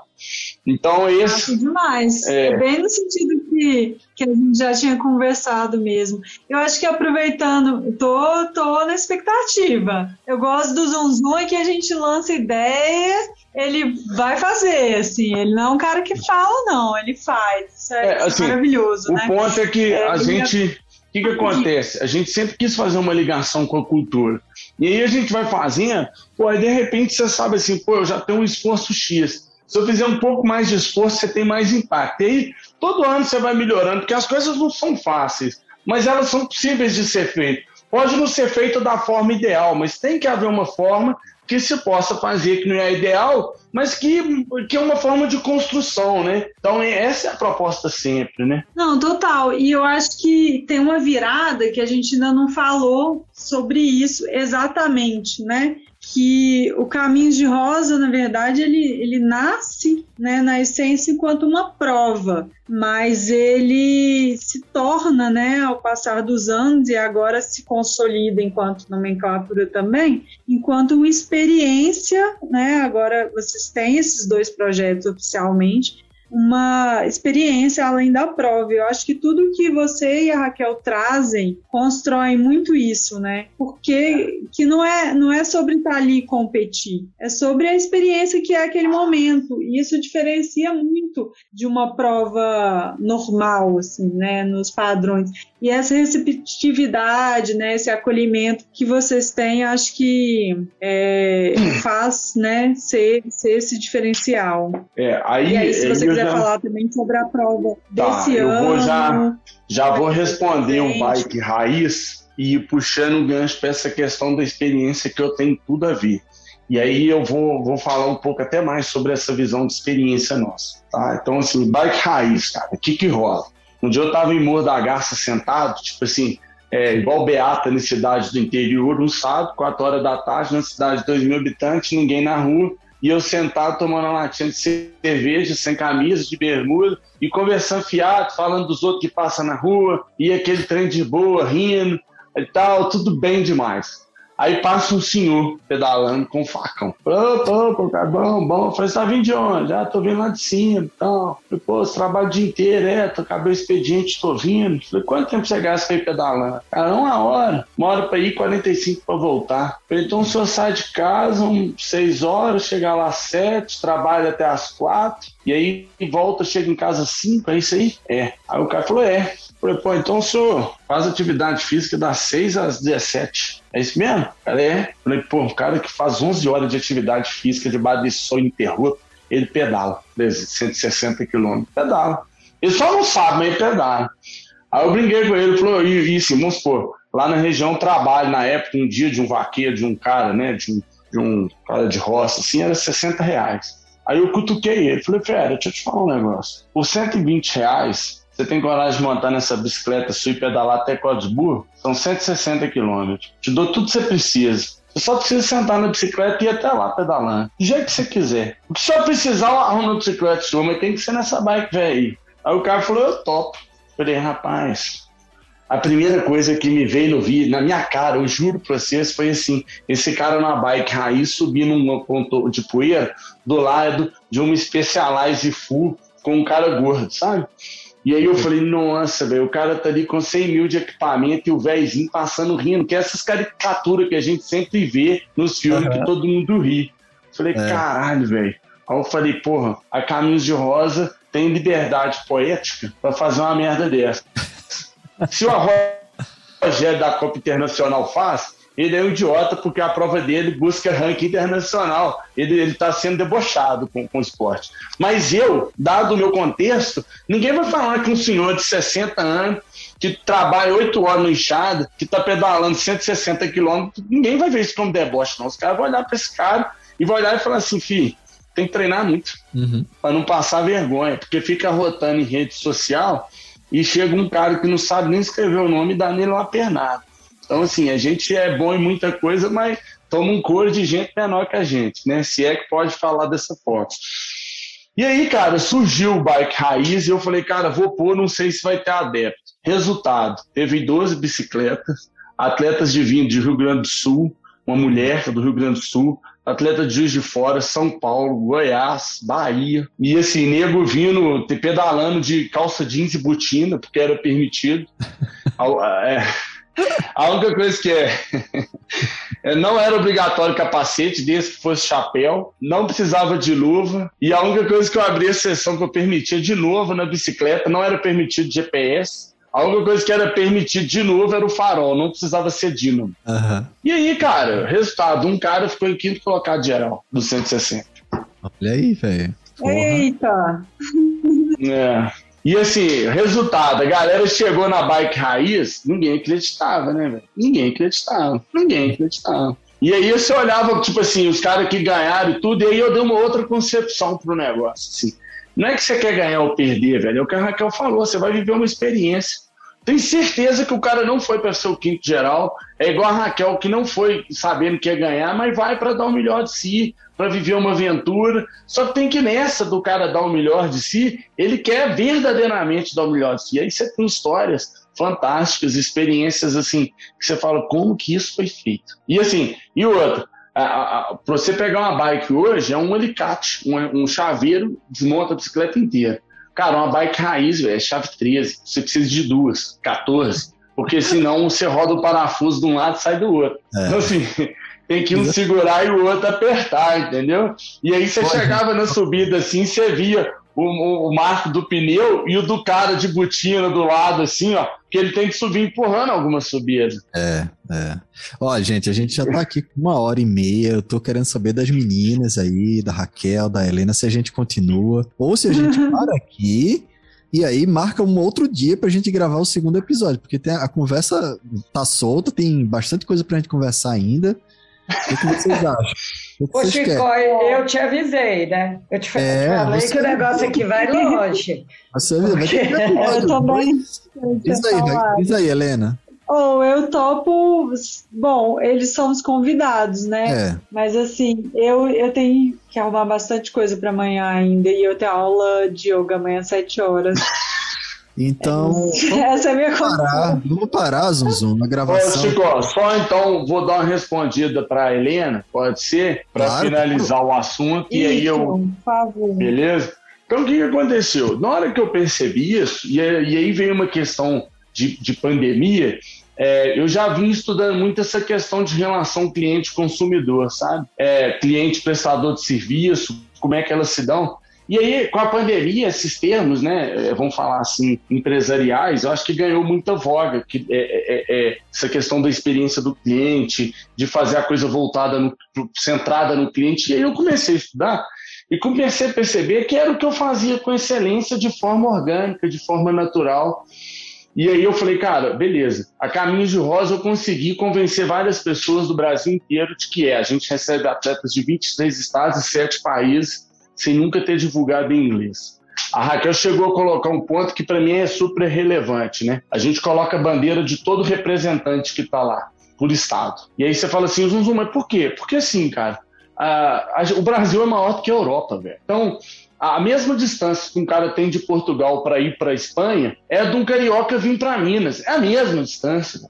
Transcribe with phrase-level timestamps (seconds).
[0.66, 1.52] Então, esse.
[1.52, 2.26] Acho demais.
[2.28, 2.48] É...
[2.48, 2.58] é...
[2.58, 6.20] bem no sentido que, que a gente já tinha conversado mesmo.
[6.50, 10.10] Eu acho que aproveitando, tô, tô na expectativa.
[10.26, 15.38] Eu gosto do Zum Zum é que a gente lança ideia, ele vai fazer, assim.
[15.38, 17.72] Ele não é um cara que fala, não, ele faz.
[17.78, 19.12] Isso é, é assim, maravilhoso.
[19.12, 19.28] O né?
[19.28, 20.82] ponto é que é, a gente.
[21.10, 22.02] O que, que acontece?
[22.02, 24.42] A gente sempre quis fazer uma ligação com a cultura.
[24.80, 26.08] E aí a gente vai fazendo,
[26.38, 29.80] pô, aí de repente você sabe assim, pô, eu já tenho um esforço X se
[29.80, 32.20] eu fizer um pouco mais de esforço, você tem mais impacto.
[32.24, 36.28] E aí, todo ano você vai melhorando, porque as coisas não são fáceis, mas elas
[36.28, 37.72] são possíveis de ser feitas.
[37.90, 41.76] Pode não ser feito da forma ideal, mas tem que haver uma forma que se
[41.84, 46.46] possa fazer, que não é ideal, mas que, que é uma forma de construção, né?
[46.58, 48.64] Então, essa é a proposta sempre, né?
[48.74, 49.52] Não, total.
[49.52, 54.26] E eu acho que tem uma virada que a gente ainda não falou sobre isso
[54.30, 55.76] exatamente, né?
[56.14, 61.70] Que o Caminho de Rosa, na verdade, ele, ele nasce né, na essência enquanto uma
[61.70, 68.90] prova, mas ele se torna, né, ao passar dos anos e agora se consolida enquanto
[68.90, 77.86] nomenclatura também, enquanto uma experiência, né, agora vocês têm esses dois projetos oficialmente, uma experiência
[77.86, 78.72] além da prova.
[78.72, 83.48] Eu acho que tudo que você e a Raquel trazem constrói muito isso, né?
[83.58, 88.42] Porque que não é não é sobre estar ali e competir, é sobre a experiência
[88.42, 89.62] que é aquele momento.
[89.62, 94.44] E isso diferencia muito de uma prova normal, assim, né?
[94.44, 95.30] Nos padrões.
[95.62, 97.76] E essa receptividade, né?
[97.76, 101.54] Esse acolhimento que vocês têm, acho que é,
[101.84, 102.74] faz, né?
[102.76, 104.72] Ser, ser esse diferencial.
[104.98, 108.36] É, aí, e aí, se você quiser quiser falar também sobre a prova tá, desse
[108.36, 108.68] eu ano.
[108.68, 109.38] Vou já,
[109.68, 115.10] já vou responder um bike raiz e puxando o gancho para essa questão da experiência
[115.10, 116.22] que eu tenho tudo a ver.
[116.70, 120.38] E aí eu vou, vou falar um pouco até mais sobre essa visão de experiência
[120.38, 120.82] nossa.
[120.90, 121.20] Tá?
[121.22, 123.46] Então, assim, bike raiz, cara, o que que rola?
[123.84, 126.38] Um dia eu tava em Morro da Garça sentado, tipo assim,
[126.72, 131.02] é, igual Beata na cidade do interior, um sábado, 4 horas da tarde, na cidade
[131.02, 132.72] de 2 mil habitantes, ninguém na rua
[133.02, 138.36] e eu sentado tomando uma latinha de cerveja, sem camisa, de bermuda, e conversando fiado,
[138.36, 142.00] falando dos outros que passam na rua, e aquele trem de boa, rindo
[142.38, 144.08] e tal, tudo bem demais.
[144.42, 146.96] Aí passa um senhor pedalando com facão.
[147.06, 148.72] Opa, opa, cara, bom, bom.
[148.72, 149.72] Falei, você tá vindo de onde?
[149.72, 151.38] Ah, tô vindo lá de cima então.
[151.48, 154.84] Falei, pô, você trabalha o dia inteiro, é, tô, acabei o expediente, tô vindo.
[154.84, 156.60] Falei, quanto tempo você gasta ir pedalando?
[156.72, 157.68] Cara, uma hora.
[157.78, 159.78] Uma hora pra ir, 45 pra voltar.
[159.88, 164.32] Falei, então o senhor sai de casa, um, seis horas, chega lá às sete, trabalha
[164.32, 167.94] até às quatro, e aí volta, chega em casa às cinco, é isso aí?
[168.10, 168.34] É.
[168.52, 169.34] Aí o cara falou, é.
[169.62, 173.64] Falei, pô, então o senhor faz atividade física das 6 às 17.
[173.74, 174.28] É isso mesmo?
[174.44, 174.94] Cara, é.
[175.04, 179.00] Falei, pô, um cara que faz 11 horas de atividade física debaixo desse sol interrupto,
[179.30, 181.74] ele pedala, 160 quilômetros.
[181.74, 182.24] Pedala.
[182.62, 184.10] Ele só não sabe, mas ele pedala.
[184.72, 188.78] Aí eu brinquei com ele, falou, assim, vamos supor, lá na região trabalho, na época,
[188.78, 191.98] um dia de um vaqueiro, de um cara, né, de um, de um cara de
[191.98, 193.80] roça, assim, era 60 reais.
[194.08, 196.66] Aí eu cutuquei ele, falei, fera, deixa eu te falar um negócio.
[196.74, 201.68] Por 120 reais, você tem coragem de montar nessa bicicleta sua e pedalar até Codesburgo?
[201.76, 203.32] São 160 quilômetros.
[203.40, 204.68] Te dou tudo que você precisa.
[204.94, 207.52] Você só precisa sentar na bicicleta e ir até lá pedalando.
[207.60, 208.58] Do jeito que você quiser.
[208.68, 211.96] O que só precisar, eu arrumo bicicleta sua, mas tem que ser nessa bike velho
[211.96, 212.18] aí.
[212.44, 213.58] Aí o cara falou, eu topo.
[213.96, 215.08] Falei, rapaz,
[215.70, 219.14] a primeira coisa que me veio no vídeo, na minha cara, eu juro pra vocês,
[219.14, 223.14] foi assim: esse cara na bike raiz subindo um ponto de poeira
[223.46, 227.46] do lado de uma Specialized Full com um cara gordo, sabe?
[228.04, 231.50] E aí eu falei, nossa, velho, o cara tá ali com 100 mil de equipamento
[231.50, 235.60] e o velhozinho passando rindo, que é essas caricaturas que a gente sempre vê nos
[235.60, 235.92] filmes uhum.
[235.92, 236.92] que todo mundo ri.
[237.32, 237.70] Falei, é.
[237.70, 238.56] caralho, velho.
[238.90, 243.88] Aí eu falei, porra, a Caminhos de Rosa tem liberdade poética para fazer uma merda
[243.88, 244.24] dessa.
[245.30, 245.52] Se o
[246.62, 251.26] Rogério da Copa Internacional faz, ele é um idiota porque a prova dele busca ranking
[251.26, 252.24] internacional.
[252.36, 254.72] Ele está sendo debochado com, com o esporte.
[254.98, 259.62] Mas eu, dado o meu contexto, ninguém vai falar que um senhor de 60 anos,
[260.00, 264.76] que trabalha 8 horas no enxada, que está pedalando 160 quilômetros, ninguém vai ver isso
[264.76, 265.48] como deboche, não.
[265.48, 268.16] Os caras vão olhar para esse cara e vão olhar e falar assim, filho,
[268.56, 269.86] tem que treinar muito uhum.
[270.02, 273.30] para não passar vergonha, porque fica rotando em rede social
[273.72, 276.46] e chega um cara que não sabe nem escrever o nome e dá nele uma
[276.46, 277.04] pernada.
[277.52, 279.78] Então, assim, a gente é bom em muita coisa, mas
[280.10, 282.24] toma um cor de gente menor que a gente, né?
[282.24, 283.90] Se é que pode falar dessa forma.
[284.96, 288.54] E aí, cara, surgiu o Bike Raiz e eu falei, cara, vou pôr, não sei
[288.54, 289.42] se vai ter adepto.
[289.66, 294.34] Resultado, teve 12 bicicletas, atletas de vindo de Rio Grande do Sul,
[294.66, 299.20] uma mulher do Rio Grande do Sul, atleta de Juiz de Fora, São Paulo, Goiás,
[299.24, 299.86] Bahia.
[300.00, 304.88] E assim, nego vindo, pedalando de calça jeans e botina, porque era permitido.
[307.16, 308.20] a única coisa que é,
[309.44, 314.42] é, não era obrigatório capacete, desde que fosse chapéu, não precisava de luva, e a
[314.42, 317.84] única coisa que eu abri a sessão que eu permitia de novo na bicicleta, não
[317.84, 322.10] era permitido GPS, a única coisa que era permitido de novo era o farol, não
[322.10, 323.14] precisava ser dínamo.
[323.28, 323.66] Uhum.
[323.84, 327.86] E aí, cara, resultado, um cara ficou em quinto colocado geral, do 160.
[328.42, 329.36] Olha aí, velho.
[329.64, 330.66] Eita!
[331.62, 332.31] É.
[332.44, 337.24] E assim, resultado, a galera chegou na bike raiz, ninguém acreditava, né, velho?
[337.38, 339.56] Ninguém acreditava, ninguém acreditava.
[339.80, 342.94] E aí você olhava, tipo assim, os caras que ganharam e tudo, e aí eu
[342.94, 345.18] dei uma outra concepção pro negócio, assim.
[345.56, 348.06] Não é que você quer ganhar ou perder, velho, é o que a Raquel falou,
[348.06, 349.40] você vai viver uma experiência.
[349.84, 353.14] Tenho certeza que o cara não foi para ser o quinto geral, é igual a
[353.14, 356.52] Raquel, que não foi sabendo que ia ganhar, mas vai para dar o melhor de
[356.52, 358.46] si, para viver uma aventura.
[358.68, 362.96] Só que tem que nessa do cara dar o melhor de si, ele quer verdadeiramente
[362.96, 363.60] dar o melhor de si.
[363.60, 366.86] Aí você tem histórias fantásticas, experiências assim,
[367.20, 368.94] que você fala, como que isso foi feito?
[369.08, 374.08] E assim, e outra, para você pegar uma bike hoje, é um alicate, um, um
[374.08, 376.22] chaveiro, desmonta a bicicleta inteira.
[376.54, 378.60] Cara, uma bike raiz, véio, é chave 13.
[378.64, 380.54] Você precisa de duas, 14.
[380.76, 383.60] Porque senão você roda o parafuso de um lado e sai do outro.
[383.76, 383.88] É.
[383.88, 384.28] Então, assim,
[384.88, 387.56] tem que um segurar e o outro apertar, entendeu?
[387.84, 392.38] E aí você chegava na subida assim, você via o, o, marco do pneu e
[392.38, 396.12] o do cara de botina do lado, assim, ó, que ele tem que subir empurrando
[396.12, 396.96] alguma subida.
[397.16, 398.00] É, é.
[398.40, 400.70] Ó, gente, a gente já tá aqui com uma hora e meia.
[400.70, 405.06] Eu tô querendo saber das meninas aí, da Raquel, da Helena, se a gente continua
[405.18, 406.86] ou se a gente para aqui.
[407.34, 410.64] E aí marca um outro dia pra gente gravar o segundo episódio, porque tem a,
[410.64, 411.40] a conversa
[411.72, 414.38] tá solta, tem bastante coisa pra gente conversar ainda.
[414.90, 415.94] O que vocês acham?
[416.54, 418.80] Ô, Chico, eu te avisei, né?
[418.90, 421.66] Eu te é, falei que o negócio aqui vai longe.
[421.94, 423.78] Você vai ter Eu também.
[424.44, 424.82] Diz aí,
[425.18, 426.00] diz aí, Helena.
[426.28, 427.74] Ou oh, eu topo.
[428.10, 430.32] Bom, eles são os convidados, né?
[430.32, 430.58] É.
[430.72, 434.70] Mas assim, eu, eu tenho que arrumar bastante coisa para amanhã ainda.
[434.70, 437.20] E eu tenho aula de yoga amanhã às 7 horas.
[438.18, 438.92] Então.
[439.26, 442.22] Essa é a minha parar, Vamos parar, Zunzum, gravação.
[442.22, 446.26] Ô, Chico, só então vou dar uma respondida para a Helena, pode ser?
[446.34, 447.88] Para claro, finalizar o assunto.
[447.92, 448.40] Isso, e aí eu.
[448.40, 449.36] Por favor.
[449.36, 449.94] Beleza?
[450.26, 451.38] Então, o que, que aconteceu?
[451.40, 456.00] Na hora que eu percebi isso, e, e aí veio uma questão de, de pandemia,
[456.38, 460.88] é, eu já vim estudando muito essa questão de relação cliente-consumidor, sabe?
[460.98, 464.38] É, cliente prestador de serviço, como é que elas se dão.
[464.72, 469.26] E aí, com a pandemia, esses termos, né, é, vamos falar assim, empresariais, eu acho
[469.26, 474.08] que ganhou muita voga, que é, é, é essa questão da experiência do cliente, de
[474.08, 475.36] fazer a coisa voltada, no,
[475.76, 476.90] centrada no cliente.
[476.90, 478.08] E aí eu comecei a estudar
[478.50, 482.48] e comecei a perceber que era o que eu fazia com excelência, de forma orgânica,
[482.48, 483.66] de forma natural.
[484.34, 485.90] E aí eu falei, cara, beleza.
[486.00, 490.16] A Caminhos de Rosa eu consegui convencer várias pessoas do Brasil inteiro de que é.
[490.16, 493.51] A gente recebe atletas de 23 estados e 7 países
[493.82, 495.60] sem nunca ter divulgado em inglês.
[495.92, 499.42] A Raquel chegou a colocar um ponto que para mim é super relevante, né?
[499.50, 503.42] A gente coloca a bandeira de todo representante que está lá, por estado.
[503.58, 505.14] E aí você fala assim, zum, zum, mas por quê?
[505.18, 506.00] Porque assim, cara,
[506.38, 508.78] a, a, o Brasil é maior do que a Europa, velho.
[508.86, 509.18] Então,
[509.60, 513.56] a mesma distância que um cara tem de Portugal para ir para Espanha é de
[513.56, 515.06] um carioca vir para Minas.
[515.06, 516.22] É a mesma distância.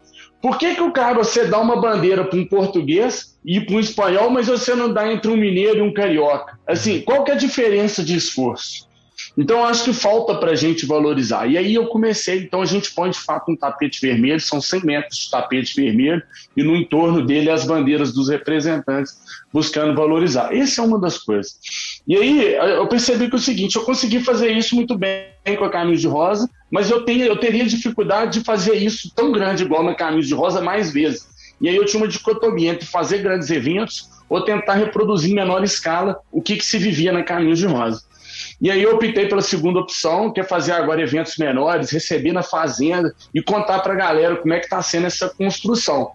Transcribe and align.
Por 0.42 0.58
que, 0.58 0.76
que 0.76 0.82
o 0.82 0.92
cara 0.92 1.14
você 1.14 1.46
dá 1.46 1.60
uma 1.60 1.80
bandeira 1.80 2.24
para 2.24 2.40
um 2.40 2.46
português 2.46 3.38
e 3.46 3.62
para 3.62 3.76
um 3.76 3.80
espanhol, 3.80 4.30
mas 4.30 4.48
você 4.48 4.74
não 4.74 4.92
dá 4.92 5.12
entre 5.12 5.30
um 5.30 5.38
mineiro 5.38 5.78
e 5.78 5.82
um 5.82 5.94
carioca? 5.94 6.58
Assim, 6.68 7.02
qual 7.02 7.24
que 7.24 7.32
é 7.32 7.36
a 7.36 7.38
diferença 7.38 8.04
de 8.04 8.16
esforço? 8.16 8.90
Então, 9.38 9.64
acho 9.64 9.86
que 9.86 9.94
falta 9.94 10.36
para 10.36 10.52
a 10.52 10.56
gente 10.56 10.86
valorizar. 10.86 11.48
E 11.48 11.58
aí 11.58 11.74
eu 11.74 11.88
comecei, 11.88 12.40
então 12.40 12.62
a 12.62 12.66
gente 12.66 12.92
põe 12.92 13.12
de 13.12 13.20
fato 13.20 13.52
um 13.52 13.56
tapete 13.56 14.02
vermelho, 14.02 14.40
são 14.40 14.60
100 14.60 14.86
metros 14.86 15.20
de 15.20 15.32
tapete 15.32 15.76
vermelho, 15.76 16.22
e 16.56 16.64
no 16.64 16.76
entorno 16.76 17.26
dele 17.26 17.50
as 17.50 17.66
bandeiras 17.66 18.14
dos 18.14 18.30
representantes, 18.30 19.18
buscando 19.54 19.96
valorizar. 19.96 20.54
Essa 20.54 20.82
é 20.82 20.86
uma 20.86 21.00
das 21.00 21.18
coisas. 21.18 21.56
E 22.08 22.16
aí 22.16 22.56
eu 22.56 22.88
percebi 22.88 23.30
que 23.30 23.36
é 23.36 23.38
o 23.38 23.42
seguinte, 23.42 23.76
eu 23.76 23.84
consegui 23.84 24.20
fazer 24.20 24.52
isso 24.52 24.76
muito 24.76 24.98
bem 24.98 25.24
com 25.58 25.66
a 25.66 25.70
Caminhos 25.70 26.02
de 26.02 26.08
Rosa, 26.08 26.50
mas 26.72 26.90
eu, 26.90 27.04
tenho, 27.04 27.26
eu 27.26 27.38
teria 27.38 27.66
dificuldade 27.66 28.40
de 28.40 28.46
fazer 28.46 28.76
isso 28.76 29.12
tão 29.14 29.32
grande 29.32 29.64
igual 29.64 29.84
na 29.84 29.94
Caminhos 29.94 30.28
de 30.28 30.34
Rosa 30.34 30.62
mais 30.62 30.92
vezes. 30.92 31.30
E 31.60 31.68
aí 31.68 31.76
eu 31.76 31.86
tinha 31.86 32.02
uma 32.02 32.08
dicotomia 32.08 32.72
entre 32.72 32.88
fazer 32.88 33.20
grandes 33.20 33.52
eventos 33.52 34.10
ou 34.30 34.44
tentar 34.44 34.76
reproduzir 34.76 35.32
em 35.32 35.36
menor 35.36 35.64
escala 35.64 36.20
o 36.32 36.42
que, 36.42 36.56
que 36.56 36.66
se 36.66 36.78
vivia 36.78 37.12
na 37.12 37.24
Caminhos 37.24 37.60
de 37.60 37.68
Rosa. 37.68 38.02
E 38.62 38.72
aí 38.72 38.82
eu 38.82 38.96
optei 38.96 39.28
pela 39.28 39.42
segunda 39.42 39.80
opção, 39.80 40.32
que 40.32 40.40
é 40.40 40.44
fazer 40.44 40.72
agora 40.72 41.02
eventos 41.02 41.38
menores, 41.38 41.92
receber 41.92 42.32
na 42.32 42.44
fazenda 42.44 43.14
e 43.34 43.42
contar 43.42 43.80
para 43.80 43.94
a 43.94 43.98
galera 43.98 44.36
como 44.38 44.54
é 44.54 44.60
que 44.60 44.66
está 44.66 44.82
sendo 44.82 45.08
essa 45.08 45.30
construção. 45.30 46.12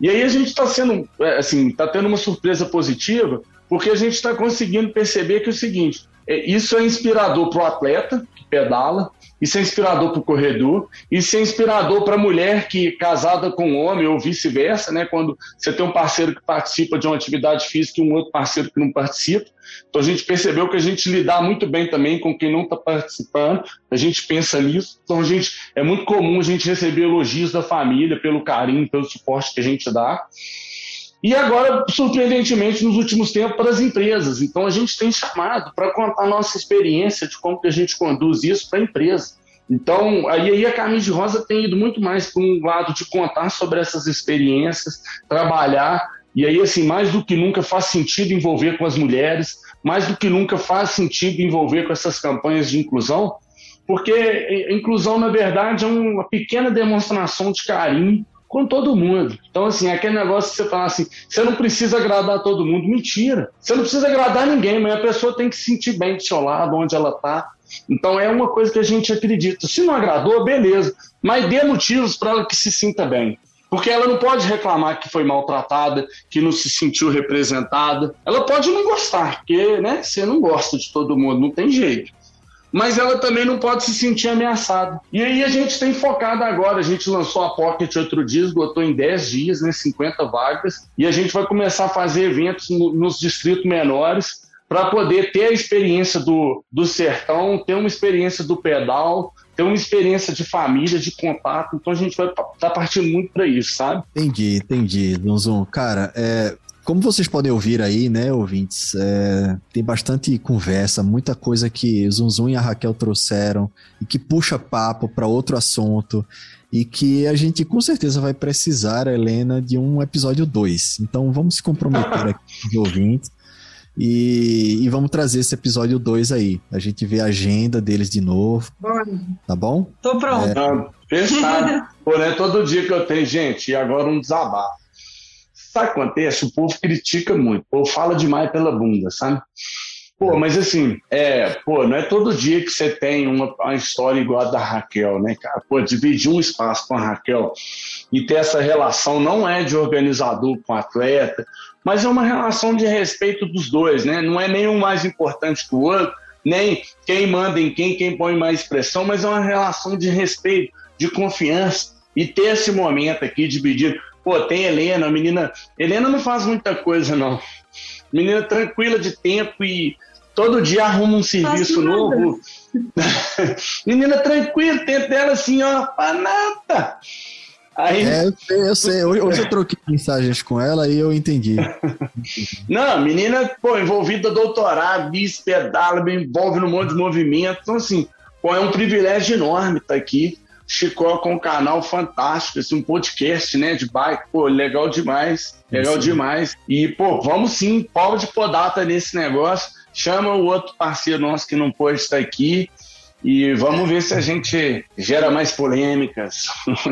E 0.00 0.10
aí 0.10 0.22
a 0.22 0.28
gente 0.28 0.48
está 0.48 0.66
sendo, 0.66 1.08
é, 1.20 1.38
assim, 1.38 1.68
está 1.68 1.86
tendo 1.86 2.08
uma 2.08 2.16
surpresa 2.16 2.66
positiva, 2.66 3.42
porque 3.68 3.90
a 3.90 3.94
gente 3.94 4.14
está 4.14 4.34
conseguindo 4.34 4.92
perceber 4.92 5.40
que 5.40 5.46
é 5.46 5.50
o 5.50 5.54
seguinte, 5.54 6.04
é, 6.26 6.44
isso 6.50 6.76
é 6.76 6.84
inspirador 6.84 7.48
para 7.50 7.62
o 7.62 7.66
atleta 7.66 8.26
que 8.34 8.44
pedala, 8.44 9.10
isso 9.44 9.58
é 9.58 9.60
inspirador 9.60 10.10
para 10.10 10.20
o 10.20 10.24
corredor, 10.24 10.88
isso 11.10 11.36
é 11.36 11.40
inspirador 11.42 12.02
para 12.02 12.14
a 12.14 12.18
mulher 12.18 12.66
que 12.66 12.92
casada 12.92 13.52
com 13.52 13.72
um 13.72 13.76
homem 13.76 14.06
ou 14.06 14.18
vice-versa, 14.18 14.90
né? 14.90 15.04
Quando 15.04 15.36
você 15.58 15.70
tem 15.70 15.84
um 15.84 15.92
parceiro 15.92 16.34
que 16.34 16.40
participa 16.42 16.98
de 16.98 17.06
uma 17.06 17.14
atividade 17.14 17.66
física 17.66 18.00
e 18.00 18.04
um 18.08 18.14
outro 18.14 18.32
parceiro 18.32 18.70
que 18.70 18.80
não 18.80 18.90
participa. 18.90 19.44
Então 19.90 20.00
a 20.00 20.04
gente 20.04 20.24
percebeu 20.24 20.66
que 20.66 20.78
a 20.78 20.80
gente 20.80 21.10
lidar 21.10 21.42
muito 21.42 21.66
bem 21.66 21.90
também 21.90 22.18
com 22.18 22.36
quem 22.38 22.50
não 22.50 22.62
está 22.62 22.74
participando, 22.74 23.62
a 23.90 23.96
gente 23.96 24.26
pensa 24.26 24.58
nisso. 24.62 24.98
Então 25.04 25.20
a 25.20 25.24
gente 25.24 25.52
é 25.76 25.82
muito 25.82 26.06
comum 26.06 26.40
a 26.40 26.42
gente 26.42 26.66
receber 26.66 27.02
elogios 27.02 27.52
da 27.52 27.62
família 27.62 28.18
pelo 28.18 28.42
carinho, 28.42 28.88
pelo 28.88 29.04
suporte 29.04 29.52
que 29.52 29.60
a 29.60 29.64
gente 29.64 29.92
dá. 29.92 30.24
E 31.24 31.34
agora, 31.34 31.86
surpreendentemente, 31.88 32.84
nos 32.84 32.96
últimos 32.96 33.32
tempos, 33.32 33.56
para 33.56 33.70
as 33.70 33.80
empresas. 33.80 34.42
Então, 34.42 34.66
a 34.66 34.70
gente 34.70 34.98
tem 34.98 35.10
chamado 35.10 35.72
para 35.74 35.90
contar 35.90 36.24
a 36.24 36.28
nossa 36.28 36.58
experiência 36.58 37.26
de 37.26 37.40
como 37.40 37.58
que 37.58 37.66
a 37.66 37.70
gente 37.70 37.96
conduz 37.96 38.44
isso 38.44 38.68
para 38.68 38.80
a 38.80 38.82
empresa. 38.82 39.36
Então, 39.70 40.28
aí, 40.28 40.66
a 40.66 40.72
Camisa 40.72 41.06
de 41.06 41.10
Rosa 41.10 41.42
tem 41.48 41.64
ido 41.64 41.78
muito 41.78 41.98
mais 41.98 42.30
para 42.30 42.42
um 42.42 42.60
lado 42.62 42.92
de 42.92 43.06
contar 43.06 43.48
sobre 43.48 43.80
essas 43.80 44.06
experiências, 44.06 45.00
trabalhar, 45.26 46.06
e 46.36 46.44
aí, 46.44 46.60
assim, 46.60 46.84
mais 46.84 47.10
do 47.10 47.24
que 47.24 47.34
nunca 47.34 47.62
faz 47.62 47.86
sentido 47.86 48.34
envolver 48.34 48.76
com 48.76 48.84
as 48.84 48.98
mulheres, 48.98 49.56
mais 49.82 50.06
do 50.06 50.18
que 50.18 50.28
nunca 50.28 50.58
faz 50.58 50.90
sentido 50.90 51.40
envolver 51.40 51.84
com 51.84 51.92
essas 51.94 52.20
campanhas 52.20 52.68
de 52.68 52.80
inclusão, 52.80 53.36
porque 53.86 54.68
inclusão, 54.68 55.18
na 55.18 55.28
verdade, 55.28 55.86
é 55.86 55.88
uma 55.88 56.28
pequena 56.28 56.70
demonstração 56.70 57.50
de 57.50 57.64
carinho 57.64 58.26
com 58.54 58.68
todo 58.68 58.94
mundo. 58.94 59.36
Então, 59.50 59.64
assim, 59.64 59.88
é 59.88 59.94
aquele 59.94 60.14
negócio 60.14 60.52
que 60.52 60.56
você 60.58 60.68
fala 60.68 60.84
assim: 60.84 61.08
você 61.28 61.42
não 61.42 61.56
precisa 61.56 61.96
agradar 61.96 62.40
todo 62.40 62.64
mundo. 62.64 62.86
Mentira. 62.86 63.50
Você 63.58 63.74
não 63.74 63.80
precisa 63.80 64.06
agradar 64.06 64.46
ninguém, 64.46 64.78
mas 64.78 64.94
a 64.94 65.00
pessoa 65.00 65.36
tem 65.36 65.50
que 65.50 65.56
se 65.56 65.64
sentir 65.64 65.98
bem 65.98 66.16
do 66.16 66.22
seu 66.22 66.40
lado, 66.40 66.76
onde 66.76 66.94
ela 66.94 67.10
está. 67.10 67.50
Então 67.90 68.20
é 68.20 68.28
uma 68.28 68.46
coisa 68.46 68.72
que 68.72 68.78
a 68.78 68.84
gente 68.84 69.12
acredita. 69.12 69.66
Se 69.66 69.82
não 69.82 69.92
agradou, 69.92 70.44
beleza, 70.44 70.94
mas 71.20 71.48
dê 71.48 71.64
motivos 71.64 72.16
para 72.16 72.30
ela 72.30 72.46
que 72.46 72.54
se 72.54 72.70
sinta 72.70 73.04
bem. 73.04 73.36
Porque 73.68 73.90
ela 73.90 74.06
não 74.06 74.18
pode 74.18 74.46
reclamar 74.46 75.00
que 75.00 75.08
foi 75.08 75.24
maltratada, 75.24 76.06
que 76.30 76.40
não 76.40 76.52
se 76.52 76.70
sentiu 76.70 77.10
representada. 77.10 78.14
Ela 78.24 78.46
pode 78.46 78.70
não 78.70 78.84
gostar, 78.84 79.38
porque 79.38 79.80
né, 79.80 80.00
você 80.00 80.24
não 80.24 80.40
gosta 80.40 80.78
de 80.78 80.92
todo 80.92 81.18
mundo, 81.18 81.40
não 81.40 81.50
tem 81.50 81.68
jeito 81.68 82.12
mas 82.74 82.98
ela 82.98 83.18
também 83.18 83.44
não 83.44 83.56
pode 83.56 83.84
se 83.84 83.94
sentir 83.94 84.26
ameaçada. 84.26 85.00
E 85.12 85.22
aí 85.22 85.44
a 85.44 85.48
gente 85.48 85.78
tem 85.78 85.94
focado 85.94 86.42
agora, 86.42 86.78
a 86.78 86.82
gente 86.82 87.08
lançou 87.08 87.44
a 87.44 87.50
Pocket 87.50 87.94
outro 87.94 88.26
dia, 88.26 88.42
esgotou 88.42 88.82
em 88.82 88.92
10 88.92 89.30
dias, 89.30 89.60
né, 89.60 89.70
50 89.70 90.24
vagas, 90.24 90.90
e 90.98 91.06
a 91.06 91.12
gente 91.12 91.32
vai 91.32 91.46
começar 91.46 91.84
a 91.84 91.88
fazer 91.88 92.24
eventos 92.24 92.68
no, 92.70 92.92
nos 92.92 93.20
distritos 93.20 93.64
menores 93.64 94.42
para 94.68 94.86
poder 94.86 95.30
ter 95.30 95.44
a 95.44 95.52
experiência 95.52 96.18
do, 96.18 96.64
do 96.72 96.84
sertão, 96.84 97.62
ter 97.64 97.74
uma 97.74 97.86
experiência 97.86 98.42
do 98.42 98.56
pedal, 98.56 99.32
ter 99.54 99.62
uma 99.62 99.74
experiência 99.74 100.34
de 100.34 100.42
família, 100.42 100.98
de 100.98 101.12
contato. 101.12 101.76
Então 101.76 101.92
a 101.92 101.96
gente 101.96 102.16
vai 102.16 102.26
estar 102.26 102.42
tá 102.58 102.70
partindo 102.70 103.06
muito 103.06 103.32
para 103.32 103.46
isso, 103.46 103.72
sabe? 103.72 104.02
Entendi, 104.16 104.56
entendi, 104.56 105.16
Donzon. 105.16 105.64
Cara, 105.66 106.12
é, 106.16 106.56
como 106.84 107.00
vocês 107.00 107.26
podem 107.26 107.50
ouvir 107.50 107.80
aí, 107.80 108.08
né, 108.08 108.32
ouvintes, 108.32 108.94
é, 108.94 109.56
tem 109.72 109.82
bastante 109.82 110.38
conversa, 110.38 111.02
muita 111.02 111.34
coisa 111.34 111.70
que 111.70 112.08
Zunzun 112.10 112.50
e 112.50 112.56
a 112.56 112.60
Raquel 112.60 112.92
trouxeram 112.92 113.70
e 114.00 114.04
que 114.04 114.18
puxa 114.18 114.58
papo 114.58 115.08
para 115.08 115.26
outro 115.26 115.56
assunto 115.56 116.24
e 116.70 116.84
que 116.84 117.26
a 117.26 117.34
gente 117.34 117.64
com 117.64 117.80
certeza 117.80 118.20
vai 118.20 118.34
precisar, 118.34 119.06
Helena, 119.06 119.62
de 119.62 119.78
um 119.78 120.02
episódio 120.02 120.44
2. 120.44 121.00
Então 121.00 121.32
vamos 121.32 121.56
se 121.56 121.62
comprometer 121.62 122.28
aqui, 122.28 122.68
os 122.68 122.74
ouvintes, 122.74 123.30
e, 123.96 124.80
e, 124.82 124.88
vamos 124.88 125.08
trazer 125.08 125.38
esse 125.38 125.54
episódio 125.54 126.00
2 126.00 126.32
aí. 126.32 126.60
A 126.72 126.80
gente 126.80 127.06
vê 127.06 127.20
a 127.20 127.26
agenda 127.26 127.80
deles 127.80 128.10
de 128.10 128.20
novo. 128.20 128.68
Bora. 128.80 129.06
Tá 129.46 129.54
bom? 129.54 129.88
Tô 130.02 130.18
pronto. 130.18 130.58
É... 130.58 130.86
Fechado. 131.08 131.86
Porém, 132.04 132.34
todo 132.34 132.64
dia 132.64 132.84
que 132.84 132.92
eu 132.92 133.06
tenho, 133.06 133.24
gente, 133.24 133.70
e 133.70 133.76
agora 133.76 134.08
um 134.08 134.20
desabafo. 134.20 134.83
Sabe 135.74 135.90
o 135.90 135.92
que 135.92 136.00
acontece? 136.00 136.44
O 136.44 136.52
povo 136.52 136.72
critica 136.80 137.36
muito. 137.36 137.62
O 137.62 137.78
povo 137.78 137.86
fala 137.86 138.14
demais 138.14 138.48
pela 138.52 138.70
bunda, 138.70 139.10
sabe? 139.10 139.42
Pô, 140.16 140.38
mas 140.38 140.56
assim, 140.56 141.00
é, 141.10 141.48
pô, 141.64 141.84
não 141.84 141.96
é 141.96 142.02
todo 142.02 142.32
dia 142.32 142.62
que 142.62 142.70
você 142.70 142.90
tem 142.90 143.26
uma, 143.26 143.52
uma 143.58 143.74
história 143.74 144.20
igual 144.20 144.42
a 144.42 144.50
da 144.52 144.58
Raquel, 144.60 145.20
né, 145.20 145.34
cara? 145.34 145.60
Pô, 145.68 145.80
dividir 145.80 146.30
um 146.30 146.38
espaço 146.38 146.86
com 146.86 146.94
a 146.94 147.00
Raquel 147.00 147.52
e 148.12 148.24
ter 148.24 148.34
essa 148.34 148.60
relação 148.60 149.18
não 149.18 149.48
é 149.48 149.64
de 149.64 149.76
organizador 149.76 150.56
com 150.64 150.74
atleta, 150.74 151.44
mas 151.84 152.04
é 152.04 152.08
uma 152.08 152.22
relação 152.22 152.76
de 152.76 152.86
respeito 152.86 153.44
dos 153.44 153.68
dois, 153.68 154.04
né? 154.04 154.22
Não 154.22 154.40
é 154.40 154.46
nenhum 154.46 154.78
mais 154.78 155.04
importante 155.04 155.68
que 155.68 155.74
o 155.74 155.80
outro, 155.80 156.14
nem 156.44 156.84
quem 157.04 157.26
manda 157.26 157.60
em 157.60 157.74
quem, 157.74 157.96
quem 157.96 158.16
põe 158.16 158.36
mais 158.36 158.62
pressão, 158.62 159.04
mas 159.04 159.24
é 159.24 159.28
uma 159.28 159.40
relação 159.40 159.98
de 159.98 160.08
respeito, 160.08 160.72
de 160.96 161.10
confiança. 161.10 161.92
E 162.14 162.28
ter 162.28 162.52
esse 162.52 162.70
momento 162.70 163.24
aqui 163.24 163.48
dividido. 163.48 163.98
Pô, 164.24 164.40
tem 164.40 164.64
Helena, 164.64 165.06
a 165.06 165.10
menina. 165.10 165.52
Helena 165.78 166.08
não 166.08 166.18
faz 166.18 166.46
muita 166.46 166.74
coisa, 166.74 167.14
não. 167.14 167.38
Menina 168.10 168.42
tranquila 168.42 168.98
de 168.98 169.12
tempo 169.12 169.62
e 169.62 169.96
todo 170.34 170.62
dia 170.62 170.86
arruma 170.86 171.18
um 171.18 171.22
serviço 171.22 171.82
novo. 171.82 172.40
menina 173.86 174.18
tranquila, 174.18 174.84
tempo 174.86 175.08
dela 175.08 175.32
assim, 175.32 175.62
ó, 175.62 175.86
pra 175.86 176.14
nada. 176.14 176.98
Aí... 177.76 178.04
É, 178.04 178.24
eu 178.50 178.76
sei, 178.76 179.04
hoje 179.04 179.40
eu 179.40 179.50
troquei 179.50 179.76
mensagens 179.88 180.40
com 180.42 180.60
ela 180.60 180.88
e 180.88 180.98
eu 180.98 181.12
entendi. 181.12 181.56
Não, 182.68 183.00
menina, 183.00 183.50
pô, 183.60 183.76
envolvida 183.76 184.30
doutorado, 184.30 185.10
bis, 185.10 185.40
pedala, 185.40 186.02
me 186.02 186.24
envolve 186.24 186.60
num 186.60 186.70
monte 186.70 186.90
de 186.90 186.94
movimento. 186.94 187.58
Então, 187.62 187.74
assim, 187.74 188.06
pô, 188.40 188.54
é 188.54 188.60
um 188.60 188.70
privilégio 188.70 189.34
enorme 189.34 189.78
estar 189.78 189.96
aqui. 189.96 190.38
Chicó 190.66 191.18
com 191.18 191.34
um 191.34 191.38
canal 191.38 191.82
fantástico, 191.82 192.58
assim, 192.58 192.76
um 192.76 192.82
podcast, 192.82 193.56
né, 193.58 193.74
de 193.74 193.90
bike, 193.90 194.24
pô, 194.32 194.46
legal 194.46 194.88
demais, 194.88 195.62
legal 195.70 195.94
sim. 195.94 196.00
demais. 196.00 196.56
E, 196.68 196.88
pô, 196.88 197.20
vamos 197.20 197.52
sim, 197.52 197.86
pau 197.92 198.16
de 198.16 198.26
podata 198.28 198.84
nesse 198.84 199.14
negócio, 199.14 199.70
chama 199.92 200.34
o 200.34 200.46
outro 200.46 200.74
parceiro 200.76 201.20
nosso 201.20 201.46
que 201.46 201.54
não 201.54 201.70
pôde 201.70 202.00
estar 202.00 202.18
aqui 202.18 202.70
e 203.22 203.54
vamos 203.54 203.88
ver 203.88 204.02
se 204.02 204.12
a 204.12 204.20
gente 204.20 204.84
gera 204.98 205.30
mais 205.30 205.50
polêmicas. 205.52 206.46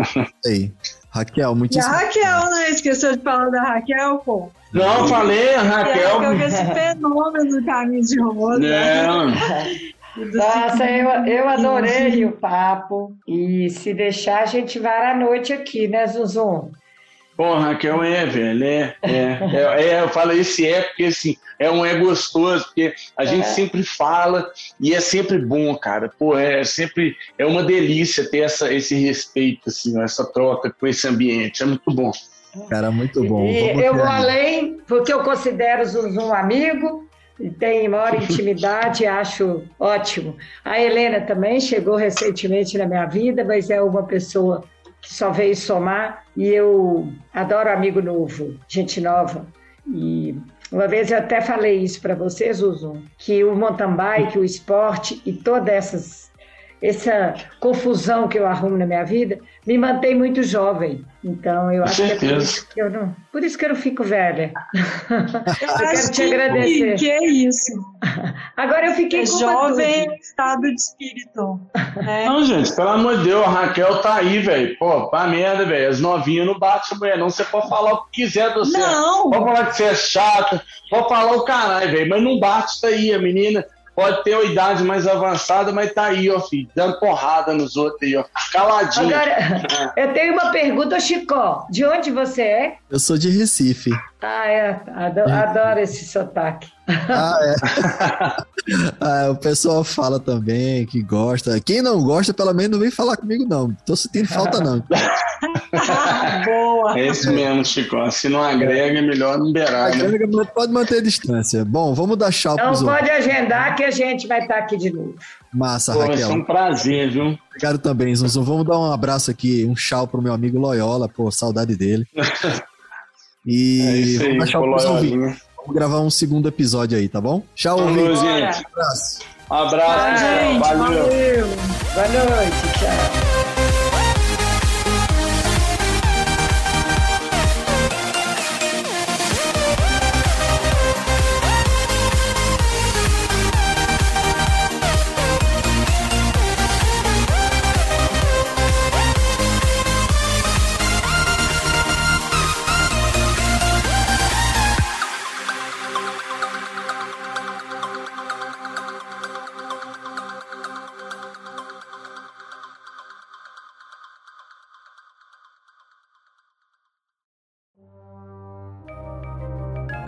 Ei, 0.47 0.73
Raquel, 1.11 1.55
muito 1.55 1.77
E 1.77 1.81
a 1.81 1.87
Raquel, 1.87 2.51
né, 2.51 2.71
esqueceu 2.71 3.17
de 3.17 3.23
falar 3.23 3.51
da 3.51 3.63
Raquel, 3.63 4.19
pô. 4.19 4.51
Não, 4.73 5.07
falei, 5.07 5.55
a 5.55 5.63
Raquel. 5.63 6.19
Raquel 6.19 6.37
que 6.37 6.43
é 6.43 6.47
esse 6.47 6.65
fenômeno 6.65 7.51
do 7.51 7.67
caminho 7.67 8.03
de 8.03 8.21
rosa. 8.21 8.61
Não. 8.61 9.33
Nossa, 10.17 10.85
eu, 10.91 11.09
eu 11.27 11.49
adorei 11.49 12.25
o 12.25 12.33
papo. 12.33 13.17
E 13.27 13.71
se 13.71 13.95
deixar, 13.95 14.43
a 14.43 14.47
gente 14.47 14.79
vai 14.79 15.11
à 15.11 15.15
noite 15.15 15.53
aqui, 15.53 15.89
né, 15.89 16.07
Zuzum? 16.07 16.71
Pô, 17.37 17.55
Raquel 17.59 18.05
é, 18.05 18.27
velho, 18.27 18.63
é, 18.63 18.95
é, 19.03 19.11
é, 19.11 19.85
é, 19.89 20.01
eu 20.03 20.09
falo 20.11 20.33
esse 20.33 20.67
é 20.67 20.83
porque 20.83 21.05
assim, 21.05 21.37
é 21.59 21.71
um 21.71 21.85
é 21.85 21.95
gostoso, 21.99 22.67
porque 22.67 22.95
a 23.17 23.25
gente 23.25 23.47
é. 23.47 23.49
sempre 23.49 23.83
fala 23.83 24.51
e 24.79 24.95
é 24.95 25.01
sempre 25.01 25.39
bom, 25.39 25.75
cara. 25.77 26.11
Pô, 26.11 26.39
é 26.39 26.63
sempre 26.63 27.17
é 27.39 27.47
uma 27.47 27.63
delícia 27.63 28.31
ter 28.31 28.41
essa, 28.41 28.73
esse 28.73 28.95
respeito, 28.97 29.71
assim, 29.71 30.01
essa 30.03 30.31
troca 30.31 30.71
com 30.79 30.87
esse 30.87 31.09
ambiente, 31.09 31.63
é 31.63 31.67
muito 31.67 31.91
bom. 31.91 32.13
Cara, 32.69 32.91
muito 32.91 33.25
bom. 33.25 33.47
E 33.47 33.83
eu 33.83 33.95
vou 33.95 34.05
além, 34.05 34.77
porque 34.87 35.13
eu 35.13 35.23
considero 35.23 35.85
um 36.21 36.35
amigo, 36.35 37.09
tem 37.59 37.89
maior 37.89 38.15
intimidade, 38.15 39.05
acho 39.07 39.63
ótimo. 39.79 40.37
A 40.65 40.81
Helena 40.81 41.21
também 41.21 41.61
chegou 41.61 41.97
recentemente 41.97 42.77
na 42.79 42.87
minha 42.87 43.07
vida, 43.07 43.45
mas 43.45 43.71
é 43.71 43.81
uma 43.81 44.03
pessoa 44.05 44.65
que 45.01 45.13
só 45.13 45.31
veio 45.31 45.57
somar 45.57 46.25
e 46.37 46.47
eu 46.47 47.13
adoro 47.35 47.71
amigo 47.71 48.01
novo, 48.01 48.57
gente 48.69 49.01
nova. 49.01 49.47
E 49.87 50.37
uma 50.71 50.87
vez 50.87 51.11
eu 51.11 51.19
até 51.19 51.41
falei 51.41 51.81
isso 51.81 52.01
para 52.01 52.15
vocês, 52.15 52.63
Uzum, 52.63 53.03
que 53.19 53.43
o 53.45 53.55
mountain 53.55 53.95
bike, 53.95 54.39
o 54.39 54.45
esporte 54.45 55.21
e 55.27 55.33
todas 55.33 55.75
essas 55.75 56.22
essa 56.83 57.35
confusão 57.61 58.27
que 58.27 58.39
eu 58.39 58.47
arrumo 58.47 58.77
na 58.77 58.85
minha 58.85 59.05
vida 59.05 59.39
me 59.65 59.79
mantém 59.79 60.17
muito 60.17 60.43
jovem. 60.43 61.05
Então, 61.25 61.71
eu 61.71 61.85
acho 61.85 62.03
que 62.03 62.11
é 62.11 62.17
por 62.17 62.39
isso 62.39 62.69
que 62.69 62.83
eu 62.83 62.91
não, 62.91 63.15
por 63.31 63.45
isso 63.45 63.57
que 63.57 63.65
eu 63.65 63.69
não 63.69 63.77
fico 63.77 64.03
velha. 64.03 64.53
Eu, 65.09 65.69
eu 65.69 65.77
quero 65.79 66.11
te 66.11 66.23
agradecer. 66.23 66.95
Que 66.97 67.11
é 67.11 67.25
isso. 67.25 67.73
Agora 68.57 68.87
eu 68.87 68.95
fiquei 68.95 69.23
é 69.23 69.27
com 69.27 69.39
jovem 69.39 70.17
estado 70.17 70.63
de 70.63 70.75
espírito. 70.75 71.61
Né? 71.97 72.27
Não, 72.27 72.45
gente, 72.45 72.75
pelo 72.75 72.89
amor 72.89 73.19
de 73.19 73.25
Deus, 73.25 73.47
a 73.47 73.51
Raquel 73.51 74.01
tá 74.01 74.17
aí, 74.17 74.41
velho. 74.41 74.77
Pô, 74.79 75.09
pra 75.09 75.29
merda, 75.29 75.65
velho. 75.65 75.89
As 75.89 76.01
novinhas 76.01 76.47
não 76.47 76.59
batem 76.59 76.99
mulher, 76.99 77.17
não. 77.17 77.31
Você 77.31 77.45
pode 77.45 77.69
falar 77.69 77.93
o 77.93 78.05
que 78.07 78.23
quiser 78.23 78.53
do 78.53 78.65
você. 78.65 78.79
Não. 78.79 79.31
Pode 79.31 79.45
falar 79.45 79.67
que 79.67 79.77
você 79.77 79.85
é 79.85 79.95
chata, 79.95 80.63
pode 80.91 81.09
falar 81.09 81.33
o 81.37 81.45
caralho, 81.45 81.93
velho. 81.93 82.11
Mas 82.11 82.23
não 82.23 82.41
bate, 82.41 82.81
tá 82.81 82.89
aí, 82.89 83.13
a 83.13 83.19
menina 83.21 83.65
pode 83.95 84.23
ter 84.25 84.35
uma 84.35 84.45
idade 84.45 84.83
mais 84.85 85.07
avançada, 85.07 85.73
mas 85.73 85.93
tá 85.93 86.05
aí, 86.07 86.31
ó, 86.31 86.41
filho, 86.41 86.69
dando 86.75 86.99
porrada 86.99 87.53
nos 87.55 87.77
outros 87.77 88.03
aí, 88.03 88.17
ó, 88.17 88.25
caladinho. 88.53 89.15
Agora, 89.15 89.93
eu 89.97 90.13
tenho 90.13 90.33
uma 90.33 90.51
pergunta, 90.51 90.99
Chicó. 91.01 91.67
De 91.71 91.85
onde 91.85 92.11
você 92.11 92.43
é? 92.43 92.77
Eu 92.91 92.99
sou 92.99 93.17
de 93.19 93.31
Recife. 93.31 93.91
Ah, 94.21 94.47
é. 94.47 94.81
Adoro, 94.95 95.33
adoro 95.33 95.81
esse 95.81 96.07
sotaque. 96.07 96.71
Ah, 97.09 97.39
é. 97.43 97.55
ah, 99.01 99.31
o 99.31 99.37
pessoal 99.37 99.83
fala 99.85 100.19
também 100.21 100.87
que 100.87 101.03
gosta. 101.03 101.61
Quem 101.61 101.83
não 101.83 102.03
gosta, 102.03 102.33
pelo 102.33 102.53
menos 102.53 102.73
não 102.73 102.79
vem 102.79 102.91
falar 102.91 103.17
comigo, 103.17 103.45
não. 103.49 103.73
Tô 103.87 103.97
sentindo 103.97 104.29
falta, 104.29 104.61
não. 104.61 104.83
Boa. 106.45 106.99
É 106.99 107.09
isso 107.09 107.33
mesmo, 107.33 107.65
Chico. 107.65 108.11
Se 108.11 108.29
não 108.29 108.43
agrega, 108.43 108.99
é 108.99 109.03
melhor 109.03 109.39
não 109.39 109.53
beirar. 109.53 109.91
Né? 109.97 110.05
Agrega, 110.05 110.27
né? 110.27 110.45
pode 110.55 110.73
manter 110.73 110.99
a 110.99 111.03
distância. 111.03 111.65
Bom, 111.65 111.95
vamos 111.95 112.17
dar 112.17 112.33
tchau 112.33 112.55
Então 112.55 112.73
pode 112.73 113.11
outros. 113.11 113.11
agendar 113.11 113.75
que 113.75 113.85
a 113.85 113.91
gente 113.91 114.27
vai 114.27 114.41
estar 114.41 114.59
aqui 114.59 114.77
de 114.77 114.93
novo. 114.93 115.15
Massa, 115.53 115.93
Pô, 115.93 116.01
Raquel. 116.01 116.17
Vai 116.17 116.27
ser 116.27 116.33
um 116.33 116.45
prazer, 116.45 117.11
viu? 117.11 117.39
Obrigado 117.49 117.79
também, 117.79 118.15
Zunzun. 118.15 118.43
Vamos 118.43 118.67
dar 118.67 118.79
um 118.79 118.93
abraço 118.93 119.31
aqui, 119.31 119.65
um 119.65 119.75
tchau 119.75 120.07
pro 120.07 120.23
meu 120.23 120.33
amigo 120.33 120.59
Loyola, 120.59 121.09
pô, 121.09 121.31
saudade 121.31 121.77
dele. 121.77 122.07
E 123.45 123.81
é 123.81 123.97
isso 123.97 124.23
aí, 124.23 124.39
vamos, 124.39 125.37
vamos 125.63 125.75
gravar 125.75 126.01
um 126.01 126.11
segundo 126.11 126.49
episódio 126.49 126.99
aí, 126.99 127.09
tá 127.09 127.21
bom? 127.21 127.43
Tchau, 127.55 127.79
Valeu, 127.79 128.17
gente. 128.17 128.63
Um 128.63 128.67
abraço. 128.73 129.21
Um 129.51 129.55
abraço, 129.55 130.25
gente, 130.25 130.61
valeu. 130.61 131.05
valeu. 131.05 131.47
Boa 131.95 132.37
noite, 132.37 132.79
tchau. 132.79 133.22